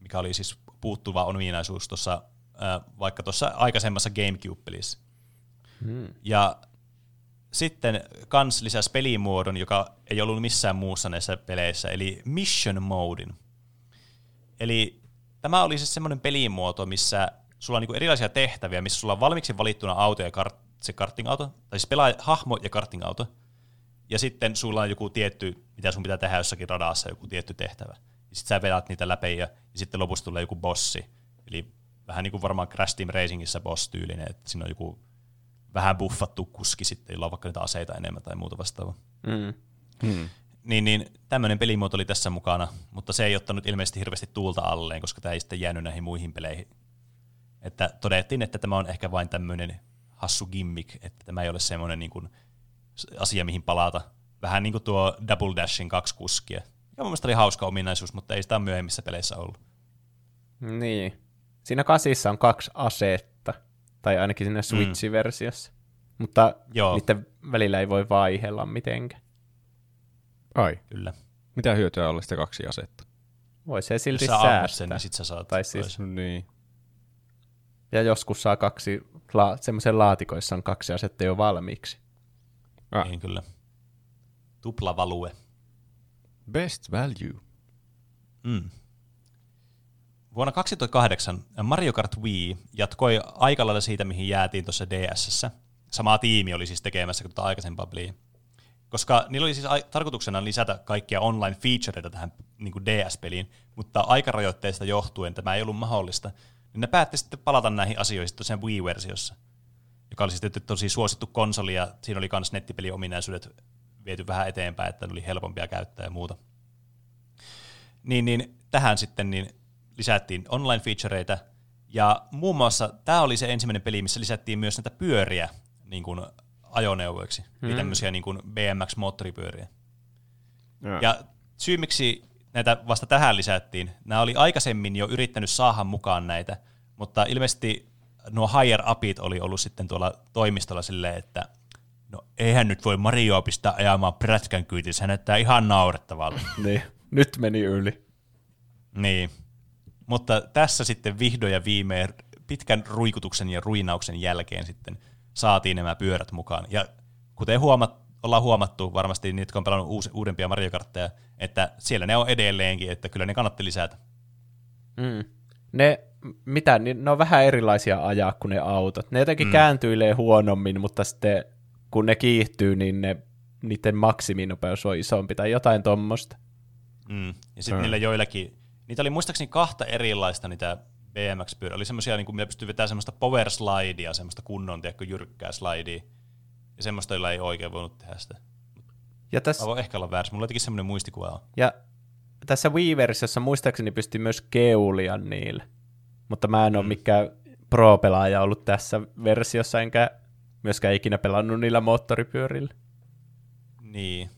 [0.00, 2.22] mikä oli siis puuttuva ominaisuus tuossa,
[2.62, 4.98] äh, vaikka tuossa aikaisemmassa GameCube-pelissä.
[5.84, 6.08] Hmm.
[6.22, 6.56] Ja
[7.52, 13.34] sitten kans lisäsi pelimuodon, joka ei ollut missään muussa näissä peleissä, eli Mission Modin.
[14.60, 15.02] Eli
[15.40, 17.28] tämä oli siis semmoinen pelimuoto, missä
[17.58, 21.46] sulla on niinku erilaisia tehtäviä, missä sulla on valmiiksi valittuna auto ja kart, se karting-auto,
[21.46, 23.26] tai siis pelaa hahmo ja karting-auto,
[24.10, 27.94] ja sitten sulla on joku tietty, mitä sun pitää tehdä jossakin radassa, joku tietty tehtävä.
[28.30, 31.04] Ja sitten sä vedät niitä läpi ja, ja sitten lopussa tulee joku bossi.
[31.46, 31.72] Eli
[32.06, 34.98] vähän niin kuin varmaan Crash Team Racingissä boss-tyylinen, että siinä on joku
[35.74, 38.94] vähän buffattu kuski sitten, jolla on vaikka niitä aseita enemmän tai muuta vastaavaa.
[39.26, 39.54] Mm.
[40.02, 40.28] Hmm.
[40.64, 45.00] Niin, niin tämmöinen pelimuoto oli tässä mukana, mutta se ei ottanut ilmeisesti hirveästi tuulta alleen,
[45.00, 46.68] koska tämä ei sitten jäänyt näihin muihin peleihin.
[47.62, 51.98] Että todettiin, että tämä on ehkä vain tämmöinen hassu gimmick, että tämä ei ole semmoinen
[51.98, 52.28] niin kuin
[53.18, 54.00] asia, mihin palata.
[54.42, 56.60] Vähän niin kuin tuo Double Dashin kaksi kuskia.
[56.96, 59.60] Ja mun mielestä oli hauska ominaisuus, mutta ei sitä myöhemmissä peleissä ollut.
[60.60, 61.20] Niin.
[61.62, 63.54] Siinä kasissa on kaksi asetta,
[64.02, 65.72] tai ainakin siinä Switch-versiossa.
[66.18, 66.96] Mutta Joo.
[66.96, 69.23] niiden välillä ei voi vaihella mitenkään.
[70.54, 71.12] Ai, Kyllä.
[71.56, 73.04] mitä hyötyä olla sitä kaksi asetta?
[73.66, 74.68] Voi se silti sä säästää.
[74.68, 76.14] sen, niin sit sä saat Tai siis- toisen.
[76.14, 76.46] Niin.
[77.92, 79.00] Ja joskus saa kaksi,
[79.34, 81.98] la, semmoisen laatikoissa on kaksi asetta jo valmiiksi.
[82.92, 83.08] Ah.
[83.08, 83.42] Niin kyllä.
[84.60, 85.32] Tupla value.
[86.50, 87.40] Best value.
[88.42, 88.70] Mm.
[90.34, 95.50] Vuonna 2008 Mario Kart Wii jatkoi aika lailla siitä, mihin jäätiin tuossa DSssä.
[95.90, 98.14] Sama tiimi oli siis tekemässä kuin tuota aikaisempaa peliä.
[98.94, 105.34] Koska niillä oli siis ai- tarkoituksena lisätä kaikkia online-featureita tähän niin DS-peliin, mutta aikarajoitteista johtuen
[105.34, 106.30] tämä ei ollut mahdollista.
[106.72, 109.34] Niin ne päätti sitten palata näihin asioihin sitten tosiaan Wii-versiossa,
[110.10, 113.48] joka oli siis tietysti tosi suosittu konsoli, ja siinä oli myös nettipeliominaisuudet
[114.04, 116.36] viety vähän eteenpäin, että ne oli helpompia käyttää ja muuta
[118.02, 119.48] niin, niin tähän sitten niin
[119.98, 121.38] lisättiin online-featureita,
[121.88, 125.48] ja muun muassa tämä oli se ensimmäinen peli, missä lisättiin myös näitä pyöriä
[125.84, 126.20] niin kuin
[126.74, 127.68] ajoneuvoiksi, mm.
[127.68, 129.68] eli tämmöisiä niin kuin BMX-moottoripyöriä.
[130.82, 130.98] Ja.
[131.02, 131.18] Ja
[131.56, 132.22] syy, miksi
[132.52, 136.56] näitä vasta tähän lisättiin, nämä oli aikaisemmin jo yrittänyt saada mukaan näitä,
[136.96, 137.88] mutta ilmeisesti
[138.30, 141.48] nuo higher upit oli ollut sitten tuolla toimistolla silleen, että
[142.08, 146.40] no eihän nyt voi Marioa pistää ajamaan prätkän kyytiin, se näyttää ihan naurettavalta.
[146.64, 146.82] Niin.
[147.10, 148.04] Nyt meni yli.
[148.96, 149.30] Niin.
[150.06, 152.08] Mutta tässä sitten vihdoin ja viimein
[152.46, 154.98] pitkän ruikutuksen ja ruinauksen jälkeen sitten
[155.34, 156.66] saatiin nämä pyörät mukaan.
[156.70, 156.86] Ja
[157.34, 162.06] kuten huomat, ollaan huomattu varmasti niitä, jotka on pelannut uusi, uudempia Mario Kartteja, että siellä
[162.06, 163.96] ne on edelleenkin, että kyllä ne kannatti lisätä.
[164.96, 165.24] Mm.
[165.72, 166.00] Ne,
[166.44, 169.10] mitä, niin ne on vähän erilaisia ajaa kuin ne autot.
[169.10, 169.52] Ne jotenkin mm.
[169.52, 171.44] kääntyilee huonommin, mutta sitten
[171.90, 173.16] kun ne kiihtyy, niin ne,
[173.62, 176.36] niiden maksiminopeus on isompi tai jotain tommosta.
[177.08, 177.28] Mm.
[177.28, 177.82] Ja sitten Mm.
[177.82, 178.58] niillä joillakin,
[178.88, 180.76] niitä oli muistaakseni kahta erilaista niitä
[181.14, 181.76] BMX-pyöriä.
[181.76, 186.00] Oli semmoisia, niin millä pystyy vetämään semmoista power slidea, semmoista kunnon, tiedätkö, jyrkkää slidea.
[186.76, 188.34] Ja semmoista, joilla ei oikein voinut tehdä sitä.
[189.32, 191.40] Ja, täs, Mä voin ehkä olla väärässä, mulla jotenkin semmoinen muistikuva on.
[191.56, 191.72] ja
[192.46, 195.64] tässä Wii-versiossa muistaakseni pystyy myös keulia niillä.
[196.28, 197.30] Mutta mä en ole mikään
[197.70, 200.10] pro-pelaaja ollut tässä versiossa, enkä
[200.62, 202.74] myöskään ikinä pelannut niillä moottoripyörillä.
[203.82, 204.30] Niin.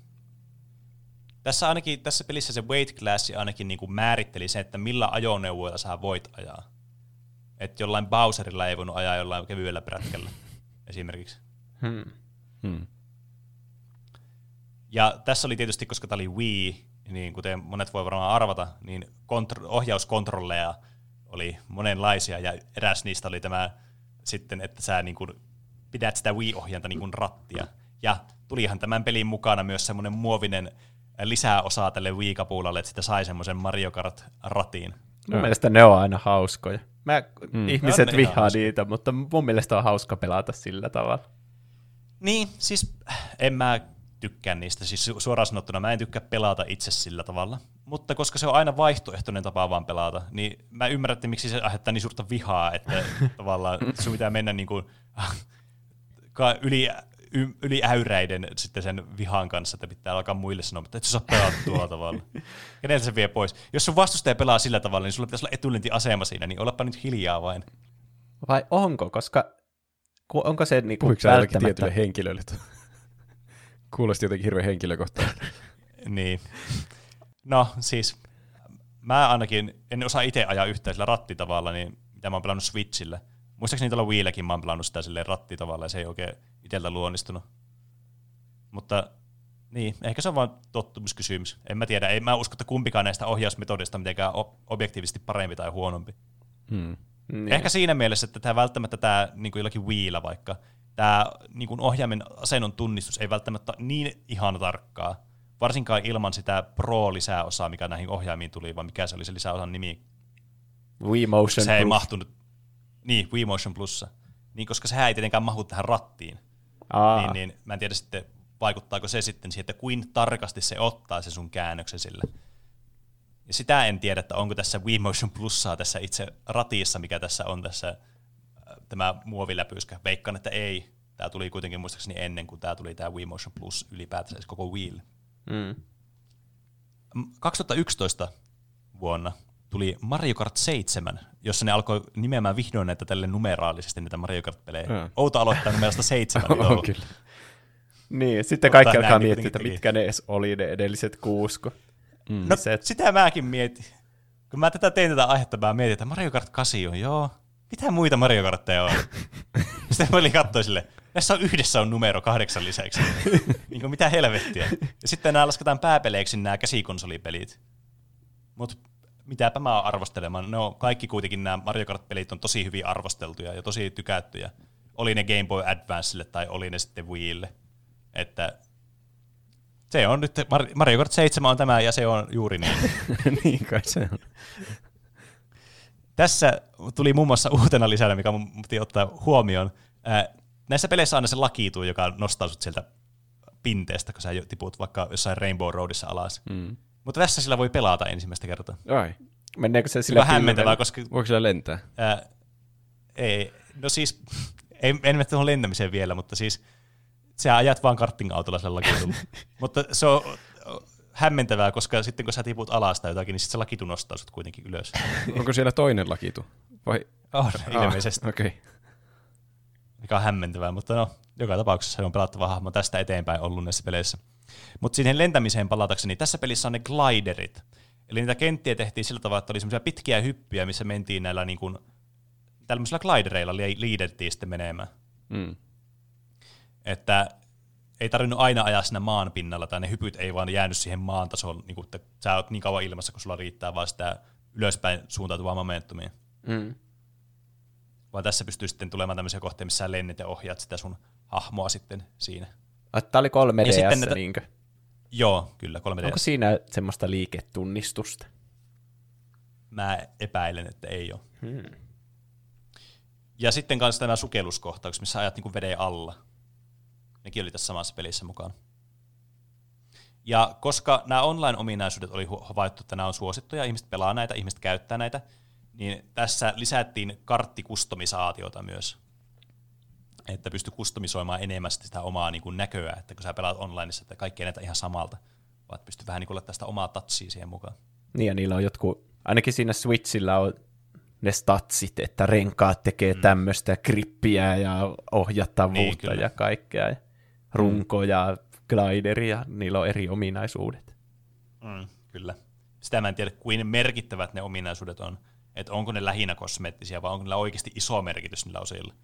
[1.47, 5.79] Tässä ainakin tässä pelissä se weight class ainakin niin kuin määritteli sen, että millä ajoneuvoilla
[5.79, 6.63] sä voit ajaa.
[7.59, 10.31] Että jollain Bowserilla ei voinut ajaa jollain kevyellä prätkällä
[10.91, 11.39] esimerkiksi.
[11.83, 12.05] Hmm.
[12.63, 12.87] Hmm.
[14.89, 19.05] Ja tässä oli tietysti, koska tämä oli Wii, niin kuten monet voi varmaan arvata, niin
[19.27, 20.75] kontro- ohjauskontrolleja
[21.27, 23.71] oli monenlaisia, ja eräs niistä oli tämä
[24.25, 25.31] sitten, että sä niin kuin
[25.91, 27.67] pidät sitä Wii-ohjainta niin kuin rattia.
[28.03, 28.17] Ja
[28.49, 30.73] tulihan tämän pelin mukana myös semmoinen muovinen
[31.23, 34.95] lisäosa tälle Wii-kapulalle, että sitä sai semmoisen Mario Kart-ratiin.
[35.31, 36.79] Mun mielestä ne on aina hauskoja.
[37.05, 37.23] Mä,
[37.53, 37.69] mm.
[37.69, 38.65] ihmiset ihan vihaa hauskoja.
[38.65, 41.25] niitä, mutta mun mielestä on hauska pelata sillä tavalla.
[42.21, 42.95] Niin, siis
[43.39, 43.81] en mä
[44.21, 44.85] tykkää niistä.
[44.85, 47.59] Siis su- suoraan sanottuna mä en tykkää pelata itse sillä tavalla.
[47.85, 51.61] Mutta koska se on aina vaihtoehtoinen tapa vaan pelata, niin mä ymmärrän, että miksi se
[51.61, 53.05] aiheuttaa niin suurta vihaa, että
[53.37, 54.85] tavallaan sun pitää mennä niin kuin,
[56.63, 56.89] yli,
[57.63, 61.21] yli äyräiden sitten sen vihan kanssa, että pitää alkaa muille sanoa, että et sä saa
[61.21, 62.23] pelata tuolla tavalla.
[62.83, 63.55] Keneltä se vie pois?
[63.73, 67.05] Jos sun vastustaja pelaa sillä tavalla, niin sulla pitäisi olla etulyöntiasema siinä, niin olepa nyt
[67.05, 67.65] hiljaa vain.
[68.49, 69.55] Vai onko, koska
[70.35, 71.59] onko se niinku Puhuiko välttämättä...
[71.67, 72.43] tietylle henkilölle?
[73.97, 75.41] Kuulosti jotenkin hirveän henkilökohtaisesti.
[76.09, 76.41] Niin.
[77.45, 78.17] No siis,
[79.01, 83.21] mä ainakin en osaa itse ajaa yhtään sillä rattitavalla, niin mitä mä oon pelannut Switchillä.
[83.57, 86.35] Muistaakseni tuolla Wiilläkin mä oon pelannut sitä silleen rattitavalla ja se ei oikein
[86.65, 87.45] itseltä luonnistunut.
[88.71, 89.11] Mutta
[89.71, 91.61] niin, ehkä se on vaan tottumuskysymys.
[91.69, 95.71] En mä tiedä, en mä usko, että kumpikaan näistä ohjausmetodista mitenkään ob- objektiivisesti parempi tai
[95.71, 96.15] huonompi.
[96.71, 96.97] Hmm.
[97.33, 97.53] Niin.
[97.53, 100.57] Ehkä siinä mielessä, että tämä välttämättä tämä niin kuin jollakin Wiillä vaikka,
[100.97, 105.17] tämä niin kuin ohjaimen asennon tunnistus ei välttämättä ole niin ihan tarkkaa,
[105.61, 110.03] varsinkaan ilman sitä Pro-lisäosaa, mikä näihin ohjaimiin tuli, vai mikä se oli se lisäosan nimi.
[111.03, 111.89] Wii Motion Se ei Plus.
[111.89, 112.29] mahtunut,
[113.07, 114.09] niin, Wii Motion Plussa.
[114.55, 116.39] Niin, koska sehän ei tietenkään mahdu tähän rattiin.
[116.93, 118.25] Aa, Niin, niin mä en tiedä sitten,
[118.61, 122.33] vaikuttaako se sitten siihen, että kuin tarkasti se ottaa se sun käännöksen sille.
[123.47, 127.45] Ja sitä en tiedä, että onko tässä Wii Motion Plussaa tässä itse ratissa, mikä tässä
[127.47, 127.97] on tässä äh,
[128.89, 130.01] tämä muoviläpyskä.
[130.05, 130.97] Veikkaan, että ei.
[131.17, 134.67] Tämä tuli kuitenkin muistaakseni ennen kuin tämä tuli tämä Wii Motion Plus ylipäätänsä siis koko
[134.67, 135.03] Wii.
[135.51, 135.75] mm.
[137.41, 138.29] 2011
[139.01, 139.33] vuonna
[139.77, 144.87] tuli Mario Kart 7, jossa ne alkoi nimeämään vihdoin näitä tälle numeraalisesti näitä Mario Kart-pelejä.
[144.89, 145.11] Joo.
[145.17, 146.51] Outo aloittaa numerosta 7.
[146.61, 147.05] on kyllä.
[148.09, 151.61] Niin, sitten Mutta kaikki alkaa miettiä, että mitkä ne edes oli ne edelliset kuusi.
[151.61, 151.73] kun-
[152.29, 153.85] No Se- sitä mäkin mietin.
[154.51, 157.31] Kun mä tätä tein tätä aihetta, mä mietin, että Mario Kart 8 on, joo.
[157.71, 158.91] Mitä muita Mario Kartteja on?
[159.91, 163.01] Sitten mä olin katsoin sille, näissä on yhdessä on numero kahdeksan lisäksi.
[163.71, 164.69] niin kuin mitä helvettiä.
[165.03, 167.61] Ja sitten nämä lasketaan pääpeleiksi nämä käsikonsolipelit.
[168.55, 168.77] Mutta
[169.27, 170.51] mitäpä mä oon arvostelemaan.
[170.51, 174.51] Ne on kaikki kuitenkin nämä Mario Kart-pelit on tosi hyvin arvosteltuja ja tosi tykättyjä.
[174.95, 177.53] Oli ne Game Boy Advancelle tai oli ne sitten Wiille.
[178.15, 178.59] Että
[179.91, 182.77] se on nyt, Mar- Mario Kart 7 on tämä ja se on juuri niin.
[183.45, 184.19] niin kai se on.
[186.17, 186.61] Tässä
[186.95, 189.73] tuli muun muassa uutena lisänä, mikä mun piti ottaa huomioon.
[190.69, 192.85] Näissä peleissä on aina se lakiituu, joka nostaa sut sieltä
[193.63, 196.43] pinteestä, kun sä tiput vaikka jossain Rainbow Roadissa alas.
[196.51, 196.77] Mm.
[197.07, 198.77] Mutta tässä sillä voi pelata ensimmäistä kertaa.
[198.89, 199.15] Ai.
[199.57, 201.79] Meneekö se Sillä hämmentävää, koska Voiko sillä lentää?
[201.97, 202.27] ää,
[203.17, 204.23] ei, no siis,
[204.83, 206.63] ei, en mene tuohon lentämiseen vielä, mutta siis
[207.37, 209.15] sä ajat vaan karting-autolla sillä lakitulla.
[209.61, 210.39] mutta se on
[211.13, 214.31] hämmentävää, koska sitten kun sä tiput alas tai jotakin, niin sitten se lakitu nostaa sut
[214.31, 214.93] kuitenkin ylös.
[215.39, 216.47] Onko siellä toinen lakitu?
[216.87, 217.07] Vai?
[217.33, 218.27] On, ilmeisesti.
[218.27, 218.47] Ah, Okei.
[218.47, 218.61] Okay.
[219.99, 223.83] mikä on hämmentävää, mutta no, joka tapauksessa se on pelattava hahmo tästä eteenpäin ollut näissä
[223.85, 224.19] peleissä.
[224.81, 227.63] Mutta siihen lentämiseen palatakseni, tässä pelissä on ne gliderit.
[228.09, 231.59] Eli niitä kenttiä tehtiin sillä tavalla, että oli semmoisia pitkiä hyppyjä, missä mentiin näillä niin
[231.59, 231.79] kuin,
[232.67, 234.89] tällaisilla glidereilla li- liidettiin sitten menemään.
[235.29, 235.57] Mm.
[236.85, 237.29] Että
[238.01, 241.29] ei tarvinnut aina ajaa siinä maan pinnalla, tai ne hypyt ei vaan jäänyt siihen maan
[241.29, 244.21] tasolle, niin kuin, että sä oot niin kauan ilmassa, kun sulla riittää vaan sitä
[244.53, 246.11] ylöspäin suuntautuvaa momentumia.
[246.47, 246.75] Mm.
[248.13, 250.97] Vaan tässä pystyy sitten tulemaan tämmöisiä kohteita, missä sä lennet ja ohjaat sitä sun
[251.27, 252.47] hahmoa sitten siinä.
[253.01, 254.41] Tää oli 3 Ja sitten DS, näitä- niinkö?
[255.11, 256.05] Joo, kyllä, 3D.
[256.05, 258.27] Onko siinä semmoista liiketunnistusta?
[259.71, 261.21] Mä epäilen, että ei ole.
[261.43, 261.63] Hmm.
[263.39, 266.15] Ja sitten kanssa tämä sukelluskohtaus, missä ajat niin veden alla.
[267.25, 268.55] Nekin oli tässä samassa pelissä mukaan.
[270.25, 274.99] Ja koska nämä online-ominaisuudet oli havaittu, että nämä on suosittuja, ihmiset pelaa näitä, ihmiset käyttää
[274.99, 275.21] näitä,
[275.73, 278.99] niin tässä lisättiin karttikustomisaatiota myös.
[280.29, 284.17] Että pystyy kustomisoimaan enemmän sitä omaa niin kuin näköä, että kun sä pelaat onlineissa, että
[284.17, 285.17] kaikki ei näytä ihan samalta,
[285.71, 287.75] vaan pystyy vähän niin kuin sitä omaa touchia siihen mukaan.
[288.17, 290.55] Niin, ja niillä on jotkut, ainakin siinä Switchillä on
[291.21, 293.21] ne statsit, että renkaat tekee mm.
[293.21, 296.89] tämmöistä grippiä ja ohjattavuutta Niin, ja kaikkea.
[296.89, 296.97] Ja
[297.55, 298.37] runko ja
[298.69, 300.97] glideri ja niillä on eri ominaisuudet.
[301.65, 302.35] Mm, kyllä.
[302.81, 305.19] Sitä mä en tiedä, kuin merkittävät ne ominaisuudet on.
[305.57, 308.95] Että onko ne lähinnä kosmeettisia vai onko niillä oikeasti iso merkitys niillä osilla.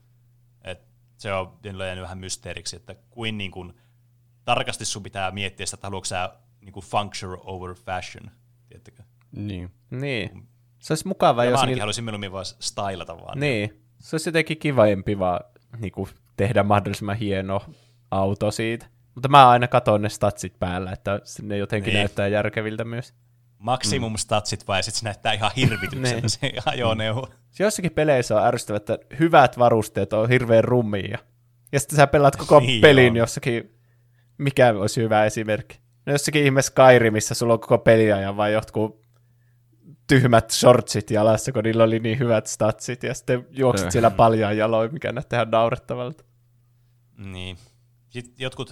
[0.64, 3.72] Et se on jäänyt vähän mysteeriksi, että kuin, niin kuin
[4.44, 8.30] tarkasti sun pitää miettiä sitä, että haluatko sä niin kuin function over fashion.
[8.68, 9.02] Tiedättekö?
[9.36, 9.70] Niin.
[9.90, 10.48] Niin.
[10.78, 11.80] Se olisi mukava, Ja mä jos niillä...
[11.80, 13.40] haluaisin mieluummin vaan stylata vaan.
[13.40, 13.82] Niin.
[13.98, 15.40] Se olisi jotenkin kivempi vaan
[15.78, 17.62] niin kuin, tehdä mahdollisimman hieno
[18.10, 18.86] auto siitä.
[19.14, 21.98] Mutta mä aina katon ne statsit päällä, että ne jotenkin niin.
[21.98, 23.14] näyttää järkeviltä myös.
[23.62, 26.30] Maksimum statsit vai sitten se näyttää ihan hirvitykseltä Niin.
[26.30, 27.28] se ajoneuvo.
[27.58, 31.18] Jossakin peleissä on ärsyttävää, että hyvät varusteet on hirveän rummia.
[31.72, 33.16] Ja sitten sä pelaat koko Niin pelin on.
[33.16, 33.74] jossakin,
[34.38, 35.80] mikä olisi hyvä esimerkki.
[36.06, 39.02] No jossakin ihme Skyrimissa sulla on koko peliajan vai jotkut
[40.06, 43.90] tyhmät shortsit jalassa, kun niillä oli niin hyvät statsit, ja sitten juoksit Joo.
[43.90, 46.24] siellä paljaan jaloin, mikä näyttää ihan naurettavalta.
[47.18, 47.56] Niin.
[48.12, 48.70] Sitten jotkut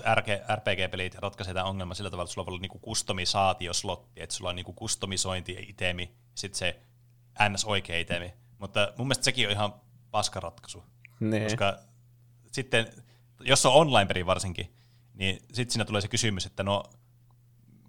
[0.57, 4.57] RPG-pelit ratkaisee tämän ongelman sillä tavalla, että sulla voi olla niinku kustomisaatioslotti, että sulla on
[4.57, 6.81] niinku kustomisointi-itemi, sitten se
[7.49, 7.65] ns.
[7.65, 8.35] oikea itemi.
[8.59, 9.75] Mutta mun mielestä sekin on ihan
[10.11, 10.85] paskaratkaisu,
[11.21, 11.43] Niin.
[11.43, 11.79] koska
[12.53, 12.87] sitten,
[13.41, 14.75] jos on online-peli varsinkin,
[15.15, 16.85] niin sitten siinä tulee se kysymys, että no,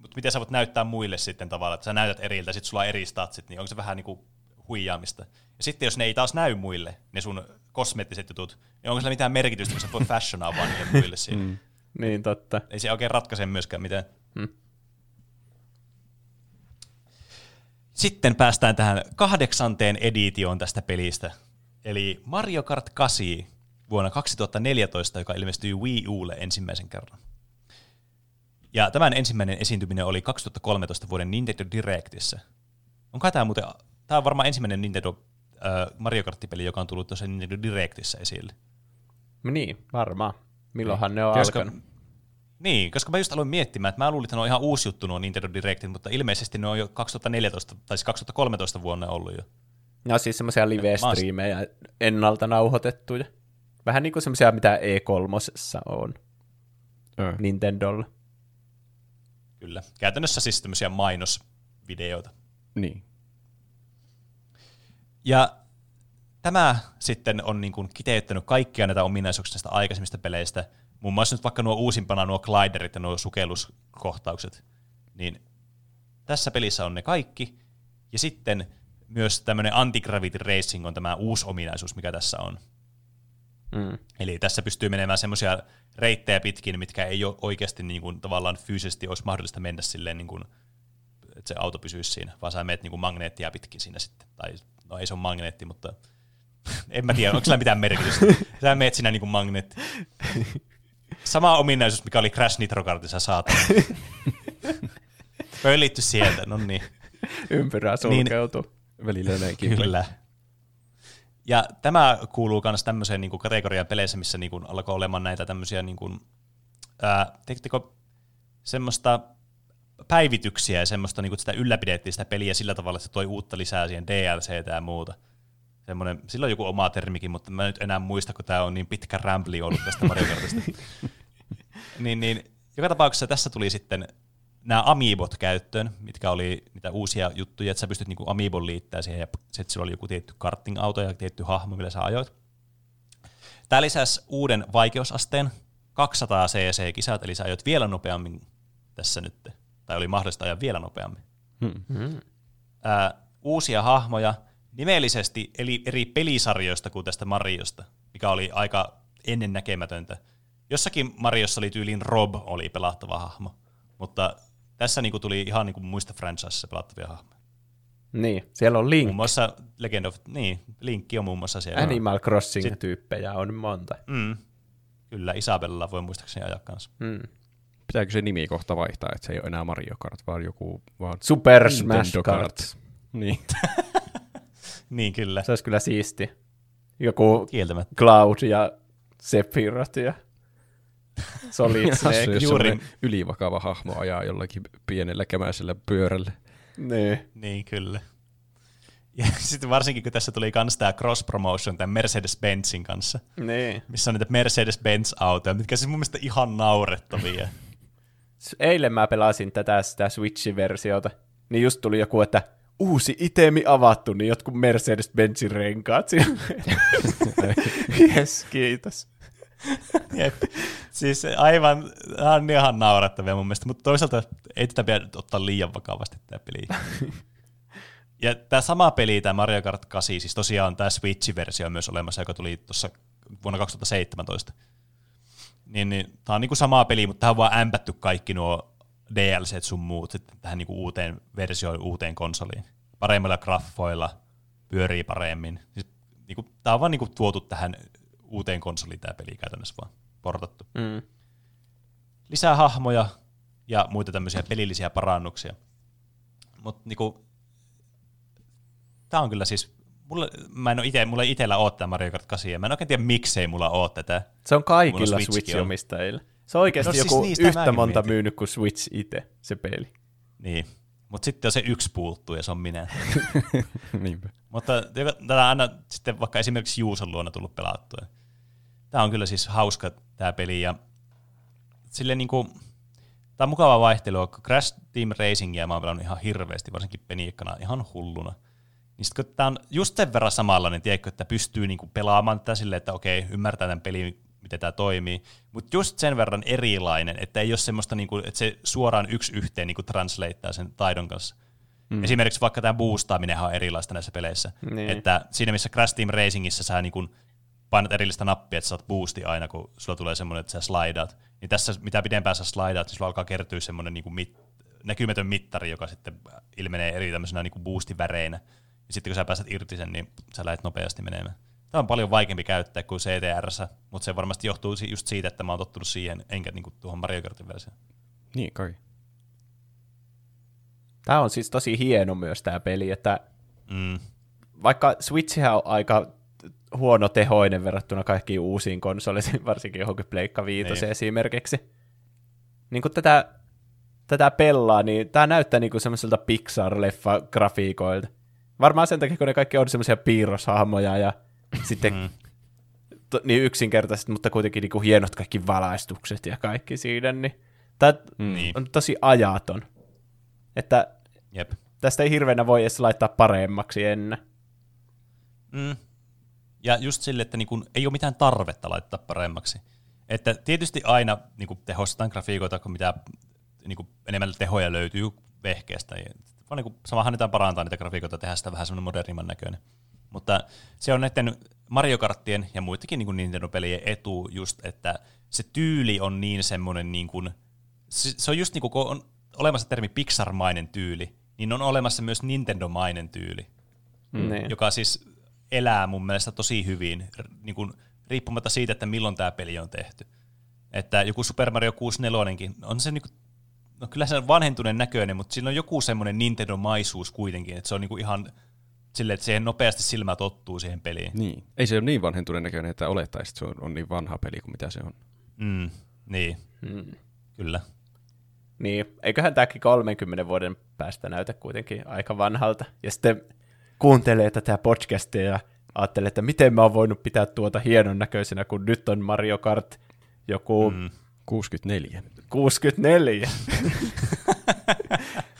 [0.02, 2.90] mutta miten sä voit näyttää muille sitten tavallaan, että sä näytät eriltä, sitten sulla on
[2.90, 4.28] eri statsit, niin onko se vähän niinku
[4.68, 5.26] huijaamista.
[5.57, 9.10] Ja sitten jos ne ei taas näy muille, ne sun kosmeettiset jutut, niin onko sillä
[9.10, 11.43] mitään merkitystä, kun sä voi fashionaa vaan niille muille siinä.
[11.43, 11.57] Mm.
[11.99, 12.61] Niin, totta.
[12.69, 14.03] Ei se oikein ratkaise myöskään mitään.
[14.39, 14.48] Hmm.
[17.93, 21.31] Sitten päästään tähän kahdeksanteen editioon tästä pelistä.
[21.85, 23.27] Eli Mario Kart 8
[23.89, 27.19] vuonna 2014, joka ilmestyi Wii Ulle ensimmäisen kerran.
[28.73, 32.39] Ja tämän ensimmäinen esiintyminen oli 2013 vuoden Nintendo Directissä.
[33.14, 33.64] Onko tämä muuten,
[34.07, 35.19] tämä on varmaan ensimmäinen Nintendo
[35.66, 38.56] äh, Mario Kart-peli, joka on tullut tuossa Nintendo Directissä esille.
[39.44, 40.34] Niin, varmaan.
[40.74, 41.84] Milloinhan ne on Koska, alkanut?
[42.60, 45.08] niin, koska mä just aloin miettimään, että mä luulin, että ne on ihan uusi juttu
[45.08, 49.44] nuo Nintendo Directit, mutta ilmeisesti ne on jo 2014, tai siis 2013 vuonna ollut jo.
[50.06, 51.68] Ne on siis semmoisia live-striimejä
[52.02, 53.26] ennalta nauhoitettuja.
[53.86, 56.14] Vähän niin kuin semmoisia, mitä E3 on
[57.20, 57.34] Ö.
[57.40, 58.06] Nintendolla.
[59.60, 59.82] Kyllä.
[60.00, 62.30] Käytännössä siis tämmöisiä mainosvideoita.
[62.76, 63.04] Niin.
[65.26, 65.56] Ja
[66.41, 70.69] tämä sitten on niin kuin kiteyttänyt kaikkia näitä ominaisuuksia näistä aikaisemmista peleistä.
[70.99, 74.64] Muun muassa nyt vaikka nuo uusimpana nuo gliderit ja nuo sukelluskohtaukset.
[75.14, 75.41] Niin
[76.26, 77.60] tässä pelissä on ne kaikki.
[78.11, 78.68] Ja sitten
[79.07, 82.60] myös tämmöinen anti-gravity racing on tämä uusi ominaisuus, mikä tässä on.
[83.76, 83.98] Mm.
[84.19, 85.60] Eli tässä pystyy menemään semmoisia
[85.95, 90.27] reittejä pitkin, mitkä ei ole oikeasti niin kuin, tavallaan fyysisesti olisi mahdollista mennä silleen, niin
[90.27, 90.43] kuin,
[91.35, 94.27] että se auto pysyisi siinä, vaan sä meet niin kuin magneettia pitkin siinä sitten.
[94.35, 94.53] Tai
[94.91, 95.93] no ei se ole magneetti, mutta
[96.89, 98.26] en mä tiedä, onko sillä mitään merkitystä.
[98.61, 99.76] Sä meet siinä niin kuin magneetti.
[101.23, 103.59] Sama ominaisuus, mikä oli Crash Nitro Kartissa saatana.
[105.63, 106.81] Pöllitty sieltä, no niin.
[107.49, 108.61] Ympyrää sulkeutuu.
[108.61, 109.07] Niin.
[109.07, 109.77] Välillä näinkin.
[109.77, 110.05] Kyllä.
[111.47, 115.45] Ja tämä kuuluu myös tämmöiseen niin kuin kategoriaan peleissä, missä niin kuin alkoi olemaan näitä
[115.45, 116.19] tämmöisiä, niin kuin,
[117.01, 117.39] ää,
[118.63, 119.19] semmoista
[120.07, 123.26] päivityksiä ja semmoista, niin kuin, että sitä ylläpidettiin sitä peliä sillä tavalla, että se toi
[123.26, 125.14] uutta lisää siihen DLCtä ja muuta.
[125.86, 128.88] Semmoinen, sillä on joku oma termikin, mutta mä nyt enää muista, kun tämä on niin
[128.88, 130.61] pitkä rämpli ollut tästä Mario Kartista.
[131.99, 134.07] niin, niin, joka tapauksessa tässä tuli sitten
[134.61, 139.19] nämä Amiibot käyttöön, mitkä oli niitä uusia juttuja, että sä pystyt niinku Amiibon liittää siihen,
[139.19, 142.34] ja sitten sillä oli joku tietty karting-auto ja tietty hahmo, millä sä ajoit.
[143.69, 145.52] Tämä lisäsi uuden vaikeusasteen,
[145.94, 148.48] 200 cc-kisat, eli sä ajoit vielä nopeammin
[148.95, 149.61] tässä nyt,
[149.91, 151.23] tai oli mahdollista ajaa vielä nopeammin.
[151.61, 152.19] Mm.
[152.84, 154.34] Ää, uusia hahmoja,
[154.72, 158.97] nimellisesti eli eri pelisarjoista kuin tästä Mariosta, mikä oli aika
[159.27, 160.18] ennennäkemätöntä.
[160.69, 163.55] Jossakin Mariossa oli tyyliin Rob oli pelattava hahmo,
[163.97, 164.35] mutta
[164.77, 167.39] tässä niinku tuli ihan niinku muista franchiseissa pelattavia hahmoja.
[168.13, 169.05] Niin, siellä on Link.
[169.05, 171.81] Muun muassa Legend of, niin, Linkki on muun muassa siellä.
[171.84, 173.95] Animal Crossing-tyyppejä on monta.
[174.07, 174.38] Mm.
[175.09, 176.89] Kyllä, Isabella voi muistaakseni ajaa kanssa.
[176.99, 177.19] Mm.
[177.93, 181.18] Pitääkö se nimi kohta vaihtaa, että se ei ole enää Mario Kart, vaan joku vaan
[181.23, 182.77] Super Nintendo Smash Kart.
[183.13, 183.39] Niin.
[184.89, 186.30] Niin kyllä, Se olisi kyllä siisti.
[186.99, 187.95] Joku kieltämättä.
[187.95, 188.72] Cloud ja
[189.22, 190.13] Sephiroth ja
[191.51, 192.23] Solid Snake.
[192.26, 196.31] juuri- juuri ylivakava hahmo ajaa jollakin pienellä kämäisellä pyörällä.
[196.77, 197.30] Niin.
[197.35, 197.99] Niin, kyllä.
[199.18, 203.81] Ja sitten varsinkin, kun tässä tuli kans tämä cross-promotion tämän Mercedes-Benzin kanssa, Niin.
[203.88, 207.47] missä on niitä Mercedes-Benz-autoja, mitkä siis mun mielestä ihan naurettavia.
[208.59, 211.09] Eilen mä pelasin tätä sitä Switch-versiota,
[211.49, 212.41] niin just tuli joku, että
[212.80, 216.11] uusi itemi avattu, niin jotkut Mercedes-Benzin renkaat.
[218.15, 219.07] Jes, kiitos.
[220.13, 220.35] Jep.
[220.91, 221.91] Siis aivan,
[222.35, 224.23] on ihan naurettavia mun mielestä, mutta toisaalta
[224.55, 226.68] ei tätä pidä ottaa liian vakavasti tämä peli.
[228.23, 232.22] Ja tämä sama peli, tämä Mario Kart 8, siis tosiaan tämä Switch-versio on myös olemassa,
[232.22, 232.89] joka tuli tuossa
[233.43, 234.53] vuonna 2017.
[235.72, 238.76] Niin, niin tämä on niinku sama peli, mutta tähän on vaan ämpätty kaikki nuo
[239.15, 242.64] DLC sun muut sitten tähän niinku uuteen versioon, uuteen konsoliin.
[242.99, 244.10] Paremmilla graffoilla,
[244.68, 245.60] pyörii paremmin.
[245.73, 245.88] Siis,
[246.27, 247.76] niinku, tämä on vaan niinku tuotu tähän
[248.23, 249.91] uuteen konsoliin tämä peli käytännössä vaan
[250.22, 250.68] portattu.
[250.73, 251.02] Mm.
[252.30, 253.06] Lisää hahmoja
[253.68, 255.53] ja muita tämmöisiä pelillisiä parannuksia.
[256.64, 257.26] Mutta niinku,
[259.10, 259.76] tämä on kyllä siis,
[260.12, 262.66] mulla, mä en ole ite, mulla ei itellä ole tämä Mario Kart 8, ja mä
[262.66, 264.22] en oikein tiedä miksei mulla ole tätä.
[264.48, 265.20] Se on kaikilla.
[265.20, 266.22] Switch-omistajilla.
[266.46, 268.12] Se on oikeasti No siis joku niistä yhtä monta mietin.
[268.12, 269.94] myynyt kuin Switch itse, se peli.
[270.40, 270.66] Niin.
[271.10, 272.88] Mutta sitten on se yksi puuttuu, ja se on minä.
[274.00, 274.30] Niinpä.
[274.50, 274.82] Mutta
[275.28, 278.06] tätä aina sitten vaikka esimerkiksi Juuson luona tullut pelattua.
[278.90, 280.76] Tämä on kyllä siis hauska tämä peli ja
[281.90, 282.44] sille niinku,
[283.38, 287.58] tämä on mukava vaihtelu, kun Crash Team Racingia mä oon pelannut ihan hirveästi, varsinkin peniikkana,
[287.60, 288.34] ihan hulluna.
[289.02, 292.56] Niin sit kun tämä on just sen verran samanlainen, tiedätkö, että pystyy niinku pelaamaan tätä
[292.56, 297.41] silleen, että okei, ymmärtää tämän pelin, miten tämä toimii, mutta just sen verran erilainen, että
[297.41, 301.36] ei ole semmoista, niinku, että se suoraan yksi yhteen niinku translateaa sen taidon kanssa.
[301.90, 302.03] Mm.
[302.03, 304.52] Esimerkiksi vaikka tämä boostaaminen on erilaista näissä peleissä.
[304.72, 304.90] Niin.
[304.90, 307.10] Että siinä missä Crash Team Racingissä sä niin
[307.69, 311.18] painat erillistä nappia, että saat boosti aina, kun sulla tulee semmoinen, että sä slidaat.
[311.41, 314.38] Niin tässä mitä pidempään sä slidaat, niin sulla alkaa kertyä semmoinen niin mit,
[314.84, 316.19] näkymätön mittari, joka sitten
[316.57, 318.40] ilmenee eri tämmöisenä niin boostiväreinä.
[318.91, 321.35] Ja sitten kun sä pääset irti sen, niin sä lähdet nopeasti menemään.
[321.72, 325.51] Tämä on paljon vaikeampi käyttää kuin CTRssä, mutta se varmasti johtuu just siitä, että mä
[325.51, 327.80] oon tottunut siihen, enkä niinku tuohon Mario Kartin versioon.
[328.35, 328.76] Niin kai.
[331.05, 333.19] Tämä on siis tosi hieno myös tämä peli, että
[333.72, 333.99] Mm.
[334.63, 336.07] vaikka Switchihän on aika
[336.77, 340.85] huono tehoinen verrattuna kaikkiin uusiin konsoleihin, varsinkin johonkin Pleikka 5 Niin.
[340.91, 341.72] esimerkiksi.
[342.69, 343.34] Niin kun tätä,
[344.07, 348.07] tätä pelaa, niin tämä näyttää niinku semmoiselta Pixar-leffa-grafiikoilta.
[348.62, 351.14] Varmaan sen takia, kun ne kaikki on semmoisia piirroshahmoja ja
[351.64, 352.10] sitten Mm.
[353.10, 357.40] to, niin yksinkertaiset, mutta kuitenkin niinku hienot kaikki valaistukset ja kaikki siinä, niin
[357.80, 358.58] tämä Niin.
[358.58, 359.62] on tosi ajaton.
[360.56, 360.88] Että
[361.32, 361.52] Jep.
[361.82, 364.18] tästä ei hirveänä voi edes laittaa paremmaksi ennen.
[365.52, 365.76] Mm.
[366.64, 369.62] Ja just sille, että niinku, ei ole mitään tarvetta laittaa paremmaksi.
[370.10, 372.94] Että tietysti aina niinku, tehostetaan grafiikoita, kun mitä
[373.68, 375.10] niinku, enemmän tehoja löytyy
[375.44, 375.96] vehkeestä.
[376.52, 379.61] Ja, vaan niinku, samahan niitä parantaa niitä grafiikoita, tehdä sitä vähän semmoinen modernimman näköinen.
[380.10, 380.40] Mutta
[380.80, 381.36] se on näiden
[381.69, 384.99] Mario Karttien ja muidenkin niin Nintendo-pelien etu just, että
[385.30, 387.30] se tyyli on niin semmoinen, niin kuin,
[387.90, 389.03] se, se on just niin kuin, kun on
[389.38, 393.48] olemassa termi Pixar-mainen tyyli, niin on olemassa myös Nintendo-mainen tyyli
[394.11, 394.30] Mm.
[394.30, 394.49] Niin.
[394.49, 395.06] joka siis
[395.52, 397.07] elää mun mielestä tosi hyvin,
[397.41, 397.73] niin kuin,
[398.07, 400.07] riippumatta siitä, että milloin tämä peli on tehty.
[400.72, 403.11] Että joku Super Mario 64 on se niin kuin,
[403.82, 407.76] no kyllä se on vanhentuneen näköinen, mutta sillä on joku semmoinen Nintendo-maisuus kuitenkin, että se
[407.76, 408.32] on niin kuin ihan
[408.95, 411.12] silleen, että siihen nopeasti silmä tottuu siihen peliin.
[411.14, 411.44] Niin.
[411.58, 414.40] Ei se ole niin vanhentuneen näköinen, että olettaisi, että se on, on niin vanha peli
[414.41, 414.94] kuin mitä se on.
[415.38, 415.70] Mm,
[416.06, 416.86] niin, Mm.
[417.36, 417.60] kyllä.
[418.60, 422.66] Niin, eiköhän tämäkin 30 vuoden päästä näytä kuitenkin aika vanhalta.
[422.84, 423.22] Ja sitten
[423.80, 425.40] kuuntelee tätä podcastia ja
[425.76, 429.80] ajattelee, että miten mä oon voinut pitää tuota hienon näköisenä, kun nyt on Mario Kart
[430.28, 430.72] joku.
[430.72, 430.90] Mm.
[431.26, 432.03] 64.
[432.32, 433.30] 64.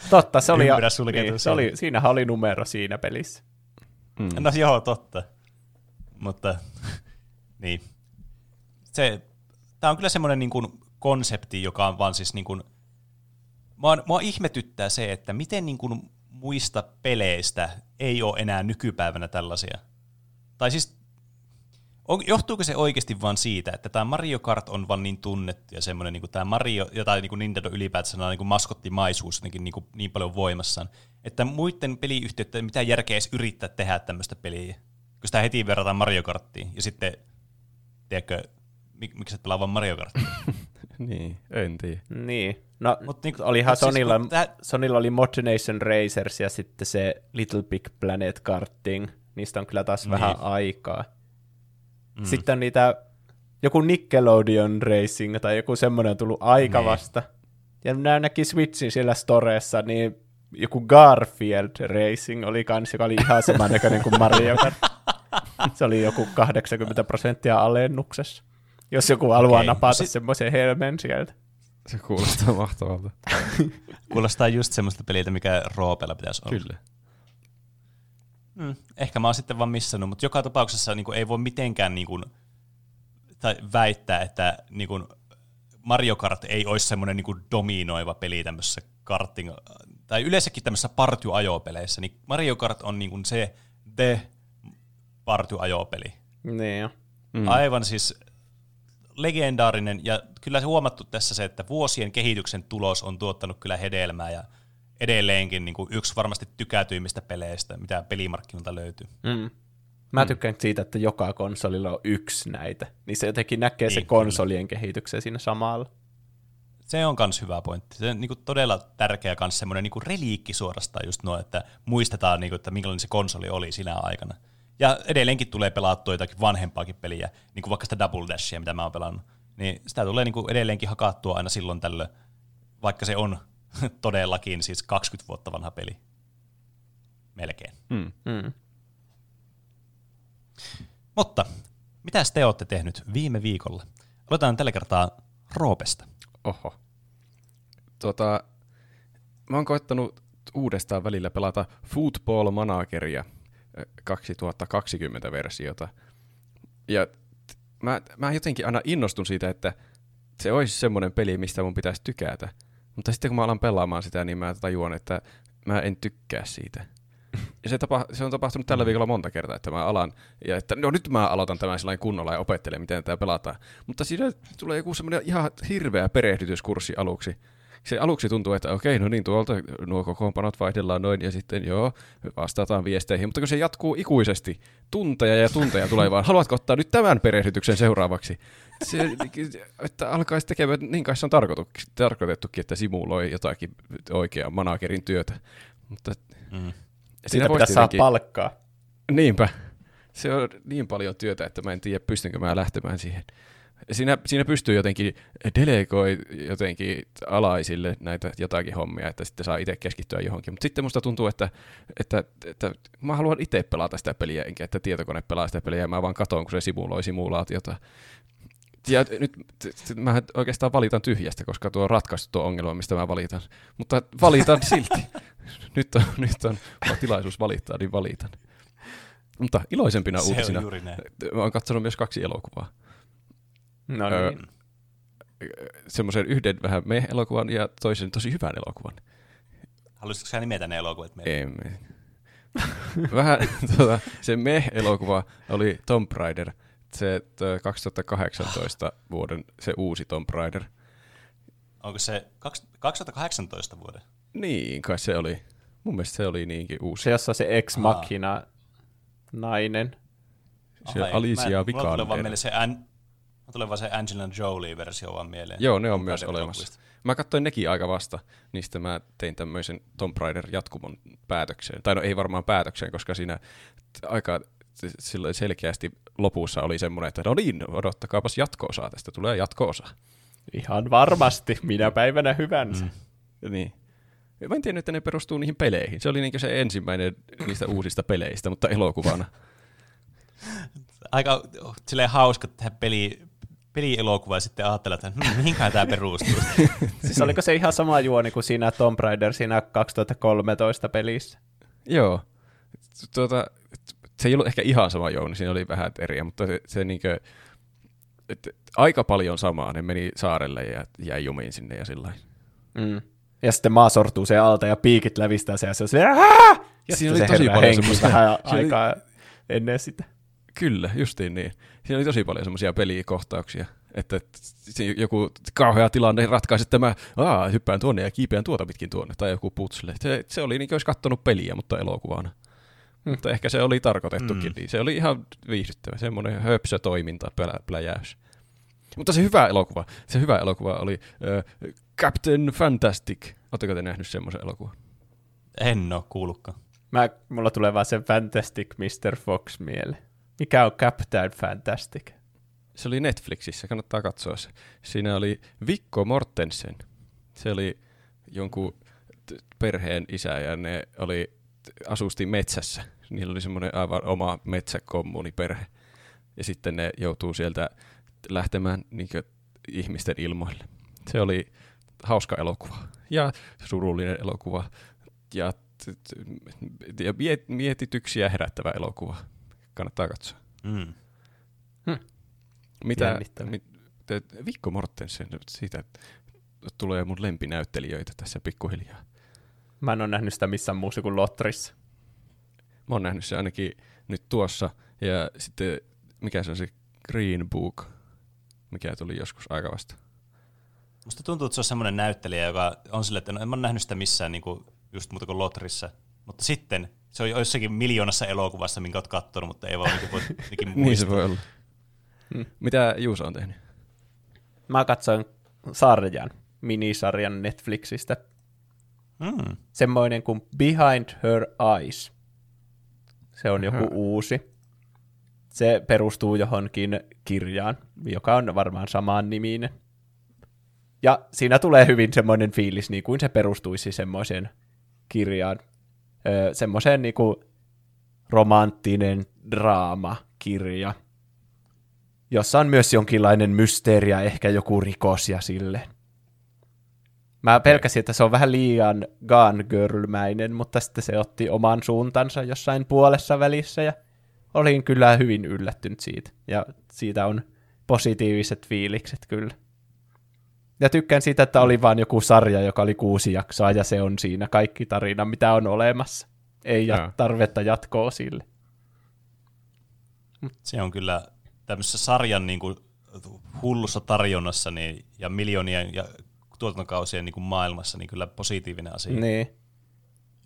[0.10, 3.44] Totta, se oli, Ympyrä niin, se oli, siinähän oli numero siinä pelissä.
[4.20, 4.30] Mm.
[4.40, 5.24] No joo, totta.
[6.20, 6.56] Mutta
[7.60, 7.82] niin.
[8.84, 9.22] Se,
[9.80, 12.64] tämä on kyllä semmoinen niin kuin konsepti, joka on vaan siis niin kuin,
[13.76, 19.78] mua, mua ihmetyttää se, että miten niin kuin muista peleistä ei ole enää nykypäivänä tällaisia.
[20.58, 21.01] Tai siis,
[22.12, 25.82] on, johtuuko se oikeasti vaan siitä, että tämä Mario Kart on vaan niin tunnettu ja
[25.82, 29.38] semmoinen niin kuin tämä Mario, ja tai niin kuin Nintendo ylipäätään on niin kuin maskottimaisuus
[29.38, 30.90] jotenkin niin, kuin niin paljon voimassaan,
[31.24, 35.96] että muiden peliyhtiöiden ei mitään järkeä edes yrittää tehdä tämmöistä peliä, kun sitä heti verrataan
[35.96, 37.14] Mario Karttiin, ja sitten,
[38.10, 38.44] tiedätkö,
[38.94, 40.28] mik, miksi et pelaa vaan Mario Karttia?
[40.98, 42.02] niin, en tiedä.
[42.10, 42.64] Niin.
[42.80, 46.86] No, Mut niinku- olihan mut siis Sonilla, kun tää- Sonilla oli Motionation Racers ja sitten
[46.86, 49.08] se Little Big Planet Karting.
[49.36, 50.12] Niistä on kyllä taas Niin.
[50.12, 51.04] vähän aikaa.
[52.20, 52.26] Mm.
[52.26, 52.96] Sitten on niitä,
[53.64, 56.86] joku Nickelodeon Racing tai joku semmoinen on tullut aika Niin.
[56.90, 57.24] vasta.
[57.86, 60.16] Ja nämä näki Switchin siellä storessa, niin
[60.52, 64.74] joku Garfield Racing oli kans, joka oli ihan samannäköinen kuin Mario Kart.
[65.74, 68.44] Se oli joku 80 prosenttia alennuksessa.
[68.92, 71.34] Jos joku haluaa no napata sit- semmoisen helmen sieltä.
[71.88, 73.10] Se kuulostaa mahtavalta.
[74.14, 76.60] Kuulostaa just semmoista peliltä, mikä Roopella pitäisi olla.
[76.60, 76.80] Kyllä.
[78.56, 81.96] Mm, ehkä mä oon sitten vaan missannut, mutta joka tapauksessa niin kuin, ei voi mitenkään
[81.96, 82.26] niin kuin,
[83.40, 85.04] tai väittää, että niin kuin,
[85.82, 89.52] Mario Kart ei olisi semmoinen niin dominoiva peli tämmöisessä karting,
[90.08, 93.56] tai yleensäkin tämmöisissä partyajopeleissä, niin Mario Kart on niin kuin, se
[93.96, 94.22] the
[95.26, 96.14] partyajopeli.
[96.44, 96.90] Niin.
[97.34, 97.48] Mm.
[97.48, 98.20] Aivan siis
[99.16, 104.32] legendaarinen, ja kyllä se huomattu tässä se, että vuosien kehityksen tulos on tuottanut kyllä hedelmää,
[104.32, 104.44] ja
[105.02, 109.08] edelleenkin niin kuin yksi varmasti tykätyimmistä peleistä, mitä pelimarkkinoilta löytyy.
[109.24, 109.50] Mm.
[110.12, 112.88] Mä tykkään siitä, että joka konsolilla on yksi näitä.
[113.06, 115.86] Niin se jotenkin näkee se Niin, konsolien kehityksen siinä samalla.
[116.86, 117.98] Se on myös hyvä pointti.
[117.98, 122.40] Se on niin kuin todella tärkeä myös semmoinen niin reliikki suorastaan just nuo, että muistetaan,
[122.40, 124.36] niin kuin, että minkälainen se konsoli oli sinä aikana.
[124.80, 128.84] Ja edelleenkin tulee pelattua jotakin vanhempaakin peliä, niin kuin vaikka sitä Double Dashia, mitä mä
[128.84, 129.22] oon pelannut.
[129.58, 132.10] Niin sitä tulee niin kuin edelleenkin hakattua aina silloin tällöin,
[132.82, 133.38] vaikka se on
[134.02, 135.98] todellakin siis 20 vuotta vanha peli.
[137.36, 137.74] Melkein.
[137.90, 138.12] Mm.
[138.26, 138.54] Mm.
[141.16, 141.46] Mutta,
[142.04, 143.84] mitä te olette tehnyt viime viikolla?
[144.28, 145.12] Aloitetaan tällä kertaa
[145.56, 146.06] Roopesta.
[146.44, 146.76] Oho.
[148.00, 148.44] Tota,
[149.50, 153.26] mä oon koittanut uudestaan välillä pelata Football Manageria
[153.80, 155.88] ö, 2020-versiota.
[156.88, 157.08] Ja
[157.84, 159.74] mä, mä jotenkin aina innostun siitä, että
[160.42, 162.50] se olisi semmoinen peli, mistä mun pitäisi tykätä.
[163.02, 165.22] Mutta sitten kun mä alan pelaamaan sitä, niin mä tajuan, että
[165.66, 166.86] mä en tykkää siitä.
[167.64, 170.14] Ja se, tapa, se on tapahtunut tällä viikolla monta kertaa, että mä alan,
[170.48, 173.56] ja että no nyt mä aloitan tämän sellainen kunnolla ja opettelen, miten tämä pelataan.
[173.88, 177.38] Mutta siinä tulee joku semmoinen ihan hirveä perehdytyskurssi aluksi.
[177.84, 179.54] se aluksi tuntuu, että okei, no niin, tuolta
[179.86, 181.92] nuo kokoonpanot vaihdellaan noin, ja sitten joo,
[182.38, 184.60] vastataan viesteihin, mutta kun se jatkuu ikuisesti,
[184.92, 188.38] tunteja ja tunteja tulee vaan, haluatko ottaa nyt tämän perehdytyksen seuraavaksi?
[188.84, 189.18] Se,
[189.80, 193.76] että alkaisi tekemään, niin kai se on tarkoitettu, tarkoitettukin, että simuloi jotakin
[194.12, 195.40] oikeaa managerin työtä.
[195.90, 196.12] Mutta
[196.52, 196.74] Mm.
[197.28, 198.52] Siitä pitäisi saada palkkaa.
[199.12, 199.50] Niinpä.
[200.14, 203.24] Se on niin paljon työtä, että mä en tiedä, pystynkö mä lähtemään siihen.
[203.92, 205.16] Siinä, siinä pystyy jotenkin
[205.60, 210.54] delegoi jotenkin alaisille näitä jotakin hommia, että sitten saa itse keskittyä johonkin.
[210.54, 211.50] Mutta sitten musta tuntuu, että,
[212.00, 215.88] että, että mä haluan itse pelata sitä peliä, enkä että tietokone pelaa sitä peliä, ja
[215.88, 217.76] mä vaan katon, kun se simuloi simulaatiota.
[218.88, 219.38] Ja nyt
[219.96, 223.42] mä oikeastaan valitan tyhjästä, koska tuo on ratkaistu tuo ongelma, mistä mä valitan.
[223.78, 225.06] Mutta valitan silti.
[225.76, 226.58] nyt on, nyt on
[227.00, 228.30] tilaisuus valittaa, niin valitan.
[229.40, 230.60] Mutta iloisempina Se uutisina.
[230.60, 230.98] on juuri näin.
[231.34, 232.70] Mä oon katsonut myös kaksi elokuvaa.
[233.88, 234.48] No Öö, niin.
[235.88, 238.94] Semmoisen yhden vähän me-elokuvan ja toisen tosi hyvän elokuvan.
[239.94, 241.42] Haluaisitko sä nimetä ne elokuvat meille?
[241.42, 241.80] Emme.
[243.16, 243.40] vähän
[243.78, 246.52] tuota, se me-elokuva oli Tomb Raider.
[246.94, 250.64] Se tö, 2018 vuoden se uusi Tomb Raider.
[251.84, 254.02] Onko se kaks- 2018 vuoden?
[254.34, 255.42] Niin, kai se oli.
[255.84, 257.04] Mun mielestä se oli niinkin uusi.
[257.04, 258.44] Se, jossa se ex machina
[259.32, 259.96] nainen.
[260.94, 262.16] Se Ai, Alicia mä en- Mulla tulee vaan Vikander.
[262.16, 262.86] mieleen se, An-
[263.52, 265.62] tulee vaan se Angelina Jolie-versio vaan mieleen.
[265.64, 266.40] Joo, ne on myös olemassa.
[266.62, 266.78] elokuvista.
[267.04, 268.20] Mä katsoin nekin aika vasta,
[268.52, 270.98] niistä mä tein tämmöisen Tomb Raider jatkumon
[271.28, 271.82] päätökseen.
[271.84, 273.40] Tai no ei varmaan päätökseen, koska siinä
[274.08, 274.40] aika
[275.00, 279.88] silloin selkeästi lopussa oli semmoinen, että no niin, odottakaapas jatko-osaa, tästä tulee jatko-osa.
[280.54, 282.86] Ihan varmasti, minä päivänä hyvänsä.
[282.86, 283.52] Mm.
[283.52, 283.74] Niin.
[284.50, 286.02] Mä en tiennyt, että ne perustuu niihin peleihin.
[286.02, 287.16] Se oli niin se ensimmäinen
[287.48, 289.26] niistä uusista peleistä, mutta elokuvana.
[291.12, 293.22] Aika oh, silleen hauska tehdä peli,
[293.74, 296.36] pelielokuva ja sitten ajatella, että hmm, mihinkähän tämä perustuu.
[297.06, 301.40] Siis oliko se ihan sama juoni kuin siinä Tomb Raider siinä 2013 pelissä?
[301.86, 302.22] Joo.
[303.14, 303.48] Tuota,
[304.22, 307.20] se ei ollut ehkä ihan sama Jouni, siinä oli vähän eriä, mutta se, se niinkö,
[308.30, 309.74] et, aika paljon samaa.
[309.74, 312.14] Ne meni saarelle ja jäi jumiin sinne ja sillä.
[312.74, 313.02] Mm.
[313.42, 316.62] Ja sitten maa sortuu se alta ja piikit lävistää se ja se on silleen, "Aah!"
[316.88, 318.96] ja Siinä oli se tosi paljon semmoista- vähän aikaa
[319.50, 320.04] ennen sitä.
[320.60, 321.52] Kyllä, justiin niin.
[321.86, 326.96] Siinä oli tosi paljon semmoisia pelikohtauksia, että että se joku kauhea tilanne ratkaisi, että mä
[327.18, 329.94] aa, hyppään tuonne ja kiipeän tuota pitkin tuonne, tai joku putsle.
[330.02, 332.32] Se, se oli niin kuin olisi kattonut peliä, mutta elokuvana.
[333.06, 334.54] Mutta ehkä se oli tarkoitettukin, mm.
[334.56, 338.18] niin se oli ihan viihdyttävä, semmoinen höpsö toiminta, plä, pläjäys.
[338.98, 343.34] Mutta se hyvä elokuva, se hyvä elokuva oli äh, Captain Fantastic.
[343.52, 344.76] Oletteko te nähnyt semmoisen elokuvan?
[345.62, 346.60] en ole kuullutkaan.
[346.92, 349.16] Mä, mulla tulee vaan se Fantastic Mr.
[349.16, 350.04] Fox mieleen.
[350.40, 352.12] Mikä on Captain Fantastic?
[352.76, 354.50] Se oli Netflixissä, kannattaa katsoa se.
[354.84, 356.76] Siinä oli Vikko Mortensen.
[357.34, 357.80] Se oli
[358.32, 358.78] jonkun
[359.60, 361.34] perheen isä ja ne oli,
[361.88, 362.84] asusti metsässä.
[363.10, 365.66] Niillä oli semmoinen aivan oma metsäkommuniperhe.
[366.38, 367.70] Ja sitten ne joutuu sieltä
[368.30, 369.10] lähtemään niin
[369.72, 370.64] ihmisten ilmoille.
[371.12, 371.52] Se oli
[372.04, 372.78] hauska elokuva
[373.10, 373.32] ja
[373.66, 374.70] surullinen elokuva
[375.34, 375.54] ja,
[377.00, 379.18] ja miet- mietityksiä herättävä elokuva.
[379.74, 380.38] Kannattaa katsoa.
[380.64, 380.94] Mm.
[382.86, 383.52] Mitä, Jännittävää.
[383.52, 383.64] mit,
[384.46, 385.84] Vikko Mortensen, siitä
[386.78, 389.06] tulee mun lempinäyttelijöitä tässä pikkuhiljaa.
[389.82, 391.74] Mä en ole nähnyt sitä missään muussa kuin Lotterissa.
[392.88, 393.72] Mä oon nähnyt se ainakin
[394.08, 394.70] nyt tuossa,
[395.02, 395.82] ja sitten
[396.22, 396.68] mikä se on se
[397.12, 397.86] Green Book,
[398.72, 399.96] mikä tuli joskus aika vasta.
[401.06, 403.62] Musta tuntuu, että se on semmoinen näyttelijä, joka on silleen, että no, en mä ole
[403.62, 405.90] nähnyt sitä missään niin kuin, just muuta kuin Lotrissa.
[406.26, 410.22] Mutta sitten se on jossakin miljoonassa elokuvassa, minkä oot kattonut, mutta ei vaan niin voi
[410.30, 411.10] jotenkin Niin se muistaa.
[411.10, 411.38] voi olla.
[412.34, 412.46] Hmm.
[412.60, 413.56] Mitä Juuso on tehnyt?
[414.68, 415.26] Mä katsoin
[415.72, 416.30] sarjan,
[416.62, 418.18] minisarjan Netflixistä.
[419.22, 419.58] Mm.
[419.72, 422.12] Semmoinen kuin Behind Her Eyes.
[423.42, 423.88] Se on joku Aha.
[423.92, 424.42] uusi.
[425.50, 429.70] Se perustuu johonkin kirjaan, joka on varmaan samaan niminen.
[431.04, 434.50] Ja siinä tulee hyvin semmoinen fiilis, niin kuin se perustuisi semmoiseen
[435.10, 435.60] kirjaan.
[436.28, 437.36] Öö, semmoiseen niin kuin
[438.30, 440.94] romanttinen draamakirja,
[442.32, 445.90] jossa on myös jonkinlainen mysteeri ja ehkä joku rikos ja silleen.
[447.42, 452.44] Mä pelkäsin, että se on vähän liian Gone Girl-mäinen, mutta sitten se otti oman suuntansa
[452.44, 453.94] jossain puolessa välissä ja
[454.54, 456.32] olin kyllä hyvin yllättynyt siitä.
[456.48, 457.42] Ja siitä on
[457.88, 459.54] positiiviset fiilikset kyllä.
[460.80, 464.20] Ja tykkään siitä, että oli vain joku sarja, joka oli kuusi jaksoa ja se on
[464.20, 466.28] siinä kaikki tarina, mitä on olemassa.
[466.66, 468.44] Ei ja tarvetta jatkoa sille.
[470.64, 471.28] Se on kyllä
[471.66, 472.76] tämmöisessä sarjan niin kuin,
[473.62, 476.06] hullussa tarjonnassa niin, ja miljoonien ja
[476.62, 479.20] tuotantokausien niin kuin maailmassa niin kyllä positiivinen asia.
[479.20, 479.48] Niin.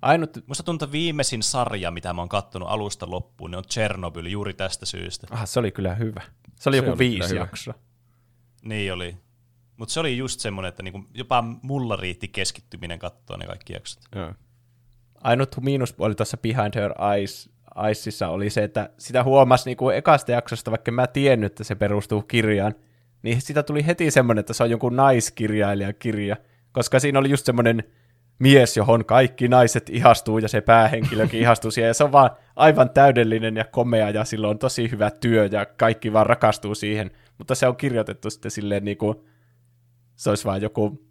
[0.01, 4.25] Ainut, Musta tuntuu, että viimeisin sarja, mitä mä oon kattonut alusta loppuun, niin on Chernobyl
[4.25, 5.27] juuri tästä syystä.
[5.31, 6.21] ah, se oli kyllä hyvä.
[6.59, 7.73] Se oli Se joku oli viisi jaksoa.
[8.65, 9.17] Niin oli.
[9.77, 14.03] Mutta se oli just semmoinen, että niinku, jopa mulla riitti keskittyminen katsoa ne kaikki jaksot.
[14.15, 14.33] Joo.
[15.23, 17.49] Ainut miinuspuoli tuossa Behind Her Eyes,
[17.87, 22.21] Eyesissa oli se, että sitä huomasi niinku ekasta jaksosta, vaikka mä tiennyt, että se perustuu
[22.21, 22.75] kirjaan,
[23.25, 26.37] niin sitä tuli heti semmoinen, että se on jonkun naiskirjailijakirja,
[26.71, 27.83] koska siinä oli just semmoinen
[28.39, 32.89] mies, johon kaikki naiset ihastuu ja se päähenkilökin ihastuu siihen, ja se on vaan aivan
[32.89, 37.55] täydellinen ja komea, ja sillä on tosi hyvä työ, ja kaikki vaan rakastuu siihen, mutta
[37.55, 39.15] se on kirjoitettu sitten silleen niin kuin
[40.15, 41.05] se olisi vaan joku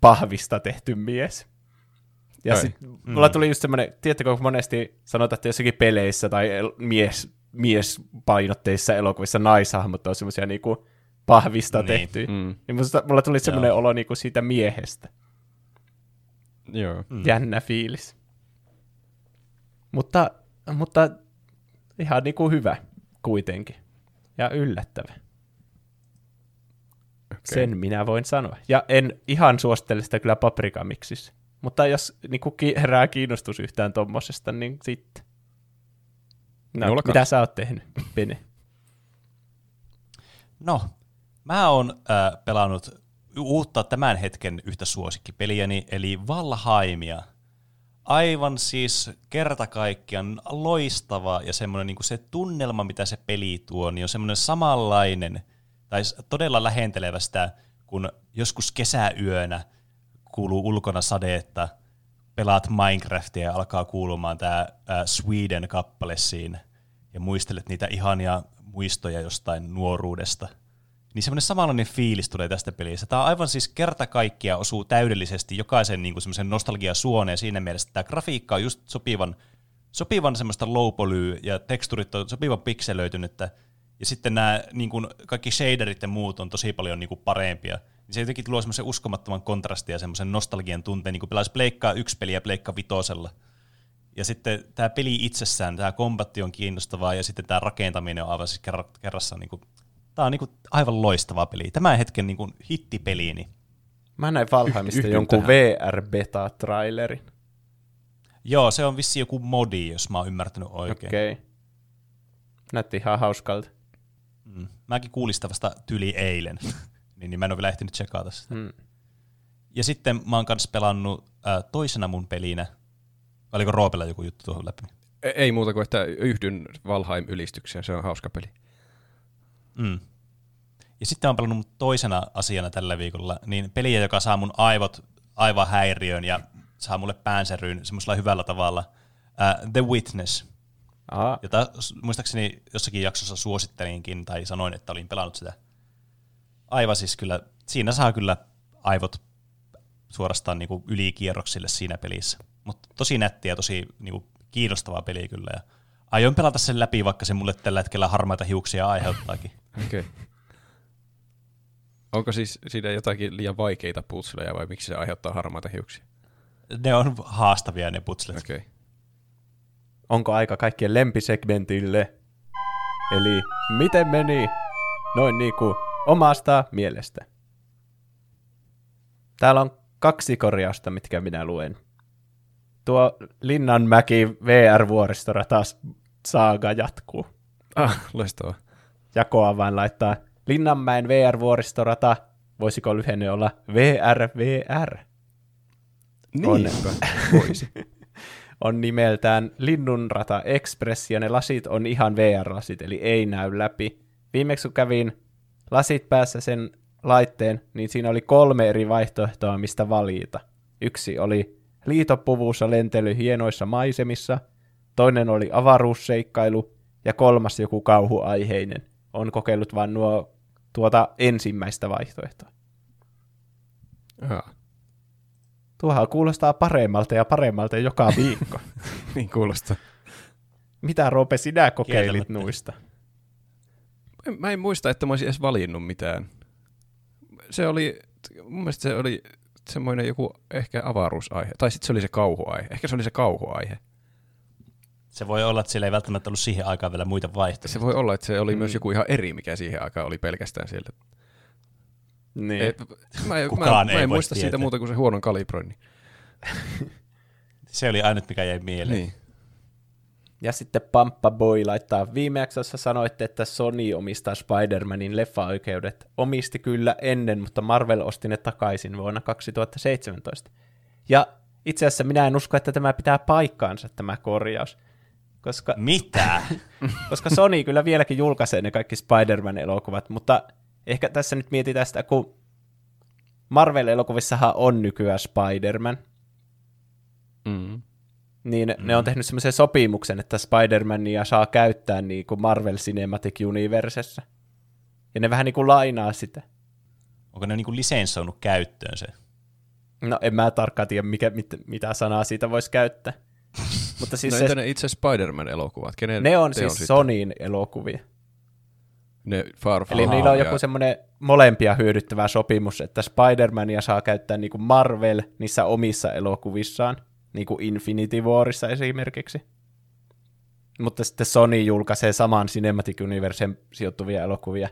[0.00, 1.46] pahvista tehty mies.
[2.44, 2.60] Ja Ai.
[2.60, 8.96] sitten mulla tuli just semmoinen, tiedättekö, kun monesti sanotaan, että jossakin peleissä tai mies, miespainotteissa
[8.96, 10.86] elokuvissa naishahmot on semmoisia niinku
[11.28, 11.86] pahvista Niin.
[11.86, 12.26] tehty.
[12.26, 12.54] Mm.
[12.68, 15.08] Niin musta, mulla tuli semmoinen olo niinku siitä miehestä.
[16.72, 17.04] Joo.
[17.08, 17.22] Mm.
[17.26, 18.16] Jännä fiilis.
[19.92, 20.30] Mutta,
[20.74, 21.10] mutta
[21.98, 22.76] ihan niinku hyvä
[23.22, 23.76] kuitenkin.
[24.38, 25.12] Ja yllättävä.
[27.32, 27.40] Okay.
[27.44, 28.56] Sen minä voin sanoa.
[28.68, 31.32] Ja en ihan suosittele sitä kyllä paprikamiksi.
[31.60, 35.24] Mutta jos niin ki- herää kiinnostus yhtään tommosesta, niin sitten.
[36.74, 37.84] No, mitä sä oot tehnyt,
[38.14, 38.44] Pene?
[40.60, 40.80] No,
[41.48, 42.90] mä oon äh, pelannut
[43.38, 47.22] uutta tämän hetken yhtä suosikkipeliäni, eli Valheimia.
[48.04, 54.04] Aivan siis kerta kaikkiaan loistava ja semmoinen niin se tunnelma, mitä se peli tuo, niin
[54.04, 55.42] on semmoinen samanlainen,
[55.88, 57.52] tai todella lähentelevä sitä,
[57.86, 59.64] kun joskus kesäyönä
[60.32, 61.68] kuuluu ulkona sadetta,
[62.34, 64.66] pelaat Minecraftia ja alkaa kuulumaan tämä
[65.06, 66.60] Sweden-kappale siinä,
[67.14, 70.48] ja muistelet niitä ihania muistoja jostain nuoruudesta.
[71.18, 73.06] Niin semmoinen samanlainen fiilis tulee tästä pelistä.
[73.06, 78.08] Tämä aivan siis kerta kaikkia osuu täydellisesti jokaisen niin semmoisen nostalgiasuoneen siinä mielessä, että tämä
[78.08, 79.36] grafiikka on just sopivan,
[79.92, 83.50] sopivan semmoista low poly ja teksturit on sopivan pikselöitynyttä.
[84.00, 87.78] Ja sitten nämä niin kuin kaikki shaderit ja muut on tosi paljon niin kuin parempia.
[88.06, 91.92] Niin se jotenkin luo semmoisen uskomattoman kontrastin ja semmoisen nostalgian tunteen, niin kuin pelaisi Pleikkaa
[91.92, 93.30] yksi peliä Pleikka vitosella.
[94.16, 98.48] Ja sitten tämä peli itsessään, tämä kombatti on kiinnostavaa ja sitten tämä rakentaminen on aivan
[98.48, 99.62] siis kerra- kerrassa niin kuin,
[100.18, 101.70] tämä on niin kuin aivan loistava peli.
[101.70, 103.48] Tämän hetken niin kuin hittipeliini.
[104.16, 105.48] Mä näin Valheimista Yhdyn jonkun tähän.
[105.48, 107.20] VR-beta-trailerin.
[108.44, 111.08] Joo, se on vissi joku modi, jos mä oon ymmärtänyt oikein.
[111.08, 111.32] Okei.
[111.32, 111.44] Okay.
[112.72, 113.68] Näytti ihan hauskalta.
[114.44, 114.68] Mm.
[114.86, 116.58] Mäkin kuulin sitä vasta tyli eilen,
[117.16, 118.54] niin, niin mä en ole vielä ehtinyt tsekata sitä.
[118.54, 118.72] Mm.
[119.74, 122.66] Ja sitten mä oon kanssa pelannut äh, toisena mun pelinä,
[123.52, 124.82] oliko Roopella joku juttu tuohon läpi?
[125.22, 128.50] E- Ei muuta kuin, että yhdyn Valheim-ylistykseen, se on hauska peli.
[129.78, 130.00] Mm.
[131.00, 135.04] Ja sitten olen pelannut toisena asiana tällä viikolla, niin peliä, joka saa mun aivot
[135.36, 136.40] aivan häiriöön ja
[136.78, 138.84] saa mulle päänsäryyn semmoisella hyvällä tavalla.
[139.28, 140.44] Uh, The Witness,
[141.10, 141.38] Aha.
[141.42, 141.66] jota
[142.02, 145.52] muistaakseni jossakin jaksossa suosittelinkin tai sanoin, että olin pelannut sitä.
[146.70, 148.36] Aivan siis kyllä, siinä saa kyllä
[148.82, 149.22] aivot
[150.08, 152.38] suorastaan niinku ylikierroksille siinä pelissä.
[152.64, 155.50] Mutta tosi nättiä ja tosi niinku kiinnostava peli kyllä.
[155.54, 155.60] Ja
[156.10, 159.50] aion pelata sen läpi, vaikka se mulle tällä hetkellä harmaita hiuksia aiheuttaakin.
[159.86, 160.00] Okei.
[160.00, 160.12] Okay.
[162.12, 166.04] Onko siis siinä jotakin liian vaikeita putsleja vai miksi se aiheuttaa harmaita hiuksia?
[166.84, 168.38] Ne on haastavia ne putslet.
[168.38, 168.56] Okei.
[168.56, 168.68] Okay.
[170.08, 172.12] Onko aika kaikkien lempisegmentille?
[173.12, 173.42] Eli
[173.78, 174.48] miten meni?
[175.16, 175.74] Noin niinku
[176.06, 177.24] omasta mielestä.
[179.40, 181.76] Täällä on kaksi korjausta, mitkä minä luen.
[182.88, 185.62] Tuo Linnanmäki VR-vuoristorata
[186.28, 187.26] saaga jatkuu.
[187.76, 188.54] Ah, loistavaa.
[189.14, 192.16] Jakoa vain laittaa Linnanmäen VR-vuoristorata.
[192.60, 194.98] Voisiko lyhenne olla VRVR?
[196.46, 196.62] On.
[196.62, 196.88] Niinpä,
[197.32, 197.68] voisi.
[198.64, 203.98] on nimeltään Linnunrata Express, ja ne lasit on ihan VR-lasit, eli ei näy läpi.
[204.32, 205.12] Viimeksi kun kävin
[205.70, 206.70] lasit päässä sen
[207.02, 210.40] laitteen, niin siinä oli kolme eri vaihtoehtoa, mistä valita.
[210.80, 211.57] Yksi oli
[211.88, 214.38] liitopuvussa lentely hienoissa maisemissa,
[214.96, 218.82] toinen oli avaruusseikkailu, ja kolmas joku kauhuaiheinen.
[219.12, 220.34] On kokeillut vain nuo
[220.72, 222.48] tuota ensimmäistä vaihtoehtoa.
[224.30, 224.54] Ah,
[225.80, 228.60] Tuohan kuulostaa paremmalta ja paremmalta joka viikko.
[229.14, 229.76] niin kuulostaa.
[230.80, 232.32] Mitä Roope sinä kokeilit Kieltämättä.
[232.32, 232.72] nuista?
[234.38, 236.28] Mä en muista, että mä olisin edes valinnut mitään.
[237.50, 237.98] Se oli,
[238.42, 239.22] mun mielestä se oli
[239.72, 241.50] semmoinen joku ehkä avaruusaihe.
[241.58, 242.68] Tai sitten se oli se kauhuaihe.
[242.70, 243.78] Ehkä se oli se kauhuaihe.
[245.10, 247.72] Se voi olla, että siellä ei välttämättä ollut siihen aikaan vielä muita vaihtoehtoja.
[247.72, 248.58] Se voi olla, että se oli Mm.
[248.58, 250.88] myös joku ihan eri, mikä siihen aikaan oli pelkästään siellä.
[252.34, 252.62] Niin.
[252.62, 252.78] Et,
[253.26, 254.58] mä, mä, Kukaan mä, ei mä en voi muista siitä tietää.
[254.60, 255.78] muuta kuin se huonon kalibroinnin.
[257.68, 258.98] Se oli ainut, mikä jäi mieleen.
[258.98, 259.12] Niin.
[260.40, 266.08] Ja sitten Pamppa Boy laittaa, viime jaksossa sanoitte, että Sony omistaa Spider-Manin leffa-oikeudet.
[266.16, 270.50] Omisti kyllä ennen, mutta Marvel osti ne takaisin vuonna 2017.
[271.08, 271.26] Ja
[271.66, 274.78] itse asiassa minä en usko, että tämä pitää paikkaansa, tämä korjaus.
[275.40, 276.42] Koska, Mitä?
[277.10, 280.42] koska Sony kyllä vieläkin julkaisee ne kaikki Spider-Man-elokuvat, mutta
[280.86, 282.34] ehkä tässä nyt mietitään sitä, kun
[283.48, 285.98] Marvel-elokuvissahan on nykyään Spider-Man,
[287.48, 287.82] Mm.
[288.50, 288.86] Niin mm.
[288.86, 294.22] ne on tehnyt semmoisen sopimuksen, että Spider-Mania saa käyttää niin kuin Marvel Cinematic Universessa.
[295.14, 296.42] Ja ne vähän niin kuin lainaa sitä.
[297.32, 299.06] Onko ne niinku lisensoinut käyttöön se?
[300.00, 303.12] No en mä tarkkaan tiedä, mikä, mit, mitä sanaa siitä voisi käyttää.
[304.00, 305.96] Mutta siis No se, entä ne itse Spider-Man-elokuvat?
[305.96, 306.86] Kenen ne on siis sitten?
[306.86, 307.98] Sonyin elokuvia.
[309.24, 314.02] Ne Far Eli Home niillä on ja- joku semmoinen molempia hyödyttävä sopimus, että Spider-Mania saa
[314.02, 316.96] käyttää niin kuin Marvel niissä omissa elokuvissaan,
[317.32, 319.42] niin kuin Infinity Warissa esimerkiksi.
[320.80, 324.68] Mutta sitten Sony julkaisee saman Cinematic Universeen sijoittuvia elokuvia.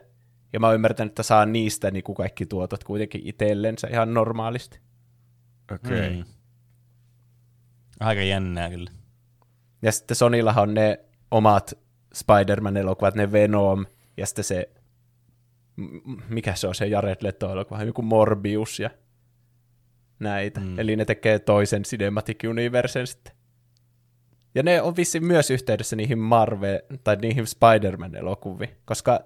[0.53, 4.79] Ja mä oon ymmärtänyt, että saa niistä niin kuin kaikki tuotot kuitenkin itsellensä ihan normaalisti.
[5.73, 5.97] Okei.
[5.97, 6.09] Okay.
[6.09, 6.23] Mm.
[7.99, 8.91] Aika jännää kyllä.
[9.81, 10.99] Ja sitten Sonyllahan on ne
[11.31, 11.73] omat
[12.13, 13.85] Spider-Man-elokuvat, ne Venom,
[14.17, 14.69] ja sitten se,
[16.29, 18.89] mikä se on se Jared Leto-elokuva, joku Morbius ja
[20.19, 20.59] näitä.
[20.59, 20.79] Mm.
[20.79, 23.33] Eli ne tekee toisen Cinematic Universen sitten.
[24.55, 29.19] Ja ne on vissiin myös yhteydessä niihin Marvel, tai niihin Spider-Man-elokuviin, koska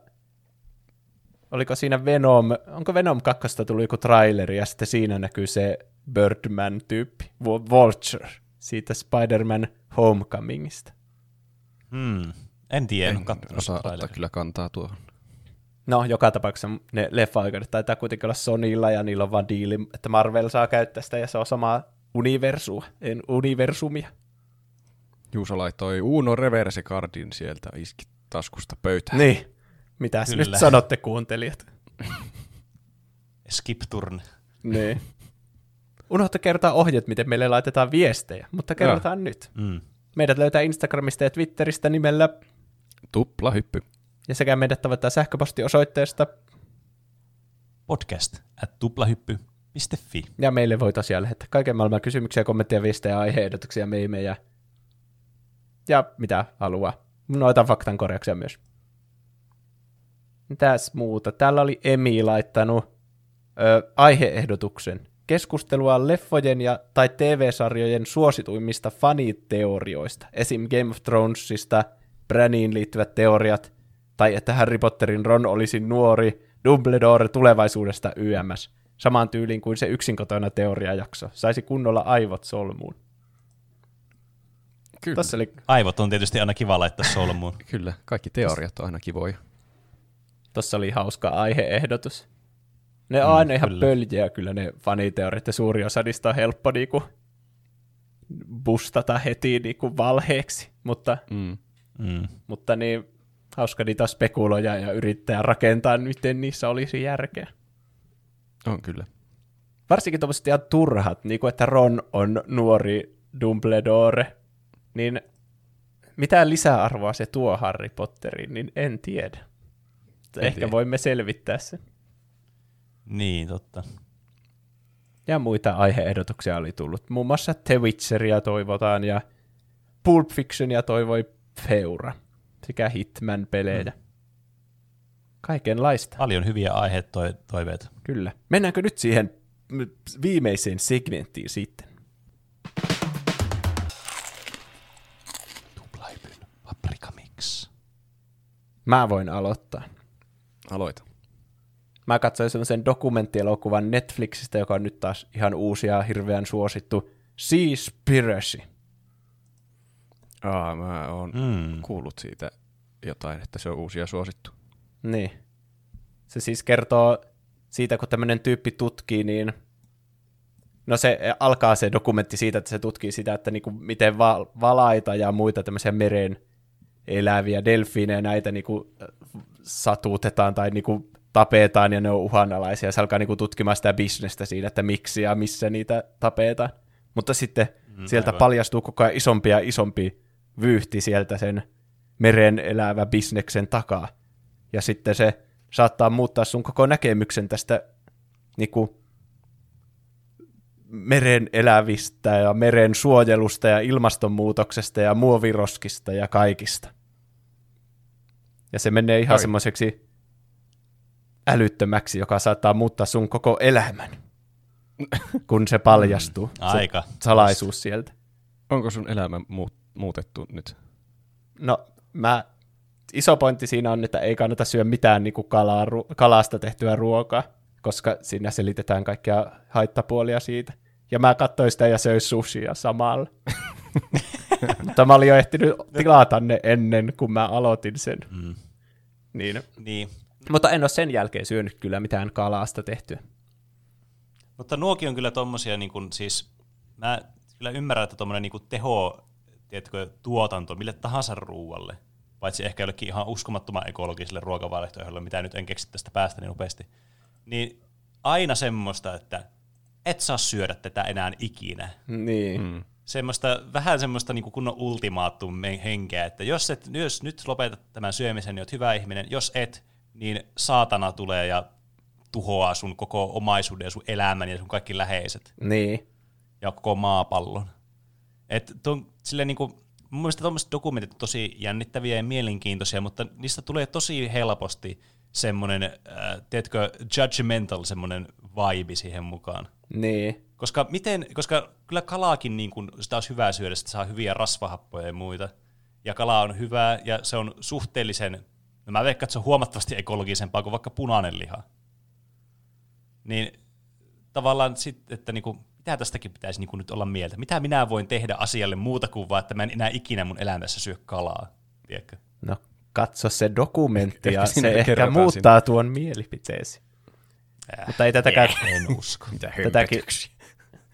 [1.52, 5.78] oliko siinä Venom, onko Venom 2 tullut joku traileri, ja sitten siinä näkyy se
[6.14, 7.32] Birdman-tyyppi,
[7.70, 8.30] Vulture,
[8.60, 10.94] siitä Spider-Man Homecomingista.
[11.92, 12.34] Hmm.
[12.70, 14.98] En tiedä, en, osaa ottaa kyllä kantaa tuohon.
[15.88, 20.10] No, joka tapauksessa ne leffa-oikeudet taitaa kuitenkin olla Sonylla, ja niillä on vaan diili, että
[20.10, 24.10] Marvel saa käyttää sitä, ja se on samaa universua, en universumia.
[25.34, 29.18] Juuso laittoi Uno Reverse Cardin sieltä, iski taskusta pöytään.
[29.20, 29.46] Niin,
[30.00, 31.66] mitä nyt sanotte kuuntelijat?
[33.50, 34.22] Skip turn.
[34.64, 35.02] Niin.
[36.10, 39.52] Unohta kertoa ohjeet, miten meille laitetaan viestejä, mutta kerrotaan nyt.
[39.58, 39.82] Mm.
[40.16, 42.30] Meidät löytää Instagramista ja Twitteristä nimellä,
[43.12, 43.82] Tupla hyppy.
[44.32, 46.28] Ja sekä meidät tavoittaa sähköpostiosoitteesta,
[47.88, 50.24] Podcast at tuplahyppy.fi.
[50.38, 54.36] ja meille voi tosiaan lähettää kaiken maailman kysymyksiä, kommentteja, viestejä, aiheehdotuksia, meimejä,
[55.90, 56.94] ja mitä haluaa.
[57.28, 58.60] Noita faktan korjauksia myös.
[60.50, 61.32] Mitäs muuta?
[61.32, 62.86] Täällä oli Emi laittanut
[63.60, 65.08] ö, aiheehdotuksen.
[65.28, 70.28] Keskustelua leffojen ja, tai TV-sarjojen suosituimmista faniteorioista.
[70.34, 70.68] Esim.
[70.70, 71.84] Game of Thronesista,
[72.28, 73.81] Braniin liittyvät teoriat,
[74.18, 78.72] tai että Harry Potterin Ron olisi nuori, Dumbledore tulevaisuudesta YMS.
[78.98, 81.30] Samaan tyyliin kuin se yksin kotona teoriajakso.
[81.34, 82.96] Saisi kunnolla aivot solmuun.
[85.04, 85.16] Kyllä.
[85.16, 87.54] Tässä oli, Aivot on tietysti aina kiva laittaa solmuun.
[87.72, 89.38] Kyllä, kaikki teoriat on aina kivoja.
[90.54, 92.28] tossa oli hauska aiheehdotus.
[93.10, 93.86] Ne on aina ihan kyllä.
[93.86, 97.04] pöljiä kyllä ne faniteoriat, ja suuri osa niistä on helppo niinku
[98.64, 101.58] bustata heti niinku valheeksi, mutta, Mm.
[102.00, 102.28] Mm.
[102.48, 103.04] mutta niin
[103.58, 107.48] hauska niitä spekuloja ja yrittää rakentaa, miten niissä olisi järkeä.
[108.68, 109.06] On kyllä.
[109.90, 114.38] Varsinkin tuommoiset ihan turhat, niin kuin että Ron on nuori Dumbledore,
[114.94, 115.22] niin
[116.18, 119.38] mitä lisäarvoa se tuo Harry Potteriin, niin en tiedä.
[120.38, 120.72] En Ehkä tiedä.
[120.72, 121.80] voimme selvittää sen.
[123.06, 123.84] Niin, totta.
[125.28, 127.10] Ja muita aiheehdotuksia oli tullut.
[127.10, 129.22] Muun muassa The Witcheria toivotaan ja
[130.04, 131.26] Pulp Fictionia toivoi
[131.68, 132.14] Feura
[132.66, 133.84] sekä Hitman-pelejä.
[133.84, 134.02] Mm.
[135.42, 137.90] Kaikenlaista, Paljon hyviä aiheet toi, toiveita.
[138.04, 138.32] kyllä.
[138.50, 139.34] Mennäänkö nyt siihen
[140.22, 141.88] viimeiseen segmenttiin sitten?
[145.76, 146.32] Tuplahypyn
[146.64, 147.70] Paprika Mix.
[148.86, 149.84] Mä voin aloittaa.
[150.72, 151.04] Aloita.
[152.08, 157.10] Mä katsoin semmoisen dokumenttielokuvan Netflixistä, joka on nyt taas ihan uusi ja hirveän suosittu.
[157.36, 158.62] Seaspiracy.
[160.44, 161.82] Aa, mä oon Mm.
[161.82, 162.52] kuullut siitä
[163.06, 164.52] jotain, että se on uusi ja suosittu.
[165.04, 165.32] Niin.
[166.28, 167.18] Se siis kertoo
[167.70, 169.54] siitä, kun tämmöinen tyyppi tutkii, niin
[170.88, 175.16] no se alkaa se dokumentti siitä, että se tutkii sitä, että niinku miten val- valaita
[175.16, 176.38] ja muita tämmöisiä meren
[177.08, 178.94] eläviä delfiinejä näitä niinku
[179.62, 182.92] satutetaan tai niinku tapetaan ja ne on uhanalaisia.
[182.92, 186.70] Se alkaa niinku tutkimaan sitä bisnestä siitä, että miksi ja missä niitä tapetaan.
[187.16, 188.40] Mutta sitten mm, sieltä aivan.
[188.40, 190.22] paljastuu koko ajan isompi ja isompi
[190.62, 191.64] vyyhti sieltä sen
[192.20, 194.08] meren elävä bisneksen takaa.
[194.74, 197.84] Ja sitten se saattaa muuttaa sun koko näkemyksen tästä
[198.58, 199.02] niinku,
[200.88, 206.90] meren elävistä ja meren suojelusta ja ilmastonmuutoksesta ja muoviroskista ja kaikista.
[208.74, 209.40] Ja se menee ihan Oi.
[209.40, 210.10] semmoiseksi
[211.48, 214.10] älyttömäksi, joka saattaa muuttaa sun koko elämän,
[215.50, 217.04] kun se paljastuu, se Aika.
[217.24, 218.12] salaisuus sieltä.
[218.70, 220.76] Onko sun elämä muut, muutettu nyt?
[221.60, 222.44] No, mä,
[223.14, 226.96] iso pointti siinä on, että ei kannata syödä mitään niin kuin kalaa, ru- kalasta tehtyä
[226.96, 227.44] ruokaa,
[227.82, 230.74] koska siinä selitetään kaikkia haittapuolia siitä.
[231.12, 233.28] Ja mä katsoin sitä ja söin sushia samalla.
[234.84, 238.18] Mutta mä olin jo ehtinyt tilata ne ennen, kuin mä aloitin sen.
[238.32, 238.56] Mm.
[239.34, 239.64] Niin.
[239.80, 240.10] Niin.
[240.50, 243.20] Mutta en ole sen jälkeen syönyt kyllä mitään kalasta tehtyä.
[244.58, 246.52] Mutta nuokin on kyllä tommosia, niin kuin, siis
[246.98, 247.22] mä
[247.58, 249.24] kyllä ymmärrän, että tommonen niin kuin teho,
[249.72, 251.98] tiedätkö, tuotanto mille tahansa ruualle,
[252.40, 256.88] paitsi ehkä jollekin ihan uskomattoman ekologiselle ruokavaihtoehdolle, mitä nyt en keksi tästä päästä niin nopeasti,
[257.46, 257.82] niin
[258.24, 259.46] aina semmoista, että
[260.06, 261.90] et saa syödä tätä enää ikinä.
[262.08, 262.62] Niin.
[262.62, 262.84] Mm.
[263.06, 268.14] Semmoista, vähän semmoista niin kuin kunnon ultimaattum henkeä, että jos, et, jos nyt lopetat tämän
[268.14, 269.84] syömisen, niin oot hyvä ihminen, jos et,
[270.14, 271.64] niin saatana tulee ja
[272.32, 276.08] tuhoaa sun koko omaisuuden ja sun elämän ja sun kaikki läheiset Niin.
[276.62, 277.66] ja koko maapallon.
[278.50, 283.62] Et ton, silleen niinku, mun mielestä tuommoiset dokumentit on tosi jännittäviä ja mielenkiintoisia, mutta niistä
[283.62, 285.00] tulee tosi helposti
[285.32, 289.68] semmoinen, äh, tiedätkö, judgmental semmoinen vibe siihen mukaan.
[289.94, 290.46] Niin.
[290.58, 295.08] Koska, miten, koska kyllä kalaakin niin kun, sitä olisi hyvä syödä, sitä saa hyviä rasvahappoja
[295.08, 295.50] ja muita.
[296.06, 298.46] Ja kala on hyvää ja se on suhteellisen,
[298.86, 301.64] no mä veikkaan, että se on huomattavasti ekologisempaa kuin vaikka punainen liha.
[303.24, 303.60] Niin
[304.34, 307.38] tavallaan sitten, että niinku, mitä tästäkin pitäisi niinku nyt olla mieltä?
[307.38, 310.80] Mitä minä voin tehdä asialle muuta kuin vaan, että mä en enää ikinä mun elämässä
[310.80, 311.48] syö kalaa,
[311.88, 312.16] tiedätkö?
[312.42, 312.58] No,
[312.94, 316.82] katso se dokumentti ja se ehkä muuttaa tuon mielipiteesi.
[317.80, 319.28] Äh, Mutta ei tätäkään, en usko.
[319.32, 320.04] Mitä Tätäkin-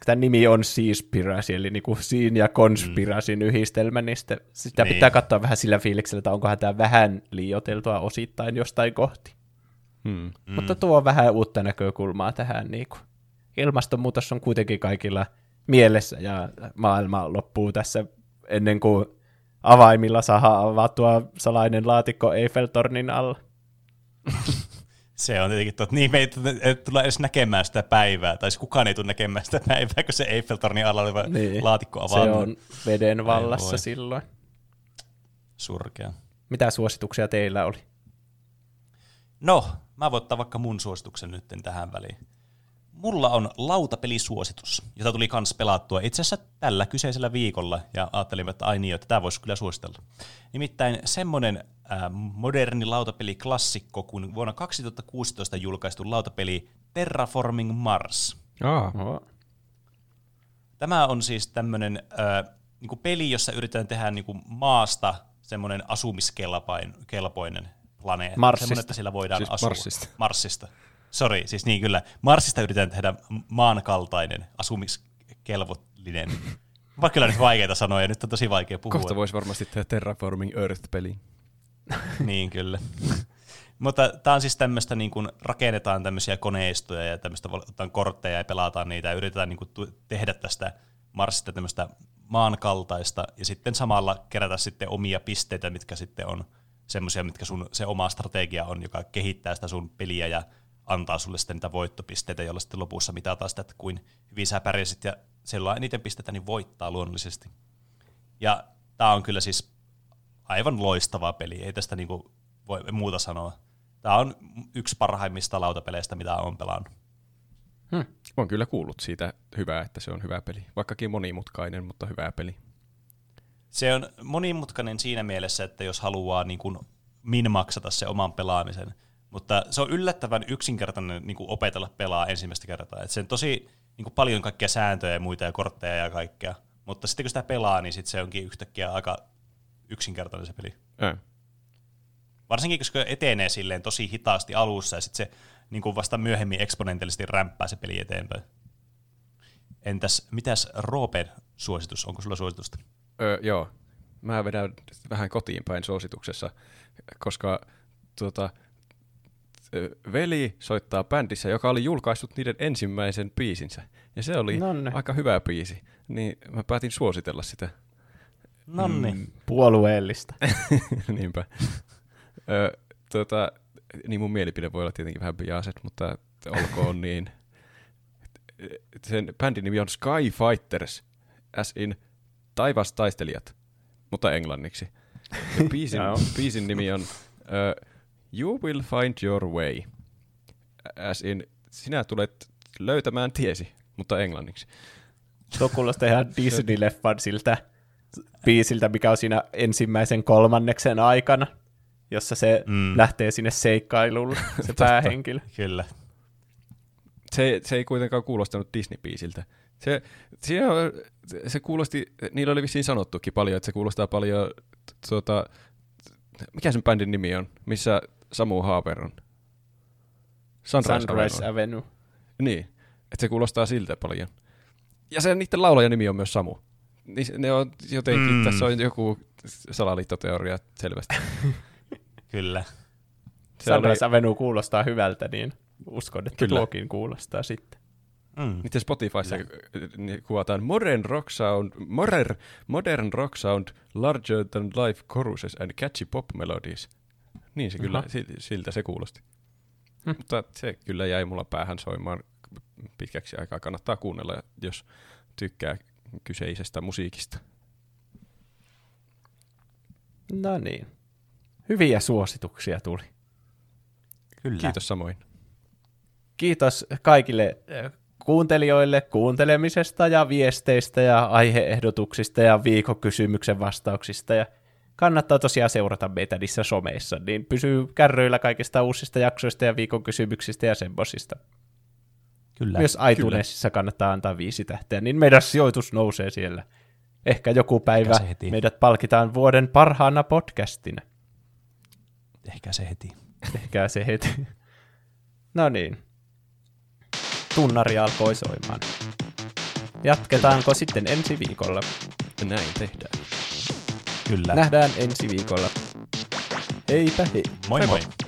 [0.06, 3.46] Tämä nimi on Seaspiracy, eli niinku siin ja konspirasin mm.
[3.46, 4.94] yhdistelmä, niin sitä, sitä Niin.
[4.94, 9.36] pitää katsoa vähän sillä fiiliksellä, että onkohan tämä vähän liioteltua osittain jostain kohti.
[10.04, 10.32] Mm.
[10.56, 12.68] Mutta tuo vähän uutta näkökulmaa tähän.
[12.68, 12.98] Niinku.
[13.58, 15.26] Ilmastonmuutos on kuitenkin kaikilla
[15.68, 18.06] mielessä ja maailma loppuu tässä
[18.48, 19.06] ennen kuin
[19.64, 23.36] avaimilla saadaan avattua salainen laatikko Eiffeltornin alla.
[25.16, 25.96] Se on tietenkin totta.
[25.96, 26.30] Niin, me ei,
[26.62, 30.14] ei tulla edes näkemään sitä päivää, tai siis kukaan ei tule näkemään sitä päivää, kun
[30.14, 31.64] se Eiffeltornin alla oleva niin.
[31.64, 32.36] laatikko Se avaa.
[32.38, 32.56] on
[32.86, 34.22] veden vallassa silloin.
[35.58, 36.14] surkea.
[36.50, 37.78] Mitä suosituksia teillä oli?
[39.40, 42.18] No, mä voin ottaa vaikka mun suosituksen nyt tähän väliin.
[42.98, 48.66] Mulla on lautapelisuositus, jota tuli kans pelattua itse asiassa tällä kyseisellä viikolla, ja ajattelin, että
[48.66, 49.98] ai niin, että tämä voisi kyllä suositella.
[50.54, 58.38] Nimittäin semmonen äh, moderni lautapeliklassikko kuin vuonna 2016 julkaistu lautapeli Terraforming Mars.
[58.64, 58.92] Aa,
[60.78, 67.70] Tämä on siis tämmöinen äh, niinku peli, jossa yritetään tehdä niinku maasta semmoinen asumiskelpoinen
[68.02, 68.40] planeetta.
[68.40, 68.68] Marsista.
[68.68, 69.70] Semmoinen, että sillä voidaan Siis asua.
[69.70, 70.08] Marsista.
[70.18, 70.68] Marsista.
[71.12, 72.02] Sori, siis niin kyllä.
[72.22, 73.14] Marsista yritetään tehdä
[73.52, 76.30] maan kaltainen, asumiskelvollinen.
[77.02, 79.00] Vaikka kyllä nyt vaikeita sanoja, nyt on tosi vaikea puhua.
[79.00, 81.16] kohta voisi varmasti tehdä Terraforming Earth-peli.
[82.26, 82.80] niin kyllä.
[83.80, 88.44] Mutta tämä on siis tämmöistä, niin kun rakennetaan tämmöisiä koneistoja ja tämmöistä, otetaan kortteja ja
[88.44, 90.74] pelataan niitä ja yritetään niin kun tehdä tästä
[91.12, 91.90] Marsista tämmöistä
[92.28, 96.44] maankaltaista ja sitten samalla kerätä sitten omia pisteitä, mitkä sitten on
[96.88, 100.44] semmoisia, mitkä sun se oma strategia on, joka kehittää sitä sun peliä ja
[100.88, 105.04] antaa sulle sitten niitä voittopisteitä, joilla sitten lopussa mitataan sitä, että kuin hyvin sä pärjäsit
[105.04, 107.50] ja sillä on eniten pisteitä, niin voittaa luonnollisesti.
[108.40, 108.64] Ja
[108.98, 109.72] tämä on kyllä siis
[110.44, 112.32] aivan loistava peli, ei tästä niinku
[112.68, 113.54] voi muuta sanoa.
[114.02, 114.36] Tämä on
[114.76, 116.94] yksi parhaimmista lautapeleistä, mitä olen pelannut.
[118.38, 120.66] Olen kyllä kuullut siitä hyvää, että se on hyvä peli.
[120.76, 122.56] Vaikkakin monimutkainen, mutta hyvä peli.
[123.70, 126.78] Se on monimutkainen siinä mielessä, että jos haluaa niin kuin
[127.24, 128.94] min-maksata se oman pelaamisen,
[129.32, 133.04] mutta se on yllättävän yksinkertainen niin kuin opetella pelaa ensimmäistä kertaa.
[133.04, 136.56] Et se on tosi niin kuin paljon kaikkia sääntöjä ja muita ja kortteja ja kaikkea,
[136.86, 139.18] mutta sitten kun sitä pelaa, niin sit se onkin yhtäkkiä aika
[139.90, 140.74] yksinkertainen se peli.
[141.00, 141.18] Ää.
[142.50, 145.32] Varsinkin, koska etenee silleen tosi hitaasti alussa ja sitten se
[145.70, 148.44] niin kuin vasta myöhemmin eksponentiaalisesti rämppää se peli eteenpäin.
[149.82, 152.06] Entäs, mitäs Roopen suositus?
[152.06, 152.78] Onko sulla suositusta?
[153.22, 153.70] Öö, joo.
[154.22, 154.74] Mä vedän
[155.10, 156.50] vähän kotiin päin suosituksessa,
[157.20, 157.62] koska
[158.20, 158.50] tuota,
[160.14, 163.82] veli soittaa bändissä, joka oli julkaissut niiden ensimmäisen biisinsä.
[164.16, 164.92] Ja se oli Nonne.
[164.94, 165.82] aika hyvä biisi.
[166.08, 167.70] Niin mä päätin suositella sitä.
[168.68, 169.12] Nonni.
[169.12, 170.36] Mm, puolueellista.
[171.18, 171.46] Niinpä.
[172.50, 172.78] Ö,
[173.12, 173.52] tuota,
[174.08, 177.30] niin mun mielipide voi olla tietenkin vähän biaset, mutta olkoon niin.
[179.08, 181.04] sen bändin nimi on Sky Fighters,
[181.58, 181.96] as in
[182.56, 183.56] taivastaistelijat,
[184.12, 184.88] mutta englanniksi.
[185.60, 186.02] Ja biisin,
[186.36, 187.88] biisin nimi on uh,
[188.40, 189.82] You Will Find Your Way,
[190.96, 192.50] as in sinä tulet
[192.80, 193.68] löytämään tiesi,
[193.98, 194.68] mutta englanniksi.
[195.58, 197.58] Tuo kuulostaa ihan Disney-leffan siltä
[198.46, 201.48] biisiltä, mikä on siinä ensimmäisen kolmanneksen aikana,
[202.12, 202.98] jossa se Mm.
[202.98, 205.40] lähtee sinne seikkailulle, se päähenkilö.
[205.56, 205.86] Kyllä.
[207.32, 209.44] Se, se ei kuitenkaan kuulostanut Disney-biisiltä.
[209.80, 210.02] Se,
[210.44, 210.66] siinä
[211.28, 214.52] se- se kuulosti, niillä oli vissiin sanottukin paljon, että se kuulostaa paljon,
[215.10, 215.46] tuota,
[216.54, 218.02] mikä sen bändin nimi on, missä
[218.34, 219.12] Samu Haaper on?
[220.64, 221.50] Sunrise, Sunrise Avenue.
[221.52, 221.84] Avenue.
[222.42, 222.60] Niin,
[223.04, 224.28] että se kuulostaa siltä paljon.
[225.12, 226.56] Ja se niiden laulajan nimi on myös Samu.
[227.06, 228.44] Niin se- ne on jotenkin, Mm.
[228.44, 229.20] tässä on joku
[229.72, 231.16] salaliittoteoria selvästi.
[232.32, 232.64] Kyllä.
[233.62, 235.54] Se oli, Sunrise Avenue kuulostaa hyvältä, niin
[235.86, 236.60] uskon, että Kyllä.
[236.60, 237.80] Tuokin kuulostaa sitten.
[238.38, 238.60] Mm.
[238.64, 239.36] Miten Spotifyssa
[239.98, 242.36] niin kuvataan modern rock sound, modern,
[242.68, 246.90] modern rock sound larger than life choruses and catchy pop melodies.
[247.58, 249.22] Niin se kyllä, sil- siltä se kuulosti.
[250.06, 250.14] Hm.
[250.18, 252.24] Mutta se kyllä jäi mulla päähän soimaan
[252.98, 253.60] pitkäksi aikaa.
[253.60, 254.86] Kannattaa kuunnella, jos
[255.36, 255.78] tykkää
[256.24, 257.40] kyseisestä musiikista.
[260.34, 260.88] No niin.
[261.70, 263.04] Hyviä suosituksia tuli.
[264.42, 264.60] Kyllä.
[264.60, 265.18] Kiitos samoin.
[266.38, 267.92] Kiitos kaikille äh,
[268.26, 274.34] kuuntelijoille kuuntelemisesta ja viesteistä ja aiheehdotuksista ja viikokysymyksen vastauksista.
[274.34, 274.46] Ja
[274.98, 280.66] kannattaa tosiaan seurata meitä niissä someissa, niin pysyy kärryillä kaikista uusista jaksoista ja viikon kysymyksistä
[280.66, 281.36] ja semmosista.
[282.56, 282.78] Kyllä.
[282.78, 286.64] Myös iTunesissa kannattaa antaa viisi tähteä, niin meidän sijoitus nousee siellä.
[287.26, 291.02] Ehkä joku päivä Ehkä meidät palkitaan vuoden parhaana podcastina.
[292.54, 293.12] Ehkä se heti.
[293.56, 294.48] Ehkä se heti.
[295.54, 295.98] No niin.
[297.56, 298.80] Tunnari alkoi soimaan.
[300.04, 301.82] Jatketaanko sitten ensi viikolla?
[302.46, 303.37] Näin tehdään.
[304.28, 304.56] Kyllä.
[304.56, 305.70] Nähdään ensi viikolla.
[306.90, 307.44] Heipä hei.
[307.70, 307.88] Moi moi.
[307.88, 308.27] moi.